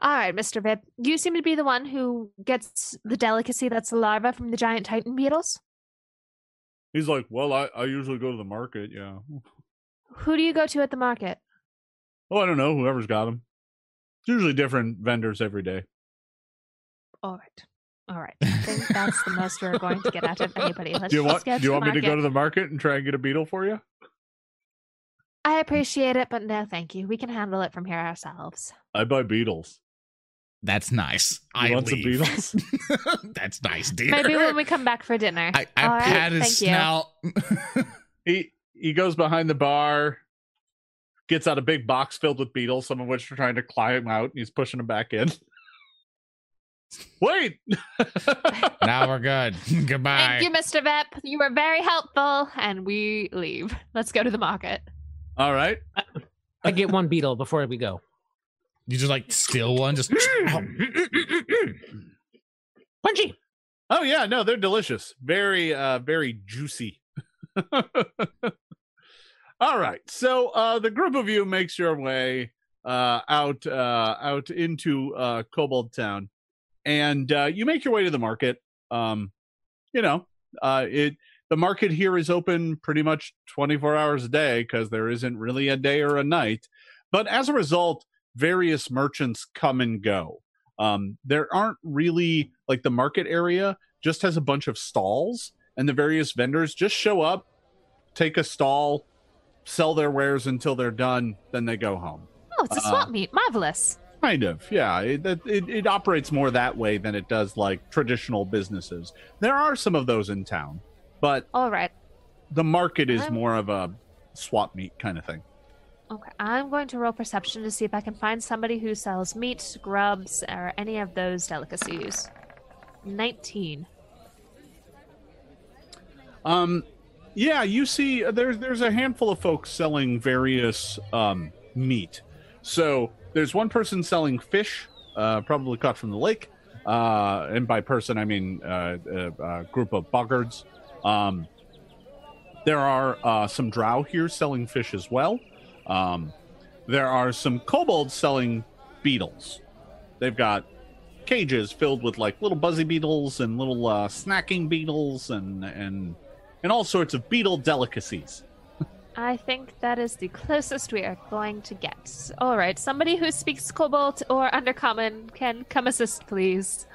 All 0.00 0.10
right, 0.14 0.34
Mr. 0.34 0.62
Vip. 0.62 0.80
You 0.98 1.16
seem 1.16 1.34
to 1.34 1.42
be 1.42 1.54
the 1.54 1.64
one 1.64 1.86
who 1.86 2.30
gets 2.44 2.96
the 3.04 3.16
delicacy 3.16 3.68
that's 3.68 3.90
the 3.90 3.96
larva 3.96 4.32
from 4.32 4.50
the 4.50 4.56
giant 4.56 4.84
titan 4.86 5.14
beetles. 5.16 5.60
He's 6.94 7.08
like, 7.08 7.26
well, 7.28 7.52
I, 7.52 7.68
I 7.76 7.84
usually 7.84 8.18
go 8.18 8.30
to 8.30 8.36
the 8.36 8.44
market, 8.44 8.90
yeah. 8.94 9.18
Who 10.18 10.36
do 10.36 10.42
you 10.42 10.54
go 10.54 10.66
to 10.68 10.80
at 10.80 10.92
the 10.92 10.96
market? 10.96 11.38
Oh, 12.30 12.38
I 12.38 12.46
don't 12.46 12.56
know. 12.56 12.76
Whoever's 12.76 13.08
got 13.08 13.24
them. 13.26 13.42
It's 14.20 14.28
usually 14.28 14.52
different 14.52 14.98
vendors 14.98 15.40
every 15.40 15.62
day. 15.62 15.82
All 17.20 17.36
right. 17.36 17.64
All 18.08 18.20
right. 18.20 18.36
I 18.42 18.46
think 18.58 18.86
that's 18.88 19.22
the 19.24 19.32
most 19.32 19.60
we're 19.60 19.76
going 19.76 20.00
to 20.02 20.10
get 20.12 20.22
out 20.22 20.40
of 20.40 20.56
anybody. 20.56 20.94
Let's 20.94 21.08
do 21.10 21.16
you 21.16 21.24
want? 21.24 21.44
Do 21.44 21.58
you 21.60 21.72
want 21.72 21.86
me 21.86 21.92
to 21.92 22.00
go 22.00 22.14
to 22.14 22.22
the 22.22 22.30
market 22.30 22.70
and 22.70 22.78
try 22.78 22.96
and 22.96 23.04
get 23.04 23.14
a 23.14 23.18
beetle 23.18 23.44
for 23.44 23.66
you? 23.66 23.80
I 25.44 25.58
appreciate 25.58 26.16
it, 26.16 26.28
but 26.30 26.42
no, 26.42 26.64
thank 26.64 26.94
you. 26.94 27.08
We 27.08 27.16
can 27.16 27.28
handle 27.28 27.60
it 27.62 27.72
from 27.72 27.86
here 27.86 27.98
ourselves. 27.98 28.72
I 28.94 29.04
buy 29.04 29.24
beetles. 29.24 29.80
That's 30.64 30.90
nice. 30.90 31.40
You 31.54 31.60
I 31.60 31.70
want 31.72 31.88
some 31.88 32.00
leave. 32.00 32.20
beetles? 32.20 32.56
That's 33.34 33.62
nice, 33.62 33.90
dear. 33.90 34.10
Maybe 34.10 34.34
when 34.34 34.56
we 34.56 34.64
come 34.64 34.82
back 34.82 35.02
for 35.02 35.18
dinner. 35.18 35.50
I, 35.52 35.66
I 35.76 35.82
All 35.84 35.90
right, 35.90 36.02
pat 36.02 36.32
his 36.32 36.40
thank 36.42 36.60
you. 36.62 36.66
snout. 36.68 37.86
he 38.24 38.52
he 38.72 38.94
goes 38.94 39.14
behind 39.14 39.50
the 39.50 39.54
bar, 39.54 40.16
gets 41.28 41.46
out 41.46 41.58
a 41.58 41.62
big 41.62 41.86
box 41.86 42.16
filled 42.16 42.38
with 42.38 42.54
beetles, 42.54 42.86
some 42.86 42.98
of 42.98 43.06
which 43.06 43.30
are 43.30 43.36
trying 43.36 43.56
to 43.56 43.62
climb 43.62 44.08
out, 44.08 44.30
and 44.30 44.32
he's 44.38 44.48
pushing 44.48 44.78
them 44.78 44.86
back 44.86 45.12
in. 45.12 45.30
Wait. 47.20 47.58
now 48.82 49.06
we're 49.08 49.18
good. 49.18 49.54
Goodbye. 49.86 50.38
Thank 50.40 50.44
you, 50.44 50.50
Mr. 50.50 50.82
Vep. 50.82 51.06
You 51.22 51.38
were 51.40 51.50
very 51.50 51.82
helpful, 51.82 52.48
and 52.56 52.86
we 52.86 53.28
leave. 53.32 53.74
Let's 53.92 54.12
go 54.12 54.22
to 54.22 54.30
the 54.30 54.38
market. 54.38 54.80
All 55.36 55.52
right. 55.52 55.78
I 56.62 56.70
get 56.70 56.90
one 56.90 57.08
beetle 57.08 57.36
before 57.36 57.66
we 57.66 57.76
go. 57.76 58.00
You 58.86 58.98
just 58.98 59.10
like 59.10 59.32
steal 59.32 59.76
one, 59.76 59.96
just 59.96 60.12
Ow. 60.48 60.62
Punchy. 63.02 63.34
Oh 63.90 64.02
yeah, 64.02 64.26
no, 64.26 64.44
they're 64.44 64.56
delicious. 64.56 65.14
Very 65.22 65.74
uh 65.74 65.98
very 66.00 66.40
juicy. 66.46 67.00
All 69.60 69.78
right. 69.78 70.00
So 70.08 70.48
uh 70.50 70.78
the 70.78 70.90
group 70.90 71.14
of 71.14 71.28
you 71.28 71.44
makes 71.44 71.78
your 71.78 71.98
way 71.98 72.52
uh 72.84 73.20
out 73.28 73.66
uh 73.66 74.16
out 74.20 74.50
into 74.50 75.14
uh 75.14 75.44
Kobold 75.54 75.94
Town 75.94 76.28
and 76.84 77.30
uh 77.32 77.44
you 77.46 77.64
make 77.64 77.84
your 77.84 77.94
way 77.94 78.04
to 78.04 78.10
the 78.10 78.18
market. 78.18 78.58
Um 78.90 79.32
you 79.92 80.02
know, 80.02 80.26
uh 80.60 80.86
it 80.90 81.16
the 81.50 81.56
market 81.56 81.90
here 81.90 82.18
is 82.18 82.30
open 82.30 82.76
pretty 82.76 83.02
much 83.02 83.34
24 83.48 83.96
hours 83.96 84.24
a 84.24 84.28
day 84.28 84.62
because 84.62 84.90
there 84.90 85.08
isn't 85.08 85.38
really 85.38 85.68
a 85.68 85.76
day 85.76 86.00
or 86.00 86.16
a 86.16 86.24
night. 86.24 86.68
But 87.12 87.26
as 87.28 87.48
a 87.48 87.52
result, 87.52 88.04
various 88.36 88.90
merchants 88.90 89.46
come 89.54 89.80
and 89.80 90.02
go. 90.02 90.40
Um, 90.78 91.18
there 91.24 91.52
aren't 91.54 91.78
really 91.82 92.50
like 92.68 92.82
the 92.82 92.90
market 92.90 93.26
area 93.28 93.76
just 94.02 94.22
has 94.22 94.36
a 94.36 94.40
bunch 94.40 94.66
of 94.68 94.76
stalls, 94.76 95.52
and 95.76 95.88
the 95.88 95.92
various 95.92 96.32
vendors 96.32 96.74
just 96.74 96.94
show 96.94 97.20
up, 97.22 97.46
take 98.14 98.36
a 98.36 98.44
stall, 98.44 99.06
sell 99.64 99.94
their 99.94 100.10
wares 100.10 100.46
until 100.46 100.74
they're 100.74 100.90
done, 100.90 101.36
then 101.52 101.64
they 101.64 101.76
go 101.76 101.96
home. 101.96 102.22
Oh, 102.58 102.64
it's 102.64 102.76
a 102.76 102.80
Uh, 102.80 102.90
swap 102.90 103.10
meet. 103.10 103.32
Marvelous. 103.32 103.98
Kind 104.20 104.42
of, 104.42 104.62
yeah. 104.70 105.00
It, 105.00 105.24
it 105.26 105.68
it 105.68 105.86
operates 105.86 106.32
more 106.32 106.50
that 106.50 106.76
way 106.76 106.96
than 106.98 107.14
it 107.14 107.28
does 107.28 107.56
like 107.56 107.90
traditional 107.90 108.44
businesses. 108.44 109.12
There 109.40 109.54
are 109.54 109.76
some 109.76 109.94
of 109.94 110.06
those 110.06 110.30
in 110.30 110.44
town, 110.44 110.80
but 111.20 111.46
All 111.54 111.70
right. 111.70 111.90
the 112.50 112.64
market 112.64 113.10
is 113.10 113.20
I'm- 113.22 113.34
more 113.34 113.54
of 113.54 113.68
a 113.68 113.90
swap 114.34 114.74
meet 114.74 114.98
kind 114.98 115.18
of 115.18 115.24
thing. 115.26 115.42
Okay. 116.10 116.30
I'm 116.38 116.70
going 116.70 116.88
to 116.88 116.98
roll 116.98 117.12
perception 117.12 117.62
to 117.62 117.70
see 117.70 117.84
if 117.84 117.94
I 117.94 118.00
can 118.00 118.14
find 118.14 118.42
somebody 118.42 118.78
who 118.78 118.94
sells 118.94 119.34
meat, 119.34 119.78
grubs, 119.80 120.44
or 120.48 120.72
any 120.76 120.98
of 120.98 121.14
those 121.14 121.46
delicacies. 121.46 122.28
19. 123.04 123.86
Um, 126.44 126.84
yeah, 127.34 127.62
you 127.62 127.86
see, 127.86 128.24
uh, 128.24 128.30
there's 128.30 128.58
there's 128.58 128.82
a 128.82 128.90
handful 128.90 129.30
of 129.30 129.38
folks 129.38 129.70
selling 129.70 130.20
various 130.20 130.98
um 131.12 131.52
meat. 131.74 132.22
So 132.62 133.10
there's 133.32 133.54
one 133.54 133.68
person 133.68 134.02
selling 134.02 134.38
fish, 134.38 134.86
uh, 135.16 135.40
probably 135.40 135.78
caught 135.78 135.96
from 135.96 136.10
the 136.10 136.18
lake. 136.18 136.50
Uh, 136.86 137.48
and 137.50 137.66
by 137.66 137.80
person 137.80 138.18
I 138.18 138.26
mean 138.26 138.60
uh, 138.62 138.98
a, 139.10 139.28
a 139.42 139.64
group 139.64 139.94
of 139.94 140.10
boggards. 140.10 140.64
Um, 141.02 141.48
there 142.66 142.78
are 142.78 143.18
uh, 143.24 143.46
some 143.46 143.70
drow 143.70 144.02
here 144.02 144.28
selling 144.28 144.66
fish 144.66 144.92
as 144.94 145.10
well. 145.10 145.40
Um, 145.86 146.32
there 146.86 147.06
are 147.06 147.32
some 147.32 147.60
kobolds 147.60 148.12
selling 148.14 148.64
beetles. 149.02 149.60
They've 150.18 150.36
got 150.36 150.64
cages 151.26 151.72
filled 151.72 152.02
with 152.02 152.18
like 152.18 152.40
little 152.42 152.56
buzzy 152.56 152.84
beetles 152.84 153.40
and 153.40 153.58
little 153.58 153.86
uh, 153.86 154.08
snacking 154.08 154.68
beetles 154.68 155.30
and 155.30 155.64
and 155.64 156.14
and 156.62 156.72
all 156.72 156.84
sorts 156.84 157.14
of 157.14 157.28
beetle 157.28 157.56
delicacies. 157.58 158.42
I 159.16 159.36
think 159.36 159.78
that 159.80 159.98
is 160.00 160.16
the 160.16 160.26
closest 160.28 160.92
we 160.92 161.04
are 161.04 161.16
going 161.30 161.62
to 161.62 161.74
get. 161.74 162.30
All 162.38 162.56
right. 162.56 162.76
Somebody 162.78 163.14
who 163.16 163.30
speaks 163.30 163.70
Kobold 163.70 164.22
or 164.28 164.50
Undercommon 164.50 165.32
can 165.32 165.64
come 165.68 165.86
assist, 165.86 166.26
please. 166.26 166.86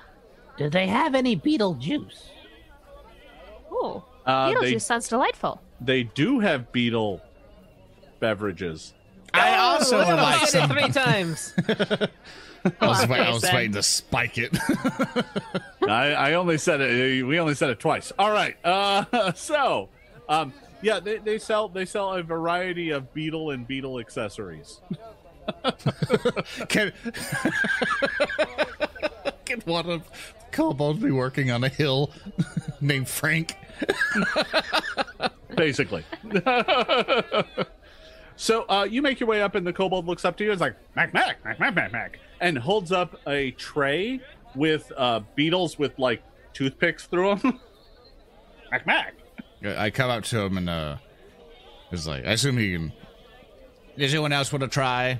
Do 0.57 0.69
they 0.69 0.87
have 0.87 1.15
any 1.15 1.35
beetle 1.35 1.75
juice? 1.75 2.29
Oh, 3.71 4.03
Uh, 4.25 4.49
they 4.49 4.73
Beetlejuice 4.73 4.81
sounds 4.81 5.07
delightful. 5.07 5.61
they 5.79 6.03
do 6.03 6.39
have 6.39 6.71
beetle 6.73 7.21
beverages. 8.19 8.93
I 9.33 9.57
also 9.57 9.97
look 9.97 10.07
would 10.07 10.15
like 10.15 10.47
say 10.47 10.59
it 10.59 10.61
some. 10.61 10.69
three 10.69 10.89
times. 10.89 11.53
I 12.81 12.87
was, 12.87 13.07
wait, 13.07 13.19
I 13.21 13.31
was 13.31 13.43
waiting 13.43 13.71
to 13.73 13.83
spike 13.83 14.37
it. 14.37 14.57
I, 15.87 16.11
I 16.11 16.33
only 16.33 16.57
said 16.57 16.81
it. 16.81 17.25
We 17.25 17.39
only 17.39 17.55
said 17.55 17.69
it 17.69 17.79
twice. 17.79 18.11
All 18.19 18.31
right. 18.31 18.57
Uh, 18.65 19.31
so, 19.33 19.89
um, 20.27 20.53
yeah, 20.81 20.99
they, 20.99 21.17
they 21.17 21.39
sell 21.39 21.69
they 21.69 21.85
sell 21.85 22.13
a 22.13 22.23
variety 22.23 22.89
of 22.89 23.13
beetle 23.13 23.51
and 23.51 23.67
beetle 23.67 23.99
accessories. 23.99 24.81
Can, 26.67 26.93
can 29.45 29.61
one 29.65 29.89
of 29.89 30.03
kobolds 30.51 31.01
be 31.01 31.11
working 31.11 31.49
on 31.49 31.63
a 31.63 31.69
hill 31.69 32.11
named 32.81 33.07
Frank? 33.07 33.55
basically. 35.55 36.03
So 38.39 38.65
uh, 38.69 38.87
you 38.89 39.01
make 39.01 39.19
your 39.19 39.27
way 39.27 39.41
up, 39.41 39.55
and 39.55 39.67
the 39.67 39.73
kobold 39.73 40.07
looks 40.07 40.23
up 40.23 40.37
to 40.37 40.45
you. 40.45 40.53
It's 40.53 40.61
like 40.61 40.77
Mac, 40.95 41.13
Mac, 41.13 41.43
Mac, 41.43 41.59
Mac, 41.59 41.75
Mac, 41.75 41.91
Mac, 41.91 42.19
and 42.39 42.57
holds 42.57 42.89
up 42.89 43.19
a 43.27 43.51
tray 43.51 44.21
with 44.55 44.89
uh, 44.95 45.19
beetles 45.35 45.77
with 45.77 45.99
like 45.99 46.23
toothpicks 46.53 47.05
through 47.05 47.35
them. 47.35 47.59
Mac, 48.71 48.87
Mac. 48.87 49.15
I 49.61 49.89
come 49.89 50.09
up 50.09 50.23
to 50.23 50.39
him 50.39 50.57
and 50.57 50.69
uh, 50.69 50.95
it's 51.91 52.07
like, 52.07 52.25
I 52.25 52.31
assume 52.31 52.57
he 52.57 52.71
can. 52.71 52.93
Does 53.97 54.13
anyone 54.13 54.31
else 54.31 54.53
want 54.53 54.61
to 54.61 54.69
try? 54.69 55.19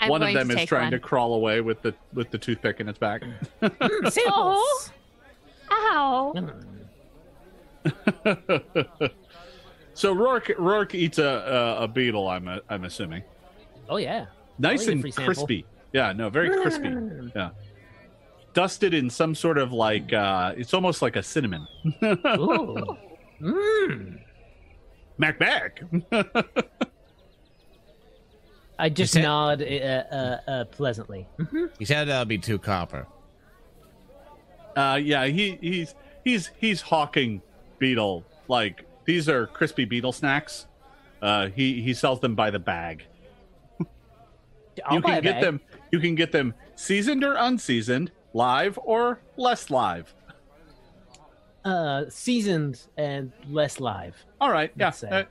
I'm 0.00 0.08
one 0.08 0.24
of 0.24 0.34
them 0.34 0.50
is 0.50 0.66
trying 0.66 0.86
one. 0.86 0.92
to 0.92 0.98
crawl 0.98 1.34
away 1.34 1.60
with 1.60 1.80
the 1.82 1.94
with 2.12 2.32
the 2.32 2.38
toothpick 2.38 2.80
in 2.80 2.88
its 2.88 2.98
back. 2.98 3.22
Samples. 4.08 4.90
Ow. 5.70 6.34
So 10.00 10.12
Rourke 10.12 10.52
Rourke 10.58 10.94
eats 10.94 11.18
a 11.18 11.24
a, 11.78 11.84
a 11.84 11.88
beetle. 11.88 12.26
I'm 12.28 12.48
a, 12.48 12.60
I'm 12.68 12.84
assuming 12.84 13.22
Oh 13.88 13.96
yeah. 13.98 14.26
nice 14.58 14.86
and 14.88 15.00
free 15.00 15.10
sample. 15.10 15.34
crispy. 15.34 15.66
Yeah, 15.92 16.12
no, 16.12 16.28
very 16.30 16.48
crispy. 16.50 16.94
Yeah, 17.36 17.50
dusted 18.54 18.94
in 18.94 19.10
some 19.10 19.34
sort 19.34 19.58
of 19.58 19.72
like 19.72 20.12
uh 20.12 20.54
it's 20.56 20.72
almost 20.74 21.02
like 21.02 21.16
a 21.16 21.22
cinnamon. 21.22 21.66
Ooh. 22.02 22.96
Mmm. 23.42 24.18
Mac 25.18 25.38
Mac. 25.38 25.82
I 28.78 28.88
just 28.88 29.12
said- 29.12 29.22
nod 29.22 29.60
uh, 29.62 29.64
uh, 29.64 30.40
uh, 30.48 30.64
pleasantly. 30.66 31.26
He 31.78 31.84
said 31.84 32.08
that'll 32.08 32.24
be 32.24 32.38
two 32.38 32.58
copper. 32.58 33.06
Uh, 34.76 34.98
yeah, 35.02 35.26
he 35.26 35.58
he's 35.60 35.94
he's 36.24 36.50
he's 36.58 36.80
hawking 36.80 37.42
beetle 37.78 38.24
like 38.48 38.84
these 39.10 39.28
are 39.28 39.48
crispy 39.48 39.84
beetle 39.84 40.12
snacks. 40.12 40.66
Uh, 41.20 41.48
he 41.48 41.82
he 41.82 41.92
sells 41.94 42.20
them 42.20 42.36
by 42.36 42.48
the 42.50 42.60
bag. 42.60 43.04
I'll 44.86 44.96
you 44.96 45.00
buy 45.02 45.08
can 45.10 45.18
a 45.18 45.22
get 45.22 45.34
bag. 45.34 45.42
them. 45.42 45.60
You 45.90 45.98
can 45.98 46.14
get 46.14 46.30
them 46.30 46.54
seasoned 46.76 47.24
or 47.24 47.34
unseasoned, 47.34 48.12
live 48.32 48.78
or 48.84 49.20
less 49.36 49.68
live. 49.68 50.14
uh, 51.64 52.04
seasoned 52.08 52.80
and 52.96 53.32
less 53.48 53.80
live. 53.80 54.14
All 54.40 54.50
right, 54.50 54.72
yeah, 54.78 54.92
uh, 55.10 55.24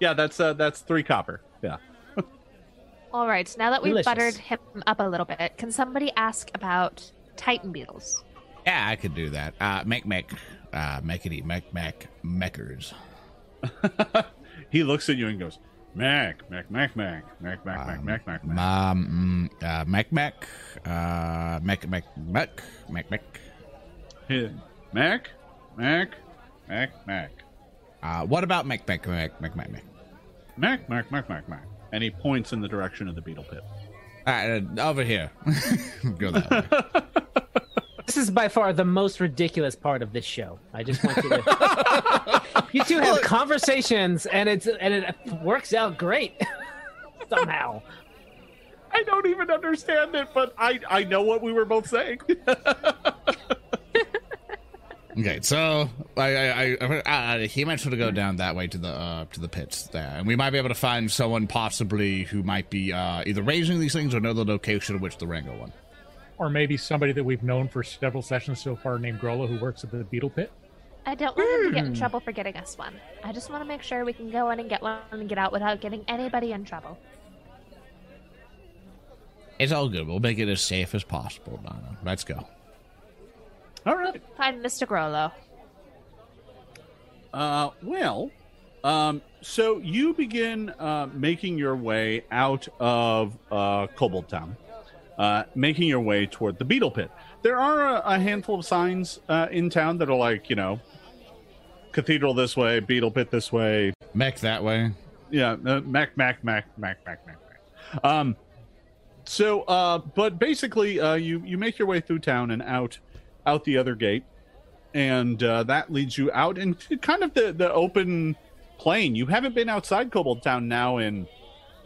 yeah. 0.00 0.14
That's 0.14 0.40
uh, 0.40 0.54
that's 0.54 0.80
three 0.80 1.02
copper. 1.02 1.42
Yeah. 1.62 1.76
All 3.12 3.28
right. 3.28 3.54
Now 3.58 3.70
that 3.70 3.82
we've 3.82 3.90
Delicious. 3.90 4.06
buttered 4.06 4.34
him 4.36 4.58
up 4.86 5.00
a 5.00 5.04
little 5.04 5.26
bit, 5.26 5.56
can 5.58 5.70
somebody 5.70 6.10
ask 6.16 6.50
about 6.54 7.12
Titan 7.36 7.72
beetles? 7.72 8.24
Yeah, 8.66 8.88
I 8.88 8.96
could 8.96 9.14
do 9.14 9.28
that. 9.30 9.54
Uh, 9.60 9.82
make 9.86 10.06
make, 10.06 10.30
uh, 10.72 11.00
makety 11.02 11.44
mac 11.44 11.72
mac 11.72 12.08
meckers. 12.24 12.92
He 14.70 14.82
looks 14.82 15.08
at 15.08 15.16
you 15.16 15.26
and 15.28 15.38
goes, 15.38 15.58
Mac, 15.94 16.48
Mac, 16.50 16.70
Mac, 16.70 16.94
Mac, 16.96 17.24
Mac, 17.40 17.64
Mac, 17.64 17.86
Mac, 17.86 17.98
Um, 17.98 18.04
Mac, 18.04 18.26
Mac, 18.26 18.44
Mac. 18.44 18.58
Um, 18.58 19.50
mm, 19.60 19.64
uh, 19.66 19.84
mac 19.86 20.12
mac, 20.12 20.46
uh, 20.84 21.58
mac 21.62 21.88
mac 21.88 22.04
mac 22.16 22.62
mac 22.88 23.10
mac. 23.10 23.22
Here. 24.28 24.52
Mac, 24.92 25.30
Mac, 25.76 26.14
Mac, 26.68 27.06
Mac, 27.06 27.30
Uh, 28.02 28.24
what 28.26 28.44
about 28.44 28.66
mac 28.66 28.86
mac 28.86 29.06
mac 29.06 29.40
mac 29.40 29.56
mac 29.56 29.70
mac? 29.70 29.82
Mac, 30.56 30.88
Mac, 30.88 31.10
Mac, 31.10 31.28
Mac, 31.28 31.48
Mac. 31.48 31.62
and 31.92 32.02
he 32.02 32.10
points 32.10 32.52
in 32.52 32.60
the 32.60 32.68
direction 32.68 33.06
of 33.08 33.14
the 33.14 33.20
beetle 33.22 33.44
pit. 33.44 33.62
Uh, 34.26 34.60
over 34.80 35.02
here. 35.04 35.30
Go 36.18 36.30
that 36.32 36.50
way. 36.50 37.22
This 38.08 38.16
is 38.16 38.30
by 38.30 38.48
far 38.48 38.72
the 38.72 38.86
most 38.86 39.20
ridiculous 39.20 39.76
part 39.76 40.00
of 40.00 40.14
this 40.14 40.24
show. 40.24 40.58
I 40.72 40.82
just 40.82 41.04
want 41.04 41.18
you 41.18 41.28
to. 41.28 42.42
you 42.72 42.82
two 42.84 43.00
have 43.00 43.20
conversations, 43.20 44.24
and 44.24 44.48
it's 44.48 44.66
and 44.66 44.94
it 44.94 45.14
works 45.42 45.74
out 45.74 45.98
great 45.98 46.32
somehow. 47.28 47.82
I 48.90 49.02
don't 49.02 49.26
even 49.26 49.50
understand 49.50 50.14
it, 50.14 50.28
but 50.32 50.54
I 50.56 50.80
I 50.88 51.04
know 51.04 51.20
what 51.20 51.42
we 51.42 51.52
were 51.52 51.66
both 51.66 51.86
saying. 51.86 52.20
Okay, 55.18 55.40
so 55.42 55.90
I, 56.16 56.36
I, 56.36 56.76
I, 56.80 57.02
I, 57.06 57.46
he 57.46 57.64
mentioned 57.64 57.90
to 57.90 57.96
go 57.96 58.12
down 58.12 58.36
that 58.36 58.54
way 58.54 58.68
to 58.68 58.78
the 58.78 58.88
uh, 58.88 59.24
to 59.32 59.40
the 59.40 59.48
pits 59.48 59.88
there, 59.88 60.14
and 60.16 60.28
we 60.28 60.36
might 60.36 60.50
be 60.50 60.58
able 60.58 60.68
to 60.68 60.76
find 60.76 61.10
someone 61.10 61.48
possibly 61.48 62.22
who 62.22 62.44
might 62.44 62.70
be 62.70 62.92
uh, 62.92 63.24
either 63.26 63.42
raising 63.42 63.80
these 63.80 63.92
things 63.92 64.14
or 64.14 64.20
know 64.20 64.32
the 64.32 64.44
location 64.44 64.94
of 64.94 65.00
which 65.00 65.18
the 65.18 65.26
Rango 65.26 65.58
one. 65.58 65.72
Or 66.38 66.48
maybe 66.48 66.76
somebody 66.76 67.12
that 67.12 67.24
we've 67.24 67.42
known 67.42 67.68
for 67.68 67.82
several 67.82 68.22
sessions 68.22 68.60
so 68.62 68.76
far 68.76 68.98
named 68.98 69.20
Grollo 69.20 69.48
who 69.48 69.58
works 69.58 69.82
at 69.84 69.90
the 69.90 70.04
Beetle 70.04 70.30
Pit. 70.30 70.52
I 71.04 71.14
don't 71.14 71.36
want 71.36 71.62
him 71.64 71.68
to 71.68 71.74
get 71.74 71.84
in 71.86 71.92
Hmm. 71.94 71.98
trouble 71.98 72.20
for 72.20 72.32
getting 72.32 72.56
us 72.56 72.76
one. 72.78 72.94
I 73.24 73.32
just 73.32 73.50
want 73.50 73.62
to 73.62 73.66
make 73.68 73.82
sure 73.82 74.04
we 74.04 74.12
can 74.12 74.30
go 74.30 74.50
in 74.50 74.60
and 74.60 74.68
get 74.68 74.82
one 74.82 74.98
and 75.10 75.28
get 75.28 75.38
out 75.38 75.52
without 75.52 75.80
getting 75.80 76.04
anybody 76.06 76.52
in 76.52 76.64
trouble. 76.64 76.98
It's 79.58 79.72
all 79.72 79.88
good. 79.88 80.06
We'll 80.06 80.20
make 80.20 80.38
it 80.38 80.48
as 80.48 80.60
safe 80.60 80.94
as 80.94 81.02
possible, 81.02 81.58
Donna. 81.64 81.96
Let's 82.04 82.22
go. 82.24 82.46
All 83.86 83.96
right. 83.96 84.22
Find 84.36 84.62
Mr. 84.62 84.86
Grollo. 84.86 85.32
Uh, 87.32 87.70
well, 87.82 88.30
um, 88.84 89.20
so 89.40 89.78
you 89.78 90.14
begin 90.14 90.70
uh, 90.78 91.08
making 91.12 91.58
your 91.58 91.74
way 91.76 92.24
out 92.30 92.68
of 92.78 93.36
uh, 93.50 93.86
Kobold 93.88 94.28
Town, 94.28 94.56
uh, 95.18 95.44
making 95.54 95.88
your 95.88 96.00
way 96.00 96.26
toward 96.26 96.58
the 96.58 96.64
Beetle 96.64 96.92
Pit. 96.92 97.10
There 97.42 97.58
are 97.58 97.96
a, 97.96 98.02
a 98.04 98.18
handful 98.18 98.60
of 98.60 98.64
signs 98.64 99.20
uh, 99.28 99.48
in 99.50 99.68
town 99.68 99.98
that 99.98 100.08
are 100.08 100.16
like, 100.16 100.48
you 100.48 100.56
know, 100.56 100.80
Cathedral 101.92 102.34
this 102.34 102.56
way, 102.56 102.80
Beetle 102.80 103.10
Pit 103.10 103.30
this 103.30 103.52
way. 103.52 103.92
Mech 104.14 104.38
that 104.40 104.62
way. 104.62 104.92
Yeah, 105.30 105.56
uh, 105.64 105.80
Mac, 105.80 106.16
Mac, 106.16 106.44
Mac, 106.44 106.66
Mac, 106.78 107.04
Mac, 107.04 107.26
Mac, 107.26 107.38
Mac. 107.46 108.04
Um, 108.04 108.36
so, 109.24 109.62
uh, 109.62 109.98
but 109.98 110.38
basically, 110.38 111.00
uh, 111.00 111.14
you 111.14 111.42
you 111.44 111.58
make 111.58 111.78
your 111.78 111.88
way 111.88 112.00
through 112.00 112.20
town 112.20 112.50
and 112.50 112.62
out, 112.62 112.98
out 113.44 113.64
the 113.64 113.76
other 113.76 113.94
gate, 113.94 114.24
and 114.94 115.42
uh, 115.42 115.64
that 115.64 115.92
leads 115.92 116.16
you 116.16 116.30
out 116.32 116.56
into 116.56 116.96
kind 116.96 117.22
of 117.22 117.34
the 117.34 117.52
the 117.52 117.70
open 117.72 118.36
plain. 118.78 119.14
You 119.14 119.26
haven't 119.26 119.54
been 119.54 119.68
outside 119.68 120.10
Kobold 120.10 120.42
Town 120.42 120.68
now 120.68 120.98
in 120.98 121.26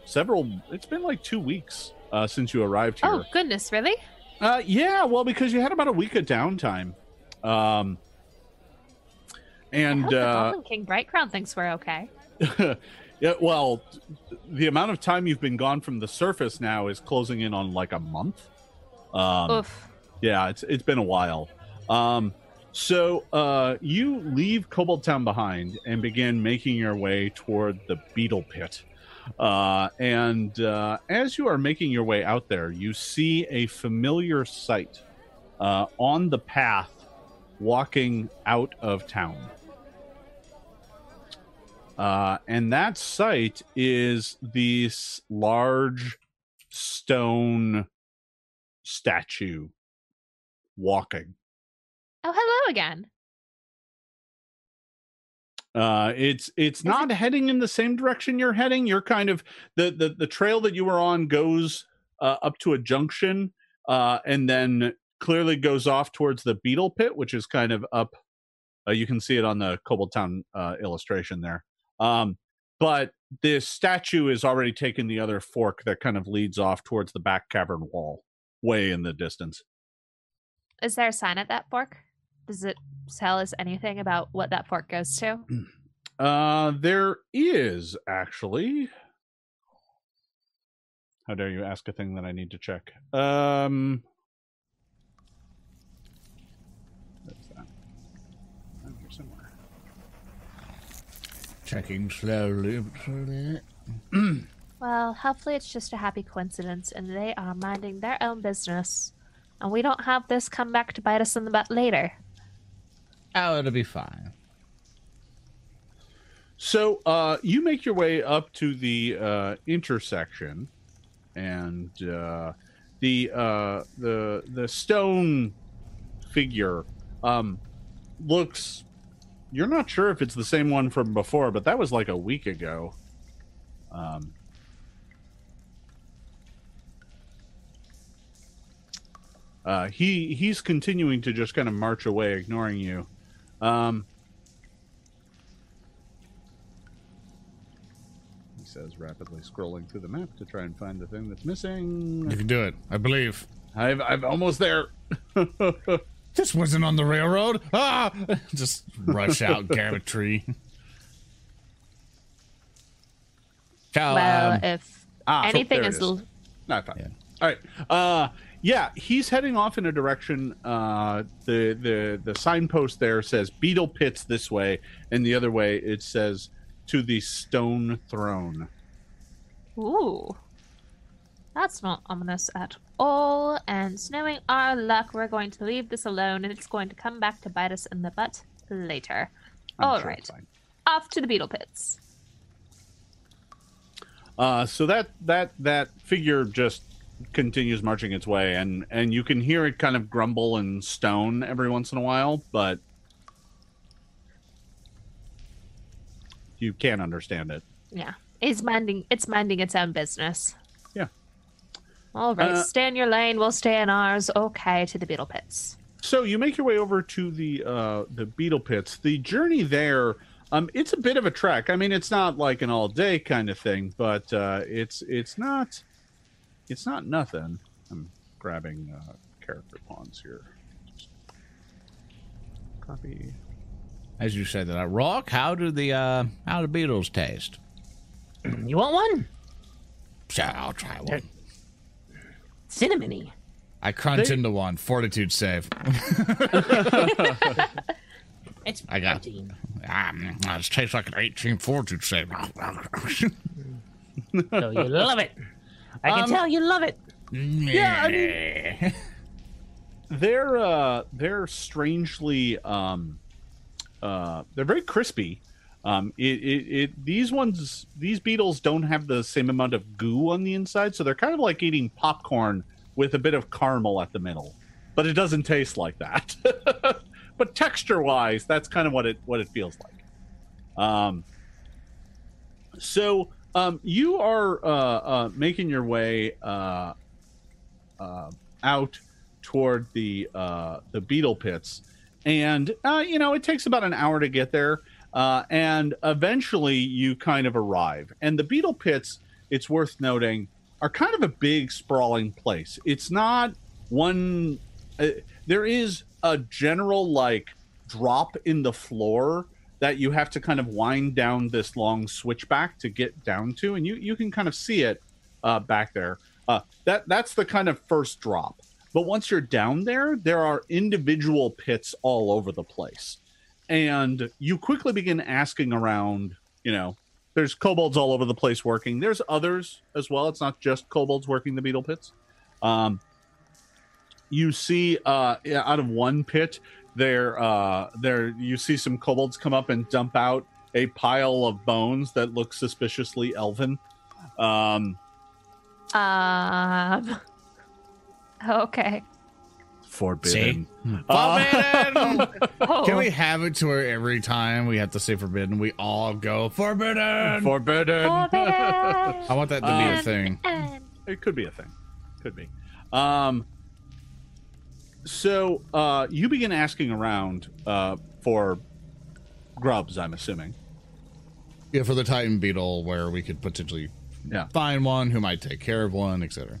several. 0.05 0.49
It's 0.71 0.85
been 0.85 1.01
like 1.03 1.21
two 1.21 1.39
weeks 1.39 1.91
uh, 2.13 2.27
since 2.27 2.53
you 2.53 2.63
arrived 2.63 3.01
here. 3.01 3.09
Oh, 3.11 3.23
goodness, 3.33 3.71
really? 3.71 3.95
Uh, 4.39 4.61
yeah, 4.65 5.03
well, 5.03 5.23
because 5.23 5.51
you 5.51 5.59
had 5.59 5.71
about 5.71 5.87
a 5.87 5.91
week 5.91 6.15
of 6.15 6.25
downtime. 6.25 6.93
Um, 7.43 7.97
and 9.73 10.13
uh, 10.13 10.53
King 10.63 10.85
Brightcrown 10.85 11.31
thinks 11.31 11.55
we're 11.55 11.71
okay. 11.73 12.09
yeah, 13.19 13.33
well, 13.41 13.81
the 14.47 14.67
amount 14.67 14.91
of 14.91 14.99
time 14.99 15.25
you've 15.25 15.41
been 15.41 15.57
gone 15.57 15.81
from 15.81 15.99
the 15.99 16.07
surface 16.07 16.61
now 16.61 16.87
is 16.87 16.99
closing 16.99 17.41
in 17.41 17.53
on 17.53 17.73
like 17.73 17.91
a 17.91 17.99
month. 17.99 18.47
Um, 19.13 19.51
Oof. 19.51 19.89
yeah, 20.21 20.49
it's 20.49 20.63
it's 20.63 20.83
been 20.83 20.99
a 20.99 21.03
while. 21.03 21.49
Um, 21.89 22.33
so 22.71 23.23
uh, 23.33 23.77
you 23.81 24.19
leave 24.19 24.69
Kobold 24.69 25.03
Town 25.03 25.23
behind 25.23 25.79
and 25.85 26.01
begin 26.01 26.41
making 26.41 26.75
your 26.75 26.95
way 26.95 27.29
toward 27.29 27.79
the 27.87 27.97
Beetle 28.13 28.43
Pit. 28.43 28.83
Uh, 29.39 29.89
and 29.99 30.59
uh, 30.59 30.97
as 31.09 31.37
you 31.37 31.47
are 31.47 31.57
making 31.57 31.91
your 31.91 32.03
way 32.03 32.23
out 32.23 32.47
there, 32.47 32.71
you 32.71 32.93
see 32.93 33.45
a 33.49 33.65
familiar 33.67 34.45
sight 34.45 35.01
uh, 35.59 35.85
on 35.97 36.29
the 36.29 36.39
path 36.39 36.91
walking 37.59 38.29
out 38.45 38.73
of 38.81 39.07
town. 39.07 39.37
Uh, 41.97 42.37
and 42.47 42.73
that 42.73 42.97
sight 42.97 43.61
is 43.75 44.37
this 44.41 45.21
large 45.29 46.17
stone 46.69 47.87
statue 48.81 49.69
walking. 50.75 51.35
Oh, 52.23 52.33
hello 52.35 52.71
again. 52.71 53.07
Uh, 55.75 56.13
it's 56.15 56.51
it's 56.55 56.83
not 56.83 57.11
heading 57.11 57.49
in 57.49 57.59
the 57.59 57.67
same 57.67 57.95
direction 57.95 58.37
you're 58.37 58.53
heading. 58.53 58.85
You're 58.85 59.01
kind 59.01 59.29
of 59.29 59.43
the 59.75 59.91
the, 59.91 60.15
the 60.17 60.27
trail 60.27 60.61
that 60.61 60.75
you 60.75 60.85
were 60.85 60.99
on 60.99 61.27
goes 61.27 61.85
uh, 62.21 62.37
up 62.41 62.57
to 62.59 62.73
a 62.73 62.77
junction, 62.77 63.53
uh, 63.87 64.19
and 64.25 64.47
then 64.47 64.93
clearly 65.19 65.55
goes 65.55 65.87
off 65.87 66.11
towards 66.11 66.43
the 66.43 66.55
Beetle 66.55 66.91
Pit, 66.91 67.15
which 67.15 67.33
is 67.33 67.45
kind 67.45 67.71
of 67.71 67.85
up. 67.91 68.15
Uh, 68.87 68.91
you 68.91 69.07
can 69.07 69.19
see 69.19 69.37
it 69.37 69.45
on 69.45 69.59
the 69.59 69.79
Kobold 69.85 70.11
Town 70.11 70.43
uh, 70.53 70.75
illustration 70.81 71.41
there. 71.41 71.63
Um, 71.99 72.37
but 72.79 73.11
this 73.41 73.67
statue 73.67 74.27
is 74.27 74.43
already 74.43 74.73
taking 74.73 75.07
the 75.07 75.19
other 75.19 75.39
fork 75.39 75.83
that 75.85 76.01
kind 76.01 76.17
of 76.17 76.27
leads 76.27 76.59
off 76.59 76.83
towards 76.83 77.13
the 77.13 77.19
back 77.19 77.49
cavern 77.49 77.87
wall, 77.91 78.23
way 78.61 78.91
in 78.91 79.03
the 79.03 79.13
distance. 79.13 79.63
Is 80.81 80.95
there 80.95 81.07
a 81.07 81.13
sign 81.13 81.37
at 81.37 81.47
that 81.47 81.69
fork? 81.69 81.97
Does 82.47 82.63
it 82.63 82.77
tell 83.17 83.39
us 83.39 83.53
anything 83.59 83.99
about 83.99 84.29
what 84.31 84.49
that 84.51 84.67
fork 84.67 84.89
goes 84.89 85.17
to? 85.17 85.39
Uh, 86.19 86.71
there 86.79 87.17
is 87.33 87.97
actually. 88.07 88.87
How 91.27 91.33
dare 91.33 91.49
you 91.49 91.63
ask 91.63 91.87
a 91.87 91.91
thing 91.91 92.13
that 92.15 92.23
I 92.23 92.31
need 92.31 92.51
to 92.51 92.59
check? 92.59 92.93
Um, 93.11 94.03
where's 97.25 97.47
that? 97.55 97.65
Here 98.99 99.09
somewhere. 99.09 99.51
Checking 101.65 102.11
slowly. 102.11 102.79
but 102.79 103.01
surely. 103.01 103.61
Well, 104.79 105.13
hopefully 105.13 105.55
it's 105.55 105.71
just 105.71 105.93
a 105.93 105.97
happy 105.97 106.23
coincidence 106.23 106.91
and 106.91 107.09
they 107.09 107.33
are 107.35 107.55
minding 107.55 108.01
their 108.01 108.17
own 108.21 108.41
business. 108.41 109.13
And 109.61 109.71
we 109.71 109.81
don't 109.81 110.03
have 110.03 110.27
this 110.27 110.49
come 110.49 110.73
back 110.73 110.91
to 110.93 111.01
bite 111.01 111.21
us 111.21 111.37
in 111.37 111.45
the 111.45 111.51
butt 111.51 111.71
later. 111.71 112.11
Oh, 113.35 113.59
it'll 113.59 113.71
be 113.71 113.83
fine. 113.83 114.33
So, 116.57 117.01
uh, 117.05 117.37
you 117.41 117.61
make 117.61 117.83
your 117.83 117.95
way 117.95 118.23
up 118.23 118.53
to 118.53 118.73
the 118.73 119.17
uh, 119.19 119.55
intersection, 119.67 120.67
and 121.35 121.89
uh, 122.03 122.53
the 122.99 123.31
uh, 123.33 123.83
the 123.97 124.43
the 124.47 124.67
stone 124.67 125.53
figure 126.31 126.85
um, 127.23 127.59
looks. 128.25 128.85
You're 129.51 129.67
not 129.67 129.89
sure 129.89 130.09
if 130.09 130.21
it's 130.21 130.35
the 130.35 130.45
same 130.45 130.69
one 130.69 130.89
from 130.89 131.13
before, 131.13 131.51
but 131.51 131.65
that 131.65 131.77
was 131.77 131.91
like 131.91 132.07
a 132.07 132.17
week 132.17 132.45
ago. 132.45 132.93
Um, 133.91 134.33
uh, 139.65 139.89
he 139.89 140.33
he's 140.33 140.61
continuing 140.61 141.21
to 141.21 141.33
just 141.33 141.53
kind 141.53 141.67
of 141.67 141.73
march 141.73 142.05
away, 142.05 142.33
ignoring 142.33 142.77
you. 142.77 143.05
Um, 143.63 144.05
he 148.59 148.65
says, 148.65 148.97
rapidly 148.99 149.39
scrolling 149.41 149.89
through 149.89 150.01
the 150.01 150.07
map 150.07 150.29
to 150.37 150.45
try 150.45 150.63
and 150.63 150.77
find 150.77 150.99
the 150.99 151.07
thing 151.07 151.29
that's 151.29 151.45
missing. 151.45 152.29
You 152.29 152.37
can 152.37 152.47
do 152.47 152.63
it. 152.63 152.75
I 152.91 152.97
believe. 152.97 153.47
I've 153.75 154.01
I'm 154.01 154.23
almost 154.25 154.59
there. 154.59 154.87
This 156.35 156.55
wasn't 156.55 156.83
on 156.83 156.95
the 156.95 157.05
railroad. 157.05 157.61
Ah! 157.73 158.11
Just 158.55 158.85
rush 159.05 159.43
out, 159.43 159.67
grab 159.67 159.93
a 159.93 159.99
tree. 159.99 160.43
Shall, 163.93 164.15
well, 164.15 164.51
um, 164.53 164.59
if 164.63 165.05
Ah, 165.27 165.43
so 165.43 165.49
anything 165.49 165.81
there 165.81 165.89
it 165.91 165.93
is. 165.93 166.01
l- 166.01 166.21
No, 166.67 166.81
fine. 166.81 166.95
Yeah. 166.97 167.07
All 167.39 167.47
right. 167.49 167.57
Uh, 167.87 168.29
yeah, 168.63 168.91
he's 168.95 169.27
heading 169.27 169.57
off 169.57 169.77
in 169.77 169.85
a 169.87 169.91
direction. 169.91 170.55
Uh, 170.63 171.23
the 171.43 171.73
the 171.73 172.21
the 172.23 172.39
signpost 172.39 172.97
there 172.97 173.21
says 173.21 173.49
Beetle 173.49 173.89
Pits 173.89 174.23
this 174.23 174.49
way, 174.49 174.79
and 175.11 175.25
the 175.25 175.35
other 175.35 175.51
way 175.51 175.77
it 175.77 176.01
says 176.01 176.49
to 176.87 177.01
the 177.01 177.19
Stone 177.19 177.99
Throne. 178.07 178.69
Ooh. 179.77 180.29
That's 181.53 181.83
not 181.83 182.01
ominous 182.07 182.49
at 182.55 182.77
all. 182.97 183.59
And 183.67 183.99
knowing 184.09 184.39
our 184.49 184.75
luck, 184.75 185.13
we're 185.13 185.27
going 185.27 185.51
to 185.51 185.65
leave 185.65 185.89
this 185.89 186.05
alone 186.05 186.45
and 186.45 186.51
it's 186.51 186.65
going 186.65 186.89
to 186.89 186.95
come 186.95 187.19
back 187.19 187.41
to 187.41 187.49
bite 187.49 187.71
us 187.71 187.85
in 187.87 188.01
the 188.01 188.09
butt 188.11 188.41
later. 188.71 189.29
I'm 189.77 189.87
All 189.87 189.99
sure 189.99 190.07
right. 190.07 190.29
Off 190.87 191.09
to 191.09 191.21
the 191.21 191.27
beetle 191.27 191.47
pits. 191.47 191.99
Uh, 194.37 194.65
so 194.65 194.87
that 194.87 195.09
that 195.21 195.51
that 195.59 195.89
figure 196.01 196.43
just 196.43 196.81
continues 197.31 197.81
marching 197.83 198.11
its 198.11 198.27
way, 198.27 198.55
and 198.55 198.85
and 198.89 199.13
you 199.13 199.23
can 199.23 199.39
hear 199.41 199.65
it 199.65 199.77
kind 199.79 199.95
of 199.95 200.09
grumble 200.09 200.57
and 200.57 200.83
stone 200.83 201.43
every 201.43 201.69
once 201.69 201.91
in 201.91 201.97
a 201.97 202.01
while, 202.01 202.43
but 202.51 202.79
you 206.59 206.73
can't 206.73 207.01
understand 207.01 207.51
it. 207.51 207.63
Yeah. 207.91 208.13
it's 208.41 208.61
minding 208.61 209.05
it's 209.09 209.27
minding 209.27 209.59
its 209.59 209.75
own 209.75 209.91
business. 209.91 210.55
Yeah. 210.93 211.07
All 212.15 212.35
right, 212.35 212.51
Uh, 212.51 212.63
stay 212.63 212.87
in 212.87 212.95
your 212.95 213.07
lane. 213.07 213.37
We'll 213.37 213.51
stay 213.51 213.81
in 213.81 213.89
ours. 213.89 214.29
Okay, 214.35 214.85
to 214.87 214.97
the 214.97 215.05
beetle 215.05 215.25
pits. 215.25 215.77
So 216.01 216.23
you 216.23 216.37
make 216.37 216.57
your 216.57 216.65
way 216.67 216.77
over 216.77 217.01
to 217.01 217.31
the 217.31 217.63
uh, 217.65 218.03
the 218.13 218.25
beetle 218.25 218.59
pits. 218.59 218.97
The 218.97 219.17
journey 219.19 219.63
there, 219.63 220.15
um, 220.51 220.69
it's 220.73 220.93
a 220.93 220.97
bit 220.97 221.17
of 221.17 221.25
a 221.25 221.31
trek. 221.31 221.69
I 221.69 221.75
mean, 221.75 221.91
it's 221.91 222.11
not 222.11 222.37
like 222.37 222.61
an 222.61 222.69
all 222.69 222.87
day 222.87 223.19
kind 223.19 223.49
of 223.49 223.57
thing, 223.57 223.93
but 223.97 224.31
uh, 224.33 224.61
it's 224.67 225.01
it's 225.07 225.37
not 225.37 225.81
it's 226.69 226.85
not 226.85 227.05
nothing. 227.05 227.59
I'm 227.91 228.09
grabbing 228.39 228.93
uh, 228.95 229.13
character 229.45 229.77
pawns 229.87 230.21
here. 230.21 230.41
Just 230.95 231.09
copy. 232.81 233.33
As 234.19 234.35
you 234.35 234.45
said 234.45 234.67
that, 234.67 234.77
uh, 234.79 234.85
Rock, 234.85 235.29
how 235.29 235.55
do 235.55 235.71
the 235.71 235.93
uh, 235.93 236.23
how 236.47 236.61
do 236.61 236.67
beetles 236.67 237.09
taste? 237.09 237.59
You 238.65 238.77
want 238.77 238.93
one? 238.93 239.27
Sure, 240.29 240.45
I'll 240.53 240.73
try 240.73 240.97
one. 241.01 241.21
Cinnamony. 242.69 243.31
I 243.81 243.91
crunch 243.91 244.27
They- 244.29 244.33
into 244.33 244.49
one. 244.51 244.75
Fortitude 244.77 245.31
save. 245.31 245.69
It's 248.65 248.81
I 248.87 248.99
got- 249.01 249.21
protein. 249.23 249.53
Um, 249.89 250.37
it 250.41 250.63
tastes 250.63 250.93
like 250.93 251.07
an 251.07 251.15
18 251.17 251.57
fortitude 251.57 252.01
save. 252.03 252.29
So 254.49 254.69
you 254.71 254.83
love 254.83 255.19
it. 255.19 255.31
I 256.03 256.11
can 256.11 256.23
Um, 256.23 256.29
tell 256.29 256.47
you 256.47 256.59
love 256.61 256.83
it. 256.83 256.97
yeah, 257.31 258.01
I 258.03 258.11
mean- 258.11 258.93
they're 260.09 260.57
uh 260.57 261.03
they're 261.13 261.47
strangely 261.47 262.59
um 262.59 263.17
uh 264.01 264.43
they're 264.53 264.65
very 264.65 264.81
crispy. 264.81 265.41
Um 265.85 266.13
it, 266.17 266.23
it 266.43 266.81
it 266.81 267.05
these 267.05 267.31
ones 267.31 267.87
these 267.97 268.19
beetles 268.19 268.59
don't 268.59 268.83
have 268.83 269.07
the 269.07 269.23
same 269.23 269.49
amount 269.49 269.73
of 269.73 269.97
goo 269.97 270.29
on 270.29 270.43
the 270.43 270.53
inside 270.53 270.93
so 270.95 271.03
they're 271.03 271.15
kind 271.15 271.33
of 271.33 271.39
like 271.39 271.63
eating 271.63 271.89
popcorn 271.89 272.63
with 272.95 273.15
a 273.15 273.19
bit 273.19 273.33
of 273.33 273.49
caramel 273.49 274.01
at 274.01 274.11
the 274.13 274.19
middle 274.19 274.55
but 274.95 275.07
it 275.07 275.13
doesn't 275.13 275.43
taste 275.43 275.77
like 275.77 275.97
that. 275.99 276.35
But 277.35 277.55
texture 277.55 277.99
wise 278.01 278.45
that's 278.45 278.67
kind 278.67 278.85
of 278.85 278.93
what 278.93 279.07
it 279.07 279.17
what 279.25 279.39
it 279.39 279.49
feels 279.49 279.75
like. 279.83 280.85
Um 280.85 281.23
so 282.77 283.29
um 283.55 283.79
you 283.83 284.19
are 284.19 284.63
uh 284.65 284.69
uh 284.69 285.29
making 285.35 285.69
your 285.69 285.83
way 285.83 286.35
uh 286.41 286.93
uh 287.99 288.29
out 288.63 288.99
toward 289.43 289.85
the 289.93 290.27
uh, 290.33 290.79
the 290.91 291.01
beetle 291.01 291.35
pits, 291.35 291.83
and 292.25 292.73
uh, 292.83 293.03
you 293.05 293.19
know 293.19 293.33
it 293.33 293.43
takes 293.43 293.67
about 293.67 293.83
an 293.83 293.93
hour 293.93 294.19
to 294.19 294.29
get 294.29 294.51
there, 294.51 294.81
and 295.13 295.93
eventually 296.03 296.77
you 296.77 297.15
kind 297.15 297.45
of 297.45 297.55
arrive. 297.55 298.11
And 298.21 298.39
the 298.39 298.43
beetle 298.43 298.73
pits, 298.73 299.19
it's 299.51 299.69
worth 299.69 299.99
noting, 299.99 300.47
are 300.81 300.89
kind 300.89 301.13
of 301.13 301.21
a 301.21 301.27
big 301.27 301.71
sprawling 301.71 302.31
place. 302.31 302.79
It's 302.85 303.11
not 303.11 303.53
one. 303.89 304.57
There 305.45 305.65
is 305.65 306.03
a 306.23 306.37
general 306.37 307.11
like 307.11 307.49
drop 307.87 308.37
in 308.45 308.63
the 308.63 308.73
floor 308.73 309.45
that 309.83 309.97
you 309.97 310.11
have 310.11 310.29
to 310.29 310.39
kind 310.39 310.61
of 310.61 310.67
wind 310.67 311.13
down 311.13 311.49
this 311.49 311.75
long 311.75 312.07
switchback 312.07 312.79
to 312.79 312.87
get 312.87 313.21
down 313.25 313.51
to, 313.53 313.75
and 313.75 313.85
you 313.85 313.95
you 313.95 314.15
can 314.15 314.31
kind 314.31 314.47
of 314.47 314.55
see 314.55 314.83
it 314.83 315.03
uh, 315.43 315.59
back 315.59 315.93
there. 315.93 316.19
Uh, 316.47 316.61
that 316.85 317.05
that's 317.09 317.33
the 317.33 317.43
kind 317.43 317.67
of 317.67 317.81
first 317.89 318.21
drop. 318.21 318.61
But 318.93 319.01
once 319.01 319.29
you're 319.29 319.41
down 319.41 319.83
there, 319.83 320.15
there 320.15 320.39
are 320.39 320.63
individual 320.69 321.51
pits 321.51 321.95
all 322.01 322.31
over 322.31 322.53
the 322.53 322.63
place. 322.63 323.17
And 323.67 324.29
you 324.39 324.57
quickly 324.57 324.93
begin 324.93 325.19
asking 325.19 325.73
around, 325.73 326.33
you 326.63 326.71
know, 326.71 326.95
there's 327.33 327.53
kobolds 327.53 327.97
all 327.97 328.13
over 328.13 328.23
the 328.23 328.33
place 328.33 328.63
working. 328.63 329.01
There's 329.01 329.21
others 329.27 329.81
as 329.97 330.09
well. 330.09 330.29
It's 330.29 330.39
not 330.39 330.61
just 330.61 330.87
kobolds 330.87 331.27
working 331.27 331.55
the 331.55 331.61
beetle 331.61 331.83
pits. 331.83 332.13
Um, 332.61 333.01
you 334.29 334.53
see 334.53 334.97
uh, 335.05 335.35
out 335.53 335.79
of 335.79 335.89
one 335.89 336.23
pit 336.23 336.61
there 336.95 337.39
uh, 337.41 337.89
there 338.01 338.29
you 338.29 338.57
see 338.57 338.77
some 338.77 338.97
kobolds 338.97 339.37
come 339.37 339.53
up 339.53 339.69
and 339.69 339.87
dump 339.89 340.15
out 340.15 340.45
a 340.75 340.87
pile 340.87 341.45
of 341.45 341.63
bones 341.65 342.11
that 342.13 342.33
look 342.33 342.53
suspiciously 342.53 343.35
elven. 343.35 343.77
Um, 344.39 344.97
Um. 345.93 347.19
Okay. 348.49 349.01
forbidden. 349.87 350.67
Forbidden. 351.07 352.27
Oh, 352.61 352.83
Can 352.85 352.97
we 352.97 353.09
have 353.09 353.41
it 353.43 353.55
to 353.55 353.67
where 353.67 353.87
every 353.89 354.19
time 354.21 354.65
we 354.67 354.77
have 354.77 354.91
to 354.91 354.99
say 354.99 355.15
forbidden, 355.15 355.59
we 355.59 355.71
all 355.79 356.13
go 356.13 356.49
forbidden? 356.49 357.41
Forbidden. 357.41 358.03
Forbidden. 358.09 358.45
I 358.49 359.33
want 359.33 359.49
that 359.49 359.61
to 359.61 359.67
be 359.67 359.71
a 359.71 359.97
Um, 359.97 360.03
thing. 360.03 360.39
It 361.07 361.21
could 361.21 361.35
be 361.35 361.45
a 361.45 361.51
thing. 361.51 361.71
Could 362.21 362.35
be. 362.35 362.49
Um. 362.91 363.45
So 365.05 365.61
uh, 365.73 366.07
you 366.09 366.29
begin 366.29 366.51
asking 366.51 366.91
around 366.91 367.47
uh, 367.67 367.97
for 368.21 368.59
grubs. 369.55 369.97
I'm 369.97 370.13
assuming. 370.13 370.53
Yeah, 371.71 371.83
for 371.83 371.95
the 371.95 372.03
Titan 372.03 372.39
Beetle, 372.39 372.83
where 372.83 373.09
we 373.09 373.21
could 373.21 373.41
potentially 373.41 373.89
Yeah. 374.29 374.47
find 374.53 374.85
one 374.85 375.09
who 375.11 375.19
might 375.19 375.41
take 375.41 375.59
care 375.59 375.83
of 375.83 375.93
one, 375.93 376.23
etc. 376.23 376.59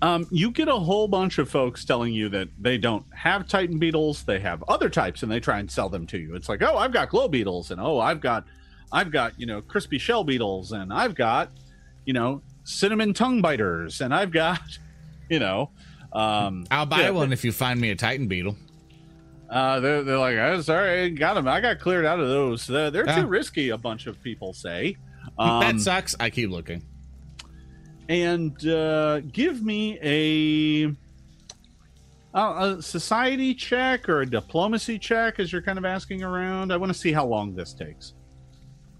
Um, 0.00 0.26
you 0.30 0.52
get 0.52 0.68
a 0.68 0.76
whole 0.76 1.08
bunch 1.08 1.38
of 1.38 1.50
folks 1.50 1.84
telling 1.84 2.12
you 2.12 2.28
that 2.28 2.48
they 2.60 2.78
don't 2.78 3.04
have 3.12 3.48
Titan 3.48 3.78
beetles. 3.78 4.22
They 4.22 4.38
have 4.38 4.62
other 4.68 4.88
types, 4.88 5.22
and 5.24 5.32
they 5.32 5.40
try 5.40 5.58
and 5.58 5.68
sell 5.68 5.88
them 5.88 6.06
to 6.08 6.18
you. 6.18 6.36
It's 6.36 6.48
like, 6.48 6.62
oh, 6.62 6.76
I've 6.76 6.92
got 6.92 7.08
glow 7.08 7.26
beetles, 7.26 7.72
and 7.72 7.80
oh, 7.80 7.98
I've 7.98 8.20
got, 8.20 8.44
I've 8.92 9.10
got 9.10 9.38
you 9.40 9.46
know 9.46 9.60
crispy 9.60 9.98
shell 9.98 10.22
beetles, 10.22 10.70
and 10.70 10.92
I've 10.92 11.16
got, 11.16 11.50
you 12.04 12.12
know, 12.12 12.42
cinnamon 12.62 13.12
tongue 13.12 13.42
biters, 13.42 14.00
and 14.00 14.14
I've 14.14 14.30
got, 14.30 14.60
you 15.30 15.40
know, 15.40 15.70
um, 16.12 16.66
I'll 16.70 16.86
buy 16.86 17.02
yeah, 17.02 17.10
one 17.10 17.32
if 17.32 17.44
you 17.44 17.52
find 17.52 17.80
me 17.80 17.90
a 17.90 17.96
Titan 17.96 18.28
Beetle. 18.28 18.56
Uh, 19.50 19.80
they're, 19.80 20.02
they're 20.02 20.18
like, 20.18 20.36
oh, 20.36 20.60
sorry, 20.60 21.04
I 21.04 21.08
got 21.08 21.34
them. 21.34 21.48
I 21.48 21.60
got 21.60 21.78
cleared 21.78 22.04
out 22.04 22.20
of 22.20 22.28
those. 22.28 22.66
They're, 22.66 22.90
they're 22.90 23.06
Yeah. 23.06 23.22
too 23.22 23.26
risky. 23.26 23.70
A 23.70 23.78
bunch 23.78 24.06
of 24.06 24.22
people 24.22 24.52
say. 24.52 24.96
Um, 25.38 25.60
that 25.60 25.80
sucks. 25.80 26.14
I 26.20 26.28
keep 26.30 26.50
looking. 26.50 26.82
and 28.08 28.66
uh, 28.66 29.20
give 29.20 29.62
me 29.62 29.98
a, 30.02 30.86
uh, 32.36 32.74
a 32.78 32.82
society 32.82 33.54
check 33.54 34.08
or 34.08 34.20
a 34.22 34.26
diplomacy 34.26 34.98
check 34.98 35.38
as 35.40 35.50
you're 35.52 35.62
kind 35.62 35.78
of 35.78 35.84
asking 35.84 36.22
around. 36.22 36.72
I 36.72 36.76
want 36.76 36.92
to 36.92 36.98
see 36.98 37.12
how 37.12 37.26
long 37.26 37.54
this 37.54 37.72
takes. 37.74 38.14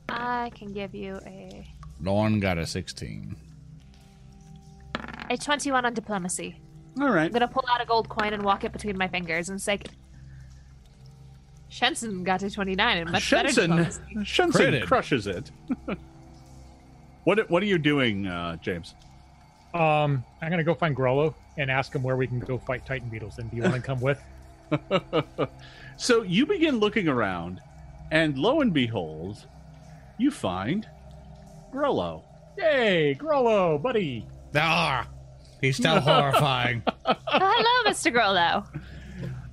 I 0.09 0.51
can 0.55 0.73
give 0.73 0.95
you 0.95 1.19
a 1.27 1.67
Lauren 2.01 2.41
got 2.41 2.57
a 2.59 2.67
16. 2.67 3.37
a 5.31 5.37
twenty-one 5.37 5.85
on 5.85 5.93
diplomacy. 5.93 6.57
All 7.01 7.11
right. 7.11 7.27
I'm 7.27 7.33
gonna 7.33 7.49
pull 7.49 7.65
out 7.69 7.81
a 7.81 7.87
gold 7.87 8.09
coin 8.09 8.33
and 8.33 8.43
walk 8.43 8.65
it 8.65 8.73
between 8.73 8.97
my 8.97 9.09
fingers 9.09 9.49
and 9.49 9.61
say, 9.61 9.81
"Shenson 11.69 12.25
got 12.25 12.43
a 12.43 12.51
twenty-nine 12.51 12.99
and 12.99 13.11
much 13.11 13.31
better 13.31 13.49
Shenson, 13.49 13.71
diplomacy." 13.71 14.25
Shenson 14.25 14.73
Critted. 14.73 14.87
crushes 14.87 15.27
it. 15.27 15.51
what 17.25 17.49
What 17.51 17.63
are 17.63 17.67
you 17.67 17.79
doing, 17.79 18.27
uh, 18.27 18.57
James? 18.57 18.95
Um, 19.75 20.25
I'm 20.41 20.51
gonna 20.51 20.65
go 20.65 20.75
find 20.75 20.97
Grollo 20.97 21.35
and 21.57 21.71
ask 21.71 21.95
him 21.95 22.03
where 22.03 22.17
we 22.17 22.27
can 22.27 22.41
go 22.41 22.59
fight 22.59 22.87
Titan 22.87 23.09
beetles. 23.09 23.39
And 23.39 23.51
do 23.51 23.57
you 23.57 23.63
want 23.63 23.75
to 23.75 23.81
come 23.81 24.01
with? 24.01 24.21
so 25.97 26.23
you 26.23 26.47
begin 26.47 26.79
looking 26.79 27.09
around, 27.09 27.61
and 28.11 28.39
lo 28.39 28.61
and 28.61 28.73
behold, 28.73 29.47
you 30.19 30.31
find 30.31 30.89
Grollo. 31.73 32.23
Yay, 32.57 33.15
Grollo, 33.15 33.81
buddy! 33.81 34.27
Ah, 34.57 35.07
he's 35.61 35.77
still 35.77 36.01
horrifying. 36.01 36.83
Oh, 37.05 37.15
hello, 37.27 37.91
Mr. 37.91 38.13
Grollo. 38.13 38.67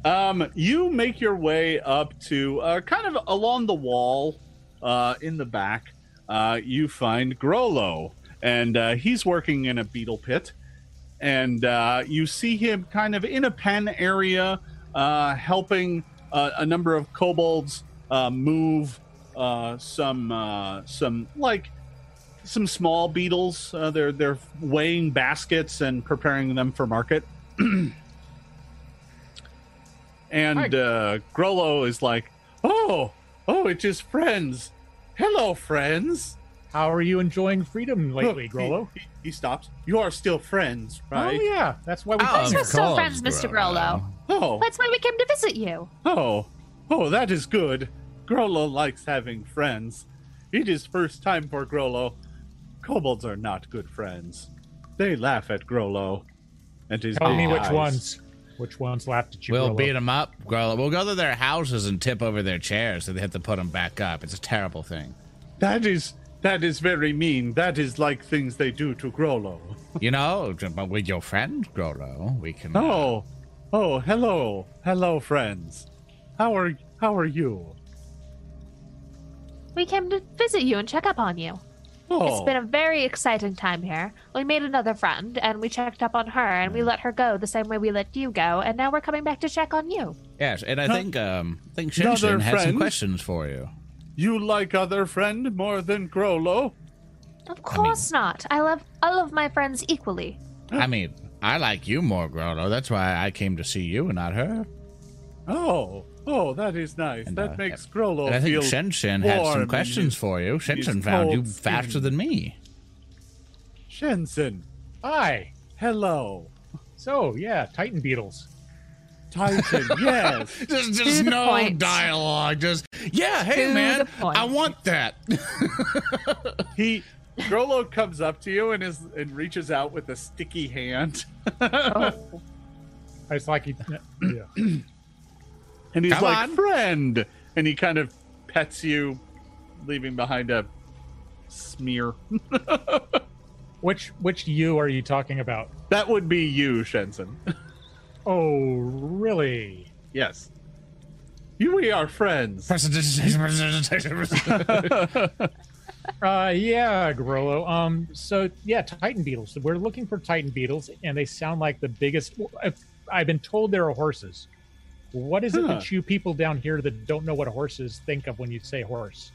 Um, 0.05 0.51
you 0.53 0.89
make 0.91 1.19
your 1.19 1.35
way 1.35 1.79
up 1.79 2.17
to 2.21 2.61
uh, 2.61 2.81
kind 2.81 3.07
of 3.07 3.17
along 3.27 3.65
the 3.65 3.73
wall 3.73 4.39
uh, 4.83 5.15
in 5.21 5.37
the 5.37 5.45
back. 5.45 5.93
Uh, 6.29 6.59
you 6.63 6.87
find 6.87 7.37
Grollo, 7.39 8.11
and 8.41 8.77
uh, 8.77 8.95
he's 8.95 9.25
working 9.25 9.65
in 9.65 9.79
a 9.79 9.83
beetle 9.83 10.17
pit. 10.17 10.53
And 11.19 11.65
uh, 11.65 12.03
you 12.05 12.27
see 12.27 12.55
him 12.57 12.85
kind 12.91 13.15
of 13.15 13.25
in 13.25 13.45
a 13.45 13.51
pen 13.51 13.87
area, 13.87 14.59
uh, 14.93 15.35
helping 15.35 16.03
uh, 16.31 16.51
a 16.57 16.65
number 16.65 16.95
of 16.95 17.11
kobolds 17.13 17.83
uh, 18.11 18.29
move 18.29 18.99
uh, 19.35 19.77
some 19.77 20.29
some 20.85 20.85
some 20.85 21.27
like 21.35 21.71
some 22.45 22.67
small 22.67 23.07
beetles. 23.07 23.73
Uh, 23.73 23.91
they're 23.91 24.11
they're 24.11 24.37
weighing 24.61 25.11
baskets 25.11 25.81
and 25.81 26.03
preparing 26.05 26.55
them 26.55 26.71
for 26.71 26.87
market. 26.87 27.23
and 27.59 27.93
Hi. 30.31 30.65
uh, 30.67 31.19
Grollo 31.35 31.87
is 31.87 32.01
like, 32.01 32.31
"Oh, 32.63 33.11
oh, 33.47 33.67
it's 33.67 33.83
his 33.83 34.01
friends. 34.01 34.71
Hello, 35.15 35.53
friends." 35.53 36.37
How 36.73 36.91
are 36.91 37.01
you 37.01 37.21
enjoying 37.21 37.63
freedom 37.63 38.13
lately, 38.13 38.43
He- 38.43 38.49
Grollo? 38.49 38.89
He, 38.93 38.99
he 39.23 39.31
stops. 39.31 39.69
You 39.85 39.99
are 39.99 40.11
still 40.11 40.37
friends, 40.37 41.01
right? 41.09 41.39
Oh 41.39 41.43
yeah, 41.43 41.75
that's 41.85 42.05
why 42.05 42.17
we. 42.17 42.25
Oh, 42.25 42.43
came 42.45 42.53
We're 42.53 42.63
still 42.65 42.83
course, 42.87 42.95
friends, 42.95 43.21
Mr. 43.21 43.49
Grollo. 43.49 44.03
Oh, 44.27 44.59
That's 44.59 44.77
why 44.79 44.87
we 44.91 44.97
came 44.99 45.17
to 45.17 45.25
visit 45.29 45.55
you. 45.55 45.87
oh, 46.05 46.47
oh, 46.89 47.09
that 47.09 47.29
is 47.31 47.45
good. 47.45 47.87
Grollo 48.25 48.69
likes 48.69 49.05
having 49.05 49.43
friends. 49.45 50.05
It 50.51 50.67
is 50.67 50.85
first 50.85 51.21
time 51.23 51.47
for 51.47 51.65
Grollo. 51.65 52.13
Kobolds 52.85 53.25
are 53.25 53.35
not 53.35 53.69
good 53.69 53.89
friends. 53.89 54.51
They 54.97 55.15
laugh 55.15 55.49
at 55.49 55.65
Grollo. 55.65 56.23
And 56.89 57.01
his 57.01 57.17
Tell 57.17 57.29
big 57.29 57.37
me 57.37 57.47
which 57.47 57.69
ones. 57.71 58.21
Which 58.57 58.79
ones 58.79 59.07
laughed 59.07 59.35
at 59.35 59.47
you? 59.47 59.53
We'll 59.53 59.69
Grollo? 59.71 59.77
beat 59.77 59.91
them 59.93 60.07
up, 60.07 60.33
Grollo. 60.45 60.77
We'll 60.77 60.91
go 60.91 61.03
to 61.03 61.15
their 61.15 61.35
houses 61.35 61.87
and 61.87 62.01
tip 62.01 62.21
over 62.21 62.41
their 62.43 62.59
chairs 62.59 63.05
so 63.05 63.11
they 63.13 63.21
have 63.21 63.31
to 63.31 63.39
put 63.39 63.57
them 63.57 63.69
back 63.69 63.99
up. 63.99 64.23
It's 64.23 64.35
a 64.35 64.39
terrible 64.39 64.83
thing. 64.83 65.13
That 65.59 65.85
is 65.85 66.13
that 66.41 66.63
is 66.63 66.79
very 66.79 67.11
mean. 67.11 67.53
That 67.53 67.79
is 67.79 67.97
like 67.97 68.23
things 68.23 68.55
they 68.55 68.69
do 68.71 68.93
to 68.95 69.11
Grollo. 69.11 69.59
You 69.99 70.11
know, 70.11 70.55
but 70.75 70.89
with 70.89 71.07
your 71.07 71.21
friend, 71.21 71.67
Grollo, 71.73 72.39
we 72.39 72.53
can. 72.53 72.75
uh, 72.75 72.81
Oh, 72.81 73.23
oh, 73.73 73.99
hello, 73.99 74.67
hello, 74.83 75.19
friends. 75.19 75.87
How 76.37 76.55
are 76.55 76.73
how 77.01 77.17
are 77.17 77.25
you? 77.25 77.75
We 79.75 79.85
came 79.85 80.09
to 80.11 80.21
visit 80.37 80.63
you 80.63 80.77
and 80.77 80.87
check 80.87 81.05
up 81.05 81.17
on 81.19 81.37
you. 81.37 81.59
Oh, 82.09 82.27
It's 82.27 82.45
been 82.45 82.55
a 82.57 82.61
very 82.61 83.03
exciting 83.03 83.55
time 83.55 83.81
here. 83.81 84.13
We 84.35 84.43
made 84.43 84.61
another 84.63 84.93
friend, 84.93 85.37
and 85.39 85.59
we 85.59 85.69
checked 85.69 86.03
up 86.03 86.13
on 86.15 86.27
her, 86.27 86.39
and 86.61 86.71
we 86.73 86.83
let 86.83 86.99
her 86.99 87.11
go 87.11 87.37
the 87.37 87.47
same 87.47 87.67
way 87.67 87.77
we 87.79 87.91
let 87.91 88.15
you 88.15 88.29
go, 88.31 88.61
and 88.61 88.77
now 88.77 88.91
we're 88.91 89.01
coming 89.01 89.23
back 89.23 89.39
to 89.41 89.49
check 89.49 89.73
on 89.73 89.89
you. 89.89 90.15
Yes, 90.39 90.61
and 90.61 90.79
I 90.79 90.85
Huh? 90.87 90.93
think 90.93 91.15
um, 91.15 91.59
I 91.71 91.73
think 91.75 91.97
Another 91.97 92.37
Shinshin 92.37 92.41
had 92.41 92.61
some 92.61 92.77
questions 92.77 93.21
for 93.21 93.47
you. 93.47 93.67
you 94.15 94.37
like 94.39 94.75
other 94.75 95.05
friend 95.07 95.55
more 95.55 95.81
than 95.81 96.07
Grollo? 96.07 96.73
Of 97.49 97.63
course 97.63 98.11
not. 98.11 98.45
I 98.51 98.61
love 98.61 98.83
all 99.03 99.19
of 99.19 99.31
my 99.31 99.49
friends 99.49 99.83
equally. 99.87 100.37
I 100.71 100.87
mean, 100.87 101.13
I 101.41 101.57
like 101.57 101.87
you 101.87 102.01
more, 102.01 102.29
Grollo. 102.29 102.69
That's 102.69 102.89
why 102.91 103.17
I 103.25 103.31
came 103.31 103.57
to 103.57 103.63
see 103.63 103.81
you 103.83 104.05
and 104.07 104.15
not 104.15 104.33
her. 104.33 104.63
Oh, 105.47 106.05
oh, 106.27 106.53
that 106.53 106.75
is 106.75 106.97
nice. 106.97 107.27
And, 107.27 107.37
that 107.37 107.51
uh, 107.51 107.55
makes 107.57 107.85
Grollo 107.85 108.27
And 108.27 108.35
I 108.35 108.39
feel. 108.41 108.61
think 108.61 108.73
Shinshin 108.93 109.23
had 109.23 109.41
warm 109.41 109.53
some 109.61 109.67
questions 109.67 110.15
for 110.15 110.41
you. 110.41 110.53
his 110.59 110.63
Shinshin 110.63 111.03
found 111.03 111.31
you 111.31 111.43
faster 111.43 111.91
skin. 111.91 112.03
than 112.03 112.17
me. 112.17 112.57
Shenson, 113.89 114.61
Hi. 115.03 115.53
hello, 115.77 116.47
So 116.97 117.35
yeah, 117.35 117.67
Titan 117.73 117.99
beetles. 118.01 118.47
Titan. 119.31 119.87
yes, 119.99 120.65
Just, 120.69 120.93
just 120.93 121.23
no 121.25 121.47
point. 121.47 121.77
dialogue. 121.79 122.59
Just 122.59 122.85
yeah, 123.11 123.43
hey 123.43 123.67
To 123.67 123.73
man. 123.73 124.07
I 124.21 124.43
want 124.45 124.81
that. 124.85 125.15
he. 126.75 127.03
Grollo 127.37 127.89
comes 127.89 128.21
up 128.21 128.39
to 128.41 128.51
you 128.51 128.71
and 128.71 128.81
is 128.81 129.01
and 129.17 129.29
reaches 129.31 129.69
out 129.69 129.91
with 129.91 130.07
a 130.09 130.15
sticky 130.15 130.67
hand, 130.67 131.25
Oh. 131.61 132.41
It's 133.31 133.47
like 133.47 133.65
he, 133.65 133.75
yeah. 134.21 134.45
and 135.95 136.05
he's 136.05 136.13
Come 136.13 136.23
like, 136.23 136.37
on. 136.37 136.55
"Friend," 136.55 137.25
and 137.55 137.65
he 137.65 137.73
kind 137.73 137.97
of 137.97 138.13
pets 138.47 138.83
you, 138.83 139.19
leaving 139.87 140.15
behind 140.15 140.51
a 140.51 140.65
smear. 141.47 142.13
Which 143.81 144.07
which 144.19 144.47
you 144.47 144.79
are 144.79 144.87
you 144.87 145.03
talking 145.03 145.41
about? 145.41 145.69
That 145.89 146.07
would 146.07 146.27
be 146.27 146.45
you, 146.45 146.83
Shenson. 146.83 147.35
Oh, 148.27 148.77
really? 148.77 149.85
yes, 150.11 150.49
you. 151.59 151.75
We 151.75 151.91
are 151.91 152.07
friends. 152.07 152.67
Uh, 156.21 156.53
yeah, 156.55 157.11
Grollo. 157.13 157.67
Um, 157.69 158.07
so 158.13 158.49
yeah, 158.63 158.81
Titan 158.81 159.23
beetles. 159.23 159.57
We're 159.61 159.77
looking 159.77 160.05
for 160.07 160.17
Titan 160.17 160.49
beetles, 160.51 160.89
and 161.03 161.17
they 161.17 161.25
sound 161.25 161.59
like 161.59 161.79
the 161.79 161.87
biggest. 161.87 162.33
I've, 162.63 162.79
I've 163.11 163.27
been 163.27 163.39
told 163.39 163.71
there 163.71 163.87
are 163.89 163.93
horses. 163.93 164.47
What 165.15 165.45
is 165.45 165.55
it 165.55 165.65
that 165.65 165.89
you 165.91 166.01
people 166.01 166.33
down 166.33 166.57
here 166.57 166.81
that 166.81 167.07
don't 167.07 167.23
know 167.23 167.33
what 167.33 167.47
horses 167.47 168.01
think 168.05 168.27
of 168.27 168.37
when 168.37 168.51
you 168.51 168.59
say 168.59 168.81
horse? 168.81 169.31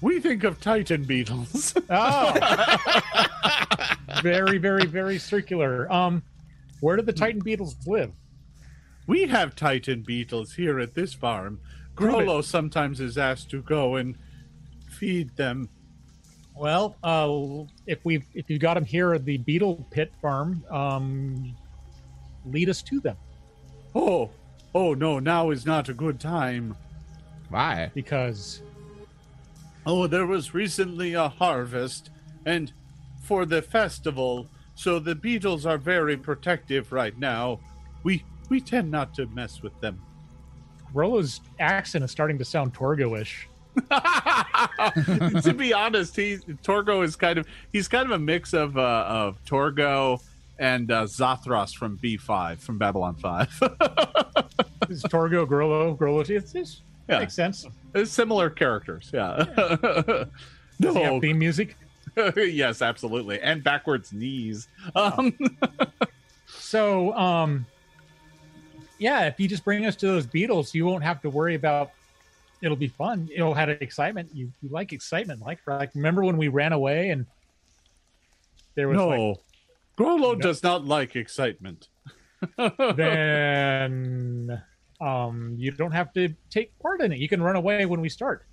we 0.00 0.18
think 0.18 0.42
of 0.42 0.60
Titan 0.60 1.04
beetles. 1.04 1.74
Oh, 1.90 2.34
very, 4.20 4.58
very, 4.58 4.86
very 4.86 5.18
circular. 5.18 5.90
Um, 5.92 6.24
where 6.80 6.96
do 6.96 7.02
the 7.02 7.12
Titan 7.12 7.40
beetles 7.40 7.76
live? 7.86 8.10
We 9.06 9.26
have 9.28 9.54
Titan 9.54 10.02
beetles 10.02 10.54
here 10.54 10.80
at 10.80 10.94
this 10.94 11.14
farm. 11.14 11.60
Grollo 11.94 12.42
sometimes 12.42 13.00
is 13.00 13.16
asked 13.16 13.48
to 13.50 13.62
go 13.62 13.94
and 13.94 14.16
feed 14.90 15.36
them. 15.36 15.68
Well, 16.56 16.96
uh, 17.04 17.64
if 17.86 18.04
we 18.04 18.24
if 18.34 18.50
you 18.50 18.58
got 18.58 18.74
them 18.74 18.84
here 18.84 19.14
at 19.14 19.24
the 19.24 19.38
Beetle 19.38 19.86
Pit 19.90 20.12
Farm, 20.20 20.64
um, 20.70 21.54
lead 22.44 22.68
us 22.68 22.82
to 22.82 22.98
them 23.00 23.16
Oh, 23.94 24.30
oh 24.74 24.94
no, 24.94 25.18
now 25.18 25.50
is 25.50 25.64
not 25.64 25.88
a 25.88 25.94
good 25.94 26.18
time. 26.18 26.76
Why? 27.48 27.90
because 27.94 28.62
Oh, 29.86 30.06
there 30.06 30.26
was 30.26 30.54
recently 30.54 31.12
a 31.14 31.28
harvest, 31.28 32.10
and 32.46 32.72
for 33.22 33.44
the 33.44 33.60
festival, 33.60 34.48
so 34.74 34.98
the 34.98 35.14
beetles 35.14 35.66
are 35.66 35.76
very 35.76 36.16
protective 36.16 36.90
right 36.90 37.16
now. 37.18 37.60
We 38.02 38.24
we 38.48 38.60
tend 38.60 38.90
not 38.90 39.14
to 39.14 39.26
mess 39.26 39.62
with 39.62 39.78
them. 39.80 40.00
Rolo's 40.94 41.40
accent 41.58 42.04
is 42.04 42.10
starting 42.10 42.38
to 42.38 42.44
sound 42.44 42.72
Torgo-ish. 42.72 43.48
to 45.42 45.54
be 45.54 45.74
honest, 45.74 46.16
he 46.16 46.36
Torgo 46.62 47.04
is 47.04 47.16
kind 47.16 47.38
of 47.38 47.46
he's 47.72 47.88
kind 47.88 48.06
of 48.06 48.12
a 48.12 48.18
mix 48.18 48.54
of 48.54 48.78
uh, 48.78 49.04
of 49.06 49.44
Torgo 49.44 50.22
and 50.58 50.90
uh, 50.90 51.04
Zathras 51.04 51.74
from 51.74 51.98
B5 51.98 52.58
from 52.60 52.78
Babylon 52.78 53.14
5. 53.16 53.48
Is 54.88 55.02
Torgo 55.04 55.46
Grollo? 55.46 56.30
It's, 56.30 56.54
it's 56.54 56.82
Yeah. 57.08 57.20
makes 57.20 57.34
sense. 57.34 57.66
It's 57.94 58.10
similar 58.10 58.50
characters, 58.50 59.10
yeah. 59.12 59.44
Have 59.56 60.28
no, 60.80 61.20
theme 61.20 61.38
music? 61.38 61.76
yes, 62.36 62.82
absolutely, 62.82 63.40
and 63.40 63.62
backwards 63.64 64.12
knees. 64.12 64.68
Um, 64.94 65.36
So, 66.46 67.12
um, 67.14 67.66
yeah, 68.98 69.26
if 69.26 69.38
you 69.40 69.48
just 69.48 69.64
bring 69.64 69.86
us 69.86 69.96
to 69.96 70.06
those 70.06 70.26
beetles, 70.26 70.74
you 70.74 70.86
won't 70.86 71.02
have 71.04 71.20
to 71.22 71.30
worry 71.30 71.54
about. 71.54 71.90
It'll 72.62 72.76
be 72.76 72.88
fun. 72.88 73.28
It'll 73.34 73.54
have 73.54 73.68
excitement. 73.68 74.30
You, 74.32 74.50
you 74.62 74.68
like 74.70 74.92
excitement, 74.92 75.42
like 75.42 75.58
like 75.66 75.94
remember 75.94 76.22
when 76.24 76.36
we 76.36 76.48
ran 76.48 76.72
away 76.72 77.10
and 77.10 77.26
there 78.74 78.88
was 78.88 78.98
like 78.98 79.38
no, 79.98 80.04
Grollo 80.04 80.34
No. 80.34 80.40
does 80.40 80.62
not 80.62 80.84
like 80.84 81.16
excitement. 81.16 81.88
then 82.96 84.62
um 85.00 85.54
you 85.58 85.70
don't 85.72 85.92
have 85.92 86.12
to 86.12 86.34
take 86.50 86.78
part 86.78 87.00
in 87.00 87.12
it. 87.12 87.18
You 87.18 87.28
can 87.28 87.42
run 87.42 87.56
away 87.56 87.86
when 87.86 88.00
we 88.00 88.08
start. 88.08 88.46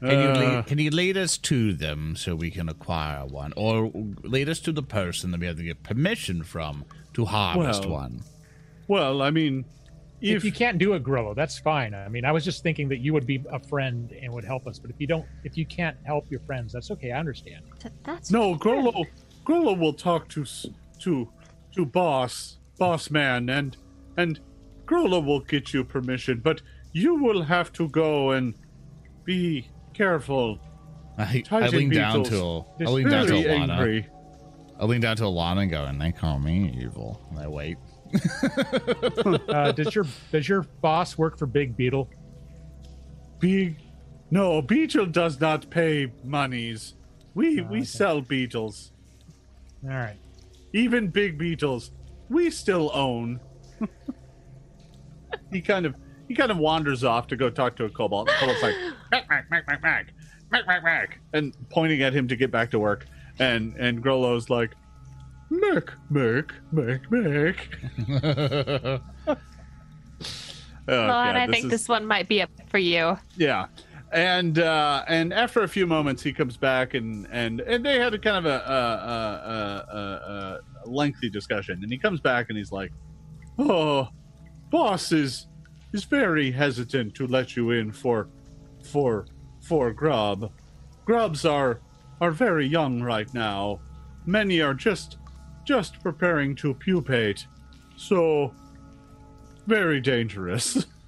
Can 0.00 0.18
you 0.18 0.28
Uh, 0.28 0.38
lead, 0.38 0.66
can 0.66 0.78
you 0.78 0.90
lead 0.90 1.16
us 1.18 1.36
to 1.38 1.74
them 1.74 2.16
so 2.16 2.34
we 2.34 2.50
can 2.50 2.70
acquire 2.70 3.26
one, 3.26 3.52
or 3.54 3.90
lead 4.22 4.48
us 4.48 4.58
to 4.60 4.72
the 4.72 4.82
person 4.82 5.30
that 5.32 5.40
we 5.40 5.46
have 5.46 5.56
to 5.58 5.62
get 5.62 5.82
permission 5.82 6.42
from 6.42 6.84
to 7.12 7.26
harvest 7.26 7.82
Well, 7.84 7.92
one? 7.92 8.22
well, 8.88 9.20
I 9.20 9.30
mean, 9.30 9.66
If, 10.22 10.36
if, 10.38 10.44
you 10.44 10.52
can't 10.52 10.78
do 10.78 10.94
it, 10.94 11.02
Grollo, 11.04 11.34
that's 11.34 11.58
fine. 11.58 11.92
I 11.94 12.08
mean, 12.08 12.24
I 12.24 12.32
was 12.32 12.44
just 12.46 12.62
thinking 12.62 12.88
that 12.88 12.98
you 13.00 13.12
would 13.12 13.26
be 13.26 13.44
a 13.52 13.58
friend 13.58 14.10
and 14.12 14.32
would 14.32 14.44
help 14.44 14.66
us. 14.66 14.78
But 14.78 14.90
if 14.90 14.96
you 15.00 15.06
don't, 15.06 15.26
if 15.44 15.58
you 15.58 15.66
can't 15.66 15.96
help 16.04 16.30
your 16.30 16.40
friends, 16.40 16.72
that's 16.72 16.90
okay. 16.92 17.12
I 17.12 17.18
understand. 17.18 17.62
Th- 17.78 17.92
That's 18.04 18.30
no, 18.30 18.52
fair. 18.56 18.58
Grollo, 19.44 19.74
Grollo 19.74 19.78
will 19.78 19.92
talk 19.92 20.28
to 20.28 20.44
to 21.00 21.28
to 21.74 21.84
boss 21.86 22.58
boss 22.78 23.10
man, 23.10 23.48
and 23.48 23.76
and 24.16 24.40
Grollo 24.86 25.24
will 25.24 25.40
get 25.40 25.72
you 25.72 25.84
permission, 25.84 26.40
but 26.42 26.62
you 26.92 27.14
will 27.22 27.42
have 27.42 27.72
to 27.74 27.88
go 27.88 28.32
and 28.32 28.54
be 29.24 29.68
careful. 29.94 30.58
I, 31.18 31.42
I 31.50 31.68
lean 31.68 31.90
down 31.90 32.24
to 32.24 32.64
I 32.80 32.84
lean 32.84 33.08
down 33.08 33.26
to 33.26 33.32
Very 33.42 33.44
Alana. 33.44 33.70
angry. 33.70 34.06
I 34.78 34.84
lean 34.86 35.02
down 35.02 35.16
to 35.16 35.24
Alana 35.24 35.62
and 35.62 35.70
go, 35.70 35.84
and 35.84 36.00
they 36.00 36.10
call 36.12 36.38
me 36.38 36.74
evil. 36.80 37.20
And 37.30 37.38
I 37.38 37.48
wait. 37.48 37.76
Uh, 39.48 39.72
does 39.72 39.94
your 39.94 40.04
does 40.32 40.48
your 40.48 40.62
boss 40.80 41.16
work 41.18 41.36
for 41.38 41.46
Big 41.46 41.76
Beetle? 41.76 42.08
Big, 43.38 43.76
no, 44.30 44.60
Beetle 44.62 45.06
does 45.06 45.40
not 45.40 45.68
pay 45.70 46.12
monies. 46.24 46.94
We 47.34 47.60
Oh, 47.60 47.64
we 47.64 47.78
okay. 47.78 47.84
sell 47.84 48.20
beetles, 48.20 48.89
All 49.84 49.90
right. 49.90 50.18
even 50.72 51.08
big 51.08 51.38
beetles. 51.38 51.90
We 52.28 52.50
still 52.50 52.90
own. 52.94 53.40
he 55.52 55.60
kind 55.60 55.86
of 55.86 55.94
he 56.28 56.34
kind 56.34 56.50
of 56.50 56.58
wanders 56.58 57.02
off 57.02 57.26
to 57.28 57.36
go 57.36 57.50
talk 57.50 57.76
to 57.76 57.84
a 57.84 57.90
kobold. 57.90 58.28
The 58.28 58.32
kobold's 58.38 58.62
like 58.62 58.74
mac 59.10 59.28
mac 59.28 59.50
mac 59.50 59.66
mac 59.66 59.82
mac 59.82 60.12
mac 60.52 60.66
mac 60.66 60.84
mac, 60.84 61.18
and 61.32 61.54
pointing 61.70 62.02
at 62.02 62.12
him 62.12 62.28
to 62.28 62.36
get 62.36 62.50
back 62.50 62.70
to 62.72 62.78
work. 62.78 63.06
And 63.38 63.74
and 63.76 64.02
Grollo's 64.04 64.50
like 64.50 64.74
mac 65.50 65.92
mac 66.10 66.52
mac 66.72 67.10
mac. 67.10 67.68
Oh, 70.88 70.92
Well, 70.96 71.20
and 71.20 71.34
God, 71.34 71.36
I 71.36 71.46
think 71.46 71.66
is- 71.66 71.70
this 71.70 71.88
one 71.88 72.04
might 72.04 72.28
be 72.28 72.42
up 72.42 72.50
for 72.68 72.78
you. 72.78 73.16
Yeah. 73.36 73.66
And 74.12 74.58
uh, 74.58 75.04
and 75.06 75.32
after 75.32 75.62
a 75.62 75.68
few 75.68 75.86
moments, 75.86 76.22
he 76.22 76.32
comes 76.32 76.56
back 76.56 76.94
and 76.94 77.28
and, 77.30 77.60
and 77.60 77.84
they 77.84 77.98
had 78.00 78.12
a 78.12 78.18
kind 78.18 78.44
of 78.44 78.46
a, 78.46 78.56
a, 78.56 79.96
a, 79.96 80.60
a, 80.86 80.90
lengthy 80.90 81.30
discussion. 81.30 81.80
And 81.82 81.92
he 81.92 81.98
comes 81.98 82.20
back 82.20 82.46
and 82.48 82.58
he's 82.58 82.72
like, 82.72 82.92
"Oh, 83.58 84.08
boss 84.70 85.12
is 85.12 85.46
is 85.92 86.04
very 86.04 86.50
hesitant 86.50 87.14
to 87.14 87.26
let 87.28 87.56
you 87.56 87.70
in 87.70 87.92
for 87.92 88.28
for 88.82 89.26
for 89.60 89.92
grub. 89.92 90.50
Grubs 91.04 91.44
are 91.44 91.80
are 92.20 92.32
very 92.32 92.66
young 92.66 93.02
right 93.02 93.32
now. 93.32 93.80
Many 94.26 94.60
are 94.60 94.74
just 94.74 95.18
just 95.64 96.02
preparing 96.02 96.56
to 96.56 96.74
pupate. 96.74 97.46
So 97.96 98.52
very 99.66 100.00
dangerous. 100.00 100.84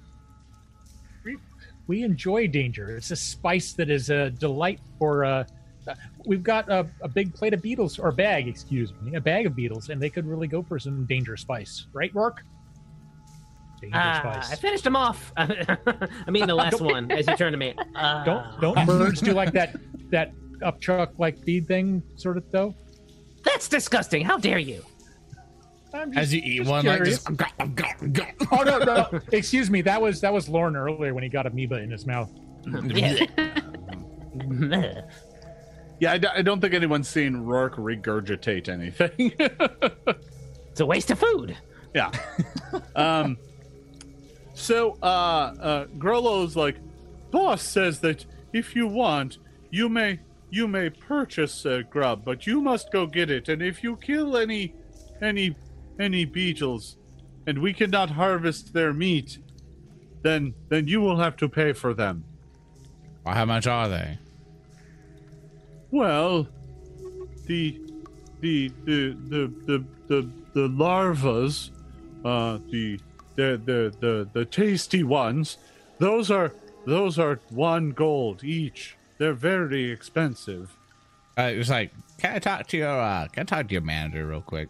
We 1.87 2.03
enjoy 2.03 2.47
danger. 2.47 2.95
It's 2.95 3.11
a 3.11 3.15
spice 3.15 3.73
that 3.73 3.89
is 3.89 4.09
a 4.09 4.29
delight 4.29 4.79
for. 4.99 5.25
Uh, 5.25 5.43
uh, 5.85 5.95
we've 6.25 6.43
got 6.43 6.69
a, 6.69 6.87
a 7.01 7.09
big 7.09 7.33
plate 7.33 7.53
of 7.53 7.61
beetles, 7.61 7.99
or 7.99 8.11
bag, 8.11 8.47
excuse 8.47 8.93
me, 9.01 9.15
a 9.15 9.21
bag 9.21 9.45
of 9.45 9.53
beetles, 9.53 9.89
and 9.89 10.01
they 10.01 10.09
could 10.09 10.25
really 10.25 10.47
go 10.47 10.63
for 10.63 10.79
some 10.79 11.05
danger 11.05 11.35
spice, 11.35 11.87
right, 11.91 12.13
Rourke? 12.15 12.41
Danger 13.81 13.97
Ah, 13.97 14.47
I 14.49 14.55
finished 14.55 14.85
him 14.85 14.95
off. 14.95 15.33
I 15.37 15.77
mean, 16.29 16.47
the 16.47 16.55
last 16.55 16.79
one 16.79 17.11
as 17.11 17.27
you 17.27 17.35
turn 17.35 17.51
to 17.51 17.57
me. 17.57 17.75
Ah. 17.95 18.23
Don't 18.25 18.61
don't 18.61 18.85
birds 18.85 19.19
do 19.19 19.33
like 19.33 19.51
that 19.51 19.75
that 20.09 20.31
up 20.61 20.79
truck 20.79 21.11
like 21.19 21.37
feed 21.43 21.67
thing 21.67 22.01
sort 22.15 22.37
of 22.37 22.49
though? 22.49 22.73
That's 23.43 23.67
disgusting. 23.67 24.23
How 24.23 24.37
dare 24.37 24.57
you? 24.57 24.85
I'm 25.93 26.11
just- 26.11 26.19
As 26.21 26.33
you 26.33 26.41
eat 26.43 26.57
just 26.59 26.69
one, 26.71 26.81
curious. 26.83 27.29
like 27.29 27.37
just. 27.37 28.33
oh 28.51 28.63
no, 28.63 28.79
no, 28.79 29.09
no. 29.11 29.19
Excuse 29.31 29.69
me. 29.69 29.81
That 29.81 30.01
was 30.01 30.21
that 30.21 30.33
was 30.33 30.49
Lauren 30.49 30.75
earlier 30.75 31.13
when 31.13 31.23
he 31.23 31.29
got 31.29 31.45
amoeba 31.45 31.75
in 31.79 31.91
his 31.91 32.05
mouth. 32.05 32.31
Yeah. 32.85 33.25
Yeah, 35.99 36.13
I, 36.13 36.17
d- 36.17 36.27
I 36.27 36.41
don't 36.41 36.59
think 36.59 36.73
anyone's 36.73 37.07
seen 37.07 37.37
Rourke 37.37 37.75
regurgitate 37.77 38.67
anything. 38.67 39.31
it's 39.39 40.79
a 40.81 40.85
waste 40.85 41.11
of 41.11 41.19
food. 41.19 41.55
yeah. 41.93 42.11
Um. 42.95 43.37
So, 44.53 44.97
uh, 45.01 45.05
uh, 45.05 45.85
Grollo's 45.97 46.55
like, 46.55 46.75
boss 47.31 47.61
says 47.61 47.99
that 48.01 48.25
if 48.51 48.75
you 48.75 48.87
want, 48.87 49.37
you 49.69 49.87
may 49.87 50.19
you 50.49 50.67
may 50.67 50.89
purchase 50.89 51.63
a 51.65 51.83
grub, 51.83 52.25
but 52.25 52.45
you 52.47 52.59
must 52.59 52.91
go 52.91 53.05
get 53.05 53.29
it. 53.31 53.47
And 53.47 53.61
if 53.61 53.81
you 53.83 53.95
kill 53.97 54.35
any 54.35 54.73
any 55.21 55.55
any 55.99 56.25
beetles, 56.25 56.97
and 57.45 57.59
we 57.59 57.73
cannot 57.73 58.11
harvest 58.11 58.73
their 58.73 58.93
meat, 58.93 59.39
then 60.21 60.53
then 60.69 60.87
you 60.87 61.01
will 61.01 61.17
have 61.17 61.35
to 61.37 61.49
pay 61.49 61.73
for 61.73 61.93
them. 61.93 62.23
Well, 63.25 63.35
how 63.35 63.45
much 63.45 63.67
are 63.67 63.89
they? 63.89 64.17
Well, 65.91 66.47
the 67.45 67.79
the 68.41 68.71
the 68.85 69.15
the 69.29 69.53
the 69.65 69.85
the, 70.07 70.29
the 70.53 70.67
larvas, 70.67 71.69
uh, 72.25 72.59
the 72.69 72.99
the 73.35 73.61
the 73.63 73.93
the 73.99 74.29
the 74.33 74.45
tasty 74.45 75.03
ones, 75.03 75.57
those 75.99 76.31
are 76.31 76.53
those 76.85 77.19
are 77.19 77.39
one 77.49 77.91
gold 77.91 78.43
each. 78.43 78.97
They're 79.17 79.33
very 79.33 79.91
expensive. 79.91 80.75
Uh, 81.37 81.43
it 81.43 81.57
was 81.57 81.69
like, 81.69 81.91
can 82.17 82.35
I 82.35 82.39
talk 82.39 82.67
to 82.67 82.77
your 82.77 82.99
uh, 82.99 83.27
can 83.27 83.41
I 83.41 83.45
talk 83.45 83.67
to 83.67 83.73
your 83.73 83.81
manager 83.81 84.27
real 84.27 84.41
quick? 84.41 84.69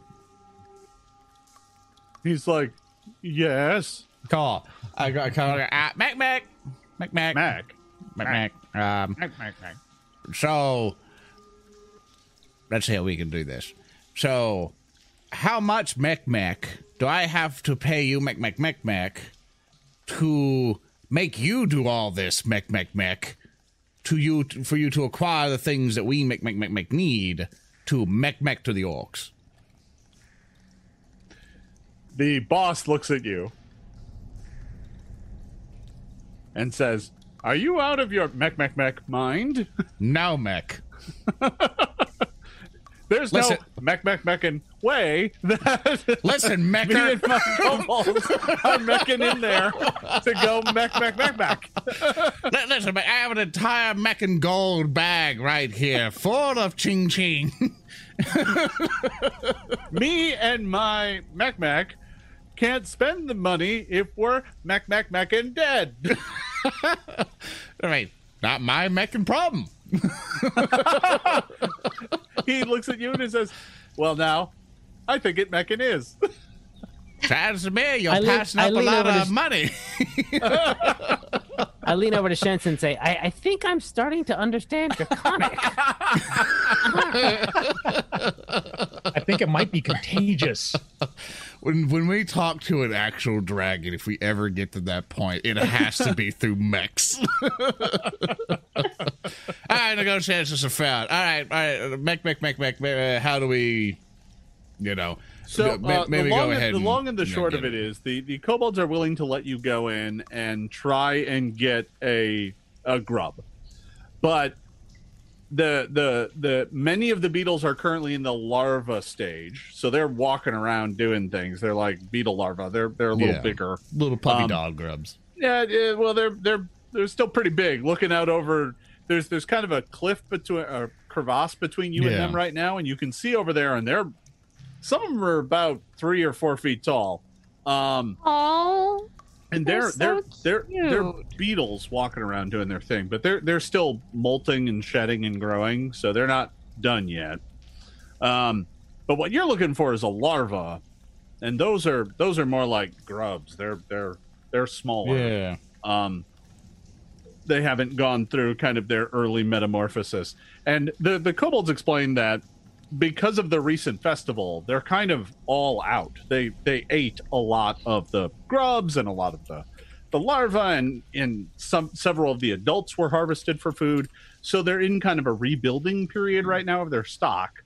He's 2.24 2.48
like, 2.48 2.72
yes, 3.22 4.06
Call. 4.30 4.68
I 4.96 5.12
got 5.12 5.34
call. 5.34 5.60
Uh, 5.60 5.68
Mac 5.96 6.18
Mac 6.18 6.44
Mac 6.98 7.14
Mac 7.14 7.36
Mac. 7.36 7.76
Mac 8.16 8.28
Mac. 8.28 8.54
Um, 8.74 9.16
Mac, 9.20 9.38
Mac, 9.38 9.62
Mac. 9.62 9.76
so 10.34 10.96
let's 12.72 12.86
see 12.86 12.96
how 12.96 13.04
we 13.04 13.18
can 13.18 13.30
do 13.30 13.44
this. 13.44 13.74
So, 14.16 14.72
how 15.32 15.60
much 15.60 15.98
Mac 15.98 16.28
Mac 16.28 16.80
do 17.00 17.08
I 17.08 17.24
have 17.24 17.62
to 17.64 17.76
pay 17.76 18.04
you, 18.04 18.22
Mac 18.22 18.38
Mac 18.38 18.60
Mac 18.60 18.86
Mac, 18.86 19.22
to 20.08 20.80
make 21.10 21.40
you 21.40 21.68
do 21.68 21.88
all 21.88 22.12
this, 22.12 22.46
Mac 22.46 22.72
Mac 22.72 22.96
Mac, 22.96 23.36
to 24.06 24.18
you 24.18 24.44
for 24.64 24.78
you 24.78 24.90
to 24.92 25.04
acquire 25.04 25.50
the 25.50 25.58
things 25.58 25.96
that 25.96 26.06
we 26.06 26.24
Mac 26.24 26.44
Mac 26.44 26.56
Mac 26.56 26.72
Mac 26.72 26.92
need 26.94 27.50
to 27.88 28.06
Mac 28.06 28.42
Mac 28.42 28.64
to 28.64 28.74
the 28.74 28.84
orcs? 28.84 29.32
The 32.16 32.40
boss 32.40 32.88
looks 32.88 33.10
at 33.10 33.26
you 33.26 33.52
and 36.56 36.74
says, 36.74 37.12
"Are 37.44 37.56
you 37.56 37.80
out 37.82 38.00
of 38.00 38.12
your 38.12 38.28
Mac, 38.30 38.58
Mac, 38.58 38.78
Mac 38.78 39.08
mind?" 39.10 39.68
Now, 40.00 40.36
Mac. 40.38 40.82
There's 43.10 43.32
Listen. 43.34 43.58
no 43.60 43.84
Mac, 43.84 44.04
Mac, 44.04 44.26
Meccan 44.26 44.62
way 44.82 45.32
that 45.44 46.20
Listen, 46.24 46.64
me 46.66 46.72
Mecker. 46.72 46.98
and 46.98 47.22
my 47.28 47.36
are 47.36 48.80
mecking 48.80 49.22
in 49.32 49.40
there 49.42 49.72
to 49.72 50.34
go 50.42 50.64
Mac, 50.74 51.00
Mac, 51.00 51.16
Mac, 51.18 51.38
Mac. 51.38 51.70
Listen, 52.68 52.98
I 52.98 53.02
have 53.02 53.32
an 53.32 53.38
entire 53.38 53.94
and 54.24 54.42
gold 54.42 54.94
bag 54.96 55.40
right 55.40 55.72
here, 55.72 56.10
full 56.10 56.58
of 56.58 56.76
ching 56.76 57.08
ching. 57.10 57.52
Me 59.92 60.34
and 60.34 60.68
my 60.68 61.22
Mac, 61.36 61.60
Mac 61.60 61.96
can't 62.56 62.86
spend 62.88 63.30
the 63.30 63.34
money 63.34 63.86
if 63.90 64.08
we're 64.16 64.44
Mac, 64.64 64.88
Mac, 64.90 65.12
Mac 65.12 65.34
and 65.34 65.54
dead. 65.54 65.96
I 66.84 67.26
mean, 67.84 68.10
not 68.42 68.62
my 68.62 68.88
Meccan 68.90 69.26
problem. 69.26 69.66
he 72.46 72.64
looks 72.64 72.90
at 72.90 73.00
you 73.00 73.12
and 73.12 73.22
he 73.22 73.30
says, 73.30 73.52
"Well, 73.98 74.16
now, 74.16 74.52
I 75.08 75.20
think 75.20 75.38
it 75.38 75.52
Meccan 75.52 75.82
is." 75.82 76.16
Sounds 77.24 77.64
to 77.64 77.72
me 77.72 77.98
you're 78.00 78.12
I 78.14 78.20
lean- 78.20 78.38
passing 78.38 78.60
I 78.60 78.68
up 78.68 78.74
a 78.74 78.82
lot 78.82 79.08
of 79.08 79.28
to- 79.28 79.32
money. 79.32 79.70
I 81.86 81.96
lean 81.96 82.14
over 82.16 82.28
to 82.28 82.36
Shenson 82.36 82.72
and 82.72 82.80
say, 82.80 82.98
I, 82.98 83.16
I 83.24 83.30
think 83.30 83.64
I'm 83.64 83.80
starting 83.80 84.26
to 84.26 84.38
understand 84.38 84.94
Draconic. 84.94 85.58
I 89.06 89.22
think 89.26 89.42
it 89.42 89.48
might 89.50 89.72
be 89.72 89.80
contagious. 89.82 90.76
When 91.64 91.88
when 91.88 92.08
we 92.08 92.26
talk 92.26 92.60
to 92.64 92.84
an 92.84 92.94
actual 92.94 93.40
dragon, 93.40 93.94
if 93.94 94.06
we 94.06 94.18
ever 94.22 94.50
get 94.50 94.74
to 94.74 94.82
that 94.82 95.08
point, 95.08 95.46
it 95.46 95.56
has 95.56 95.98
to 95.98 96.14
be 96.14 96.30
through 96.30 96.58
mechs. 96.58 97.18
all 97.42 97.50
right, 99.70 99.96
negotiations 99.96 100.66
are 100.66 100.70
failed. 100.70 101.08
All 101.10 101.24
right, 101.24 101.48
all 101.50 101.90
right, 101.90 102.00
mech, 102.00 102.26
mech, 102.26 102.42
mech, 102.42 102.60
mech. 102.60 102.82
mech, 102.82 102.98
uh, 102.98 103.26
How 103.26 103.40
do 103.40 103.48
we, 103.48 103.98
you 104.82 104.94
know? 104.94 105.18
So 105.48 105.76
uh, 105.76 106.06
maybe 106.10 106.30
the, 106.30 106.36
long 106.36 106.50
go 106.50 106.52
and, 106.52 106.76
the 106.76 106.80
long 106.80 107.08
and 107.08 107.18
the 107.18 107.26
short 107.26 107.54
of 107.54 107.64
it 107.64 107.74
is 107.74 108.00
the 108.00 108.20
the 108.20 108.40
kobolds 108.40 108.78
are 108.78 108.88
willing 108.88 109.16
to 109.16 109.26
let 109.26 109.46
you 109.46 109.58
go 109.58 109.88
in 109.88 110.22
and 110.32 110.70
try 110.70 111.16
and 111.16 111.58
get 111.58 111.90
a 112.02 112.54
a 112.84 113.00
grub, 113.00 113.36
but 114.20 114.56
the 115.56 115.88
the 115.92 116.32
the 116.40 116.68
many 116.72 117.12
of 117.12 117.22
the 117.22 117.30
beetles 117.30 117.64
are 117.64 117.76
currently 117.76 118.14
in 118.16 118.24
the 118.24 118.34
larva 118.34 119.02
stage, 119.02 119.70
so 119.74 119.90
they're 119.90 120.08
walking 120.08 120.54
around 120.54 120.98
doing 120.98 121.30
things. 121.30 121.62
They're 121.62 121.76
like 121.76 122.10
beetle 122.12 122.36
larvae. 122.36 122.70
They're 122.70 122.90
they're 122.90 123.10
a 123.12 123.16
little 123.16 123.36
Yeah. 123.36 123.42
bigger. 123.42 123.78
little 123.96 124.18
puppy 124.18 124.44
um, 124.44 124.50
dog 124.50 124.76
grubs. 124.76 125.18
Yeah, 125.36 125.64
yeah, 125.64 125.94
well 125.94 126.14
they're 126.14 126.32
they're 126.32 126.68
they're 126.92 127.08
still 127.08 127.28
pretty 127.28 127.50
big. 127.52 127.84
Looking 127.86 128.12
out 128.12 128.30
over 128.30 128.76
there's 129.08 129.28
there's 129.28 129.46
kind 129.46 129.64
of 129.64 129.72
a 129.72 129.82
cliff 129.84 130.28
between 130.30 130.62
a 130.62 130.90
crevasse 131.10 131.54
between 131.56 131.94
you 131.94 132.08
and 132.08 132.16
them 132.16 132.36
right 132.36 132.54
now, 132.54 132.78
and 132.78 132.88
you 132.88 132.96
can 132.96 133.12
see 133.12 133.36
over 133.36 133.54
there, 133.54 133.76
and 133.76 133.88
they're 133.88 134.06
some 134.82 135.04
of 135.04 135.10
them 135.10 135.24
are 135.24 135.38
about 135.40 135.82
three 135.98 136.24
or 136.24 136.34
four 136.34 136.58
feet 136.58 136.84
tall. 136.84 137.22
Um, 137.66 138.18
Oh, 138.26 139.10
and 139.56 139.66
They're 139.66 139.92
they're 139.92 140.18
so 140.30 140.40
they're 140.44 140.66
they're 140.70 140.90
they're 140.90 141.14
beetles 141.38 141.90
walking 141.92 142.24
around 142.24 142.52
doing 142.52 142.68
their 142.68 142.82
thing, 142.82 143.08
but 143.08 143.24
they're 143.24 143.40
they're 143.42 143.60
still 143.60 144.02
molting 144.14 144.70
and 144.70 144.84
shedding 144.84 145.26
and 145.26 145.40
growing, 145.40 145.94
so 145.94 146.14
they're 146.14 146.28
not 146.28 146.52
done 146.82 147.08
yet. 147.08 147.40
Um, 148.22 148.68
but 149.08 149.18
what 149.18 149.32
you're 149.32 149.46
looking 149.46 149.74
for 149.74 149.94
is 149.94 150.04
a 150.04 150.08
larva, 150.08 150.82
and 151.42 151.60
those 151.60 151.86
are 151.88 152.08
those 152.18 152.40
are 152.40 152.46
more 152.46 152.66
like 152.66 153.06
grubs. 153.06 153.56
They're 153.56 153.80
they're 153.90 154.16
they're 154.52 154.68
smaller 154.68 155.18
Yeah. 155.18 155.56
um, 155.84 156.26
they 157.46 157.62
haven't 157.62 157.98
gone 157.98 158.26
through 158.26 158.56
kind 158.56 158.78
of 158.78 158.88
their 158.88 159.06
early 159.12 159.44
metamorphosis. 159.44 160.36
And 160.66 160.92
the 161.00 161.20
the 161.20 161.34
kobolds 161.34 161.70
explained 161.70 162.18
that 162.18 162.42
because 162.98 163.40
of 163.40 163.50
the 163.50 163.62
recent 163.62 164.02
festival, 164.02 164.64
they're 164.68 164.82
kind 164.82 165.12
of 165.12 165.34
all 165.46 165.82
out. 165.84 166.18
They 166.30 166.52
they 166.64 166.86
ate 166.90 167.22
a 167.32 167.38
lot 167.38 167.80
of 167.86 168.12
the 168.12 168.30
grubs 168.48 168.98
and 168.98 169.08
a 169.08 169.12
lot 169.12 169.34
of 169.34 169.46
the 169.48 169.64
the 170.12 170.20
larvae, 170.20 170.60
and 170.60 171.04
and 171.14 171.50
some 171.58 171.90
several 171.94 172.32
of 172.32 172.40
the 172.40 172.52
adults 172.52 172.98
were 172.98 173.10
harvested 173.10 173.60
for 173.60 173.72
food. 173.72 174.10
So 174.42 174.62
they're 174.62 174.82
in 174.82 175.00
kind 175.00 175.20
of 175.20 175.28
a 175.28 175.34
rebuilding 175.34 176.08
period 176.08 176.46
right 176.46 176.66
now 176.66 176.82
of 176.82 176.92
their 176.92 177.04
stock. 177.04 177.64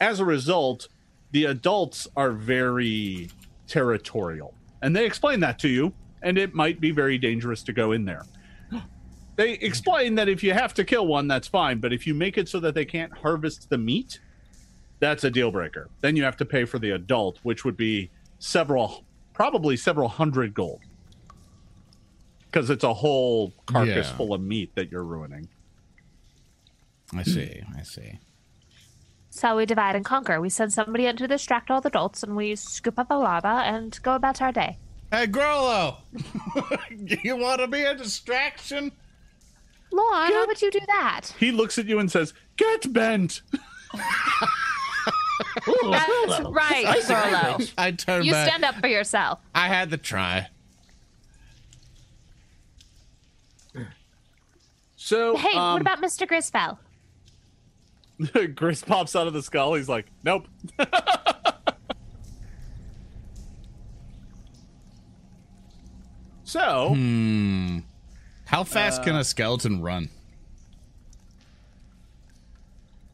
As 0.00 0.20
a 0.20 0.24
result, 0.24 0.88
the 1.32 1.46
adults 1.46 2.06
are 2.16 2.32
very 2.32 3.30
territorial, 3.66 4.54
and 4.82 4.94
they 4.94 5.04
explain 5.06 5.40
that 5.40 5.58
to 5.60 5.68
you. 5.68 5.92
And 6.22 6.36
it 6.36 6.54
might 6.54 6.80
be 6.80 6.90
very 6.90 7.16
dangerous 7.16 7.62
to 7.62 7.72
go 7.72 7.92
in 7.92 8.04
there. 8.04 8.24
They 9.36 9.52
explain 9.52 10.16
that 10.16 10.28
if 10.28 10.42
you 10.42 10.52
have 10.52 10.74
to 10.74 10.84
kill 10.84 11.06
one, 11.06 11.26
that's 11.26 11.48
fine. 11.48 11.78
But 11.78 11.94
if 11.94 12.06
you 12.06 12.12
make 12.12 12.36
it 12.36 12.46
so 12.46 12.60
that 12.60 12.74
they 12.74 12.84
can't 12.84 13.10
harvest 13.10 13.70
the 13.70 13.78
meat, 13.78 14.20
that's 15.00 15.24
a 15.24 15.30
deal 15.30 15.50
breaker. 15.50 15.88
Then 16.02 16.14
you 16.16 16.22
have 16.24 16.36
to 16.38 16.44
pay 16.44 16.64
for 16.64 16.78
the 16.78 16.90
adult, 16.90 17.38
which 17.42 17.64
would 17.64 17.76
be 17.76 18.10
several, 18.38 19.04
probably 19.34 19.76
several 19.76 20.08
hundred 20.08 20.54
gold. 20.54 20.80
Because 22.46 22.68
it's 22.70 22.84
a 22.84 22.94
whole 22.94 23.52
carcass 23.66 24.08
Yeah. 24.08 24.16
full 24.16 24.34
of 24.34 24.40
meat 24.40 24.74
that 24.74 24.90
you're 24.90 25.04
ruining. 25.04 25.48
I 27.14 27.22
see. 27.22 27.62
I 27.76 27.82
see. 27.82 28.18
So 29.30 29.56
we 29.56 29.64
divide 29.66 29.94
and 29.96 30.04
conquer. 30.04 30.40
We 30.40 30.48
send 30.48 30.72
somebody 30.72 31.06
in 31.06 31.16
to 31.16 31.28
distract 31.28 31.70
all 31.70 31.80
the 31.80 31.88
adults, 31.88 32.22
and 32.24 32.34
we 32.36 32.56
scoop 32.56 32.98
up 32.98 33.08
the 33.08 33.16
lava 33.16 33.62
and 33.64 33.98
go 34.02 34.14
about 34.14 34.42
our 34.42 34.50
day. 34.52 34.78
Hey, 35.12 35.26
Grollo, 35.26 35.96
you 37.24 37.36
want 37.36 37.60
to 37.60 37.66
be 37.68 37.82
a 37.82 37.94
distraction? 37.94 38.92
Lorne, 39.92 40.32
how 40.32 40.46
would 40.46 40.60
you 40.62 40.70
do 40.70 40.80
that? 40.86 41.32
He 41.38 41.50
looks 41.52 41.78
at 41.78 41.86
you 41.86 41.98
and 41.98 42.10
says, 42.10 42.32
"Get 42.56 42.92
bent." 42.92 43.42
Ooh, 45.68 45.90
That's 45.90 46.04
Frollo. 46.36 46.52
right, 46.52 46.82
Spicy 46.86 47.14
Frollo. 47.14 47.58
I 47.78 47.90
turned 47.92 48.24
You 48.26 48.32
back. 48.32 48.48
stand 48.48 48.64
up 48.64 48.74
for 48.76 48.86
yourself. 48.88 49.38
I 49.54 49.68
had 49.68 49.90
to 49.90 49.96
try. 49.96 50.48
So, 54.96 55.36
Hey, 55.36 55.56
um, 55.56 55.72
what 55.72 55.80
about 55.80 56.00
Mr. 56.00 56.26
Grisfell? 56.28 56.78
Gris 58.54 58.82
pops 58.82 59.16
out 59.16 59.26
of 59.26 59.32
the 59.32 59.42
skull. 59.42 59.74
He's 59.74 59.88
like, 59.88 60.06
"Nope." 60.22 60.46
so, 66.44 66.90
Hmm. 66.94 67.78
How 68.46 68.64
fast 68.64 69.04
can 69.04 69.14
a 69.14 69.22
skeleton 69.22 69.80
run? 69.80 70.08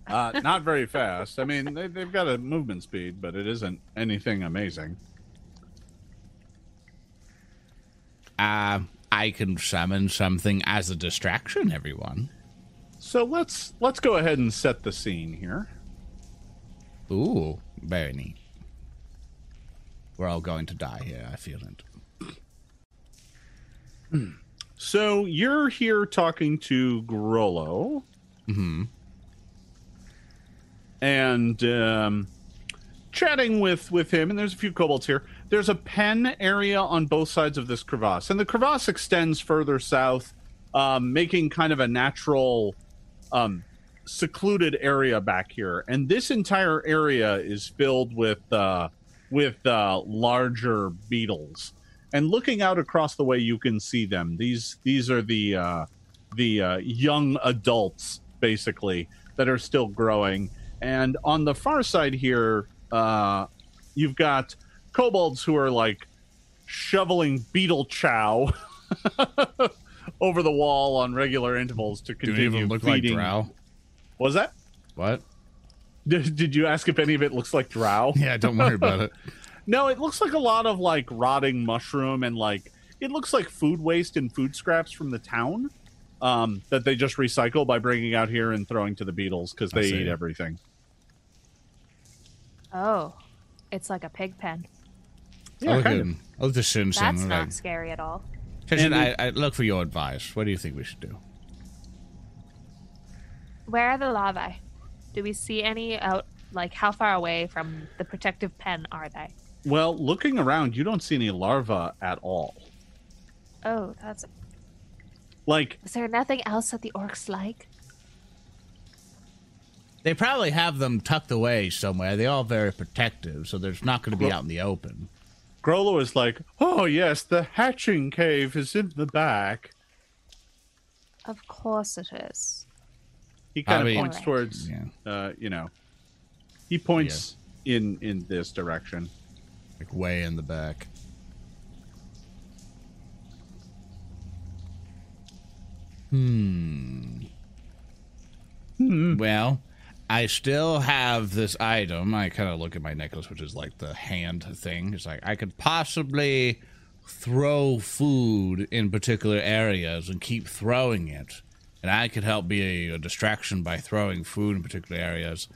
Uh, 0.07 0.41
not 0.43 0.63
very 0.63 0.87
fast. 0.87 1.39
I 1.39 1.45
mean, 1.45 1.75
they, 1.75 1.87
they've 1.89 2.13
got 2.13 2.29
a 2.29 2.39
movement 2.39 2.83
speed, 2.83 3.21
but 3.21 3.35
it 3.35 3.47
isn't 3.47 3.81
anything 3.97 4.43
amazing. 4.43 4.97
Uh, 8.39 8.81
I 9.11 9.31
can 9.31 9.57
summon 9.57 10.09
something 10.09 10.63
as 10.65 10.91
a 10.91 10.97
distraction, 10.97 11.73
everyone. 11.73 12.29
So 12.99 13.25
let's 13.25 13.73
let's 13.81 14.01
go 14.01 14.17
ahead 14.17 14.39
and 14.39 14.53
set 14.53 14.83
the 14.83 14.93
scene 14.93 15.33
here. 15.33 15.69
Ooh, 17.11 17.61
very 17.81 18.13
neat. 18.13 18.37
We're 20.17 20.29
all 20.29 20.41
going 20.41 20.67
to 20.67 20.75
die 20.75 21.03
here, 21.05 21.29
I 21.33 21.37
feel 21.37 21.61
it. 21.63 21.83
So 24.79 25.25
you're 25.25 25.71
here 25.71 26.05
talking 26.05 26.59
to 26.59 27.03
Grollo, 27.05 28.03
hmm 28.47 28.85
and 31.07 31.63
um, 31.63 32.27
chatting 33.13 33.61
with 33.61 33.93
with 33.93 34.11
him. 34.11 34.29
And 34.29 34.39
there's 34.39 34.55
a 34.55 34.57
few 34.57 34.73
kobolds 34.73 35.07
here. 35.07 35.23
There's 35.51 35.69
a 35.69 35.75
pen 35.77 36.35
area 36.41 36.81
on 36.81 37.07
both 37.07 37.29
sides 37.29 37.57
of 37.57 37.69
this 37.69 37.85
crevasse, 37.85 38.31
and 38.31 38.41
the 38.41 38.45
crevasse 38.45 38.89
extends 38.89 39.39
further 39.39 39.79
south, 39.79 40.35
um, 40.75 41.13
making 41.13 41.51
kind 41.51 41.73
of 41.73 41.79
a 41.79 41.87
natural, 41.87 42.75
um, 43.31 43.63
secluded 44.05 44.77
area 44.81 45.21
back 45.21 45.53
here. 45.53 45.85
And 45.87 46.09
this 46.09 46.33
entire 46.33 46.85
area 46.85 47.37
is 47.37 47.69
filled 47.69 48.13
with 48.13 48.53
uh, 48.53 48.89
with 49.31 49.65
uh, 49.65 50.03
larger 50.05 50.91
beetles. 51.09 51.73
And 52.15 52.31
looking 52.31 52.63
out 52.63 52.79
across 52.79 53.15
the 53.15 53.25
way, 53.25 53.39
you 53.39 53.59
can 53.59 53.79
see 53.79 54.07
them. 54.07 54.37
These 54.37 54.79
these 54.83 55.09
are 55.09 55.23
the 55.23 55.55
uh, 55.55 55.87
the 56.35 56.63
uh, 56.63 56.77
young 56.79 57.39
adults, 57.45 58.23
basically, 58.41 59.09
that 59.37 59.49
are 59.49 59.59
still 59.59 59.87
growing. 59.87 60.51
And 60.83 61.17
on 61.25 61.45
the 61.45 61.55
far 61.55 61.83
side 61.83 62.15
here, 62.15 62.69
uh, 62.93 63.47
you've 63.95 64.17
got 64.17 64.55
kobolds 64.93 65.43
who 65.43 65.57
are 65.57 65.71
like 65.71 66.07
shoveling 66.67 67.45
beetle 67.53 67.85
chow 67.87 68.53
over 70.21 70.43
the 70.43 70.53
wall 70.53 70.97
on 70.97 71.15
regular 71.15 71.57
intervals 71.57 72.01
to 72.03 72.15
continue 72.15 72.43
it 72.43 72.55
even 72.55 72.69
look 72.69 72.83
feeding. 72.83 73.17
like 73.17 73.25
Drow? 73.25 73.51
Was 74.19 74.35
that? 74.35 74.53
What? 74.95 75.23
Did, 76.09 76.37
did 76.37 76.55
you 76.55 76.67
ask 76.67 76.89
if 76.89 76.99
any 76.99 77.15
of 77.15 77.23
it 77.23 77.33
looks 77.33 77.53
like 77.53 77.69
drow? 77.69 78.13
Yeah, 78.17 78.37
don't 78.37 78.57
worry 78.57 78.75
about 78.75 79.01
it. 79.01 79.13
No, 79.69 79.89
it 79.89 79.99
looks 79.99 80.21
like 80.21 80.33
a 80.33 80.39
lot 80.39 80.65
of 80.65 80.79
like 80.79 81.09
rotting 81.11 81.67
mushroom 81.67 82.23
and 82.23 82.37
like 82.37 82.71
it 83.01 83.11
looks 83.11 83.33
like 83.33 83.49
food 83.49 83.81
waste 83.81 84.17
and 84.17 84.33
food 84.33 84.55
scraps 84.55 84.93
from 84.93 85.11
the 85.11 85.19
town 85.19 85.71
um, 86.27 86.61
that 86.71 86.85
they 86.85 86.97
just 86.97 87.17
recycle 87.19 87.65
by 87.65 87.79
bringing 87.79 88.15
out 88.17 88.29
here 88.29 88.51
and 88.51 88.67
throwing 88.67 88.97
to 88.97 89.05
the 89.05 89.13
beetles 89.13 89.53
because 89.53 89.71
they 89.71 89.85
eat 89.87 90.09
everything. 90.09 90.59
Oh, 92.75 93.15
it's 93.71 93.89
like 93.89 94.03
a 94.03 94.09
pig 94.11 94.37
pen. 94.37 94.67
Yeah, 95.61 95.77
I'll, 95.77 95.83
kind 95.83 95.99
look 95.99 96.17
at- 96.17 96.43
I'll 96.43 96.51
just 96.51 96.73
send 96.73 96.95
That's 96.95 97.21
some. 97.21 97.29
not 97.29 97.41
Like, 97.45 97.53
scary 97.53 97.91
at 97.93 98.01
all. 98.01 98.25
Christian, 98.67 98.93
And 98.93 99.15
I, 99.21 99.27
I 99.27 99.31
look 99.31 99.55
for 99.55 99.63
your 99.63 99.81
advice. 99.83 100.35
What 100.35 100.45
do 100.45 100.51
you 100.51 100.57
think 100.59 100.77
we 100.77 100.83
should 100.83 100.99
do? 100.99 101.17
Where 103.67 103.91
are 103.91 103.99
the 103.99 104.11
larvae? 104.11 104.57
Do 105.15 105.23
we 105.23 105.33
see 105.33 105.63
any 105.63 105.99
out? 106.01 106.27
Like, 106.53 106.75
how 106.75 106.91
far 106.93 107.15
away 107.15 107.47
from 107.47 107.87
the 107.99 108.05
protective 108.05 108.57
pen 108.59 108.87
are 108.91 109.09
they? 109.09 109.29
Well, 109.65 109.97
looking 109.97 110.39
around, 110.39 110.77
you 110.77 110.83
don't 110.85 111.03
see 111.03 111.15
any 111.15 111.31
larvae 111.31 111.91
at 112.03 112.19
all. 112.23 112.57
Oh, 113.65 113.95
that's. 114.03 114.25
Like, 115.47 115.79
Is 115.85 115.93
there 115.93 116.09
nothing 116.09 116.47
else 116.47 116.71
that 116.71 116.83
the 116.83 116.93
orcs 116.95 117.29
like? 117.29 117.69
They 120.03 120.15
probably 120.15 120.51
have 120.51 120.79
them 120.79 121.01
tucked 121.01 121.31
away 121.31 121.71
somewhere. 121.71 122.17
They're 122.17 122.31
all 122.31 122.45
very 122.45 122.73
protective, 122.73 123.49
so 123.49 123.59
there's 123.59 123.85
not 123.85 124.03
going 124.03 124.13
to 124.13 124.17
be 124.17 124.27
Well- 124.27 124.35
out 124.39 124.43
in 124.43 124.49
the 124.49 124.61
open. 124.61 125.09
Grollo 125.63 126.01
is 126.01 126.15
like, 126.15 126.39
oh, 126.61 126.85
yes, 126.85 127.25
the 127.25 127.43
hatching 127.43 128.11
cave 128.13 128.55
is 128.55 128.77
in 128.77 128.93
the 128.95 129.07
back. 129.07 129.73
Of 131.25 131.45
course 131.49 131.99
it 131.99 132.07
is. 132.13 132.67
He 133.53 133.65
kind 133.65 133.79
I 133.79 133.81
of 133.81 133.87
mean- 133.87 133.97
points 133.99 134.17
Alright. 134.19 134.25
towards, 134.25 134.69
Yeah, 134.69 134.85
uh, 135.05 135.33
you 135.39 135.51
know, 135.51 135.71
he 136.69 136.79
points 136.79 137.37
in 137.65 137.99
in 138.01 138.25
this 138.29 138.53
direction. 138.53 139.09
like 139.81 139.93
way 139.93 140.23
in 140.23 140.37
the 140.37 140.43
back. 140.43 140.87
Hmm. 146.17 147.25
Hmm. 148.79 149.17
Well, 149.19 149.61
I 150.09 150.27
still 150.27 150.81
have 150.81 151.35
this 151.35 151.57
item. 151.61 152.15
I 152.15 152.31
kind 152.31 152.49
of 152.49 152.59
look 152.59 152.75
at 152.75 152.83
my 152.83 152.95
necklace, 152.95 153.29
which 153.29 153.43
is 153.43 153.55
like 153.55 153.79
the 153.79 153.93
hand 153.93 154.45
thing. 154.57 154.95
It's 154.95 155.05
like 155.05 155.21
I 155.23 155.35
could 155.35 155.59
possibly 155.59 156.61
throw 157.07 157.79
food 157.79 158.67
in 158.71 158.91
particular 158.91 159.39
areas 159.39 160.09
and 160.09 160.21
keep 160.21 160.49
throwing 160.49 161.09
it. 161.09 161.43
And 161.83 161.91
I 161.91 162.09
could 162.09 162.25
help 162.25 162.49
be 162.49 162.89
a, 162.89 162.95
a 162.95 162.99
distraction 162.99 163.63
by 163.63 163.77
throwing 163.77 164.25
food 164.25 164.57
in 164.57 164.63
particular 164.63 165.01
areas. 165.01 165.49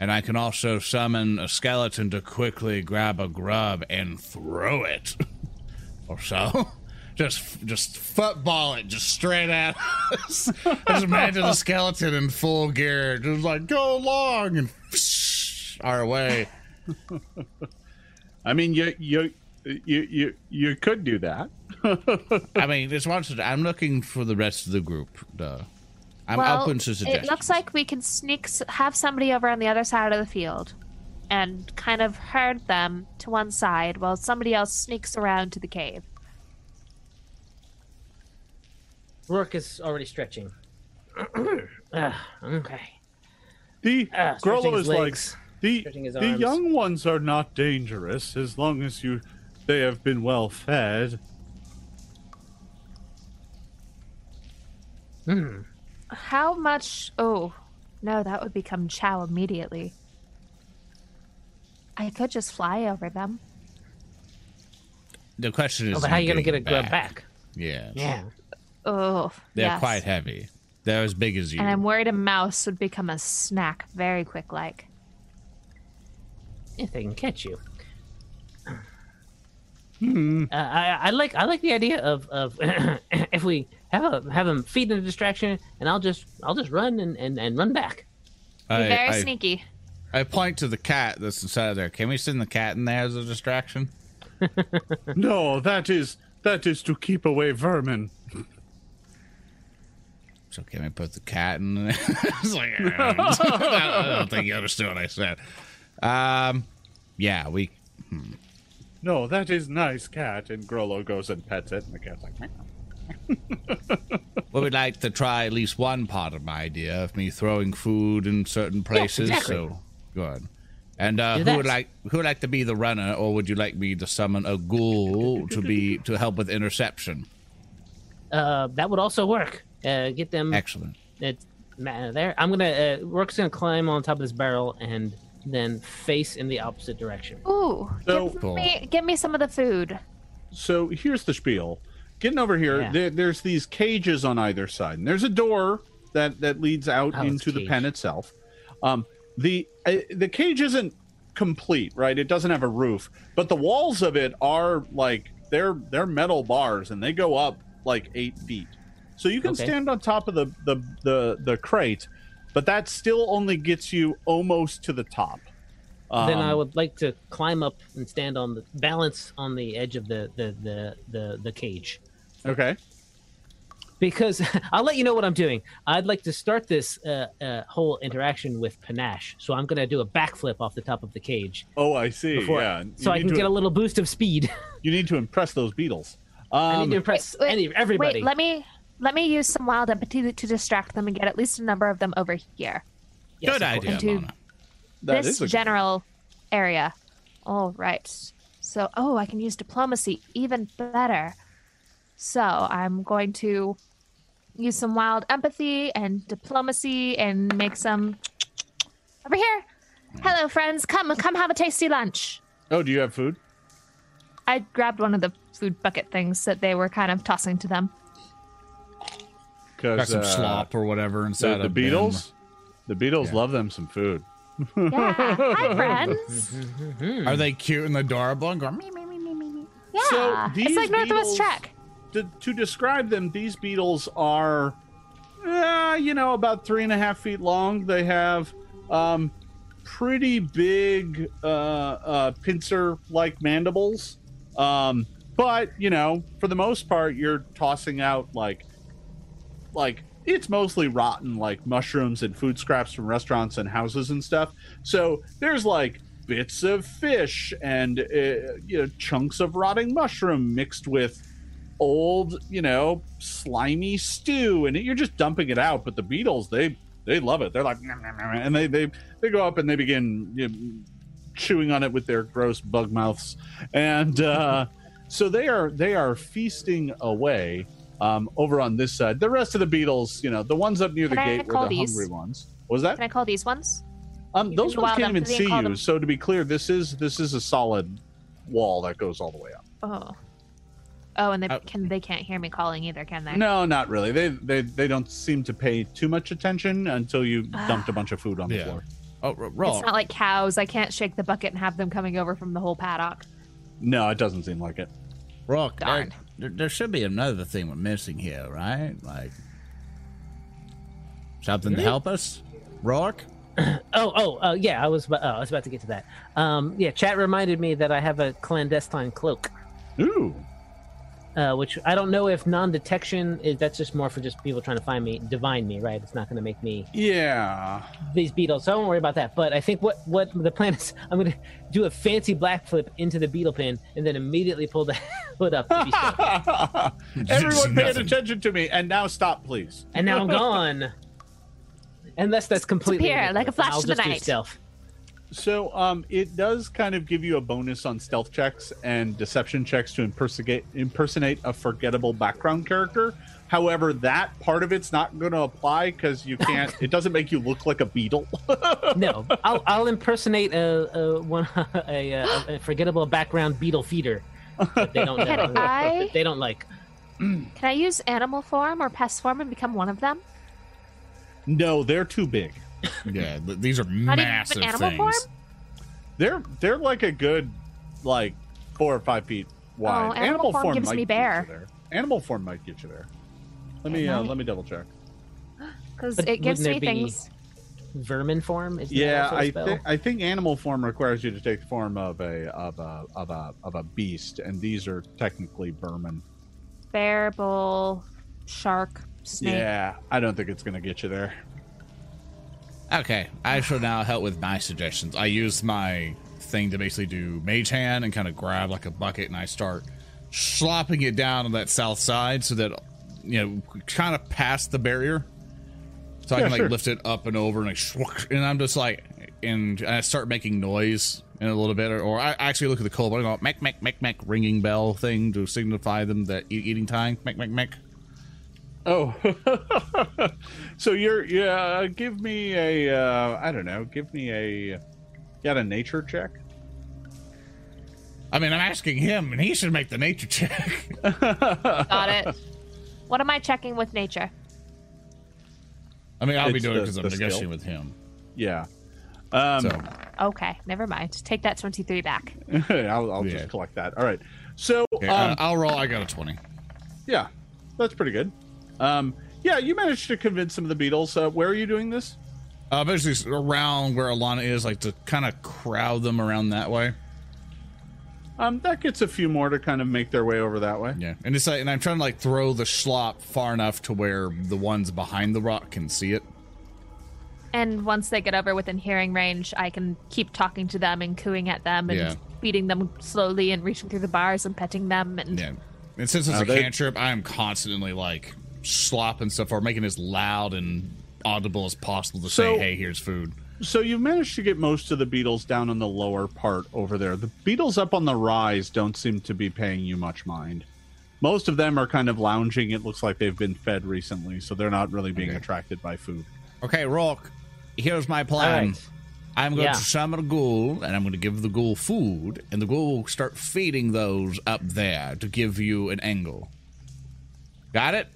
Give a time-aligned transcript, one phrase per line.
[0.00, 5.16] And I can also summon a skeleton to quickly grab a grub and throw it.
[6.08, 6.68] or so.
[7.20, 9.76] Just just football it just straight at
[10.10, 10.50] us.
[10.88, 14.70] Just imagine a skeleton in full gear, just like go along and
[15.82, 16.48] our way.
[18.46, 19.34] I mean, you you
[19.66, 21.50] you you you could do that.
[22.56, 23.22] I mean, it's one.
[23.38, 25.10] I'm looking for the rest of the group.
[25.36, 25.58] Duh.
[26.26, 27.28] I'm well, open to suggestions.
[27.28, 30.24] it looks like we can sneak, have somebody over on the other side of the
[30.24, 30.72] field,
[31.28, 35.68] and kind of herd them to one side while somebody else sneaks around to the
[35.68, 36.02] cave.
[39.30, 40.50] Rourke is already stretching.
[41.94, 42.80] ah, okay.
[43.82, 45.16] The stretching Grollo his is like
[45.60, 46.40] the the arms.
[46.40, 49.20] young ones are not dangerous as long as you
[49.66, 51.20] they have been well fed.
[55.26, 55.60] Hmm.
[56.08, 57.12] How much?
[57.16, 57.54] Oh,
[58.02, 59.92] no, that would become chow immediately.
[61.96, 63.38] I could just fly over them.
[65.38, 67.24] the question is, Oh, but how are you gonna get a getting grub back?
[67.54, 68.24] Yeah, Yeah.
[68.84, 69.78] Oh, they're yes.
[69.78, 70.48] quite heavy.
[70.84, 71.60] They're as big as you.
[71.60, 74.86] And I'm worried a mouse would become a snack very quick, like.
[76.78, 77.58] If they can catch you.
[79.98, 80.44] Hmm.
[80.50, 82.58] Uh, I, I like I like the idea of of
[83.10, 86.70] if we have a have them feed in a distraction, and I'll just I'll just
[86.70, 88.06] run and and, and run back.
[88.68, 89.62] Be I, very I, sneaky.
[90.12, 91.90] I point to the cat that's inside there.
[91.90, 93.90] Can we send the cat in there as a distraction?
[95.16, 98.10] No, that is that is to keep away vermin.
[100.50, 101.94] So can we put the cat in there?
[102.42, 105.38] It's like, I don't, I don't think you understood what I said.
[106.02, 106.64] Um,
[107.16, 107.70] yeah, we.
[109.02, 110.50] No, that is nice cat.
[110.50, 112.48] And Grollo goes and pets it, and the cat's like, "Meow."
[114.52, 117.72] We would like to try at least one part of my idea of me throwing
[117.72, 119.30] food in certain places.
[119.30, 119.54] exactly.
[119.54, 119.78] So
[120.12, 120.48] good.
[120.98, 123.54] And uh, who would like who would like to be the runner, or would you
[123.54, 127.26] like me to summon a ghoul to be to help with interception?
[128.32, 129.64] Uh, that would also work.
[129.84, 130.96] Uh, get them Excellent.
[131.20, 131.46] It's
[131.78, 132.34] ma- there.
[132.38, 132.64] I'm gonna.
[132.70, 135.12] Uh, Rourke's gonna climb on top of this barrel and
[135.46, 137.38] then face in the opposite direction.
[137.48, 138.54] Ooh, So- give Cool.
[138.56, 139.98] me give me some of the food.
[140.50, 141.80] So here's the spiel.
[142.18, 142.92] Getting over here, Yeah.
[142.92, 145.80] there, there's these cages on either side, and there's a door
[146.12, 148.32] that that leads out Oh, into the pen itself.
[148.82, 149.06] Um,
[149.38, 150.94] the uh, the cage isn't
[151.34, 152.18] complete, right?
[152.18, 156.42] It doesn't have a roof, but the walls of it are like they're they're metal
[156.42, 158.66] bars, and they go up like eight feet.
[159.20, 159.64] So you can Okay.
[159.64, 162.08] stand on top of the the the, the crate,
[162.54, 165.40] but that still only gets you almost to the top.
[166.10, 169.76] then I Um, would like to climb up and stand on the balance on the
[169.76, 170.78] edge of the the the
[171.14, 172.00] the, the cage.
[172.46, 172.76] Okay.
[173.98, 174.40] because
[174.72, 175.60] I'll let you know what I'm doing.
[175.86, 179.86] I'd like to start this uh, uh, whole interaction with panache, so I'm going to
[179.86, 182.36] do a backflip off the top of the cage, Oh, I see.
[182.38, 182.82] before, yeah.
[182.84, 184.50] You so I can to- get a little boost of speed.
[184.82, 186.16] You need to impress those beetles.
[186.50, 188.20] I Um, need to impress Wait, wait, any everybody.
[188.20, 188.64] Wait, let me
[189.00, 191.88] let me use some wild empathy to distract them and get at least a number
[191.88, 192.84] of them over here.
[193.40, 194.32] Yes, Good idea, Into- Mona.
[195.02, 196.04] that this is a good- general
[196.52, 196.92] area.
[197.46, 198.06] All right.
[198.60, 201.34] So, oh, I can use diplomacy even better.
[202.16, 203.76] So, I'm going to
[204.56, 208.16] use some wild empathy and diplomacy and make some
[209.24, 209.64] over here.
[210.22, 210.84] Hello, friends.
[210.84, 212.42] Come, come have a tasty lunch.
[212.70, 213.36] Oh, do you have food?
[214.46, 217.68] I grabbed one of the food bucket things that they were kind of tossing to
[217.68, 217.88] them.
[219.80, 221.84] Because Got some slop or whatever The, inside the a bin.
[221.84, 222.32] beetles,
[222.86, 223.34] the beetles Yeah.
[223.36, 224.22] love them some food.
[224.76, 225.12] Yeah.
[225.16, 225.74] Hi,
[226.06, 226.54] friends.
[227.26, 228.50] Are they cute and adorable?
[228.50, 229.66] And going, "Meow, meow."
[230.12, 230.46] Yeah.
[230.48, 231.70] it's these like Northwest beetles- Trek.
[232.12, 234.74] To, to describe them, these beetles are,
[235.46, 237.86] uh, you know, about three and a half feet long.
[237.86, 238.52] They have
[238.90, 239.30] um,
[239.84, 244.18] pretty big uh, uh, pincer-like mandibles.
[244.58, 248.66] Um, but you know, for the most part, you're tossing out like,
[249.72, 254.52] like it's mostly rotten, like mushrooms and food scraps from restaurants and houses and stuff.
[254.82, 258.04] So there's like bits of fish and uh,
[258.66, 261.20] you know chunks of rotting mushroom mixed with
[261.80, 265.84] old, you know, slimy stew, and you're just dumping it out.
[265.84, 267.52] But the beetles, they they love it.
[267.52, 268.90] They're like, "Nom, nom, nom," and they they
[269.20, 270.54] they go up and they begin you know,
[271.34, 273.36] chewing on it with their gross bug mouths,
[273.72, 274.66] and uh,
[275.08, 277.66] so they are they are feasting away.
[278.00, 280.92] Um, over on this side, the rest of the beetles, you know, the ones up
[280.94, 281.90] near the I gate were the these?
[281.90, 282.46] hungry ones.
[282.68, 282.94] Was that?
[282.96, 283.84] Can I call these ones?
[284.34, 285.48] Um, those can ones wild can't even and see you.
[285.62, 288.00] them- So to be clear, this is this is a solid
[288.48, 289.64] wall that goes all the way up.
[289.82, 290.10] Oh.
[291.16, 293.36] Oh, and they Uh, can they can't hear me calling either, can they?
[293.36, 294.12] No, not really.
[294.12, 298.12] They they they don't seem to pay too much attention until you dumped a bunch
[298.12, 298.64] of food on the Yeah.
[298.64, 298.84] floor.
[299.22, 300.56] Oh, r- It's not like cows.
[300.56, 303.24] I can't shake the bucket and have them coming over from the whole paddock.
[303.80, 304.88] No, it doesn't seem like it.
[305.46, 305.78] Rock.
[305.80, 306.14] There, Darn.
[306.40, 308.94] There, there should be another thing we're missing here, right?
[309.02, 309.30] Like
[311.42, 312.42] something to help us.
[312.82, 313.24] Rourke.
[313.92, 314.82] Oh, oh, uh, yeah.
[314.82, 316.06] I was, about, oh, I was about to get to that.
[316.34, 319.50] Um, yeah, chat reminded me that I have a clandestine cloak,
[319.98, 320.34] Ooh.
[321.36, 323.56] Uh, which I don't know if non-detection is.
[323.58, 326.02] That's just more for just people trying to find me, divine me, right?
[326.02, 327.82] It's not going to make me Yeah.
[328.14, 329.34] these beetles, so I don't worry about that.
[329.36, 331.38] But I think what what the plan is, I'm going to
[331.70, 334.94] do a fancy black flip into the beetle pin and then immediately pull the
[335.38, 335.84] hood up to
[337.14, 337.24] be.
[337.30, 338.68] Everyone paying attention to me.
[338.68, 339.86] And now stop, please.
[339.94, 340.92] and now I'm gone.
[342.18, 344.20] Unless that's completely Disappear like a flash I'll in the do night.
[344.22, 344.58] stealth.
[345.32, 349.64] So um, it does kind of give you a bonus on stealth checks and deception
[349.64, 353.14] checks to impersonate impersonate a forgettable background character.
[353.46, 356.74] However, that part of it's not going to apply because you can't.
[356.80, 358.26] it doesn't make you look like a beetle.
[358.96, 361.46] No, I'll, I'll impersonate a, a one
[361.86, 364.20] a, a, a forgettable background beetle feeder
[364.74, 365.24] that they don't know.
[365.24, 366.66] Can I- that they don't like.
[367.18, 370.18] Can I use animal form or pest form and become one of them?
[371.46, 372.52] no, they're too big.
[373.04, 374.96] Yeah, these are Not even massive animal things.
[374.98, 375.34] form?
[376.18, 377.50] They're they're like a good
[378.04, 378.34] like
[378.76, 379.46] four or five feet
[379.78, 380.10] wide.
[380.10, 381.44] Oh, animal form gives might me get you bear.
[381.48, 381.66] there.
[381.92, 383.06] Animal form might get you there.
[383.84, 384.84] Let me uh, let me double check.
[385.94, 387.30] Because it gives me things.
[387.94, 388.78] Vermin form?
[388.78, 389.66] Is Yeah, that also a I spell?
[389.66, 393.04] think I think animal form requires you to take the form of a of a
[393.16, 396.22] of a of a beast, and these are technically vermin.
[396.92, 398.04] Bear, bull,
[398.46, 399.54] shark, snake.
[399.54, 401.34] Yeah, I don't think it's gonna get you there.
[402.92, 405.14] Okay, I shall now help with my suggestions.
[405.14, 408.90] I use my thing to basically do mage hand and kind of grab like a
[408.90, 409.84] bucket and I start
[410.32, 412.80] slopping it down on that south side so that
[413.22, 415.24] you know kind of past the barrier.
[416.26, 416.68] So I can like sure.
[416.68, 419.04] lift it up and over and like and I'm just like
[419.42, 422.84] and I start making noise in a little bit or, or I actually look at
[422.84, 426.24] the cold, but I go mek mek mek mek ringing bell thing to signify them
[426.26, 427.18] that eating time.
[427.24, 427.70] Mek mek mek.
[428.86, 429.14] Oh,
[430.80, 431.86] so you're yeah.
[431.88, 433.84] Give me a uh, I don't know.
[433.84, 434.80] Give me a
[435.44, 436.30] got a nature check.
[438.32, 440.88] I mean, I'm asking him, and he should make the nature check.
[441.02, 442.36] Got it.
[443.08, 444.30] What am I checking with nature?
[446.20, 447.26] I mean, I'll be It's doing it the- because I'm the skill.
[447.26, 447.94] negotiating with him.
[448.36, 448.66] Yeah.
[449.32, 449.80] Um, So
[450.20, 451.12] Okay, never mind.
[451.24, 452.34] Take that 23 back.
[452.70, 453.32] I'll, I'll Yeah.
[453.38, 453.96] just collect that.
[453.98, 454.20] All right.
[454.56, 455.74] So okay, um, uh, I'll roll.
[455.74, 456.36] I got a twenty.
[457.06, 457.26] yeah,
[457.78, 458.30] that's pretty good.
[458.78, 459.12] Um,
[459.42, 461.16] yeah, you managed to convince some of the beetles.
[461.16, 462.16] Uh, where are you doing this?
[462.70, 466.92] Uh, basically around where Alana is, like to kind of crowd them around that way.
[468.38, 470.94] Um, that gets a few more to kind of make their way over that way.
[470.98, 473.92] Yeah, and it's like, and I'm trying to like throw the slop far enough to
[473.92, 476.22] where the ones behind the rock can see it.
[477.52, 481.18] And once they get over within hearing range, I can keep talking to them and
[481.18, 482.14] cooing at them and Yeah.
[482.40, 485.18] feeding them slowly and reaching through the bars and petting them.
[485.18, 485.50] And Yeah,
[485.98, 489.84] and since it's Now a they- cantrip, I am constantly like slopping stuff or making
[489.84, 493.32] as loud and audible as possible to So- say, "Hey, here's food."
[493.62, 496.96] So you've managed to get most of the beetles down on the lower part over
[496.96, 497.14] there.
[497.16, 500.64] The beetles up on the rise don't seem to be paying you much mind.
[501.20, 502.70] Most of them are kind of lounging.
[502.70, 505.36] It looks like they've been fed recently, so they're not really being Okay.
[505.36, 506.24] attracted by food.
[506.62, 507.30] Okay, Rock.
[507.76, 508.68] Here's my plan.
[508.68, 508.88] right.
[509.36, 509.72] I'm going Yeah.
[509.74, 512.96] to summon a ghoul, and I'm going to give the ghoul food, and the ghoul
[513.02, 516.48] will start feeding those up there to give you an angle.
[517.72, 518.08] Got it?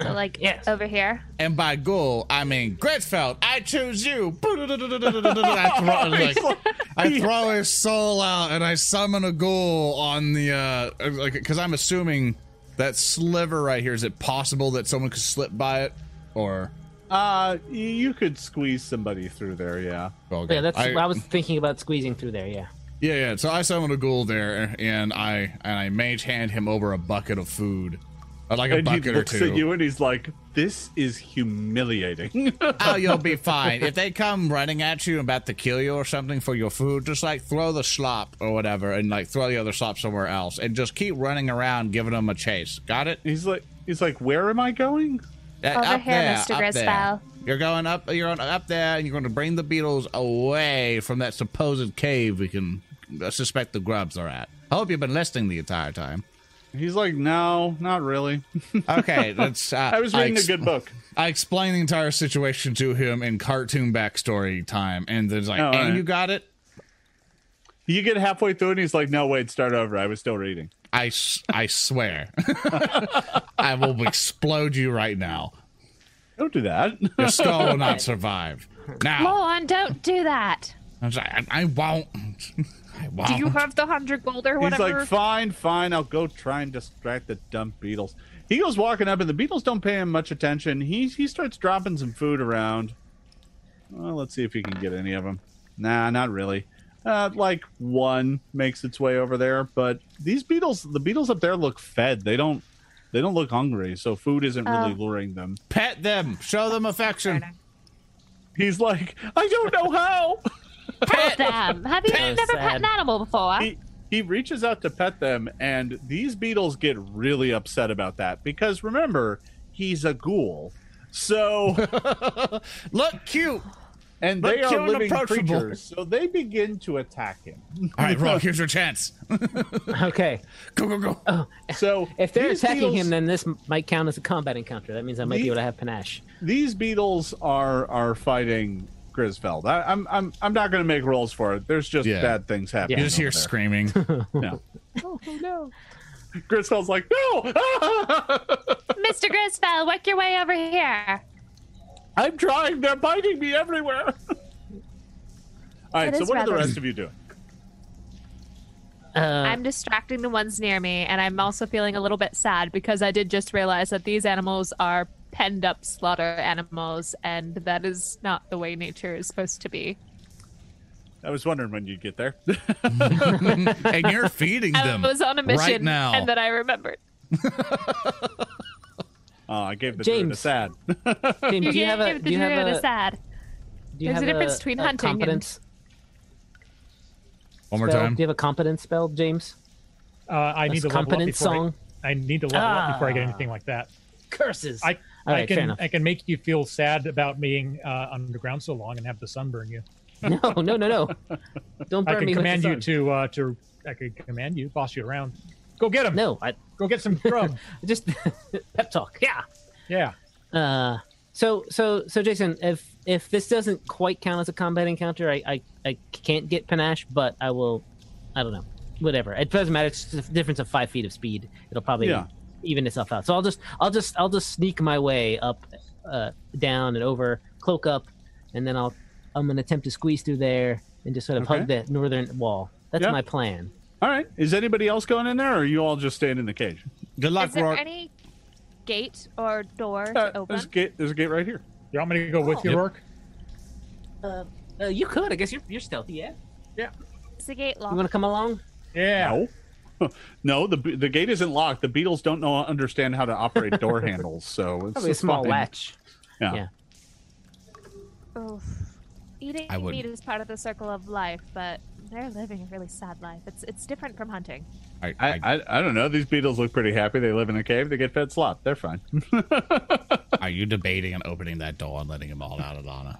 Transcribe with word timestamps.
So, 0.00 0.12
like 0.12 0.38
Yes. 0.40 0.68
over 0.68 0.86
here. 0.86 1.22
And 1.38 1.56
by 1.56 1.76
ghoul, 1.76 2.26
I 2.28 2.44
mean 2.44 2.76
Gritfeld. 2.76 3.38
I 3.42 3.60
choose 3.60 4.04
you. 4.04 4.36
I 4.44 5.70
throw, 5.78 6.08
like, 6.10 6.58
I 6.96 7.20
throw 7.20 7.50
his 7.50 7.72
soul 7.72 8.20
out, 8.20 8.50
and 8.50 8.62
I 8.62 8.74
summon 8.74 9.24
a 9.24 9.32
ghoul 9.32 9.94
on 9.98 10.32
the 10.32 10.52
uh, 10.52 10.90
like 11.12 11.32
because 11.32 11.58
I'm 11.58 11.74
assuming 11.74 12.36
that 12.76 12.96
sliver 12.96 13.62
right 13.62 13.82
here. 13.82 13.94
Is 13.94 14.04
it 14.04 14.18
possible 14.18 14.72
that 14.72 14.86
someone 14.86 15.10
could 15.10 15.20
slip 15.20 15.50
by 15.56 15.82
it, 15.82 15.92
or? 16.34 16.70
Uh, 17.10 17.56
you 17.70 18.12
could 18.12 18.36
squeeze 18.38 18.82
somebody 18.82 19.28
through 19.28 19.56
there, 19.56 19.80
yeah. 19.80 20.10
Okay. 20.30 20.56
Yeah, 20.56 20.60
that's. 20.60 20.76
I- 20.78 20.92
I, 20.92 21.06
was 21.06 21.18
thinking 21.18 21.56
about 21.56 21.80
squeezing 21.80 22.14
through 22.14 22.32
there. 22.32 22.46
Yeah. 22.46 22.66
Yeah, 23.00 23.14
yeah. 23.14 23.36
So 23.36 23.48
I 23.50 23.62
summon 23.62 23.90
a 23.92 23.96
ghoul 23.96 24.24
there, 24.24 24.74
and 24.78 25.12
I 25.12 25.56
and 25.62 25.78
I 25.78 25.88
mage 25.88 26.24
hand 26.24 26.50
him 26.50 26.68
over 26.68 26.92
a 26.92 26.98
bucket 26.98 27.38
of 27.38 27.48
food, 27.48 27.98
Uh, 28.50 28.56
like 28.56 28.70
a 28.70 28.76
and 28.76 28.88
he 28.88 28.96
bucket 28.96 29.14
or 29.14 29.18
looks 29.18 29.32
two. 29.32 29.50
at 29.50 29.56
you 29.56 29.72
and 29.72 29.80
he's 29.82 30.00
like, 30.00 30.30
"This 30.54 30.90
is 30.96 31.18
humiliating." 31.18 32.52
oh, 32.80 32.96
you'll 32.96 33.18
be 33.18 33.36
fine. 33.36 33.82
If 33.82 33.94
they 33.94 34.10
come 34.10 34.50
running 34.50 34.80
at 34.82 35.06
you 35.06 35.20
about 35.20 35.46
to 35.46 35.54
kill 35.54 35.80
you 35.82 35.94
or 35.94 36.04
something 36.04 36.40
for 36.40 36.54
your 36.54 36.70
food, 36.70 37.04
just 37.04 37.22
like 37.22 37.42
throw 37.42 37.72
the 37.72 37.84
slop 37.84 38.36
or 38.40 38.52
whatever, 38.52 38.92
and 38.92 39.10
like 39.10 39.28
throw 39.28 39.48
the 39.48 39.58
other 39.58 39.72
slop 39.72 39.98
somewhere 39.98 40.26
else, 40.26 40.58
and 40.58 40.74
just 40.74 40.94
keep 40.94 41.14
running 41.16 41.50
around 41.50 41.92
giving 41.92 42.12
them 42.12 42.28
a 42.28 42.34
chase. 42.34 42.78
Got 42.78 43.08
it? 43.08 43.20
he's 43.22 43.46
like, 43.46 43.64
"He's 43.86 44.00
like, 44.00 44.20
where 44.20 44.48
am 44.48 44.60
I 44.60 44.70
going?" 44.70 45.20
Uh, 45.62 45.68
Over 45.68 45.78
up 45.80 46.00
here, 46.00 46.14
there, 46.14 46.36
Mr. 46.36 46.50
up. 46.52 46.58
Griswold. 46.58 47.20
You're 47.44 47.58
going 47.58 47.86
up. 47.86 48.12
You're 48.12 48.28
on, 48.28 48.40
up 48.40 48.66
there, 48.66 48.96
and 48.96 49.06
you're 49.06 49.12
going 49.12 49.24
to 49.24 49.30
bring 49.30 49.56
the 49.56 49.62
beetles 49.62 50.06
away 50.14 51.00
from 51.00 51.18
that 51.20 51.34
supposed 51.34 51.96
cave 51.96 52.38
we 52.38 52.48
can 52.48 52.82
uh, 53.22 53.30
suspect 53.30 53.72
the 53.72 53.80
grubs 53.80 54.16
are 54.16 54.28
at. 54.28 54.48
I 54.70 54.76
hope 54.76 54.90
you've 54.90 55.00
been 55.00 55.14
listening 55.14 55.48
the 55.48 55.58
entire 55.58 55.92
time. 55.92 56.24
He's 56.76 56.94
like, 56.94 57.14
"No, 57.14 57.76
not 57.80 58.02
really. 58.02 58.42
Okay, 58.88 59.32
that's. 59.32 59.72
Uh, 59.72 59.90
I 59.94 60.00
was 60.00 60.14
reading 60.14 60.34
ex- 60.36 60.44
a 60.44 60.46
good 60.48 60.64
book." 60.64 60.92
I 61.16 61.26
explained 61.28 61.74
the 61.76 61.80
entire 61.80 62.10
situation 62.10 62.74
to 62.74 62.94
him 62.94 63.22
in 63.22 63.38
cartoon 63.38 63.92
backstory 63.92 64.64
time, 64.66 65.04
and 65.08 65.28
there's 65.30 65.48
like, 65.48 65.60
Oh, 65.60 65.66
and 65.68 65.76
alright. 65.76 65.94
you 65.94 66.02
got 66.02 66.30
it. 66.30 66.44
You 67.86 68.02
get 68.02 68.16
halfway 68.18 68.52
through 68.52 68.72
and 68.72 68.78
he's 68.80 68.92
like, 68.94 69.08
"No, 69.08 69.26
wait, 69.26 69.50
start 69.50 69.72
over. 69.72 69.96
I 69.96 70.06
was 70.06 70.20
still 70.20 70.36
reading." 70.36 70.70
I 70.92 71.10
I 71.52 71.66
swear, 71.66 72.28
I 73.58 73.74
will 73.74 74.06
explode 74.06 74.76
you 74.76 74.90
right 74.90 75.16
now. 75.18 75.52
Don't 76.38 76.52
do 76.52 76.60
that. 76.62 76.92
Your 77.18 77.28
skull 77.28 77.66
will 77.66 77.76
not 77.76 78.00
survive. 78.10 78.68
Now, 79.02 79.24
Lorne, 79.24 79.66
don't 79.66 80.02
do 80.02 80.22
that. 80.24 80.74
I, 81.00 81.06
was 81.06 81.16
like, 81.16 81.28
I, 81.30 81.44
I 81.62 81.64
won't. 81.64 82.08
I 83.00 83.08
won't. 83.08 83.28
Do 83.28 83.34
you 83.36 83.48
have 83.50 83.74
the 83.74 83.86
hundred 83.86 84.24
gold 84.24 84.46
or 84.46 84.58
whatever? 84.58 84.74
He's 84.74 84.78
whatever? 84.80 84.98
like, 85.00 85.08
fine, 85.08 85.50
fine, 85.52 85.92
I'll 85.92 86.02
go 86.04 86.26
try 86.26 86.62
and 86.62 86.72
distract 86.72 87.28
the 87.28 87.36
dumb 87.50 87.72
beetles. 87.80 88.14
He 88.48 88.58
goes 88.58 88.76
walking 88.78 89.06
up, 89.08 89.20
and 89.20 89.28
the 89.28 89.34
beetles 89.34 89.62
don't 89.62 89.80
pay 89.80 89.94
him 89.94 90.10
much 90.10 90.30
attention. 90.30 90.80
He 90.80 91.08
he 91.08 91.26
starts 91.28 91.56
dropping 91.56 91.98
some 91.98 92.12
food 92.12 92.40
around. 92.40 92.94
Well, 93.90 94.14
let's 94.14 94.34
see 94.34 94.42
if 94.44 94.52
he 94.52 94.62
can 94.62 94.80
get 94.80 94.92
any 94.92 95.12
of 95.12 95.24
them. 95.24 95.40
Nah, 95.76 96.10
not 96.10 96.30
really. 96.30 96.66
Uh, 97.06 97.30
like 97.34 97.62
one 97.78 98.40
makes 98.52 98.84
its 98.84 98.98
way 98.98 99.16
over 99.18 99.36
there, 99.38 99.64
but 99.64 100.00
these 100.20 100.42
beetles, 100.42 100.82
the 100.82 101.00
beetles 101.00 101.30
up 101.30 101.40
there, 101.40 101.56
look 101.56 101.78
fed. 101.78 102.22
They 102.22 102.36
don't, 102.36 102.62
they 103.12 103.20
don't 103.20 103.34
look 103.34 103.50
hungry, 103.50 103.96
so 103.96 104.16
food 104.16 104.44
isn't 104.44 104.64
really 104.68 104.92
Oh. 104.92 104.96
luring 104.96 105.34
them. 105.34 105.56
Pet 105.68 106.02
them. 106.02 106.38
Show 106.42 106.68
them 106.68 106.84
affection. 106.84 107.42
He's 108.56 108.80
like, 108.80 109.14
I 109.36 109.46
don't 109.48 109.72
know 109.72 109.90
how. 109.90 110.40
Pet 111.06 111.38
them. 111.38 111.84
Have 111.84 112.04
you 112.06 112.12
So 112.14 112.18
never 112.34 112.52
pet 112.54 112.76
an 112.76 112.84
animal 112.84 113.18
before? 113.20 113.58
he 113.60 113.78
he 114.10 114.22
reaches 114.22 114.64
out 114.64 114.80
to 114.82 114.90
pet 114.90 115.20
them 115.20 115.48
and 115.60 115.98
these 116.06 116.34
beetles 116.34 116.76
get 116.76 116.96
really 117.12 117.52
upset 117.52 117.90
about 117.90 118.16
that 118.16 118.42
because 118.42 118.82
remember 118.82 119.38
he's 119.70 120.04
a 120.06 120.14
ghoul 120.14 120.72
so 121.10 121.76
Look 122.92 123.14
cute. 123.26 123.60
and 124.22 124.40
But 124.42 124.56
they 124.56 124.62
are 124.62 124.88
living 124.88 125.10
creatures 125.10 125.92
so 125.94 126.04
they 126.04 126.26
begin 126.26 126.78
to 126.80 126.96
attack 126.98 127.44
him 127.44 127.60
All 127.98 128.04
right, 128.06 128.18
Rock, 128.18 128.40
here's 128.46 128.58
your 128.58 128.66
chance. 128.66 129.12
Okay. 130.02 130.40
Go, 130.74 130.86
go, 130.88 130.98
go. 130.98 131.20
Oh. 131.26 131.46
so 131.74 132.08
If 132.18 132.32
they're 132.32 132.50
attacking 132.50 132.76
beetles, 132.78 132.94
him, 132.96 133.10
then 133.10 133.26
this 133.26 133.44
might 133.68 133.86
count 133.86 134.08
as 134.08 134.16
a 134.16 134.20
combat 134.20 134.56
encounter. 134.56 134.92
That 134.94 135.04
means 135.04 135.18
I 135.20 135.24
might 135.24 135.36
The- 135.36 135.42
be 135.42 135.48
able 135.48 135.56
to 135.56 135.62
have 135.62 135.76
panache. 135.76 136.22
these 136.40 136.74
beetles 136.74 137.34
are 137.42 137.86
are 137.90 138.14
fighting 138.14 138.88
Grisfeld. 139.18 139.64
I, 139.64 139.82
I'm 139.82 140.06
I'm 140.10 140.32
I'm 140.40 140.52
not 140.52 140.70
going 140.70 140.82
to 140.82 140.86
make 140.86 141.04
rolls 141.04 141.32
for 141.32 141.54
it. 141.54 141.66
There's 141.66 141.88
just 141.88 142.06
Yeah. 142.06 142.22
bad 142.22 142.46
things 142.46 142.70
happening. 142.70 142.98
You 142.98 143.04
just 143.04 143.16
hear 143.16 143.26
there. 143.30 143.32
screaming. 143.40 143.92
No. 144.34 144.62
Oh 145.04 145.18
no! 145.40 145.70
Grisfeld's 146.48 146.88
like, 146.88 147.06
no, 147.10 147.42
Mr. 149.04 149.28
Grisfell, 149.30 149.86
work 149.86 150.06
your 150.06 150.16
way 150.16 150.38
over 150.40 150.52
here. 150.52 151.22
I'm 152.16 152.36
trying. 152.36 152.80
They're 152.80 152.96
biting 152.96 153.38
me 153.38 153.54
everywhere. 153.54 154.12
All 154.30 154.34
right. 155.94 156.14
So 156.16 156.22
is 156.22 156.28
what 156.28 156.38
are 156.38 156.46
the 156.46 156.54
rest 156.54 156.76
of 156.76 156.84
you 156.84 156.92
doing? 156.92 157.12
Uh, 159.16 159.20
I'm 159.20 159.62
distracting 159.62 160.20
the 160.22 160.28
ones 160.28 160.60
near 160.60 160.78
me, 160.80 161.04
and 161.06 161.20
I'm 161.20 161.40
also 161.40 161.66
feeling 161.66 161.96
a 161.96 162.00
little 162.00 162.18
bit 162.18 162.36
sad 162.36 162.70
because 162.72 163.02
I 163.02 163.10
did 163.10 163.30
just 163.30 163.52
realize 163.52 163.90
that 163.90 164.04
these 164.04 164.24
animals 164.26 164.72
are 164.78 165.08
penned 165.38 165.64
up 165.64 165.84
slaughter 165.84 166.22
animals, 166.34 167.14
and 167.22 167.54
that 167.54 167.86
is 167.86 168.18
not 168.24 168.50
the 168.50 168.58
way 168.58 168.74
nature 168.74 169.14
is 169.14 169.28
supposed 169.28 169.62
to 169.62 169.68
be. 169.68 169.96
I 171.22 171.30
was 171.30 171.46
wondering 171.46 171.70
when 171.70 171.86
you'd 171.86 172.00
get 172.00 172.16
there. 172.16 172.34
and 172.82 174.06
you're 174.10 174.28
feeding 174.28 174.72
them. 174.72 175.04
I 175.04 175.08
was 175.08 175.22
on 175.22 175.38
a 175.38 175.42
mission, 175.44 175.58
right 175.60 175.82
now. 175.82 176.12
and 176.14 176.28
then 176.28 176.38
I 176.38 176.48
remembered. 176.48 176.98
Oh, 179.50 179.62
I 179.62 179.76
gave 179.76 179.96
the 179.96 180.04
druid 180.04 180.30
a 180.30 180.36
sad. 180.36 180.72
James, 181.48 181.72
do 181.72 181.78
you 181.78 181.86
have 181.86 182.00
a 182.00 182.12
Give 182.12 182.24
do 182.24 182.32
you 182.32 182.38
the 182.38 182.44
have 182.50 182.66
a, 182.66 182.70
a 182.72 182.80
sad. 182.82 183.18
do 183.96 184.04
you 184.04 184.10
There's 184.12 184.20
a 184.22 184.26
have 184.26 184.34
difference 184.34 184.58
between 184.58 184.78
a 184.78 184.82
hunting 184.84 185.22
and- 185.22 185.58
One 187.70 187.80
more 187.80 187.88
spell? 187.88 188.02
time. 188.02 188.14
Do 188.14 188.20
you 188.22 188.28
have 188.28 188.34
a 188.34 188.34
competence 188.34 188.82
spell, 188.82 189.08
James? 189.08 189.54
Uh, 190.28 190.34
I 190.34 190.66
A 190.66 190.68
need 190.68 190.82
to 190.82 190.88
level 190.88 191.00
up 191.00 191.08
competence 191.08 191.38
before 191.38 191.54
song. 191.54 191.74
I, 192.04 192.10
I 192.10 192.14
need 192.14 192.42
to 192.42 192.48
level 192.48 192.68
up 192.68 192.92
before 192.92 193.08
I 193.08 193.12
get 193.12 193.20
Ah. 193.22 193.28
anything 193.30 193.48
like 193.48 193.64
that. 193.64 193.88
Curses. 194.28 194.82
I- 194.84 194.98
All 195.28 195.34
I 195.34 195.46
can. 195.46 195.70
I 195.78 195.88
can 195.88 196.02
make 196.02 196.22
you 196.26 196.36
feel 196.36 196.64
sad 196.64 197.06
about 197.06 197.40
being 197.40 197.78
uh, 197.84 198.08
underground 198.10 198.62
so 198.62 198.72
long 198.74 198.96
and 198.98 199.06
have 199.06 199.20
the 199.20 199.28
sun 199.28 199.50
burn 199.50 199.70
you. 199.70 199.82
No, 200.20 200.38
no, 200.56 200.76
no, 200.76 200.88
no. 200.88 201.08
Don't 201.88 202.04
burn 202.04 202.16
I 202.16 202.18
can 202.18 202.26
me 202.26 202.34
command 202.34 202.64
with 202.64 202.70
you 202.72 202.76
the 202.76 202.82
sun. 202.82 202.94
to 202.94 203.10
uh, 203.10 203.28
to 203.28 203.56
I 203.86 203.94
can 203.94 204.10
command 204.10 204.56
you, 204.58 204.68
boss 204.70 204.96
you 204.96 205.06
around. 205.06 205.32
Go 205.78 205.88
get 205.88 206.06
him. 206.06 206.16
No, 206.16 206.38
I 206.42 206.54
Go 206.76 206.88
get 206.88 207.00
some 207.00 207.14
grub. 207.14 207.56
just 207.84 208.04
pep 208.74 208.90
talk. 208.90 209.18
Yeah. 209.22 209.42
yeah. 209.88 210.12
Uh, 210.52 210.98
so 211.32 211.64
so 211.70 212.02
so 212.08 212.20
Jason, 212.22 212.56
if 212.62 212.84
if 213.06 213.28
this 213.28 213.48
doesn't 213.48 213.86
quite 213.86 214.20
count 214.20 214.40
as 214.40 214.48
a 214.48 214.52
combat 214.52 214.88
encounter, 214.88 215.30
I 215.30 215.42
I, 215.46 215.60
I 215.84 215.98
can't 216.10 216.48
get 216.48 216.66
panache, 216.66 217.06
but 217.10 217.36
I 217.40 217.52
will. 217.52 217.84
I 218.34 218.42
don't 218.42 218.52
know. 218.52 218.64
Whatever. 218.98 219.34
It 219.34 219.50
doesn't 219.50 219.72
matter. 219.72 219.86
It's 219.86 220.10
just 220.10 220.30
a 220.30 220.32
difference 220.32 220.58
of 220.58 220.66
five 220.68 220.90
feet 220.90 221.04
of 221.04 221.12
speed. 221.12 221.48
It'll 221.70 221.80
probably 221.82 222.08
Yeah. 222.08 222.26
Even 222.62 222.86
itself 222.86 223.12
out. 223.12 223.24
So 223.26 223.34
I'll 223.34 223.42
just 223.42 223.60
I'll 223.80 223.90
just 223.90 224.18
I'll 224.18 224.28
just 224.28 224.50
sneak 224.52 224.80
my 224.80 224.98
way 224.98 225.38
up, 225.38 225.64
uh, 226.04 226.30
down 226.58 226.96
and 226.96 227.04
over, 227.04 227.40
cloak 227.60 227.86
up, 227.86 228.06
and 228.54 228.66
then 228.66 228.76
I'll 228.76 228.92
I'm 229.34 229.46
gonna 229.46 229.60
attempt 229.60 229.84
to 229.84 229.90
squeeze 229.90 230.22
through 230.22 230.38
there 230.38 230.82
and 231.04 231.14
just 231.14 231.26
sort 231.26 231.40
of 231.40 231.46
hug 231.46 231.66
the 231.68 231.84
northern 231.88 232.36
wall. 232.38 232.70
That's 232.90 233.04
Yeah. 233.04 233.12
my 233.12 233.22
plan. 233.22 233.70
All 234.00 234.08
right. 234.08 234.26
Is 234.36 234.54
anybody 234.54 234.88
else 234.88 235.04
going 235.06 235.26
in 235.26 235.36
there, 235.36 235.54
or 235.54 235.58
are 235.58 235.64
you 235.64 235.80
all 235.80 235.96
just 235.96 236.16
staying 236.16 236.38
in 236.38 236.46
the 236.46 236.54
cage? 236.54 236.84
Good 237.20 237.32
luck, 237.32 237.48
Is 237.48 237.54
there 237.54 237.64
Rourke. 237.64 237.78
any 237.80 238.10
gate 238.86 239.28
or 239.36 239.64
door 239.76 240.02
Uh, 240.16 240.30
to 240.30 240.38
open? 240.38 240.54
there's 240.54 240.64
a 240.64 240.68
gate. 240.68 240.92
There's 240.96 241.10
a 241.10 241.14
gate 241.14 241.26
right 241.26 241.44
here. 241.44 241.60
You 241.92 241.98
want 242.00 242.10
me 242.10 242.18
to 242.24 242.30
go 242.30 242.40
with 242.40 242.58
Oh. 242.58 242.62
you, 242.64 242.70
Yep. 242.70 242.78
Rourke? 242.78 243.00
Uh, 244.22 244.44
uh, 244.80 244.86
you 244.86 245.06
could. 245.06 245.32
I 245.32 245.36
guess 245.36 245.52
you're 245.52 245.62
you're 245.68 245.80
stealthy. 245.80 246.14
Yeah. 246.14 246.32
Yeah. 246.76 246.90
Is 247.38 247.46
the 247.46 247.54
gate 247.54 247.76
You 247.76 247.82
locked? 247.84 247.96
want 247.96 248.06
to 248.08 248.12
come 248.12 248.24
along? 248.24 248.60
Yeah. 248.94 249.28
No. 249.30 249.48
No, 250.42 250.66
the 250.66 250.76
the 250.76 251.08
gate 251.08 251.28
isn't 251.30 251.50
locked. 251.50 251.82
The 251.82 251.88
beetles 251.88 252.22
don't 252.22 252.40
know 252.40 252.64
understand 252.64 253.16
how 253.16 253.24
to 253.24 253.32
operate 253.34 253.78
door 253.80 254.00
handles, 254.06 254.44
so 254.44 254.76
it's 254.86 254.92
Probably 254.92 255.10
a 255.10 255.14
small 255.14 255.42
fine. 255.42 255.50
latch. 255.50 255.94
Yeah. 256.40 256.54
Yeah. 256.54 258.40
Oof. 258.40 258.62
Eating 259.40 259.66
I 259.70 259.76
meat 259.76 259.82
wouldn't. 259.84 260.06
is 260.06 260.20
part 260.20 260.40
of 260.40 260.48
the 260.48 260.56
circle 260.56 260.88
of 260.90 261.08
life, 261.08 261.40
but 261.54 261.80
they're 262.10 262.28
living 262.30 262.62
a 262.62 262.74
really 262.74 262.88
sad 262.88 263.20
life. 263.22 263.40
It's 263.46 263.62
it's 263.64 263.86
different 263.86 264.16
from 264.16 264.28
hunting. 264.28 264.64
I, 265.02 265.08
I, 265.08 265.14
I, 265.28 265.40
I 265.42 265.78
I 265.78 265.82
don't 265.82 265.94
know. 265.94 266.08
These 266.08 266.26
beetles 266.26 266.58
look 266.58 266.72
pretty 266.72 266.92
happy. 266.92 267.20
They 267.20 267.32
live 267.32 267.48
in 267.48 267.56
a 267.56 267.62
cave. 267.62 267.88
They 267.88 267.96
get 267.96 268.12
fed 268.12 268.32
slop. 268.32 268.62
They're 268.64 268.74
fine. 268.76 269.00
are 270.40 270.48
you 270.50 270.66
debating 270.66 271.14
on 271.14 271.22
opening 271.24 271.58
that 271.58 271.78
door 271.78 272.00
and 272.00 272.08
letting 272.08 272.30
them 272.30 272.42
all 272.42 272.60
out, 272.60 272.76
Alana? 272.82 273.18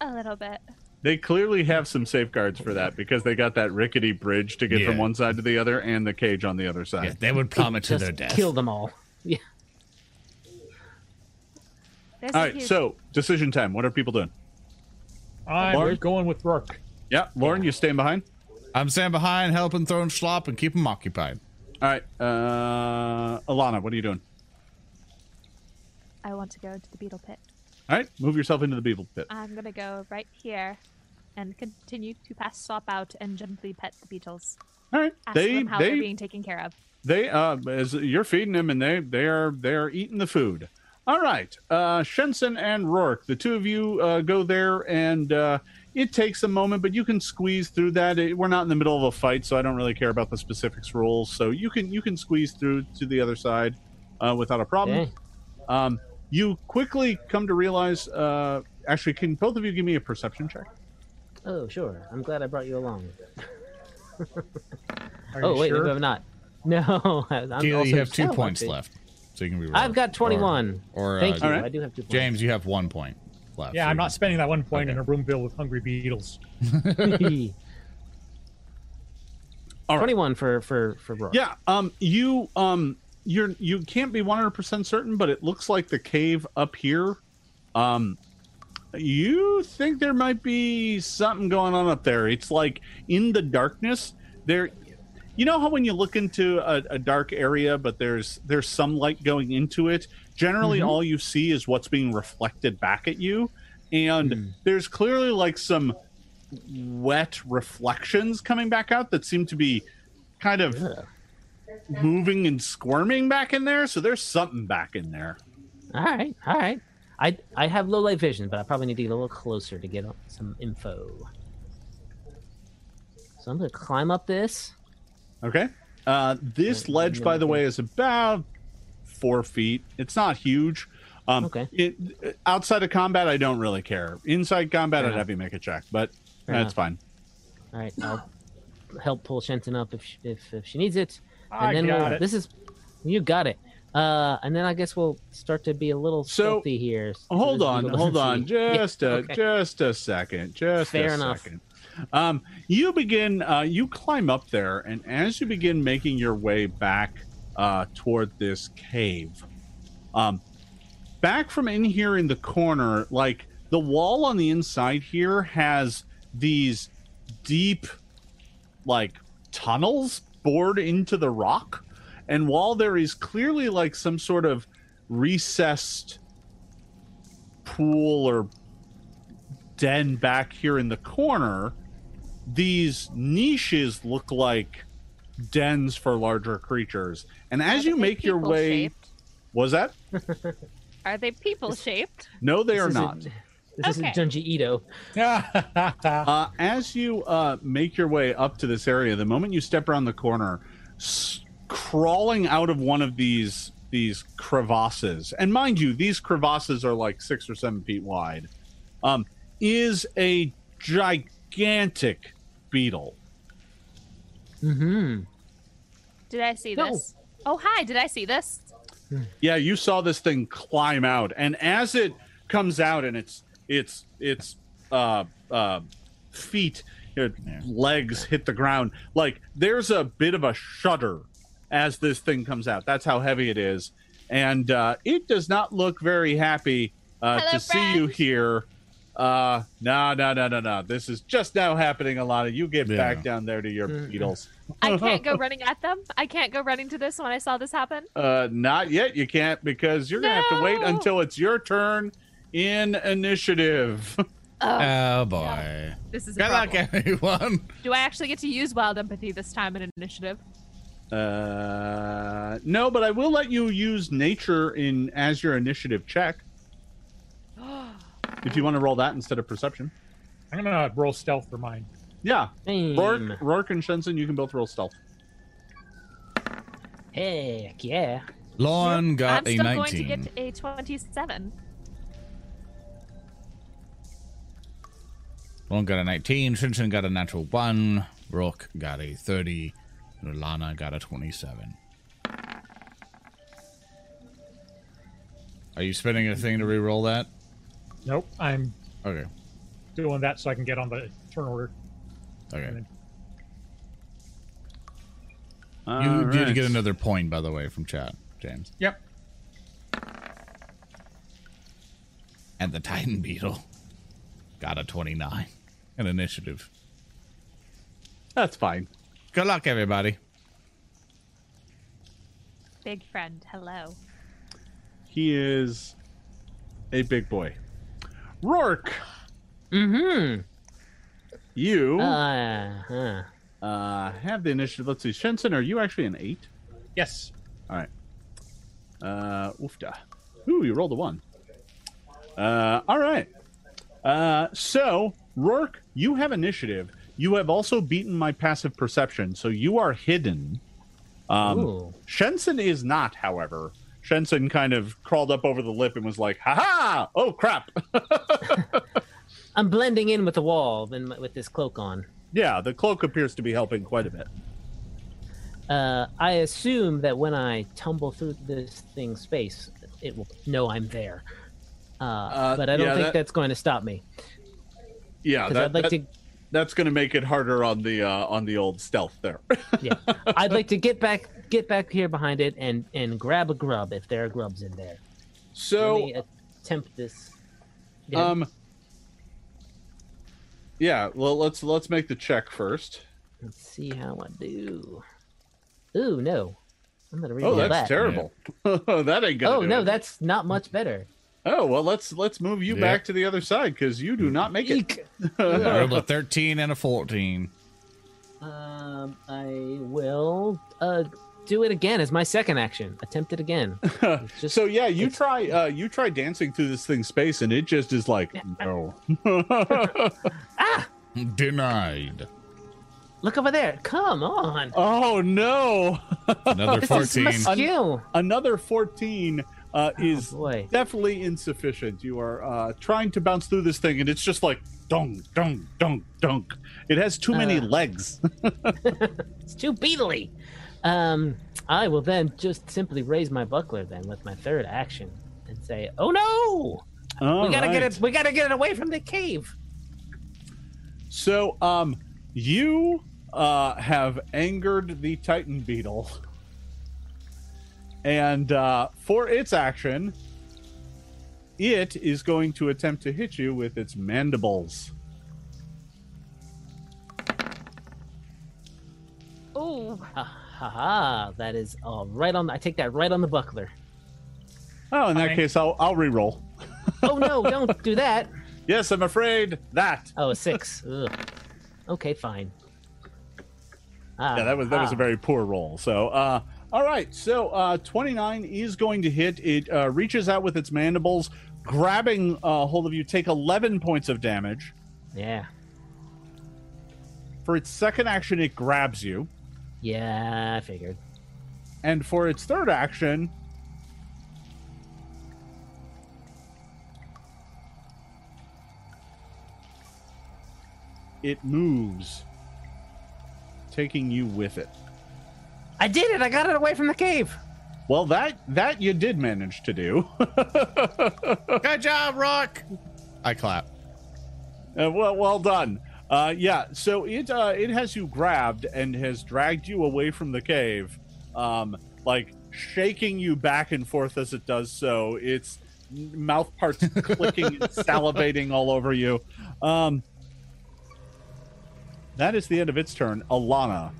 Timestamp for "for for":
80.34-80.96, 80.60-81.14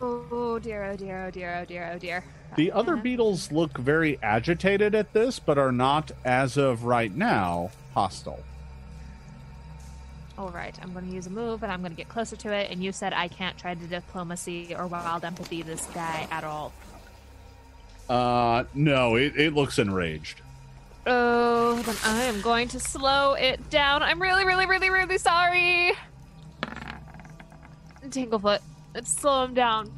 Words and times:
Oh 0.00 0.58
dear, 0.58 0.84
oh 0.84 0.96
dear, 0.96 1.26
oh 1.26 1.30
dear, 1.30 1.58
oh 1.60 1.64
dear, 1.64 1.90
oh 1.94 1.98
dear. 1.98 2.24
the 2.56 2.70
other 2.72 2.96
Uh, 2.96 3.00
beetles 3.00 3.50
look 3.50 3.78
very 3.78 4.18
agitated 4.22 4.94
at 4.94 5.12
this, 5.12 5.38
but 5.38 5.58
are 5.58 5.72
not, 5.72 6.12
as 6.24 6.56
of 6.56 6.84
right 6.84 7.14
now, 7.14 7.70
hostile. 7.94 8.40
All 10.38 10.50
right, 10.50 10.78
I'm 10.82 10.92
going 10.92 11.08
to 11.08 11.14
use 11.14 11.26
a 11.26 11.30
move, 11.30 11.62
and 11.62 11.72
I'm 11.72 11.80
going 11.80 11.92
to 11.92 11.96
get 11.96 12.10
closer 12.10 12.36
to 12.36 12.52
it. 12.52 12.70
And 12.70 12.84
you 12.84 12.92
said 12.92 13.14
I 13.14 13.28
can't 13.28 13.56
try 13.56 13.74
to 13.74 13.86
diplomacy 13.86 14.74
or 14.74 14.86
wild 14.86 15.24
empathy 15.24 15.62
this 15.62 15.86
guy 15.94 16.28
at 16.30 16.44
all. 16.44 16.72
Uh, 18.08 18.64
no, 18.74 19.16
it, 19.16 19.34
it 19.36 19.54
looks 19.54 19.78
enraged. 19.78 20.42
Oh, 21.06 21.80
then 21.86 21.96
I 22.04 22.24
am 22.24 22.42
going 22.42 22.68
to 22.68 22.80
slow 22.80 23.32
it 23.32 23.70
down. 23.70 24.02
I'm 24.02 24.20
really, 24.20 24.44
really, 24.44 24.66
really, 24.66 24.90
really 24.90 25.16
sorry. 25.18 25.92
Tanglefoot, 28.08 28.60
let's 28.96 29.12
slow 29.12 29.44
him 29.44 29.52
down. 29.54 29.92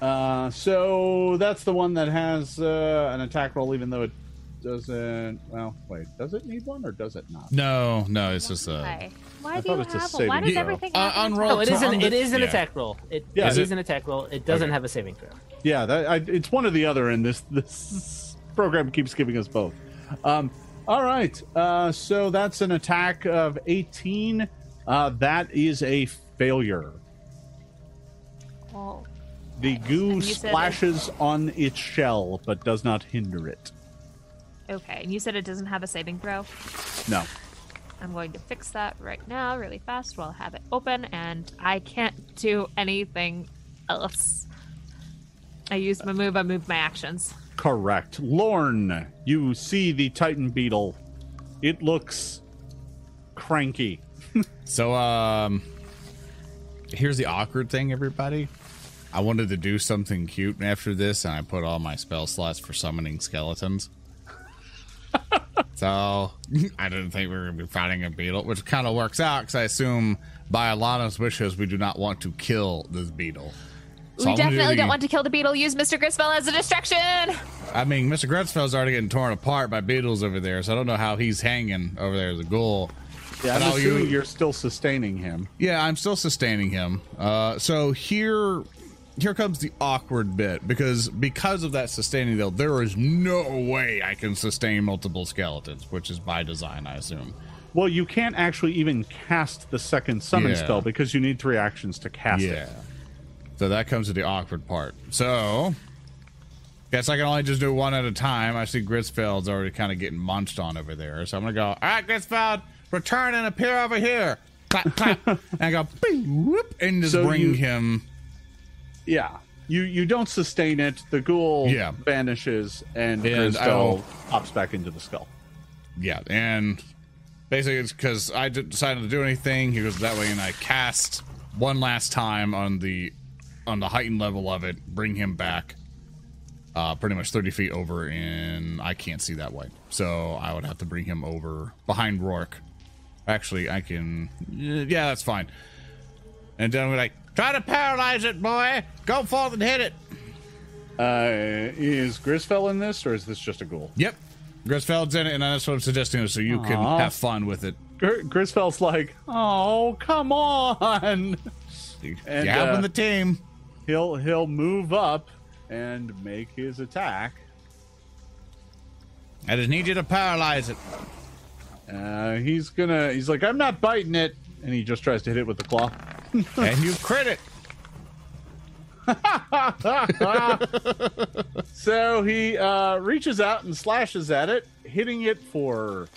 Uh, 0.00 0.48
so 0.48 1.36
that's 1.36 1.64
the 1.64 1.72
one 1.74 1.92
that 1.94 2.08
has 2.08 2.58
uh, 2.58 3.10
an 3.12 3.20
attack 3.20 3.54
roll, 3.54 3.74
even 3.74 3.90
though 3.90 4.02
it 4.02 4.12
doesn't. 4.62 5.40
Well, 5.48 5.76
wait, 5.88 6.06
does 6.18 6.32
it 6.32 6.46
need 6.46 6.64
one 6.64 6.86
or 6.86 6.92
does 6.92 7.16
it 7.16 7.24
not? 7.28 7.50
No, 7.52 8.06
no, 8.08 8.32
it's 8.32 8.48
just 8.48 8.66
a. 8.68 8.80
Why? 8.80 9.10
Why 9.42 9.52
I 9.54 9.56
do 9.56 9.62
thought 9.62 9.74
you 9.76 9.80
it's 9.82 9.94
a 9.94 9.98
have 9.98 10.14
one? 10.14 10.26
Why 10.28 10.36
saving 10.40 10.44
does 10.46 10.52
throw. 10.54 10.60
everything 10.62 10.90
Uh, 10.94 11.10
have 11.10 11.24
on 11.32 11.34
roll 11.38 11.60
attack? 11.60 11.68
No, 11.68 11.76
it 11.76 11.80
to- 11.80 11.86
an, 11.88 11.94
on 11.96 12.00
it 12.02 12.10
the- 12.10 12.16
is 12.16 12.32
an 12.32 12.40
yeah. 12.40 12.46
attack 12.46 12.70
roll. 12.76 12.96
It, 13.10 13.26
Yeah, 13.34 13.46
it 13.46 13.50
is 13.50 13.58
is 13.58 13.70
it- 13.70 13.74
an 13.74 13.78
attack 13.80 14.06
roll. 14.06 14.24
It 14.26 14.46
doesn't 14.46 14.64
Okay. 14.68 14.72
have 14.72 14.84
a 14.84 14.88
saving 14.88 15.16
throw. 15.16 15.28
Yeah, 15.64 15.84
that 15.86 16.06
I, 16.06 16.16
it's 16.16 16.50
one 16.52 16.64
or 16.64 16.70
the 16.70 16.86
other, 16.86 17.10
and 17.10 17.22
this 17.24 17.40
this 17.50 18.36
program 18.56 18.90
keeps 18.90 19.12
giving 19.12 19.36
us 19.36 19.48
both. 19.48 19.74
Um, 20.24 20.50
all 20.88 21.02
right, 21.04 21.42
uh, 21.54 21.92
so 21.92 22.30
that's 22.30 22.62
an 22.62 22.70
attack 22.72 23.26
of 23.26 23.58
eighteen. 23.66 24.48
Uh, 24.86 25.10
that 25.18 25.50
is 25.52 25.82
a 25.82 26.06
failure. 26.38 26.92
Oh, 28.74 29.04
The 29.60 29.76
goo 29.78 30.10
And 30.10 30.24
you 30.24 30.34
said 30.34 30.48
it- 30.48 30.52
splashes 30.52 31.10
on 31.20 31.50
its 31.56 31.76
shell, 31.78 32.40
but 32.46 32.64
does 32.64 32.84
not 32.84 33.02
hinder 33.04 33.46
it. 33.48 33.72
okay. 34.70 35.00
And 35.02 35.12
you 35.12 35.18
said 35.20 35.34
it 35.36 35.44
doesn't 35.44 35.66
have 35.66 35.82
a 35.82 35.86
saving 35.86 36.18
throw. 36.20 36.44
No. 37.08 37.24
I'm 38.00 38.12
going 38.12 38.32
to 38.32 38.38
fix 38.38 38.70
that 38.70 38.96
right 38.98 39.20
now, 39.28 39.58
really 39.58 39.78
fast, 39.84 40.16
while 40.16 40.30
I 40.38 40.42
have 40.42 40.54
it 40.54 40.62
open, 40.72 41.04
and 41.06 41.52
I 41.58 41.80
can't 41.80 42.34
do 42.36 42.66
anything 42.78 43.48
else. 43.90 44.46
I 45.70 45.74
used 45.76 46.04
my 46.06 46.12
move. 46.14 46.36
I 46.36 46.42
moved 46.42 46.66
my 46.68 46.76
actions. 46.76 47.34
Correct. 47.56 48.18
Lorne, 48.20 49.06
you 49.26 49.52
see 49.54 49.92
the 49.92 50.08
Titan 50.10 50.48
beetle. 50.48 50.96
It 51.62 51.82
looks 51.82 52.40
cranky. 53.34 54.00
So, 54.64 54.94
um, 54.94 55.62
here's 56.92 57.16
the 57.16 57.26
awkward 57.26 57.68
thing, 57.68 57.90
everybody. 57.90 58.46
I 59.12 59.20
wanted 59.20 59.48
to 59.48 59.56
do 59.56 59.78
something 59.78 60.26
cute 60.26 60.62
after 60.62 60.94
this, 60.94 61.24
and 61.24 61.34
I 61.34 61.42
put 61.42 61.64
all 61.64 61.78
my 61.78 61.96
spell 61.96 62.26
slots 62.26 62.58
for 62.58 62.72
summoning 62.72 63.20
skeletons. 63.20 63.90
so, 65.74 66.30
I 66.78 66.88
didn't 66.88 67.10
think 67.10 67.30
we 67.30 67.36
were 67.36 67.46
going 67.46 67.58
to 67.58 67.64
be 67.64 67.68
fighting 67.68 68.04
a 68.04 68.10
beetle, 68.10 68.44
which 68.44 68.64
kind 68.64 68.86
of 68.86 68.94
works 68.94 69.18
out 69.18 69.40
because 69.42 69.54
I 69.56 69.62
assume 69.62 70.18
by 70.50 70.72
Alana's 70.74 71.18
wishes, 71.18 71.56
we 71.56 71.66
do 71.66 71.76
not 71.78 71.98
want 71.98 72.20
to 72.22 72.32
kill 72.32 72.86
this 72.90 73.10
beetle. 73.10 73.52
So 74.18 74.26
we 74.26 74.32
I'm 74.32 74.36
gonna 74.36 74.50
do 74.50 74.56
definitely 74.56 74.74
the- 74.74 74.76
don't 74.82 74.88
want 74.88 75.02
to 75.02 75.08
kill 75.08 75.22
the 75.22 75.30
beetle. 75.30 75.54
Use 75.54 75.74
Mr. 75.74 75.98
Grisfell 75.98 76.36
as 76.36 76.46
a 76.46 76.52
distraction. 76.52 76.98
I 77.72 77.84
mean, 77.84 78.10
Mr. 78.10 78.28
Gretzfeld's 78.28 78.74
already 78.74 78.92
getting 78.92 79.08
torn 79.08 79.32
apart 79.32 79.70
by 79.70 79.80
beetles 79.80 80.22
over 80.22 80.40
there, 80.40 80.62
so 80.62 80.72
I 80.72 80.74
don't 80.74 80.86
know 80.86 80.96
how 80.96 81.16
he's 81.16 81.40
hanging 81.40 81.96
over 81.98 82.16
there 82.16 82.30
as 82.30 82.40
a 82.40 82.44
ghoul. 82.44 82.90
Yeah, 83.42 83.56
I'm 83.56 83.62
assuming 83.72 84.10
you're 84.10 84.24
still 84.24 84.52
sustaining 84.52 85.16
him. 85.16 85.48
Yeah, 85.58 85.82
I'm 85.82 85.96
still 85.96 86.16
sustaining 86.16 86.68
him. 86.70 87.00
Uh, 87.18 87.58
so 87.58 87.92
here, 87.92 88.62
here 89.22 89.34
comes 89.34 89.58
the 89.58 89.72
awkward 89.80 90.36
bit 90.36 90.66
because 90.66 91.08
because 91.08 91.62
of 91.64 91.72
that 91.72 91.90
sustaining, 91.90 92.36
though, 92.38 92.50
there 92.50 92.82
is 92.82 92.96
no 92.96 93.42
way 93.58 94.02
I 94.02 94.14
can 94.14 94.34
sustain 94.34 94.84
multiple 94.84 95.26
skeletons, 95.26 95.90
which 95.90 96.10
is 96.10 96.18
by 96.18 96.42
design, 96.42 96.86
I 96.86 96.96
assume. 96.96 97.34
Well, 97.74 97.88
you 97.88 98.04
can't 98.04 98.34
actually 98.36 98.72
even 98.72 99.04
cast 99.04 99.70
the 99.70 99.78
second 99.78 100.22
summon 100.22 100.52
Yeah. 100.52 100.58
spell 100.58 100.80
because 100.80 101.14
you 101.14 101.20
need 101.20 101.38
three 101.38 101.56
actions 101.56 101.98
to 102.00 102.10
cast 102.10 102.42
it. 102.42 102.46
yeah. 102.48 102.64
it. 102.64 102.68
So 103.58 103.68
that 103.68 103.86
comes 103.86 104.06
to 104.08 104.12
the 104.12 104.22
awkward 104.24 104.66
part. 104.66 104.94
So, 105.10 105.74
guess 106.90 107.08
I 107.08 107.16
can 107.16 107.26
only 107.26 107.42
just 107.42 107.60
do 107.60 107.72
one 107.72 107.94
at 107.94 108.04
a 108.04 108.12
time. 108.12 108.56
I 108.56 108.64
see 108.64 108.82
Grisfeld's 108.82 109.48
already 109.48 109.70
kind 109.70 109.92
of 109.92 109.98
getting 109.98 110.18
munched 110.18 110.58
on 110.58 110.76
over 110.76 110.94
there, 110.94 111.24
so 111.26 111.36
I'm 111.36 111.44
gonna 111.44 111.52
go. 111.52 111.66
All 111.66 111.76
right, 111.80 112.06
Grisfeld, 112.06 112.62
return 112.90 113.34
and 113.34 113.46
appear 113.46 113.78
over 113.78 113.98
here. 113.98 114.38
Clap, 114.70 114.96
clap, 114.96 115.26
and 115.26 115.38
I 115.60 115.70
go 115.70 115.86
bing, 116.00 116.46
whoop, 116.46 116.74
and 116.80 117.02
just 117.02 117.12
So 117.12 117.24
bring 117.26 117.40
you- 117.42 117.52
him. 117.52 118.02
Yeah. 119.06 119.30
You 119.68 119.82
you 119.82 120.04
don't 120.04 120.28
sustain 120.28 120.80
it. 120.80 121.02
The 121.10 121.20
ghoul 121.20 121.68
Yeah. 121.68 121.92
vanishes 122.04 122.82
and, 122.94 123.24
And 123.24 123.54
Grisfell 123.54 124.02
pops 124.28 124.50
back 124.50 124.74
into 124.74 124.90
the 124.90 124.98
skull. 125.00 125.28
Yeah, 125.98 126.20
and 126.28 126.82
basically 127.50 127.76
it's 127.76 127.92
because 127.92 128.32
I 128.32 128.48
decided 128.48 129.02
to 129.02 129.08
do 129.08 129.22
anything. 129.22 129.72
He 129.72 129.82
goes 129.82 129.98
that 129.98 130.16
way, 130.18 130.30
and 130.30 130.40
I 130.40 130.52
cast 130.52 131.22
one 131.56 131.78
last 131.78 132.10
time 132.12 132.54
on 132.54 132.78
the 132.80 133.12
on 133.66 133.78
the 133.80 133.88
heightened 133.88 134.18
level 134.18 134.50
of 134.50 134.64
it, 134.64 134.84
bring 134.86 135.14
him 135.14 135.36
back, 135.36 135.74
uh, 136.74 136.94
pretty 136.96 137.14
much 137.14 137.30
thirty 137.30 137.50
feet 137.50 137.70
over, 137.70 138.08
and 138.08 138.80
I 138.80 138.94
can't 138.94 139.20
see 139.22 139.34
that 139.34 139.52
way, 139.52 139.68
so 139.90 140.32
I 140.40 140.52
would 140.54 140.64
have 140.64 140.78
to 140.78 140.84
bring 140.86 141.04
him 141.04 141.22
over 141.24 141.74
behind 141.86 142.22
Rourke. 142.22 142.56
Actually, 143.28 143.70
I 143.70 143.82
can. 143.82 144.30
Yeah, 144.50 145.06
that's 145.08 145.22
fine. 145.22 145.48
And 146.60 146.70
then 146.70 146.90
we're 146.90 146.96
like, 146.98 147.12
try 147.34 147.52
to 147.52 147.62
paralyze 147.62 148.24
it, 148.24 148.42
boy. 148.42 148.84
Go 149.06 149.22
forth 149.22 149.54
and 149.54 149.62
hit 149.62 149.80
it. 149.80 149.94
Uh, 150.98 151.72
is 151.78 152.18
Grisfell 152.18 152.70
in 152.70 152.78
this, 152.78 153.06
or 153.06 153.14
is 153.14 153.24
this 153.24 153.38
just 153.38 153.62
a 153.62 153.64
ghoul? 153.64 153.90
Yep. 153.96 154.14
Grisfeld's 154.66 155.14
in 155.14 155.26
it, 155.26 155.32
and 155.32 155.42
that's 155.42 155.66
what 155.66 155.72
I'm 155.72 155.80
suggesting, 155.80 156.28
so 156.28 156.40
you 156.40 156.60
can 156.60 156.76
have 156.76 157.14
fun 157.14 157.46
with 157.46 157.64
it. 157.64 157.74
Gr- 157.96 158.20
Grisfell's 158.24 158.82
like, 158.82 159.16
oh, 159.26 159.96
come 160.00 160.32
on. 160.32 161.02
And, 161.02 161.36
you 162.02 162.16
uh, 162.28 162.74
in 162.74 162.82
the 162.82 162.90
team. 162.90 163.38
He'll 163.86 164.16
he'll 164.16 164.46
move 164.46 164.92
up 164.92 165.30
and 165.70 166.12
make 166.22 166.48
his 166.54 166.78
attack. 166.78 167.32
I 169.48 169.56
just 169.56 169.70
need 169.70 169.86
you 169.86 169.94
to 169.94 170.04
paralyze 170.04 170.68
it. 170.68 170.76
Uh, 171.90 172.34
he's 172.34 172.68
gonna. 172.68 173.14
He's 173.14 173.30
like, 173.30 173.42
I'm 173.42 173.56
not 173.56 173.80
biting 173.80 174.14
it, 174.14 174.36
and 174.62 174.74
he 174.74 174.84
just 174.84 175.02
tries 175.02 175.22
to 175.22 175.30
hit 175.30 175.38
it 175.38 175.46
with 175.46 175.56
the 175.56 175.64
claw. 175.64 175.90
and 176.56 176.78
you 176.78 176.94
crit 177.02 177.26
it. 177.26 177.40
So 181.72 182.22
he 182.22 182.58
uh, 182.58 182.98
reaches 182.98 183.40
out 183.40 183.64
and 183.64 183.74
slashes 183.74 184.30
at 184.30 184.50
it, 184.50 184.68
hitting 184.84 185.22
it 185.22 185.38
for 185.38 186.08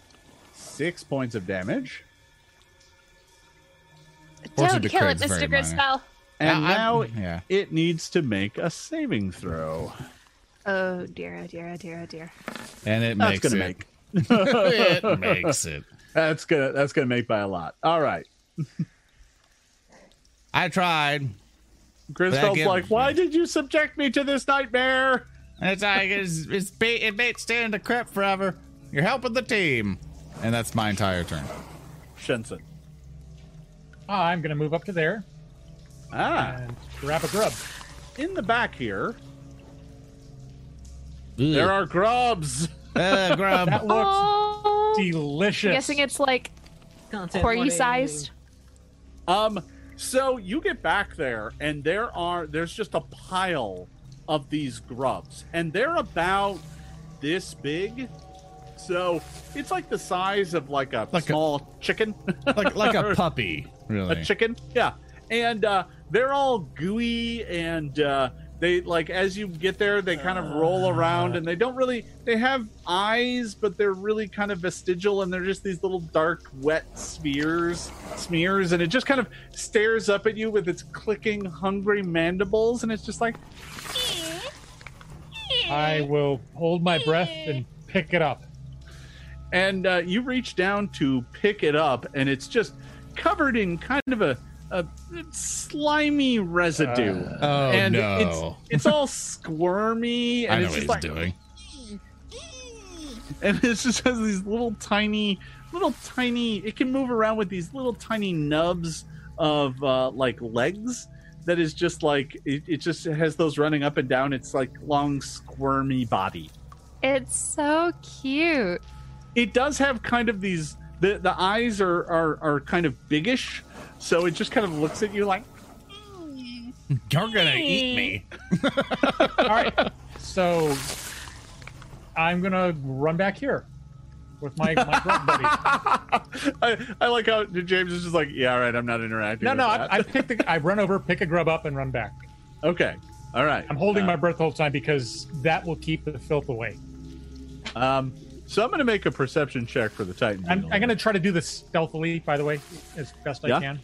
six 0.54 1.04
points 1.04 1.36
of 1.36 1.48
damage. 1.48 2.04
Don't 4.58 4.84
kill 4.90 5.08
it, 5.08 5.18
Mr. 5.20 5.30
minor. 5.30 5.48
Grisfell. 5.48 6.02
And 6.42 6.62
Yeah, 6.64 6.68
now 6.68 7.02
yeah. 7.04 7.40
it 7.48 7.72
needs 7.72 8.10
to 8.10 8.22
make 8.22 8.58
a 8.58 8.70
saving 8.70 9.32
throw. 9.32 9.94
Oh 10.66 11.06
dear, 11.08 11.40
oh 11.44 11.48
dear, 11.48 11.70
oh 11.70 11.78
dear, 11.78 12.02
oh 12.02 12.06
dear. 12.06 12.32
And 12.86 13.04
it 13.04 13.18
That's 13.18 13.32
makes 13.44 13.54
gonna 13.54 13.64
it. 13.64 13.78
make. 14.14 14.16
it 14.30 15.20
makes 15.20 15.66
it. 15.66 15.84
That's 16.14 16.44
gonna 16.46 16.74
that's 16.74 16.92
gonna 16.92 17.08
make 17.08 17.28
by 17.28 17.40
a 17.40 17.48
lot. 17.48 17.76
All 17.84 18.02
right. 18.02 18.28
I 20.54 20.70
tried. 20.70 21.30
Grisveld's 22.12 22.58
give- 22.58 22.68
like, 22.68 22.86
why 22.86 23.14
did 23.14 23.34
you 23.34 23.46
subject 23.46 23.98
me 23.98 24.10
to 24.12 24.24
this 24.24 24.48
nightmare? 24.48 25.28
It's 25.62 25.82
like 25.84 26.10
it's 26.10 26.46
it's 26.50 26.70
ba- 26.72 27.06
it 27.08 27.16
made 27.16 27.38
stay 27.40 27.64
in 27.64 27.72
the 27.72 27.80
crypt 27.80 28.10
forever. 28.10 28.56
You're 28.92 29.04
helping 29.04 29.34
the 29.34 29.42
team, 29.42 29.98
and 30.44 30.54
that's 30.54 30.76
my 30.76 30.90
entire 30.90 31.24
turn. 31.24 31.44
Shenson. 32.18 32.60
I'm 34.08 34.42
going 34.42 34.50
to 34.50 34.56
move 34.56 34.74
up 34.74 34.84
to 34.86 34.92
there 34.92 35.24
Ah, 36.12 36.56
and 36.60 36.76
grab 37.00 37.24
a 37.24 37.28
grub. 37.30 37.54
in 38.18 38.34
the 38.34 38.42
back 38.44 38.76
here, 38.76 39.16
Ugh. 41.40 41.54
there 41.54 41.72
are 41.72 41.86
grubs. 41.86 42.68
Uh, 42.96 43.36
grub. 43.36 43.70
That 43.70 43.88
looks 43.88 44.10
Oh, 44.12 44.94
delicious. 44.98 45.70
I'm 45.70 45.74
guessing 45.74 45.98
it's 46.00 46.20
like 46.20 46.52
Content 47.10 47.44
corgi 47.44 47.72
sized. 47.72 48.30
Um, 49.28 49.60
so 49.98 50.38
you 50.38 50.62
get 50.62 50.82
back 50.82 51.16
there, 51.16 51.52
and 51.60 51.84
there 51.84 52.16
are 52.16 52.46
there's 52.48 52.74
just 52.74 52.94
a 52.96 53.02
pile 53.02 53.88
of 54.28 54.50
these 54.50 54.80
grubs, 54.80 55.46
and 55.54 55.72
they're 55.74 55.96
about 55.96 56.60
this 57.22 57.54
big. 57.54 58.10
So 58.78 59.22
it's 59.56 59.72
like 59.72 59.90
the 59.90 59.98
size 59.98 60.54
of 60.54 60.70
like 60.70 60.94
a 60.94 61.08
Like 61.12 61.24
a- 61.24 61.28
small 61.28 61.76
chicken. 61.80 62.14
like 62.56 62.76
like 62.76 62.96
a 62.96 63.14
puppy, 63.16 63.68
really, 63.88 64.20
a 64.22 64.26
chicken 64.26 64.56
yeah 64.76 64.94
and 65.32 65.64
uh 65.64 65.86
they're 66.12 66.34
all 66.34 66.60
gooey 66.60 67.46
and 67.46 68.02
uh 68.02 68.30
they 68.64 68.80
like 68.80 69.10
as 69.10 69.38
you 69.38 69.46
get 69.46 69.78
there 69.78 70.02
they 70.02 70.16
kind 70.16 70.40
of 70.40 70.46
roll 70.56 70.88
around 70.88 71.36
and 71.36 71.46
they 71.46 71.54
don't 71.56 71.76
really 71.76 72.06
they 72.24 72.38
have 72.38 72.66
eyes 72.88 73.54
but 73.54 73.78
they're 73.78 73.92
really 73.92 74.26
kind 74.26 74.54
of 74.54 74.60
vestigial 74.60 75.22
and 75.22 75.34
they're 75.34 75.44
just 75.44 75.66
these 75.66 75.84
little 75.84 76.00
dark 76.00 76.50
wet 76.62 76.86
spheres 76.98 77.92
smears 78.16 78.72
and 78.72 78.82
it 78.82 78.88
just 78.88 79.06
kind 79.06 79.20
of 79.20 79.28
stares 79.52 80.08
up 80.08 80.26
at 80.28 80.38
you 80.38 80.50
with 80.50 80.70
its 80.70 80.82
clicking 80.82 81.44
hungry 81.44 82.02
mandibles 82.02 82.84
and 82.84 82.92
it's 82.92 83.06
just 83.06 83.20
like 83.20 83.36
I 85.70 86.08
will 86.10 86.40
hold 86.56 86.84
my 86.84 87.00
breath 87.00 87.32
and 87.46 87.66
pick 87.88 88.14
it 88.14 88.22
up. 88.22 88.44
and 89.52 89.86
uh, 89.86 90.02
you 90.06 90.22
reach 90.22 90.56
down 90.56 90.88
to 90.90 91.22
pick 91.34 91.64
it 91.64 91.76
up 91.76 92.06
and 92.14 92.30
it's 92.30 92.48
just 92.48 92.76
covered 93.18 93.58
in 93.58 93.78
kind 93.78 94.02
of 94.10 94.22
a, 94.22 94.38
a 94.74 94.86
slimy 95.32 96.40
residue 96.40 97.24
Oh 97.42 97.72
and 97.72 97.94
no! 97.94 98.58
it's 98.68 98.76
it's 98.76 98.86
all 98.86 99.08
squirmy 99.08 100.48
I 100.50 100.56
and 100.56 100.64
know 100.66 100.74
it's 100.74 100.88
what 100.88 101.02
just 101.02 101.04
he's 101.04 101.12
like 101.14 101.34
doing. 101.36 102.00
and 103.42 103.58
it 103.64 103.76
just 103.78 104.02
has 104.04 104.20
these 104.20 104.44
little 104.44 104.74
tiny 104.80 105.40
little 105.72 105.94
tiny 106.04 106.58
it 106.60 106.76
can 106.76 106.92
move 106.92 107.10
around 107.10 107.38
with 107.38 107.50
these 107.50 107.74
little 107.74 107.94
tiny 107.94 108.34
nubs 108.34 109.06
of 109.38 109.82
uh 109.84 110.10
like 110.12 110.38
legs 110.42 111.08
that 111.46 111.60
is 111.60 111.74
just 111.74 112.04
like 112.04 112.36
it, 112.46 112.64
it 112.68 112.78
just 112.78 113.06
has 113.06 113.36
those 113.36 113.58
running 113.58 113.84
up 113.84 113.98
and 113.98 114.08
down 114.08 114.34
its 114.34 114.54
like 114.54 114.72
long 114.86 115.22
squirmy 115.22 116.06
body 116.06 116.50
It's 117.02 117.36
so 117.36 117.92
cute. 118.02 118.82
it 119.36 119.54
does 119.54 119.78
have 119.78 120.02
kind 120.04 120.30
of 120.30 120.42
these 120.42 120.78
the 121.02 121.18
the 121.18 121.40
eyes 121.40 121.82
are 121.82 122.04
are, 122.06 122.40
are 122.42 122.60
kind 122.62 122.86
of 122.86 123.10
biggish 123.10 123.64
so 124.04 124.26
it 124.26 124.32
just 124.32 124.52
kind 124.52 124.66
of 124.66 124.74
looks 124.78 125.02
at 125.02 125.14
you 125.14 125.26
like 125.26 125.44
You're 127.10 127.30
gonna 127.30 127.56
eat 127.56 127.96
me. 127.96 128.26
All 129.40 129.48
right. 129.48 129.92
So 130.20 130.76
I'm 132.16 132.42
going 132.42 132.52
to 132.54 132.76
run 132.84 133.18
back 133.18 133.38
here 133.38 133.66
with 134.42 134.58
my, 134.58 134.74
my 134.76 135.00
grub 135.00 135.26
buddy. 135.26 135.44
I, 136.62 136.88
I 137.02 137.08
like 137.08 137.28
how 137.28 137.46
James 137.46 137.92
is 137.94 138.04
just 138.04 138.14
like, 138.14 138.30
yeah, 138.32 138.54
all 138.54 138.60
right, 138.60 138.76
I'm 138.76 138.86
not 138.86 139.02
interacting. 139.02 139.46
No, 139.46 139.52
with 139.52 139.58
no, 139.60 139.68
that." 139.70 139.94
I, 139.94 139.98
I 139.98 140.02
pick 140.02 140.28
the, 140.28 140.52
I 140.52 140.58
run 140.58 140.80
over, 140.80 141.00
pick 141.00 141.22
a 141.22 141.26
grub 141.26 141.48
up, 141.48 141.66
and 141.66 141.76
run 141.76 141.92
back. 141.92 142.12
okay, 142.64 142.96
all 143.34 143.46
right. 143.46 143.66
I'm 143.70 143.78
holding 143.78 144.04
Uh, 144.04 144.08
my 144.08 144.16
breath 144.16 144.38
the 144.38 144.44
whole 144.44 144.52
time 144.52 144.72
because 144.72 145.28
that 145.42 145.66
will 145.66 145.78
keep 145.78 146.04
the 146.06 146.20
filth 146.20 146.50
away. 146.50 146.78
Um, 147.76 148.14
so 148.46 148.64
I'm 148.64 148.70
going 148.70 148.80
to 148.80 148.86
make 148.86 149.06
a 149.06 149.12
perception 149.12 149.66
check 149.66 149.92
for 149.92 150.04
the 150.04 150.14
Titan. 150.14 150.46
I'm. 150.48 150.66
I'm 150.72 150.80
going 150.80 150.90
to 150.90 150.96
try 150.96 151.12
to 151.12 151.20
do 151.20 151.32
this 151.32 151.48
stealthily, 151.48 152.20
by 152.20 152.38
the 152.38 152.46
way, 152.46 152.60
as 152.98 153.14
best 153.24 153.44
Yeah. 153.44 153.58
I 153.58 153.60
can. 153.62 153.80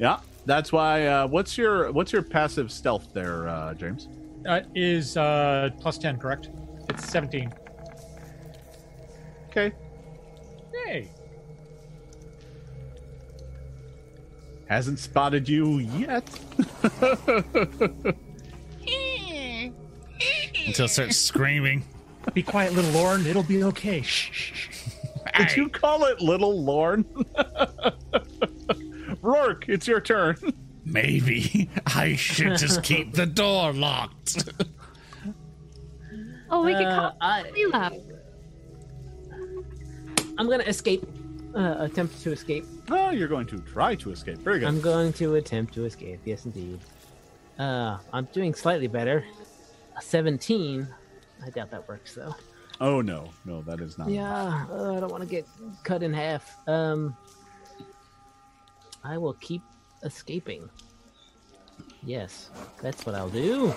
Yeah, 0.00 0.18
that's 0.46 0.72
why. 0.72 1.06
Uh, 1.06 1.26
what's 1.28 1.58
your 1.58 1.92
what's 1.92 2.10
your 2.12 2.22
passive 2.22 2.72
stealth 2.72 3.12
there, 3.12 3.48
uh, 3.48 3.74
James? 3.74 4.08
Uh, 4.48 4.62
is 4.74 5.18
uh, 5.18 5.68
plus 5.78 5.98
10, 5.98 6.18
correct? 6.18 6.48
It's 6.88 7.06
17. 7.10 7.52
Okay, 9.50 9.72
Hey. 10.72 11.08
hasn't 14.68 14.98
spotted 14.98 15.46
you 15.48 15.78
yet. 15.78 16.24
Until 20.66 20.84
it 20.84 20.88
starts 20.88 21.16
screaming. 21.16 21.84
Be 22.32 22.42
quiet, 22.42 22.72
little 22.74 22.92
Lorne. 22.92 23.26
It'll 23.26 23.42
be 23.42 23.64
okay. 23.64 24.00
Shh, 24.02 24.30
shh, 24.32 24.52
shh. 24.54 24.90
Did 25.36 25.56
you 25.56 25.68
call 25.68 26.04
it 26.04 26.20
Little 26.20 26.62
Lorne? 26.62 27.04
Rourke, 29.22 29.68
it's 29.68 29.86
your 29.86 30.00
turn. 30.00 30.36
Maybe 30.84 31.68
I 31.86 32.16
should 32.16 32.56
just 32.56 32.82
keep 32.82 33.12
the 33.14 33.26
door 33.26 33.72
locked. 33.72 34.50
Oh, 36.50 36.64
we 36.64 36.72
could 36.74 36.86
Uh, 36.86 36.96
call 37.10 37.16
I, 37.20 37.44
it. 37.54 38.02
I'm 40.38 40.48
gonna 40.48 40.64
escape. 40.64 41.04
Uh, 41.54 41.76
attempt 41.80 42.20
to 42.22 42.30
escape. 42.32 42.64
Oh, 42.90 43.10
you're 43.10 43.28
going 43.28 43.46
to 43.48 43.58
try 43.60 43.94
to 43.96 44.12
escape. 44.12 44.38
Very 44.38 44.60
good. 44.60 44.68
I'm 44.68 44.80
going 44.80 45.12
to 45.14 45.34
attempt 45.34 45.74
to 45.74 45.84
escape. 45.84 46.20
Yes, 46.24 46.44
indeed. 46.44 46.78
Uh, 47.58 47.98
I'm 48.12 48.26
doing 48.26 48.54
slightly 48.54 48.86
better. 48.86 49.24
A 49.98 50.00
17. 50.02 50.86
I 51.44 51.50
doubt 51.50 51.70
that 51.72 51.88
works 51.88 52.14
though. 52.14 52.34
oh 52.80 53.00
no, 53.00 53.30
no, 53.44 53.62
that 53.62 53.80
is 53.80 53.98
not. 53.98 54.08
Yeah, 54.10 54.66
uh, 54.70 54.94
I 54.96 55.00
don't 55.00 55.10
want 55.10 55.22
to 55.22 55.28
get 55.28 55.46
cut 55.84 56.02
in 56.02 56.12
half. 56.12 56.56
Um, 56.68 57.16
I 59.04 59.18
will 59.18 59.34
keep 59.34 59.62
escaping. 60.02 60.68
Yes, 62.04 62.50
that's 62.82 63.04
what 63.06 63.14
I'll 63.14 63.28
do. 63.30 63.74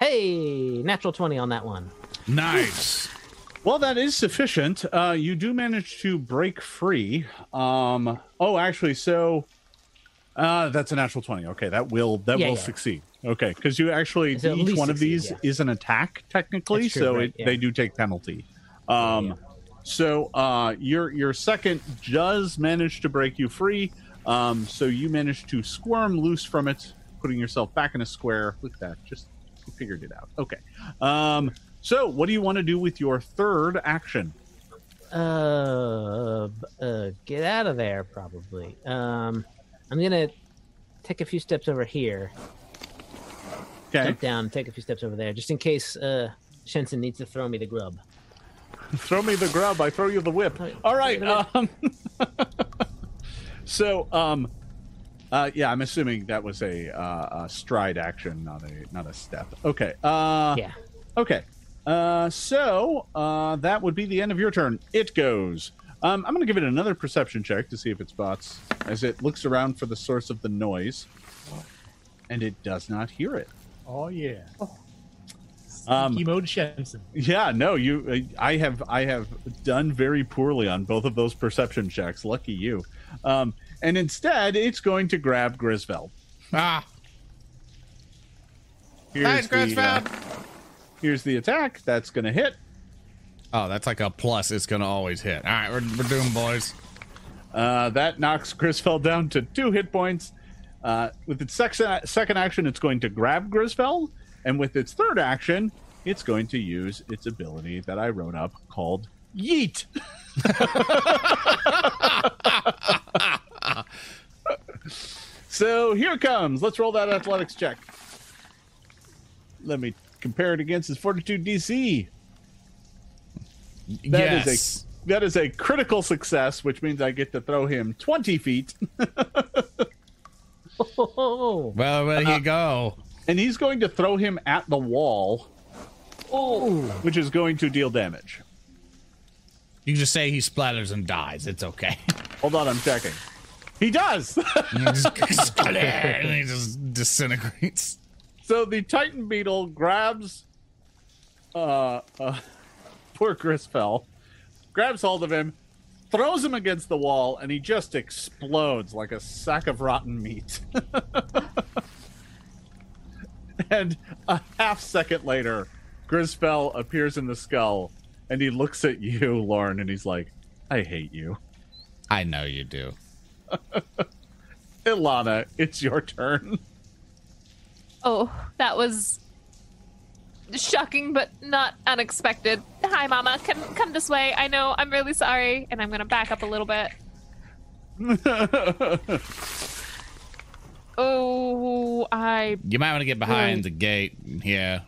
Hey, 0.00 0.82
natural 0.82 1.12
20 1.12 1.38
on 1.38 1.48
that 1.50 1.64
one. 1.64 1.90
nice. 2.26 3.08
Well, 3.62 3.78
that 3.80 3.98
is 3.98 4.16
sufficient. 4.16 4.86
Uh, 4.90 5.14
you 5.18 5.34
do 5.34 5.52
manage 5.52 6.00
to 6.00 6.18
break 6.18 6.62
free. 6.62 7.26
Um, 7.52 8.18
oh, 8.40 8.56
actually, 8.56 8.94
so 8.94 9.44
uh, 10.34 10.70
that's 10.70 10.92
a 10.92 10.96
natural 10.96 11.20
twenty. 11.20 11.44
Okay, 11.46 11.68
that 11.68 11.90
will 11.92 12.16
that 12.24 12.38
Yeah, 12.38 12.46
will 12.46 12.54
yeah. 12.54 12.60
succeed. 12.60 13.02
Okay, 13.22 13.52
because 13.54 13.78
you 13.78 13.90
actually 13.90 14.32
each 14.36 14.78
one 14.78 14.88
of 14.88 14.98
these 14.98 15.30
yeah. 15.30 15.36
is 15.42 15.60
an 15.60 15.68
attack 15.68 16.24
technically, 16.30 16.88
true, 16.88 17.02
so 17.02 17.14
right, 17.16 17.34
it, 17.36 17.44
they 17.44 17.58
do 17.58 17.70
take 17.70 17.94
penalty. 17.94 18.46
Um. 18.88 19.34
So 19.82 20.30
uh, 20.34 20.74
your 20.78 21.10
your 21.12 21.32
second 21.32 21.80
does 22.10 22.58
manage 22.58 23.00
to 23.00 23.08
break 23.08 23.38
you 23.38 23.48
free. 23.48 23.90
Um, 24.26 24.66
so 24.66 24.84
you 24.86 25.08
manage 25.08 25.46
to 25.46 25.62
squirm 25.62 26.18
loose 26.18 26.44
from 26.44 26.68
it, 26.68 26.92
putting 27.22 27.38
yourself 27.38 27.72
back 27.74 27.94
in 27.94 28.00
a 28.02 28.06
square. 28.06 28.56
Look 28.62 28.74
at 28.74 28.80
that, 28.80 29.04
just 29.04 29.28
figured 29.76 30.02
it 30.02 30.12
out. 30.16 30.28
Okay. 30.38 30.58
Um, 31.00 31.50
so 31.80 32.06
what 32.06 32.26
do 32.26 32.32
you 32.32 32.42
want 32.42 32.56
to 32.56 32.62
do 32.62 32.78
with 32.78 33.00
your 33.00 33.20
third 33.20 33.80
action? 33.84 34.32
Uh, 35.12 36.48
uh, 36.80 37.10
get 37.24 37.42
out 37.42 37.66
of 37.66 37.76
there, 37.76 38.04
probably. 38.04 38.76
Um, 38.86 39.44
I'm 39.90 40.00
gonna 40.00 40.28
take 41.02 41.20
a 41.20 41.24
few 41.24 41.40
steps 41.40 41.66
over 41.68 41.84
here, 41.84 42.30
Okay. 43.88 44.04
jump 44.04 44.20
down, 44.20 44.50
take 44.50 44.68
a 44.68 44.72
few 44.72 44.82
steps 44.82 45.02
over 45.02 45.16
there, 45.16 45.32
just 45.32 45.50
in 45.50 45.58
case 45.58 45.96
uh 45.96 46.30
Shenson 46.66 47.00
needs 47.00 47.18
to 47.18 47.26
throw 47.26 47.48
me 47.48 47.58
the 47.58 47.66
grub. 47.66 47.96
Throw 48.96 49.22
me 49.22 49.34
the 49.34 49.48
grub 49.48 49.80
i 49.80 49.88
throw 49.90 50.06
you 50.08 50.20
the 50.20 50.30
whip. 50.30 50.58
All 50.84 50.96
right 50.96 51.20
Right. 51.20 51.46
um 51.54 51.68
so 53.64 54.08
um 54.12 54.50
uh 55.32 55.50
yeah 55.54 55.70
i'm 55.70 55.80
assuming 55.80 56.26
that 56.26 56.42
was 56.42 56.62
a 56.62 56.90
uh 56.96 57.44
a 57.44 57.48
stride 57.48 57.98
action 57.98 58.42
not 58.44 58.62
a 58.64 58.84
not 58.92 59.06
a 59.06 59.12
step. 59.12 59.46
Okay 59.64 59.94
uh 60.02 60.54
Yeah. 60.58 60.72
okay 61.16 61.44
uh 61.86 62.28
so 62.30 63.06
uh 63.14 63.56
that 63.56 63.80
would 63.82 63.94
be 63.94 64.04
the 64.06 64.20
end 64.20 64.32
of 64.32 64.38
your 64.38 64.50
turn. 64.50 64.78
It 64.92 65.14
goes. 65.14 65.72
Um 66.02 66.24
i'm 66.26 66.34
gonna 66.34 66.46
give 66.46 66.56
it 66.56 66.64
another 66.64 66.94
perception 66.94 67.42
check 67.42 67.68
to 67.70 67.76
see 67.76 67.90
if 67.90 68.00
it 68.00 68.08
spots 68.10 68.58
as 68.86 69.04
it 69.04 69.22
looks 69.22 69.44
around 69.44 69.78
for 69.78 69.86
the 69.86 69.96
source 69.96 70.30
of 70.30 70.40
the 70.42 70.48
noise 70.48 71.06
and 72.28 72.42
it 72.42 72.60
does 72.62 72.88
not 72.88 73.10
hear 73.10 73.34
it. 73.36 73.48
Oh, 73.88 74.06
yeah. 74.06 74.42
Um, 75.90 76.12
Sneaky 76.12 76.24
mode 76.30 76.44
Shenson. 76.44 77.00
Yeah, 77.12 77.50
no, 77.54 77.74
you. 77.74 78.26
I 78.38 78.56
have 78.56 78.82
I 78.88 79.04
have 79.04 79.26
done 79.64 79.92
very 79.92 80.22
poorly 80.24 80.68
on 80.68 80.84
both 80.84 81.04
of 81.04 81.14
those 81.16 81.34
perception 81.34 81.88
checks. 81.88 82.24
Lucky 82.24 82.52
you. 82.52 82.84
Um, 83.24 83.52
and 83.82 83.98
instead, 83.98 84.54
it's 84.56 84.80
going 84.80 85.08
to 85.08 85.18
grab 85.18 85.58
Grisveld. 85.58 86.10
Ah, 86.52 86.86
Here's 89.12 89.46
thanks, 89.48 89.74
the, 89.74 89.82
uh, 89.82 90.00
here's 91.02 91.22
the 91.22 91.36
attack. 91.36 91.80
That's 91.84 92.10
going 92.10 92.24
to 92.24 92.32
hit. 92.32 92.54
Oh, 93.52 93.68
that's 93.68 93.86
like 93.86 93.98
a 93.98 94.10
plus. 94.10 94.52
It's 94.52 94.66
gonna 94.66 94.86
always 94.86 95.20
hit. 95.20 95.44
All 95.44 95.50
right, 95.50 95.70
we're, 95.70 95.82
we're 95.98 96.08
doing 96.08 96.30
boys. 96.30 96.72
Uh, 97.52 97.90
that 97.90 98.20
knocks 98.20 98.54
Grisfell 98.54 99.02
down 99.02 99.28
to 99.30 99.42
two 99.42 99.72
hit 99.72 99.90
points. 99.90 100.32
Uh, 100.84 101.10
with 101.26 101.42
its 101.42 101.52
sex- 101.52 101.80
second 102.04 102.36
action, 102.36 102.64
it's 102.64 102.78
going 102.78 103.00
to 103.00 103.08
grab 103.08 103.50
Grisfell, 103.50 104.08
and 104.44 104.56
with 104.58 104.76
its 104.76 104.92
third 104.92 105.18
action, 105.18 105.72
it's 106.04 106.22
going 106.22 106.46
to 106.48 106.58
use 106.58 107.02
its 107.10 107.26
ability 107.26 107.80
that 107.80 107.98
I 107.98 108.10
wrote 108.10 108.34
up 108.34 108.52
called 108.68 109.08
Yeet. 109.36 109.86
so 115.48 115.94
here 115.94 116.12
it 116.12 116.20
comes. 116.20 116.62
Let's 116.62 116.78
roll 116.78 116.92
that 116.92 117.08
athletics 117.08 117.54
check. 117.54 117.78
Let 119.64 119.80
me 119.80 119.94
compare 120.20 120.54
it 120.54 120.60
against 120.60 120.88
his 120.88 120.98
fortitude 120.98 121.44
DC. 121.44 122.08
That 124.08 124.32
is 124.34 124.46
yes. 124.46 124.84
a 124.84 125.08
that 125.08 125.22
is 125.22 125.36
a 125.36 125.48
critical 125.48 126.02
success, 126.02 126.62
which 126.62 126.82
means 126.82 127.00
I 127.02 127.10
get 127.10 127.32
to 127.32 127.40
throw 127.40 127.66
him 127.66 127.94
twenty 127.98 128.38
feet, 128.38 128.74
Oh, 130.78 131.72
well, 131.76 132.06
there 132.06 132.26
Uh, 132.26 132.36
you 132.36 132.40
go. 132.40 132.96
and 133.28 133.38
he's 133.38 133.56
going 133.56 133.80
to 133.80 133.88
throw 133.88 134.16
him 134.16 134.38
at 134.46 134.68
the 134.70 134.78
wall, 134.78 135.48
oh, 136.32 136.82
which 137.02 137.16
is 137.16 137.30
going 137.30 137.56
to 137.58 137.70
deal 137.70 137.90
damage. 137.90 138.40
You 139.84 139.94
can 139.94 140.00
just 140.00 140.12
say 140.12 140.30
he 140.30 140.38
splatters 140.38 140.92
and 140.92 141.06
dies. 141.06 141.46
It's 141.46 141.62
okay. 141.62 141.98
Hold 142.40 142.54
on, 142.54 142.68
I'm 142.68 142.78
checking. 142.80 143.12
He 143.78 143.90
does. 143.90 144.38
He 144.70 144.84
just, 144.84 145.58
and 145.58 146.28
he 146.28 146.42
just 146.42 146.92
disintegrates. 146.92 147.98
so 148.42 148.64
the 148.64 148.82
Titan 148.82 149.26
Beetle 149.26 149.68
grabs 149.68 150.44
uh, 151.54 152.00
uh 152.20 152.38
poor 153.14 153.34
Grisfell, 153.34 154.04
grabs 154.72 155.02
hold 155.02 155.24
of 155.24 155.32
him, 155.32 155.54
throws 156.10 156.44
him 156.44 156.54
against 156.54 156.88
the 156.88 156.96
wall, 156.96 157.38
and 157.38 157.50
he 157.50 157.58
just 157.58 157.94
explodes 157.94 158.94
like 158.94 159.12
a 159.12 159.20
sack 159.20 159.66
of 159.66 159.80
rotten 159.80 160.22
meat. 160.22 160.60
and 163.70 163.96
a 164.28 164.40
half 164.58 164.80
second 164.80 165.24
later, 165.24 165.68
Grisfell 166.10 166.72
appears 166.74 167.16
in 167.16 167.26
the 167.26 167.36
skull, 167.36 167.92
and 168.28 168.42
he 168.42 168.50
looks 168.50 168.84
at 168.84 169.00
you, 169.00 169.36
Lorne, 169.42 169.78
and 169.78 169.88
he's 169.88 170.04
like, 170.04 170.32
"I 170.70 170.82
hate 170.82 171.14
you." 171.14 171.38
I 172.10 172.24
know 172.24 172.42
you 172.42 172.64
do. 172.64 172.92
Alana, 174.84 175.44
it's 175.56 175.80
your 175.80 176.00
turn. 176.00 176.58
Oh, 178.02 178.32
that 178.58 178.76
was 178.76 179.20
shocking, 180.52 181.12
but 181.12 181.30
not 181.40 181.74
unexpected. 181.86 182.60
Hi, 182.82 183.06
Mama. 183.06 183.38
Come, 183.44 183.62
come 183.76 183.92
this 183.92 184.08
way. 184.08 184.34
I 184.36 184.48
know. 184.48 184.74
I'm 184.76 184.90
really 184.90 185.12
sorry, 185.12 185.68
and 185.70 185.80
I'm 185.80 185.90
gonna 185.90 186.04
back 186.04 186.32
up 186.32 186.42
a 186.42 186.46
little 186.46 186.66
bit. 186.66 186.90
Oh, 191.02 192.06
I 192.12 192.58
You 192.62 192.78
might 192.78 192.90
want 192.90 193.00
to 193.00 193.06
get 193.06 193.18
behind 193.18 193.64
the 193.64 193.70
gate. 193.70 194.18
Yeah, 194.22 194.80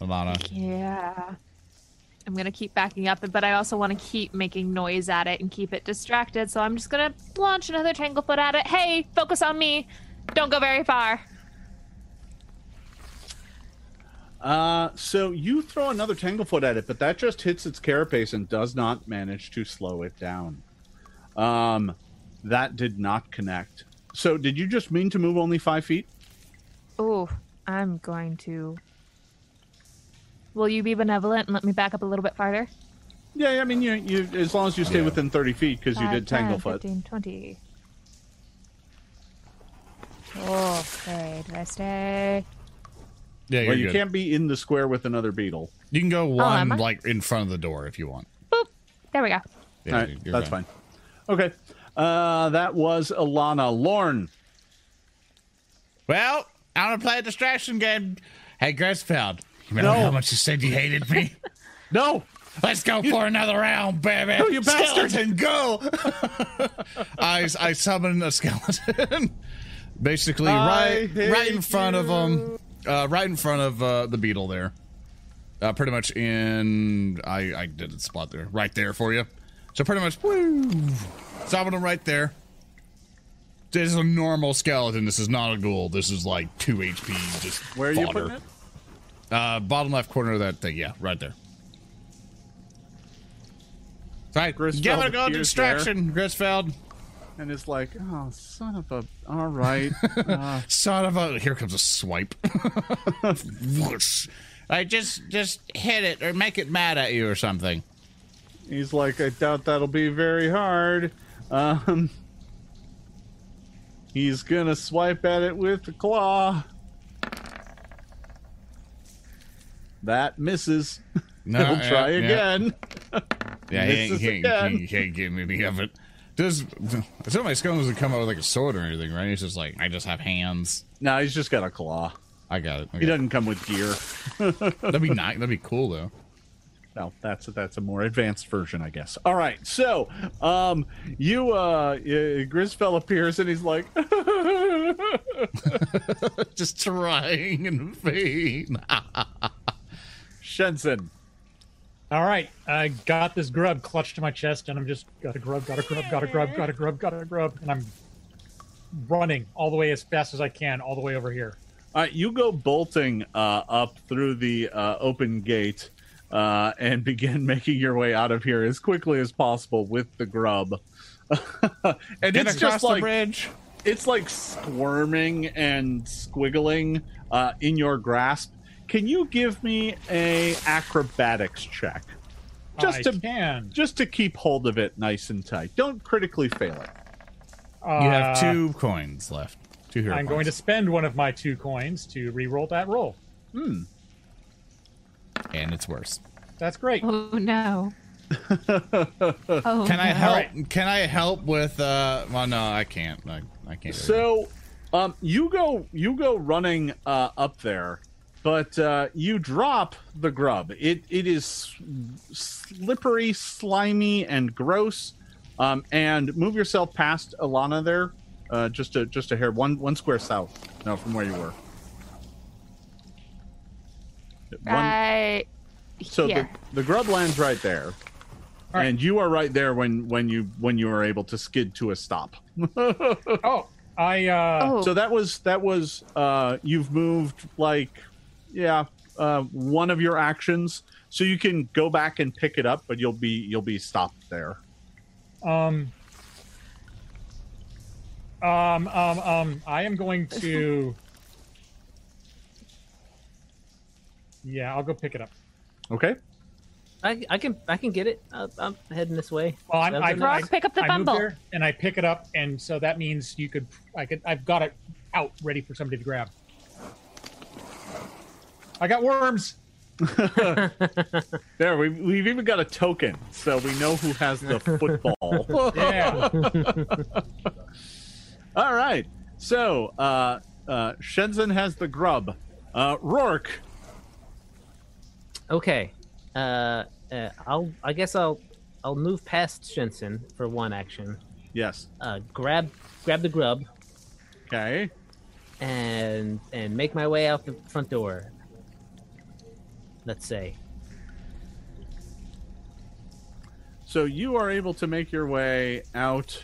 Alana. 0.00 0.48
yeah. 0.50 1.34
I'm 2.26 2.34
gonna 2.34 2.52
keep 2.52 2.74
backing 2.74 3.08
up, 3.08 3.18
but 3.32 3.44
I 3.44 3.54
also 3.54 3.76
want 3.76 3.98
to 3.98 4.04
keep 4.04 4.34
making 4.34 4.72
noise 4.72 5.08
at 5.08 5.26
it 5.26 5.40
and 5.40 5.50
keep 5.50 5.72
it 5.72 5.84
distracted. 5.84 6.50
So 6.50 6.60
I'm 6.60 6.76
just 6.76 6.90
gonna 6.90 7.14
launch 7.36 7.70
another 7.70 7.92
tanglefoot 7.92 8.38
at 8.38 8.54
it. 8.54 8.66
Hey, 8.66 9.08
focus 9.14 9.42
on 9.42 9.58
me. 9.58 9.88
Don't 10.34 10.50
go 10.50 10.60
very 10.60 10.84
far. 10.84 11.20
Uh, 14.40 14.88
so 14.94 15.32
you 15.32 15.60
throw 15.60 15.90
another 15.90 16.14
Tanglefoot 16.14 16.62
at 16.62 16.76
it, 16.76 16.86
but 16.86 16.98
that 16.98 17.18
just 17.18 17.42
hits 17.42 17.66
its 17.66 17.78
carapace 17.78 18.32
and 18.32 18.48
does 18.48 18.74
not 18.74 19.06
manage 19.06 19.50
to 19.50 19.64
slow 19.64 20.02
it 20.02 20.18
down. 20.18 20.62
Um, 21.36 21.94
that 22.44 22.76
did 22.76 22.98
not 22.98 23.30
connect. 23.30 23.84
So 24.14 24.38
did 24.38 24.56
you 24.56 24.66
just 24.66 24.90
mean 24.90 25.10
to 25.10 25.18
move 25.18 25.36
only 25.36 25.58
five 25.58 25.84
feet? 25.84 26.08
Oh, 26.98 27.28
I'm 27.66 27.98
going 27.98 28.36
to. 28.38 28.78
Will 30.54 30.68
you 30.68 30.82
be 30.82 30.94
benevolent 30.94 31.46
and 31.48 31.54
let 31.54 31.64
me 31.64 31.72
back 31.72 31.94
up 31.94 32.02
a 32.02 32.06
little 32.06 32.22
bit 32.22 32.36
farther? 32.36 32.68
Yeah, 33.34 33.60
I 33.60 33.64
mean, 33.64 33.80
you, 33.82 33.92
you 33.92 34.28
as 34.34 34.52
long 34.54 34.66
as 34.68 34.76
you 34.76 34.84
stay 34.84 34.98
Yeah. 34.98 35.04
within 35.04 35.30
thirty 35.30 35.52
feet 35.52 35.78
because 35.78 36.00
you 36.00 36.08
did 36.10 36.26
10, 36.26 36.48
Tanglefoot. 36.48 36.72
15, 36.82 37.02
20. 37.02 37.56
Okay, 40.36 41.44
do 41.48 41.54
I 41.54 41.64
stay? 41.64 42.44
Yeah, 43.48 43.60
you're 43.60 43.68
Well, 43.70 43.78
you 43.78 43.86
good. 43.86 43.92
can't 43.92 44.12
be 44.12 44.34
in 44.34 44.46
the 44.46 44.56
square 44.56 44.86
with 44.88 45.04
another 45.04 45.32
beetle. 45.32 45.70
You 45.90 46.00
can 46.00 46.08
go 46.08 46.40
Oh, 46.40 46.44
am 46.44 46.68
one 46.70 46.72
I? 46.72 46.76
like 46.82 47.04
in 47.04 47.20
front 47.20 47.42
of 47.44 47.48
the 47.50 47.58
door 47.58 47.86
if 47.86 47.98
you 47.98 48.08
want. 48.08 48.26
There 49.12 49.22
we 49.24 49.28
go. 49.28 49.38
Yeah, 49.84 49.92
All 49.94 49.98
right, 50.02 50.18
you're 50.24 50.32
that's 50.32 50.48
fine. 50.48 50.64
Okay, 51.28 51.52
uh, 51.96 52.48
that 52.50 52.74
was 52.74 53.10
Alana. 53.16 53.76
Lorne. 53.76 54.28
Well, 56.06 56.46
I 56.76 56.90
want 56.90 57.00
to 57.00 57.06
play 57.06 57.18
a 57.18 57.22
distraction 57.22 57.78
game. 57.80 58.16
Hey, 58.60 58.72
Grisfeld, 58.72 59.40
you 59.70 59.76
remember 59.76 59.98
No. 59.98 60.04
how 60.04 60.10
much 60.10 60.30
you 60.30 60.36
said 60.36 60.62
you 60.62 60.72
hated 60.72 61.08
me? 61.10 61.34
No, 61.92 62.22
Let's 62.62 62.82
go 62.82 63.02
for 63.02 63.26
another 63.26 63.58
round, 63.58 64.02
baby. 64.02 64.36
No, 64.38 64.48
you 64.48 64.60
bastard. 64.60 65.10
Skeleton, 65.10 65.36
go! 65.36 65.80
I, 67.18 67.48
I 67.58 67.72
summon 67.72 68.22
a 68.22 68.30
skeleton. 68.30 69.30
Basically, 70.02 70.48
I 70.48 71.08
right 71.08 71.30
right 71.30 71.50
in 71.50 71.62
front 71.62 71.96
of 71.96 72.08
him. 72.08 72.58
Uh, 72.86 73.06
right 73.10 73.26
in 73.26 73.36
front 73.36 73.62
of 73.62 73.82
uh, 73.82 74.06
the 74.06 74.18
beetle 74.18 74.48
there. 74.48 74.72
Uh, 75.62 75.72
pretty 75.72 75.92
much 75.92 76.10
in. 76.12 77.20
I, 77.24 77.54
I 77.54 77.66
did 77.66 77.92
a 77.92 77.98
spot 77.98 78.30
there. 78.30 78.48
Right 78.50 78.74
there 78.74 78.92
for 78.92 79.12
you. 79.12 79.26
So 79.74 79.84
pretty 79.84 80.00
much. 80.00 80.20
Woo! 80.22 80.70
Summon 81.46 81.74
him 81.74 81.82
right 81.84 82.04
there. 82.04 82.32
This 83.70 83.88
is 83.88 83.94
a 83.96 84.04
normal 84.04 84.54
skeleton. 84.54 85.04
This 85.04 85.18
is 85.18 85.28
not 85.28 85.54
a 85.54 85.58
ghoul. 85.58 85.88
This 85.88 86.10
is 86.10 86.26
like 86.26 86.56
2 86.58 86.76
HP. 86.76 87.42
Just 87.42 87.62
where 87.76 87.90
are 87.90 87.92
you 87.92 88.06
putting 88.08 88.32
it? 88.32 88.42
Uh, 89.30 89.60
bottom 89.60 89.92
left 89.92 90.10
corner 90.10 90.32
of 90.32 90.40
that 90.40 90.56
thing. 90.56 90.76
Yeah, 90.76 90.92
right 91.00 91.18
there. 91.18 91.34
Right. 94.34 94.56
Grisfeld 94.56 94.82
Give 94.82 94.98
it 94.98 95.06
a 95.06 95.10
go. 95.10 95.28
Distraction, 95.28 96.12
Grisfeld. 96.12 96.72
And 97.38 97.50
it's 97.50 97.66
like, 97.66 97.90
oh, 97.98 98.28
son 98.30 98.76
of 98.76 98.90
a. 98.92 99.04
All 99.26 99.46
right. 99.48 99.92
Uh, 100.16 100.60
Son 100.68 101.04
of 101.06 101.16
a. 101.16 101.38
Here 101.38 101.54
comes 101.54 101.72
a 101.72 101.78
swipe. 101.78 102.34
Whoosh. 103.22 104.28
I 104.68 104.84
just 104.84 105.28
just 105.28 105.60
hit 105.74 106.04
it 106.04 106.22
or 106.22 106.32
make 106.32 106.58
it 106.58 106.70
mad 106.70 106.98
at 106.98 107.12
you 107.12 107.28
or 107.28 107.34
something. 107.34 107.82
He's 108.68 108.92
like, 108.92 109.20
I 109.20 109.30
doubt 109.30 109.64
that'll 109.64 109.88
be 109.88 110.08
very 110.08 110.48
hard. 110.48 111.12
Um, 111.50 112.10
he's 114.14 114.42
gonna 114.44 114.76
swipe 114.76 115.24
at 115.24 115.42
it 115.42 115.56
with 115.56 115.84
the 115.84 115.92
claw. 115.92 116.62
That 120.02 120.38
misses. 120.38 121.00
No, 121.44 121.64
He'll 121.76 121.88
try 121.88 122.10
yeah, 122.10 122.18
again. 122.18 122.74
Yeah, 123.70 123.86
he 123.86 123.92
ain't, 123.92 124.20
he, 124.20 124.28
ain't, 124.28 124.44
again. 124.44 124.76
he 124.76 124.86
can't 124.86 125.14
get 125.14 125.32
any 125.32 125.62
of 125.62 125.80
it. 125.80 125.90
Does 126.36 126.64
some 127.28 127.40
of 127.40 127.44
my 127.44 127.52
skeletons 127.52 127.86
doesn't 127.86 127.96
come 127.96 128.14
out 128.14 128.20
with 128.20 128.28
like 128.28 128.38
a 128.38 128.42
sword 128.42 128.76
or 128.76 128.80
anything, 128.80 129.12
right? 129.12 129.28
He's 129.28 129.40
just 129.40 129.56
like 129.56 129.76
I 129.78 129.88
just 129.88 130.06
have 130.06 130.20
hands. 130.20 130.84
No, 131.00 131.18
he's 131.18 131.34
just 131.34 131.50
got 131.50 131.64
a 131.64 131.70
claw. 131.70 132.12
I 132.48 132.60
got 132.60 132.80
it. 132.80 132.88
He 132.98 133.06
doesn't 133.06 133.28
come 133.28 133.46
with 133.46 133.64
gear. 133.66 133.94
That'd 134.80 135.02
be 135.02 135.10
nice. 135.10 135.34
That'd 135.34 135.50
be 135.50 135.58
cool 135.58 135.90
though. 135.90 136.10
No, 136.96 137.12
that's 137.20 137.46
that's 137.46 137.76
a 137.76 137.80
more 137.80 138.02
advanced 138.02 138.48
version, 138.48 138.82
I 138.82 138.90
guess. 138.90 139.16
All 139.24 139.34
right, 139.34 139.64
so 139.64 140.08
um, 140.40 140.86
you 141.18 141.52
uh, 141.52 141.54
uh 141.54 141.96
Grisfell 142.48 142.96
appears 142.96 143.38
and 143.38 143.48
he's 143.48 143.62
like, 143.62 143.86
just 146.56 146.82
trying 146.82 147.66
in 147.66 147.92
vain. 147.92 148.76
Shenson. 150.60 151.08
All 152.10 152.22
right, 152.22 152.50
I 152.66 152.88
got 152.88 153.34
this 153.34 153.48
grub 153.48 153.82
clutched 153.82 154.16
to 154.16 154.20
my 154.20 154.30
chest, 154.30 154.68
and 154.68 154.78
I'm 154.78 154.86
just 154.86 155.06
gotta 155.22 155.38
grub, 155.38 155.64
gotta 155.64 155.82
grub, 155.82 156.04
gotta 156.10 156.26
grub, 156.26 156.54
gotta 156.54 156.72
grub, 156.72 156.98
gotta 156.98 157.24
grub, 157.24 157.54
and 157.62 157.70
I'm 157.70 157.86
running 159.08 159.46
all 159.54 159.70
the 159.70 159.76
way 159.76 159.90
as 159.90 160.02
fast 160.02 160.34
as 160.34 160.40
I 160.40 160.50
can, 160.50 160.82
all 160.82 160.94
the 160.94 161.00
way 161.00 161.16
over 161.16 161.30
here. 161.30 161.56
All 161.94 162.02
right, 162.02 162.12
you 162.12 162.32
go 162.32 162.52
bolting 162.52 163.24
uh, 163.34 163.62
up 163.68 163.98
through 164.06 164.34
the 164.34 164.68
uh, 164.68 164.98
open 165.00 165.40
gate 165.40 165.88
uh, 166.30 166.72
and 166.78 167.04
begin 167.04 167.46
making 167.46 167.78
your 167.78 167.94
way 167.94 168.12
out 168.12 168.30
of 168.30 168.44
here 168.44 168.62
as 168.64 168.78
quickly 168.78 169.18
as 169.18 169.32
possible 169.32 169.86
with 169.86 170.14
the 170.18 170.26
grub. 170.26 170.74
and 171.30 171.94
Get 172.20 172.36
it's 172.36 172.56
just 172.56 172.82
the 172.82 172.86
like 172.86 173.00
bridge. 173.00 173.48
it's 173.84 174.06
like 174.06 174.28
squirming 174.28 175.46
and 175.46 176.04
squiggling 176.04 177.00
uh, 177.30 177.52
in 177.60 177.78
your 177.78 177.96
grasp. 177.96 178.52
Can 178.90 179.06
you 179.06 179.24
give 179.26 179.62
me 179.62 179.94
a 180.10 180.56
acrobatics 180.66 181.62
check? 181.64 182.02
Just 182.80 182.98
I 182.98 183.02
to 183.02 183.20
can. 183.20 183.70
just 183.72 183.96
to 183.98 184.04
keep 184.06 184.36
hold 184.36 184.66
of 184.66 184.78
it 184.78 184.98
nice 184.98 185.30
and 185.30 185.46
tight. 185.46 185.70
Don't 185.76 186.02
critically 186.02 186.48
fail 186.48 186.74
it. 186.74 186.90
Uh, 187.86 188.00
You 188.02 188.10
have 188.10 188.40
two 188.40 188.72
coins 188.74 189.30
left. 189.30 189.58
Two 189.90 190.02
hero 190.02 190.14
I'm 190.16 190.26
going 190.26 190.44
to 190.44 190.52
spend 190.52 190.90
one 190.90 191.04
of 191.04 191.14
my 191.14 191.30
two 191.30 191.56
coins 191.56 192.04
to 192.08 192.30
re-roll 192.32 192.66
that 192.66 192.88
roll. 192.88 193.14
Hmm. 193.52 193.82
and 195.54 195.72
it's 195.72 195.88
worse. 195.88 196.20
That's 196.58 196.76
great. 196.76 197.02
Oh 197.04 197.30
no. 197.38 197.92
Oh, 198.70 199.84
Can 199.88 199.98
I 200.00 200.06
help? 200.08 200.30
Alright. 200.36 200.68
Can 200.70 200.88
I 200.88 200.98
help 201.00 201.42
with? 201.44 201.78
uh 201.80 202.24
Well, 202.32 202.46
no, 202.46 202.60
I 202.60 202.84
can't. 202.84 203.20
I, 203.28 203.40
I 203.68 203.76
can't. 203.76 203.94
so, 203.94 204.48
um, 204.92 205.14
you 205.20 205.48
go 205.48 205.86
you 205.92 206.14
go 206.16 206.36
running 206.36 206.92
uh, 207.06 207.30
up 207.36 207.60
there, 207.60 208.00
but 208.42 208.78
uh, 208.78 209.08
you 209.14 209.38
drop 209.38 209.94
the 210.20 210.30
grub. 210.30 210.72
It 210.78 211.04
it 211.10 211.26
is 211.26 211.74
slippery, 212.32 213.32
slimy, 213.32 214.26
and 214.26 214.54
gross. 214.54 215.14
Um, 215.58 215.84
and 215.92 216.34
move 216.36 216.54
yourself 216.54 216.94
past 216.94 217.34
Alana 217.38 217.84
there, 217.84 218.12
uh, 218.50 218.70
just 218.70 218.96
a 218.96 219.04
just 219.06 219.30
a 219.32 219.36
hair 219.36 219.50
one 219.50 219.78
one 219.78 219.94
square 219.94 220.18
south. 220.18 220.58
No, 220.86 220.96
from 220.96 221.12
where 221.14 221.24
you 221.26 221.32
were. 221.34 221.52
One- 224.64 224.74
Right 224.74 225.44
so 226.02 226.26
the, 226.26 226.32
here. 226.34 226.50
the 226.72 226.82
grub 226.82 227.08
lands 227.08 227.38
right 227.38 227.60
there. 227.62 227.92
right. 228.72 228.86
And 228.86 229.00
you 229.00 229.18
are 229.18 229.28
right 229.28 229.52
there 229.52 229.74
when 229.74 230.08
when 230.08 230.28
you 230.28 230.44
when 230.58 230.78
you 230.78 230.88
are 230.90 231.04
able 231.04 231.24
to 231.24 231.36
skid 231.38 231.74
to 231.76 231.90
a 231.90 231.96
stop. 231.96 232.36
Oh, 232.76 233.66
I 233.98 234.26
uh 234.28 234.60
oh, 234.62 234.82
so 234.82 234.94
that 234.94 235.10
was 235.10 235.38
that 235.40 235.60
was 235.60 236.04
uh 236.16 236.56
you've 236.62 236.90
moved 236.90 237.48
like 237.58 237.90
yeah 238.52 238.84
uh 239.18 239.42
one 239.52 239.90
of 239.90 240.00
your 240.00 240.16
actions 240.18 240.82
so 241.08 241.24
you 241.24 241.38
can 241.38 241.68
go 241.72 241.90
back 241.90 242.18
and 242.18 242.34
pick 242.34 242.58
it 242.58 242.66
up 242.66 242.82
but 242.86 242.98
you'll 242.98 243.12
be 243.12 243.28
you'll 243.48 243.62
be 243.62 243.78
stopped 243.78 244.28
there 244.30 244.58
um 245.44 245.90
um 248.42 248.88
um 248.88 249.18
um 249.20 249.62
I 249.66 249.82
am 249.82 249.96
going 249.96 250.26
to 250.28 250.94
Yeah, 254.42 254.74
I'll 254.74 254.82
go 254.82 254.94
pick 254.94 255.14
it 255.14 255.20
up. 255.20 255.30
okay 255.90 256.16
I, 257.02 257.22
I 257.30 257.38
can 257.38 257.56
I 257.66 257.78
can 257.78 257.92
get 257.92 258.06
it. 258.06 258.22
I, 258.30 258.46
I'm 258.58 258.76
heading 258.90 259.16
this 259.16 259.32
way. 259.32 259.56
Well, 259.72 259.80
I'm, 259.80 259.92
Sounds 259.94 260.04
I, 260.04 260.12
good. 260.12 260.22
I, 260.22 260.38
Rock, 260.40 260.50
pick 260.50 260.64
up 260.66 260.74
the 260.74 260.82
I 260.82 260.98
move 260.98 261.06
bumble. 261.06 261.14
there 261.14 261.38
and 261.54 261.64
I 261.64 261.72
pick 261.72 261.96
it 261.96 262.04
up, 262.04 262.26
and 262.34 262.60
so 262.60 262.78
that 262.78 262.98
means 262.98 263.38
you 263.38 263.48
could. 263.48 263.66
I 263.96 264.04
could. 264.04 264.20
I've 264.26 264.44
got 264.44 264.60
it 264.60 264.74
out, 265.14 265.32
ready 265.42 265.62
for 265.62 265.74
somebody 265.74 265.96
to 265.96 266.04
grab. 266.04 266.28
I 268.80 268.88
got 268.88 269.02
worms. 269.02 269.56
there 271.58 271.76
we, 271.76 271.90
we've 271.90 272.26
even 272.26 272.42
got 272.42 272.58
a 272.58 272.64
token 272.64 273.14
so 273.32 273.58
we 273.58 273.78
know 273.78 273.96
who 273.96 274.12
has 274.14 274.40
the 274.40 274.58
football 274.58 275.72
Yeah. 275.76 276.30
all 278.56 278.72
right 278.72 279.06
so 279.36 279.92
uh 279.98 280.40
uh 280.66 280.94
Shenson 281.02 281.50
has 281.52 281.76
the 281.76 281.86
grub 281.86 282.34
uh 282.74 282.96
rourke 283.02 283.60
Okay. 285.50 285.90
Uh, 286.34 286.84
uh, 287.12 287.28
I'll 287.46 287.70
I 287.84 287.92
guess 287.92 288.14
I'll 288.14 288.40
I'll 288.82 288.96
move 288.96 289.22
past 289.26 289.64
Shenson 289.64 290.20
for 290.34 290.48
one 290.48 290.72
action. 290.72 291.18
yes 291.52 291.88
Uh, 292.00 292.20
grab 292.32 292.70
grab 293.04 293.20
the 293.20 293.28
grub 293.28 293.64
okay 294.46 294.88
and 295.60 296.40
and 296.54 296.74
make 296.74 296.94
my 296.94 297.06
way 297.06 297.26
out 297.26 297.44
the 297.44 297.52
front 297.68 297.90
door. 297.90 298.32
Let's 300.06 300.26
say. 300.26 300.54
So 303.84 304.04
you 304.04 304.36
are 304.36 304.50
able 304.50 304.74
to 304.74 304.86
make 304.86 305.10
your 305.10 305.26
way 305.26 305.82
out, 305.94 306.42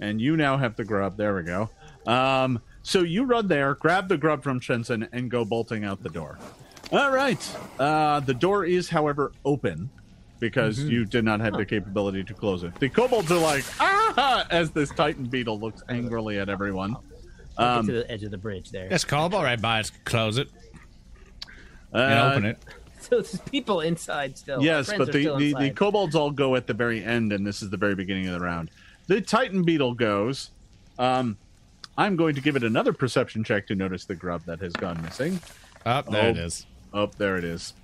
and 0.00 0.20
you 0.20 0.36
now 0.36 0.56
have 0.58 0.76
the 0.76 0.84
grub. 0.84 1.16
There 1.16 1.34
we 1.34 1.42
go. 1.42 1.70
Um, 2.06 2.60
so 2.82 3.00
you 3.00 3.24
run 3.24 3.48
there, 3.48 3.74
grab 3.74 4.08
the 4.08 4.18
grub 4.18 4.42
from 4.42 4.60
Shenson, 4.60 5.08
and 5.12 5.30
go 5.30 5.44
bolting 5.44 5.84
out 5.84 6.02
the 6.02 6.10
door. 6.10 6.38
All 6.92 7.10
right. 7.10 7.56
Uh, 7.78 8.20
the 8.20 8.34
door 8.34 8.66
is, 8.66 8.90
however, 8.90 9.32
open 9.44 9.88
because 10.40 10.78
you 10.78 11.06
did 11.06 11.24
not 11.24 11.40
have 11.40 11.54
the 11.54 11.64
capability 11.64 12.22
to 12.22 12.34
close 12.34 12.64
it. 12.64 12.74
The 12.78 12.90
kobolds 12.90 13.32
are 13.32 13.38
like, 13.38 13.64
ah, 13.80 14.46
as 14.50 14.70
this 14.70 14.90
Titan 14.90 15.24
beetle 15.24 15.58
looks 15.58 15.82
angrily 15.88 16.38
at 16.38 16.50
everyone. 16.50 16.96
Um, 17.56 17.86
to 17.86 17.92
the 17.92 18.10
edge 18.10 18.24
of 18.24 18.30
the 18.30 18.36
bridge 18.36 18.70
there. 18.70 18.88
Yes, 18.90 19.04
Kobold 19.04 19.42
right 19.44 19.60
by 19.60 19.80
us. 19.80 19.90
Close 20.04 20.38
it 20.38 20.48
uh, 21.94 21.98
and 21.98 22.18
open 22.18 22.44
it. 22.44 22.58
So 23.10 23.16
there's 23.20 23.40
people 23.42 23.80
inside 23.82 24.38
still. 24.38 24.62
Yes, 24.62 24.90
but 24.96 25.12
the, 25.12 25.20
still 25.20 25.36
the, 25.36 25.54
the 25.54 25.70
kobolds 25.70 26.14
all 26.14 26.30
go 26.30 26.54
at 26.56 26.66
the 26.66 26.74
very 26.74 27.04
end, 27.04 27.32
and 27.32 27.46
this 27.46 27.60
is 27.62 27.68
the 27.70 27.76
very 27.76 27.94
beginning 27.94 28.26
of 28.28 28.32
the 28.32 28.40
round. 28.40 28.70
The 29.08 29.20
Titan 29.20 29.62
beetle 29.62 29.94
goes. 29.94 30.50
Um, 30.98 31.36
I'm 31.98 32.16
going 32.16 32.34
to 32.34 32.40
give 32.40 32.56
it 32.56 32.64
another 32.64 32.92
perception 32.92 33.44
check 33.44 33.66
to 33.68 33.74
notice 33.74 34.04
the 34.06 34.14
grub 34.14 34.42
that 34.46 34.60
has 34.60 34.72
gone 34.72 35.00
missing. 35.02 35.38
Oh, 35.84 36.02
there 36.10 36.30
it 36.30 36.38
Oh. 36.38 36.44
is. 36.44 36.66
Oh, 36.94 37.10
there 37.18 37.36
it 37.36 37.44
is. 37.44 37.74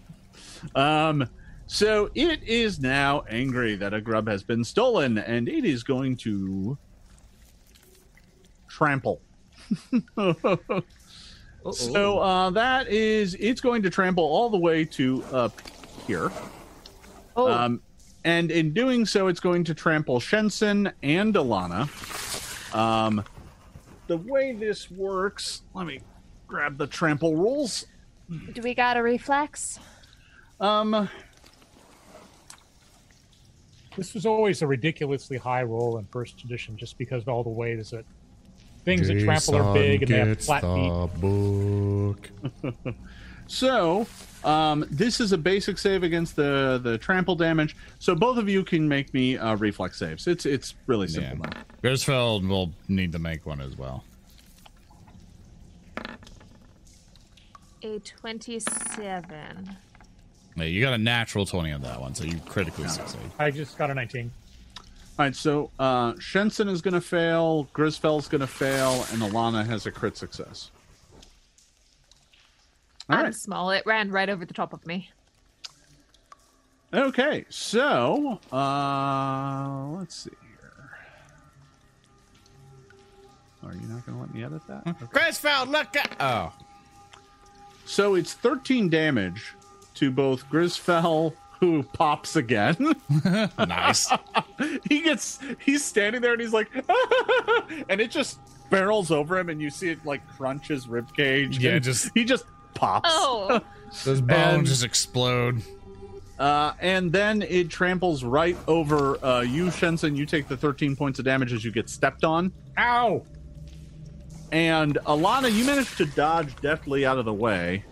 Um, 0.75 1.29
so 1.67 2.11
it 2.15 2.43
is 2.45 2.81
now 2.81 3.23
angry 3.29 3.75
that 3.77 3.93
a 3.93 4.01
grub 4.01 4.27
has 4.27 4.43
been 4.43 4.65
stolen, 4.65 5.19
and 5.19 5.49
it 5.49 5.65
is 5.65 5.83
going 5.83 6.17
to 6.19 6.79
trample. 8.69 9.21
Uh-oh. 11.65 11.73
So 11.73 12.19
uh, 12.21 12.51
that 12.51 12.89
is, 12.89 13.35
it's 13.39 13.61
going 13.61 13.83
to 13.83 13.91
trample 13.91 14.25
all 14.25 14.49
the 14.49 14.59
way 14.59 14.85
to 14.87 15.23
up 15.33 15.53
here. 16.07 16.31
oh, 17.37 17.51
Um, 17.51 17.83
and 18.25 18.51
in 18.51 18.73
doing 18.73 19.05
so, 19.07 19.29
it's 19.29 19.41
going 19.41 19.65
to 19.65 19.75
trample 19.75 20.21
Shenson 20.21 20.93
and 21.03 21.35
Alana. 21.35 21.89
Um, 22.75 23.25
the 24.07 24.17
way 24.17 24.53
this 24.53 24.91
works, 24.91 25.63
let 25.75 25.87
me 25.87 26.01
grab 26.47 26.77
the 26.79 26.87
trample 26.87 27.37
rules. 27.37 27.87
Do 28.53 28.63
we 28.63 28.75
got 28.75 28.97
a 28.97 29.03
reflex? 29.03 29.79
Um, 30.61 31.09
This 33.97 34.15
was 34.15 34.25
always 34.25 34.63
a 34.63 34.67
ridiculously 34.67 35.37
high 35.37 35.63
roll 35.63 35.99
in 35.99 36.07
first 36.07 36.43
edition, 36.45 36.77
just 36.77 36.97
because 36.97 37.23
of 37.23 37.29
all 37.29 37.43
the 37.43 37.51
ways 37.51 37.91
that 37.91 38.05
things 38.97 39.09
that 39.09 39.21
trample 39.21 39.57
are 39.57 39.75
big 39.75 40.03
and 40.03 40.11
they 40.11 40.19
have 40.19 40.41
flat 40.41 40.63
feet. 40.63 41.21
book. 41.21 42.31
so 43.47 44.07
um, 44.45 44.87
this 44.91 45.21
is 45.21 45.33
a 45.33 45.39
basic 45.39 45.79
save 45.79 46.03
against 46.03 46.37
the 46.37 46.81
the 46.83 46.99
trample 46.99 47.37
damage. 47.37 47.77
So 47.99 48.15
both 48.15 48.39
of 48.39 48.49
you 48.49 48.65
can 48.65 48.89
make 48.89 49.13
me 49.15 49.39
uh, 49.39 49.57
reflex 49.57 49.99
saves. 49.99 50.27
It's 50.27 50.47
it's 50.47 50.75
really 50.87 51.09
simple. 51.09 51.47
Yeah. 51.47 51.63
now. 51.83 51.91
Grisfeld 51.91 52.49
will 52.49 52.73
need 52.89 53.13
to 53.13 53.19
make 53.19 53.47
one 53.47 53.61
as 53.61 53.77
well. 53.77 54.05
A 57.83 57.99
27. 57.99 59.77
Hey, 60.57 60.69
you 60.69 60.83
got 60.83 60.93
a 60.93 60.99
natural 60.99 61.47
20 61.47 61.73
on 61.73 61.81
that 61.83 61.99
one, 61.99 62.15
so 62.15 62.25
you 62.25 62.39
critically 62.45 62.87
succeed. 62.89 63.21
I 63.39 63.51
just 63.51 63.79
got 63.79 63.91
a 63.91 63.95
19. 63.95 64.31
All 65.21 65.27
right, 65.27 65.37
so 65.37 65.71
uh, 65.79 66.15
Shenson 66.15 66.67
is 66.67 66.81
going 66.81 66.95
to 66.95 67.01
fail, 67.03 67.69
Grisfel's 67.75 68.27
going 68.27 68.41
to 68.41 68.47
fail, 68.47 69.05
and 69.13 69.21
Alana 69.21 69.67
has 69.67 69.85
a 69.85 69.91
crit 69.91 70.17
success. 70.17 70.71
All 73.11 73.19
I'm 73.19 73.25
right. 73.25 73.35
small. 73.35 73.71
It 73.71 73.83
ran 73.85 74.11
right 74.11 74.31
over 74.31 74.47
the 74.47 74.55
top 74.55 74.73
of 74.73 74.87
me. 74.87 75.11
Okay, 76.95 77.45
so 77.51 78.41
uh, 78.51 79.89
let's 79.89 80.15
see 80.15 80.31
here. 80.41 80.91
Are 83.63 83.75
you 83.75 83.87
not 83.89 84.07
going 84.07 84.17
to 84.17 84.23
let 84.23 84.35
me 84.35 84.43
edit 84.43 84.67
that? 84.69 84.87
Okay. 84.87 85.05
Grisfeld, 85.05 85.69
look 85.69 85.95
at. 85.97 86.17
Oh. 86.19 86.51
So 87.85 88.15
it's 88.15 88.33
13 88.33 88.89
damage 88.89 89.53
to 89.97 90.11
both 90.11 90.49
Grisfell, 90.49 91.35
who 91.61 91.83
pops 91.83 92.37
again. 92.37 92.95
Nice. 93.59 94.11
he 94.89 95.03
gets, 95.03 95.39
he's 95.65 95.85
standing 95.85 96.21
there 96.21 96.33
and 96.33 96.41
he's 96.41 96.53
like, 96.53 96.69
and 97.89 98.01
it 98.01 98.11
just 98.11 98.39
barrels 98.71 99.11
over 99.11 99.39
him, 99.39 99.49
and 99.49 99.61
you 99.61 99.69
see 99.71 99.91
it 99.91 100.05
like 100.05 100.27
crunch 100.37 100.69
his 100.69 100.89
rib 100.89 101.15
cage. 101.15 101.59
Yeah, 101.59 101.73
and 101.73 101.85
just- 101.85 102.11
he 102.15 102.25
just 102.25 102.45
pops. 102.75 103.09
Oh, 103.13 103.61
Those 104.05 104.21
bones 104.21 104.59
And- 104.59 104.67
just 104.67 104.85
explode. 104.85 105.63
Uh, 106.39 106.73
and 106.81 107.13
then 107.13 107.43
it 107.43 107.69
tramples 107.69 108.25
right 108.25 108.57
over 108.67 109.23
uh, 109.23 109.41
you, 109.43 109.67
Shenson. 109.71 110.17
You 110.17 110.25
take 110.25 110.49
the 110.49 110.57
13 110.57 110.97
points 110.97 111.19
of 111.19 111.27
damage 111.27 111.53
as 111.53 111.63
you 111.65 111.71
get 111.71 111.91
stepped 111.91 112.25
on. 112.25 112.51
Ow! 112.79 113.23
And 114.51 114.99
Alana, 115.07 115.53
you 115.53 115.65
managed 115.67 115.99
to 115.99 116.07
dodge 116.07 116.57
deftly 116.63 117.05
out 117.05 117.19
of 117.19 117.25
the 117.27 117.33
way. 117.35 117.85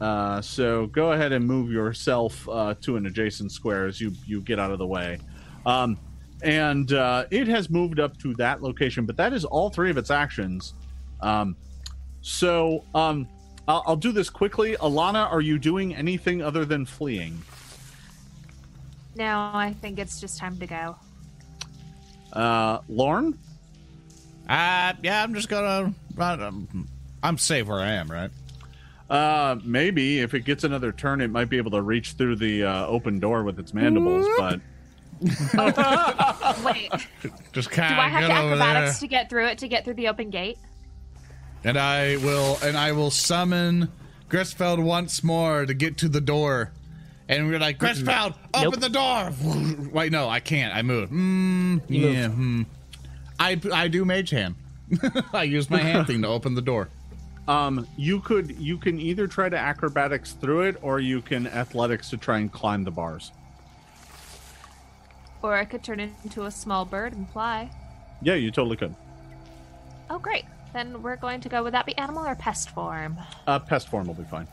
Uh, 0.00 0.40
so 0.40 0.86
go 0.86 1.12
ahead 1.12 1.32
and 1.32 1.44
move 1.44 1.72
yourself 1.72 2.48
uh, 2.48 2.74
to 2.80 2.96
an 2.96 3.06
adjacent 3.06 3.50
square 3.50 3.86
as 3.86 4.00
you 4.00 4.12
you 4.26 4.40
get 4.40 4.58
out 4.58 4.70
of 4.70 4.78
the 4.78 4.86
way. 4.86 5.18
Um, 5.66 5.98
and 6.42 6.92
uh, 6.92 7.24
it 7.30 7.48
has 7.48 7.68
moved 7.68 7.98
up 7.98 8.16
to 8.18 8.32
that 8.34 8.62
location, 8.62 9.06
but 9.06 9.16
that 9.16 9.32
is 9.32 9.44
all 9.44 9.70
three 9.70 9.90
of 9.90 9.98
its 9.98 10.10
actions. 10.10 10.74
Um, 11.20 11.56
so 12.20 12.84
um, 12.94 13.26
I'll, 13.66 13.82
I'll 13.86 13.96
do 13.96 14.12
this 14.12 14.30
quickly. 14.30 14.76
Alana, 14.76 15.30
are 15.30 15.40
you 15.40 15.58
doing 15.58 15.94
anything 15.94 16.42
other 16.42 16.64
than 16.64 16.86
fleeing? 16.86 17.42
no, 19.16 19.50
I 19.52 19.74
think 19.80 19.98
it's 19.98 20.20
just 20.20 20.38
time 20.38 20.58
to 20.58 20.66
go. 20.66 20.96
Uh, 22.32 22.78
Lorne? 22.88 23.36
Uh, 24.48 24.92
yeah, 25.02 25.22
I'm 25.24 25.34
just 25.34 25.48
gonna. 25.48 25.92
run. 26.14 26.42
um, 26.42 26.88
I'm 27.22 27.36
safe 27.36 27.66
where 27.66 27.80
I 27.80 27.92
am, 27.92 28.08
right? 28.08 28.30
Uh, 29.10 29.56
maybe 29.64 30.20
if 30.20 30.34
it 30.34 30.40
gets 30.44 30.64
another 30.64 30.92
turn, 30.92 31.20
it 31.20 31.30
might 31.30 31.48
be 31.48 31.56
able 31.56 31.70
to 31.70 31.80
reach 31.82 32.12
through 32.12 32.36
the 32.36 32.64
uh, 32.64 32.86
open 32.86 33.18
door 33.18 33.42
with 33.42 33.58
its 33.58 33.72
mandibles. 33.72 34.26
But 34.36 34.60
Wait, 36.64 36.90
Just 37.52 37.70
do 37.70 37.76
kind 37.76 37.94
I 38.00 38.06
of 38.06 38.12
have 38.12 38.20
get 38.20 38.28
the 38.28 38.40
over 38.40 38.56
there. 38.56 38.66
acrobatics 38.66 39.00
to 39.00 39.06
get 39.08 39.28
through 39.30 39.46
it 39.46 39.58
to 39.58 39.68
get 39.68 39.84
through 39.84 39.94
the 39.94 40.08
open 40.08 40.30
gate? 40.30 40.58
And 41.64 41.78
I 41.78 42.16
will 42.18 42.58
and 42.62 42.76
I 42.76 42.92
will 42.92 43.10
summon 43.10 43.90
Grisfeld 44.28 44.82
once 44.82 45.24
more 45.24 45.66
to 45.66 45.74
get 45.74 45.98
to 45.98 46.08
the 46.08 46.20
door. 46.20 46.72
And 47.28 47.48
we're 47.48 47.58
like, 47.58 47.78
Grisfeld, 47.78 48.34
open 48.54 48.80
Nope. 48.80 48.80
the 48.80 48.88
door. 48.88 49.90
Wait, 49.92 50.12
no, 50.12 50.28
I 50.28 50.40
can't. 50.40 50.74
I 50.74 50.82
move. 50.82 51.10
Mm, 51.10 51.82
You 51.88 52.08
yeah, 52.08 52.28
hmm. 52.28 52.62
I 53.38 53.60
I 53.72 53.88
do 53.88 54.04
mage 54.04 54.30
hand. 54.30 54.54
I 55.32 55.42
use 55.42 55.68
my 55.68 55.78
hand 55.78 56.06
thing 56.06 56.22
to 56.22 56.28
open 56.28 56.54
the 56.54 56.62
door. 56.62 56.88
Um, 57.48 57.86
you 57.96 58.20
could 58.20 58.56
you 58.58 58.76
can 58.78 59.00
either 59.00 59.26
try 59.26 59.48
to 59.48 59.56
acrobatics 59.56 60.32
through 60.32 60.62
it, 60.62 60.76
or 60.82 61.00
you 61.00 61.20
can 61.20 61.46
athletics 61.46 62.10
to 62.10 62.16
try 62.16 62.38
and 62.38 62.52
climb 62.52 62.84
the 62.84 62.90
bars. 62.90 63.32
Or 65.42 65.54
I 65.54 65.64
could 65.64 65.82
turn 65.82 65.98
into 65.98 66.44
a 66.44 66.50
small 66.50 66.84
bird 66.84 67.14
and 67.14 67.28
fly. 67.30 67.70
Yeah, 68.22 68.34
you 68.34 68.50
totally 68.50 68.76
could. 68.76 68.94
Oh, 70.10 70.18
great. 70.18 70.44
Then 70.72 71.02
we're 71.02 71.16
going 71.16 71.40
to 71.40 71.48
go. 71.48 71.62
Would 71.62 71.74
that 71.74 71.86
be 71.86 71.96
animal 71.96 72.26
or 72.26 72.34
pest 72.34 72.70
form? 72.70 73.18
Uh, 73.46 73.58
pest 73.58 73.88
form 73.88 74.06
will 74.06 74.14
be 74.14 74.24
fine 74.24 74.46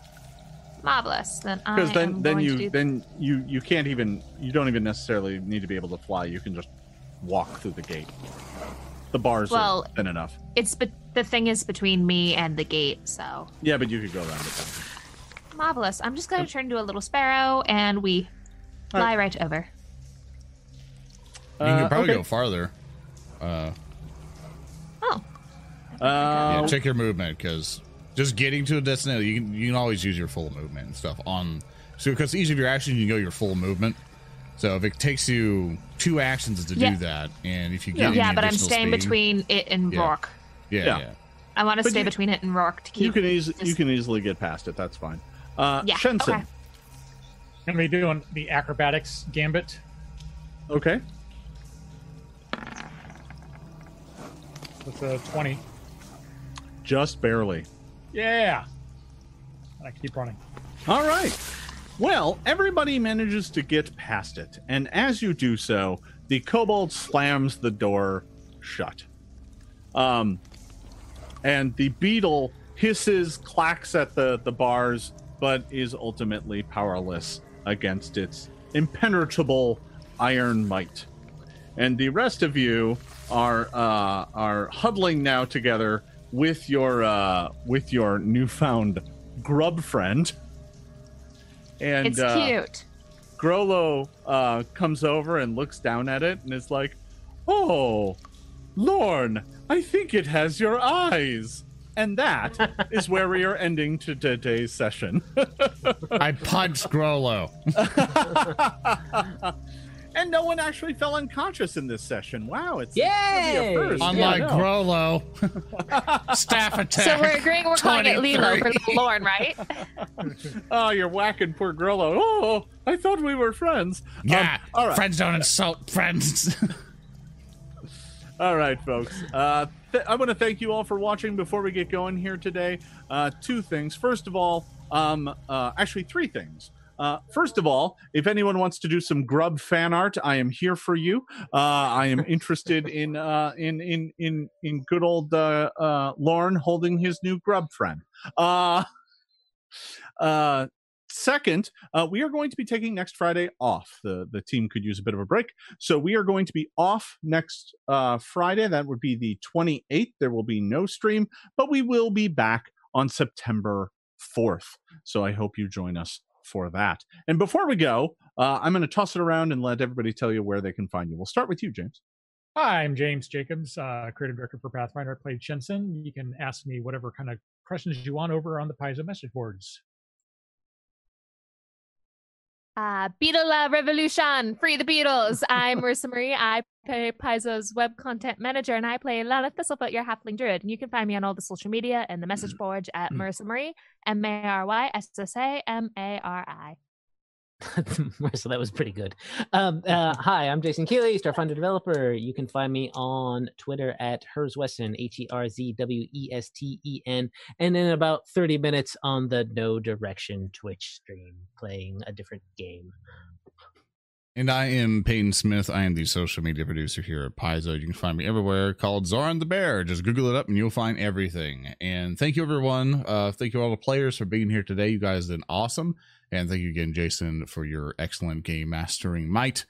Marvelous. 0.85 1.40
Then 1.40 1.61
I 1.65 1.75
because 1.75 1.91
then 1.91 2.22
then 2.22 2.40
you 2.40 2.57
do 2.57 2.69
then 2.69 3.03
you 3.19 3.43
you 3.48 3.59
can't 3.59 3.88
even 3.88 4.24
you 4.40 4.51
don't 4.51 4.67
even 4.67 4.83
necessarily 4.83 5.40
need 5.40 5.61
to 5.61 5.67
be 5.67 5.75
able 5.75 5.90
to 5.90 5.98
fly. 5.98 6.25
You 6.25 6.40
can 6.40 6.56
just 6.56 6.69
walk 7.24 7.49
through 7.59 7.72
the 7.72 7.82
gate. 7.82 8.07
The 9.11 9.19
bars 9.19 9.49
Well- 9.49 9.85
are 9.85 9.95
thin 9.95 10.07
enough. 10.07 10.38
It's 10.56 10.75
be- 10.75 10.91
the 11.16 11.24
thing 11.24 11.48
is 11.48 11.64
between 11.64 12.06
me 12.06 12.35
and 12.35 12.56
the 12.56 12.64
gate, 12.64 13.08
so 13.10 13.48
Yeah, 13.61 13.77
but 13.77 13.90
you 13.90 14.00
could 14.02 14.14
go 14.14 14.19
around 14.19 14.42
it. 14.42 14.53
then. 14.53 15.58
marvelous. 15.58 16.02
I'm 16.03 16.16
just 16.16 16.30
going 16.30 16.45
to 16.45 16.52
turn 16.52 16.66
into 16.66 16.80
a 16.80 16.84
little 16.84 17.00
sparrow, 17.02 17.61
and 17.61 18.03
we 18.03 18.27
fly 18.92 19.16
right 19.16 19.35
over. 19.42 19.68
You 21.60 21.66
Uh, 21.66 21.80
can 21.80 21.88
probably 21.90 22.10
okay. 22.11 22.18
go 22.19 22.24
farther. 22.24 22.72
Uh, 23.42 23.72
Oh, 25.02 25.22
yeah, 26.02 26.08
Uh, 26.08 26.68
check 26.68 26.84
your 26.84 26.94
movement 26.95 27.38
because 27.38 27.80
just 28.16 28.35
getting 28.35 28.66
to 28.66 28.77
a 28.77 28.82
destination, 28.82 29.26
you 29.27 29.35
can 29.42 29.53
you 29.53 29.68
can 29.68 29.76
always 29.76 30.03
use 30.03 30.18
your 30.18 30.27
full 30.27 30.53
movement 30.53 30.88
and 30.88 30.95
stuff 30.95 31.19
on. 31.26 31.61
So 31.98 32.11
because 32.11 32.35
each 32.35 32.50
of 32.50 32.58
your 32.58 32.68
actions, 32.68 32.98
you 32.98 33.03
can 33.03 33.16
go 33.16 33.22
your 33.22 33.32
full 33.32 33.56
movement. 33.56 33.95
So 34.58 34.76
if 34.76 34.84
it 34.84 35.00
takes 35.00 35.30
you 35.30 35.77
two 36.00 36.19
actions 36.19 36.66
to 36.66 36.76
Yeah. 36.76 36.90
do 36.92 36.98
that, 36.98 37.30
and 37.45 37.74
if 37.74 37.88
you 37.88 37.94
get 37.94 38.08
any 38.08 38.18
yeah, 38.18 38.34
but 38.34 38.44
I'm 38.44 38.52
staying 38.58 38.88
speed- 38.88 39.00
between 39.00 39.45
it 39.48 39.68
and 39.69 39.94
Yeah. 39.94 40.00
Rourke. 40.02 40.30
Yeah, 40.69 40.85
Yeah. 40.85 40.98
yeah. 41.00 41.10
I 41.58 41.64
want 41.64 41.77
to 41.80 41.84
But 41.84 41.92
stay 41.92 42.00
you- 42.00 42.06
between 42.06 42.30
it 42.30 42.42
and 42.44 42.53
Rourke 42.53 42.84
to 42.84 42.92
keep. 42.92 43.03
you 43.03 43.11
can 43.11 43.24
easily 43.26 43.56
you 43.68 43.76
can 43.76 43.90
easily 43.90 44.19
get 44.22 44.40
past 44.40 44.68
it. 44.68 44.76
That's 44.76 44.98
fine. 44.98 45.22
Uh, 45.58 45.84
Yeah, 45.85 45.95
Shenson. 45.98 46.34
okay. 46.35 46.44
Gonna 47.66 47.77
be 47.77 47.88
doing 47.88 48.22
the 48.34 48.50
acrobatics 48.50 49.26
gambit. 49.32 49.80
Okay. 50.69 51.00
With 54.85 55.02
a 55.02 55.18
20. 55.32 55.58
Just 56.84 57.22
barely. 57.22 57.66
Yeah. 58.14 58.66
And 59.80 59.88
I 59.88 59.92
keep 59.92 60.16
running. 60.16 60.38
All 60.88 61.03
right. 61.08 61.35
Well, 61.98 62.38
everybody 62.45 63.00
manages 63.00 63.50
to 63.52 63.61
get 63.61 63.95
past 63.95 64.38
it, 64.38 64.60
and 64.68 64.90
as 64.94 65.22
you 65.22 65.34
do 65.34 65.56
so, 65.56 66.02
the 66.27 66.42
kobold 66.42 66.92
slams 66.92 67.58
the 67.58 67.72
door 67.72 68.26
shut. 68.60 69.03
Um, 69.95 70.40
and 71.45 71.75
the 71.75 71.90
beetle 71.90 72.51
hisses, 72.74 73.38
clacks 73.38 73.95
at 73.95 74.15
the 74.15 74.40
the 74.43 74.51
bars, 74.51 75.14
but 75.40 75.64
is 75.72 75.93
ultimately 75.93 76.64
powerless 76.64 77.41
against 77.65 78.17
its 78.17 78.49
impenetrable 78.74 79.80
iron 80.19 80.67
might. 80.67 81.06
And 81.77 81.98
the 81.98 82.09
rest 82.09 82.41
of 82.41 82.57
you 82.57 82.98
are 83.30 83.69
uh, 83.74 84.25
are 84.33 84.67
huddling 84.69 85.22
now 85.22 85.45
together 85.45 86.03
with 86.32 86.69
your 86.69 87.03
uh, 87.03 87.49
with 87.65 87.93
your 87.93 88.17
newfound 88.19 88.99
grub 89.43 89.82
friend. 89.82 90.32
And 91.80 92.07
It's 92.07 92.19
uh, 92.19 92.48
cute. 92.48 92.85
Grollo 93.38 94.07
uh, 94.25 94.64
comes 94.74 95.03
over 95.03 95.38
and 95.40 95.56
looks 95.56 95.80
down 95.80 96.09
at 96.09 96.24
it 96.24 96.40
and 96.43 96.53
is 96.53 96.72
like, 96.72 96.95
"Oh, 97.48 98.17
Lorne, 98.75 99.43
I 99.69 99.81
think 99.81 100.13
it 100.13 100.27
has 100.27 100.59
your 100.59 100.79
eyes." 100.79 101.63
And 101.97 102.17
that 102.17 102.87
is 102.91 103.07
where 103.07 103.29
we 103.29 103.45
are 103.45 103.55
ending 103.55 103.97
today's 103.97 104.73
session. 104.73 105.21
I 106.11 106.33
punched 106.33 106.89
Grollo. 106.89 107.49
and 110.15 110.29
no 110.31 110.43
one 110.43 110.59
actually 110.59 110.93
fell 110.93 111.15
unconscious 111.15 111.77
in 111.77 111.87
this 111.87 112.01
session. 112.01 112.47
Wow, 112.47 112.79
it's 112.79 112.97
Yay! 112.97 113.05
it's 113.05 113.57
a 113.57 113.73
first. 113.75 114.03
Unlike 114.03 114.39
Yeah, 114.41 114.47
no. 114.47 114.57
Grollo, 114.57 116.35
staff 116.35 116.77
attack. 116.77 117.05
So 117.05 117.21
we're 117.21 117.37
agreeing 117.37 117.65
we're 117.65 117.75
calling 117.77 118.05
it 118.07 118.19
Lilo 118.19 118.55
for 118.57 118.71
23. 118.71 118.81
little 118.87 119.03
Lorne, 119.03 119.23
right? 119.23 119.55
Oh, 120.71 120.89
you're 120.89 121.07
whacking 121.07 121.53
poor 121.53 121.73
Grollo. 121.73 122.17
Oh, 122.19 122.65
I 122.85 122.97
thought 122.97 123.21
we 123.21 123.35
were 123.35 123.53
friends. 123.53 124.01
Um, 124.17 124.21
Yeah, 124.25 124.57
all 124.73 124.87
right. 124.87 124.95
friends 124.95 125.17
don't 125.17 125.35
insult 125.35 125.89
friends. 125.89 126.55
All 128.38 128.57
right, 128.57 128.80
folks. 128.81 129.23
Uh, 129.33 129.65
th- 129.93 130.03
I 130.07 130.15
want 130.15 130.27
to 130.27 130.35
thank 130.35 130.59
you 130.59 130.73
all 130.73 130.83
for 130.83 130.99
watching. 130.99 131.38
Before 131.38 131.61
we 131.61 131.72
get 131.72 131.89
going 131.89 132.17
here 132.17 132.35
today, 132.35 132.80
uh, 133.09 133.31
two 133.41 133.61
things. 133.61 133.95
First 133.95 134.27
of 134.27 134.35
all, 134.35 134.65
um, 134.91 135.33
uh, 135.47 135.72
actually 135.77 136.03
three 136.03 136.27
things. 136.27 136.72
Uh, 136.99 137.19
first 137.33 137.57
of 137.57 137.65
all, 137.65 137.97
if 138.14 138.27
anyone 138.27 138.59
wants 138.59 138.77
to 138.80 138.89
do 138.89 138.99
some 138.99 139.25
grub 139.25 139.57
fan 139.57 139.93
art, 139.93 140.17
I 140.22 140.35
am 140.35 140.49
here 140.49 140.75
for 140.75 140.95
you. 140.95 141.25
Uh, 141.53 141.55
I 141.55 142.07
am 142.07 142.25
interested 142.27 142.89
in 143.03 143.15
uh, 143.15 143.53
in 143.57 143.80
in 143.80 144.11
in 144.19 144.49
in 144.64 144.83
good 144.83 145.03
old 145.03 145.33
uh, 145.33 145.69
uh, 145.80 146.11
Lorne 146.17 146.55
holding 146.55 146.97
his 146.97 147.19
new 147.23 147.39
grub 147.39 147.72
friend. 147.72 148.01
Second, 151.18 151.72
uh, 151.94 152.06
we 152.11 152.22
are 152.22 152.30
going 152.30 152.50
to 152.50 152.58
be 152.58 152.66
taking 152.66 152.94
next 152.94 153.16
Friday 153.16 153.48
off. 153.61 154.02
The 154.03 154.27
the 154.30 154.42
team 154.42 154.68
could 154.68 154.84
use 154.84 155.00
a 155.00 155.02
bit 155.02 155.14
of 155.14 155.19
a 155.22 155.26
break. 155.26 155.53
So 155.80 155.98
we 155.98 156.14
are 156.16 156.24
going 156.24 156.45
to 156.45 156.52
be 156.52 156.68
off 156.77 157.18
next 157.24 157.74
uh, 157.88 158.18
Friday. 158.18 158.68
That 158.68 158.85
would 158.85 159.00
be 159.00 159.16
the 159.16 159.40
28th. 159.56 160.11
There 160.19 160.30
will 160.30 160.44
be 160.44 160.60
no 160.60 160.85
stream, 160.85 161.27
but 161.56 161.72
we 161.72 161.82
will 161.82 162.10
be 162.10 162.27
back 162.27 162.66
on 162.94 163.08
September 163.08 163.92
4th. 164.38 164.76
So 165.06 165.24
I 165.24 165.32
hope 165.32 165.58
you 165.58 165.69
join 165.69 165.95
us 165.95 166.19
for 166.44 166.69
that. 166.72 167.06
And 167.30 167.40
before 167.40 167.66
we 167.66 167.77
go, 167.77 168.18
uh, 168.38 168.60
I'm 168.61 168.74
going 168.74 168.82
to 168.82 168.88
toss 168.88 169.16
it 169.16 169.22
around 169.22 169.53
and 169.53 169.61
let 169.61 169.80
everybody 169.80 170.11
tell 170.11 170.34
you 170.34 170.44
where 170.44 170.60
they 170.60 170.74
can 170.74 170.90
find 170.90 171.10
you. 171.10 171.16
We'll 171.16 171.26
start 171.26 171.48
with 171.48 171.64
you, 171.64 171.72
James. 171.72 172.02
Hi, 172.58 172.84
I'm 172.84 172.94
James 172.94 173.30
Jacobs, 173.30 173.77
uh, 173.77 174.11
creative 174.14 174.35
director 174.35 174.60
for 174.61 174.69
Pathfinder. 174.69 175.18
I 175.18 175.24
played 175.24 175.42
Shenson. 175.42 176.03
You 176.03 176.11
can 176.11 176.34
ask 176.42 176.66
me 176.66 176.82
whatever 176.82 177.10
kind 177.10 177.30
of 177.30 177.40
questions 177.66 178.06
you 178.06 178.16
want 178.16 178.34
over 178.34 178.60
on 178.60 178.68
the 178.68 178.74
Paizo 178.74 179.06
message 179.06 179.32
boards. 179.32 179.82
Uh, 182.77 183.07
Beetle 183.19 183.49
uh, 183.51 183.69
Revolution, 183.69 184.55
free 184.55 184.75
the 184.75 184.83
Beatles. 184.83 185.43
I'm 185.49 185.81
Maryssa 185.81 186.09
Marie. 186.09 186.33
I 186.33 186.61
play 186.85 187.11
Paizo's 187.11 187.73
web 187.73 187.95
content 187.95 188.37
manager, 188.37 188.75
and 188.75 188.85
I 188.85 188.97
play 188.97 189.23
Lana 189.23 189.49
Thistlefoot, 189.51 189.93
your 189.93 190.03
halfling 190.03 190.35
druid. 190.35 190.61
And 190.61 190.69
you 190.69 190.77
can 190.77 190.89
find 190.89 191.07
me 191.07 191.15
on 191.15 191.23
all 191.23 191.33
the 191.33 191.41
social 191.41 191.71
media 191.71 192.05
and 192.09 192.21
the 192.21 192.27
message 192.27 192.57
board 192.57 192.89
at 192.93 193.13
Maryssa 193.13 193.45
Marie, 193.45 193.73
M 194.05 194.25
A 194.25 194.41
R 194.43 194.65
Y 194.65 194.91
S 194.93 195.09
S 195.17 195.37
A 195.37 195.63
M 195.65 195.89
A 195.97 196.19
R 196.21 196.43
I. 196.47 196.75
so 198.35 198.50
that 198.50 198.59
was 198.59 198.72
pretty 198.72 198.92
good. 198.92 199.16
Um, 199.53 199.82
uh, 199.88 200.14
hi, 200.19 200.50
I'm 200.50 200.61
Jason 200.61 200.85
Keeley, 200.85 201.17
Starfinder 201.17 201.56
developer. 201.56 202.11
You 202.11 202.34
can 202.34 202.48
find 202.48 202.72
me 202.72 202.92
on 202.93 203.50
Twitter 203.58 203.95
at 204.00 204.25
Herzwesten, 204.35 204.95
H 205.00 205.19
E 205.19 205.27
R 205.32 205.48
Z 205.48 205.74
W 205.74 206.08
E 206.14 206.30
S 206.32 206.50
T 206.50 206.80
E 206.84 207.01
N, 207.06 207.30
and 207.59 207.77
in 207.77 207.92
about 207.92 208.27
30 208.30 208.58
minutes 208.58 208.98
on 209.03 209.30
the 209.30 209.48
No 209.53 209.80
Direction 209.80 210.50
Twitch 210.53 210.95
stream 210.95 211.35
playing 211.58 212.01
a 212.08 212.11
different 212.11 212.43
game. 212.58 212.92
And 214.38 214.51
I 214.51 214.66
am 214.66 215.06
Peyton 215.06 215.32
Smith. 215.32 215.69
I 215.69 215.84
am 215.84 215.95
the 215.95 216.03
social 216.03 216.43
media 216.43 216.66
producer 216.66 217.01
here 217.01 217.24
at 217.24 217.38
Paizo. 217.38 217.80
You 217.80 217.85
can 217.85 217.93
find 217.93 218.17
me 218.17 218.27
everywhere 218.27 218.74
called 218.74 219.08
Zoran 219.08 219.40
the 219.40 219.45
Bear. 219.45 219.85
Just 219.85 220.03
Google 220.03 220.27
it 220.27 220.35
up 220.35 220.50
and 220.50 220.58
you'll 220.58 220.69
find 220.69 221.00
everything. 221.00 221.74
And 221.80 222.19
thank 222.19 222.35
you, 222.35 222.43
everyone. 222.43 223.06
Uh, 223.08 223.32
thank 223.32 223.53
you, 223.53 223.61
all 223.61 223.69
the 223.69 223.77
players, 223.77 224.17
for 224.17 224.25
being 224.25 224.50
here 224.50 224.61
today. 224.61 224.90
You 224.90 225.00
guys 225.00 225.27
did 225.27 225.42
awesome. 225.48 225.95
And 226.31 226.49
thank 226.49 226.61
you 226.61 226.69
again, 226.69 226.93
Jason, 226.93 227.45
for 227.45 227.65
your 227.65 227.95
excellent 227.99 228.43
game 228.43 228.69
mastering 228.69 229.29
might. 229.29 229.65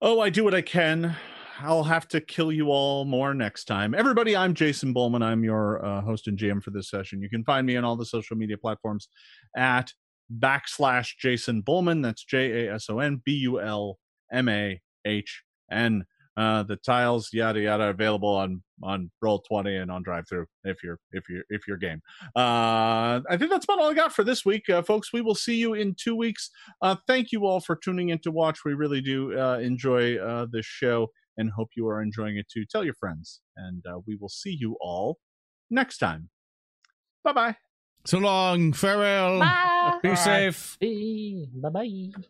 Oh, 0.00 0.20
I 0.20 0.30
do 0.30 0.44
what 0.44 0.54
I 0.54 0.62
can. 0.62 1.16
I'll 1.60 1.84
have 1.84 2.06
to 2.08 2.20
kill 2.20 2.52
you 2.52 2.68
all 2.68 3.04
more 3.04 3.32
next 3.32 3.64
time. 3.64 3.94
Everybody, 3.94 4.36
I'm 4.36 4.52
Jason 4.52 4.92
Bulmahn. 4.92 5.22
I'm 5.22 5.42
your 5.42 5.84
uh, 5.84 6.02
host 6.02 6.28
and 6.28 6.38
GM 6.38 6.62
for 6.62 6.70
this 6.70 6.90
session. 6.90 7.22
You 7.22 7.30
can 7.30 7.44
find 7.44 7.66
me 7.66 7.76
on 7.76 7.84
all 7.84 7.96
the 7.96 8.04
social 8.04 8.36
media 8.36 8.58
platforms 8.58 9.08
at 9.56 9.92
backslash 10.38 11.16
Jason 11.18 11.62
Bulmahn. 11.62 12.02
That's 12.02 12.24
J 12.24 12.66
A 12.66 12.74
S 12.74 12.90
O 12.90 12.98
N 12.98 13.22
B 13.24 13.32
U 13.32 13.60
L 13.60 13.98
M 14.30 14.48
A 14.48 14.80
H 15.06 15.42
N. 15.70 16.04
Uh, 16.36 16.62
the 16.62 16.76
tiles, 16.76 17.30
yada 17.32 17.60
yada, 17.60 17.84
available 17.84 18.28
on 18.28 18.62
on 18.82 19.10
Roll20 19.24 19.80
and 19.80 19.90
on 19.90 20.04
DriveThru 20.04 20.44
if 20.64 20.82
you're 20.82 20.98
if 21.12 21.28
you're 21.30 21.44
if 21.48 21.66
you're 21.66 21.78
game. 21.78 22.02
Uh, 22.34 23.20
I 23.30 23.36
think 23.38 23.50
that's 23.50 23.64
about 23.64 23.78
all 23.80 23.90
I 23.90 23.94
got 23.94 24.12
for 24.12 24.22
this 24.22 24.44
week, 24.44 24.68
uh, 24.68 24.82
folks. 24.82 25.12
We 25.12 25.22
will 25.22 25.34
see 25.34 25.56
you 25.56 25.72
in 25.74 25.94
two 25.94 26.14
weeks. 26.14 26.50
Uh, 26.82 26.96
thank 27.06 27.32
you 27.32 27.46
all 27.46 27.60
for 27.60 27.74
tuning 27.74 28.10
in 28.10 28.18
to 28.20 28.30
watch. 28.30 28.60
We 28.64 28.74
really 28.74 29.00
do 29.00 29.38
uh, 29.38 29.58
enjoy 29.58 30.18
uh, 30.18 30.46
this 30.50 30.66
show 30.66 31.08
and 31.38 31.50
hope 31.50 31.70
you 31.76 31.86
are 31.88 32.02
enjoying 32.02 32.36
it 32.36 32.48
too. 32.52 32.64
Tell 32.66 32.84
your 32.84 32.94
friends, 32.94 33.40
and 33.56 33.84
uh, 33.86 34.00
we 34.06 34.16
will 34.16 34.28
see 34.28 34.56
you 34.58 34.76
all 34.80 35.18
next 35.70 35.98
time. 35.98 36.28
Bye 37.24 37.32
bye. 37.32 37.56
So 38.04 38.18
long. 38.18 38.72
Farewell. 38.72 39.40
Bye. 39.40 39.98
Be 40.02 40.10
Bye. 40.10 40.14
safe. 40.14 40.78
Bye 40.80 41.70
bye. 41.70 42.26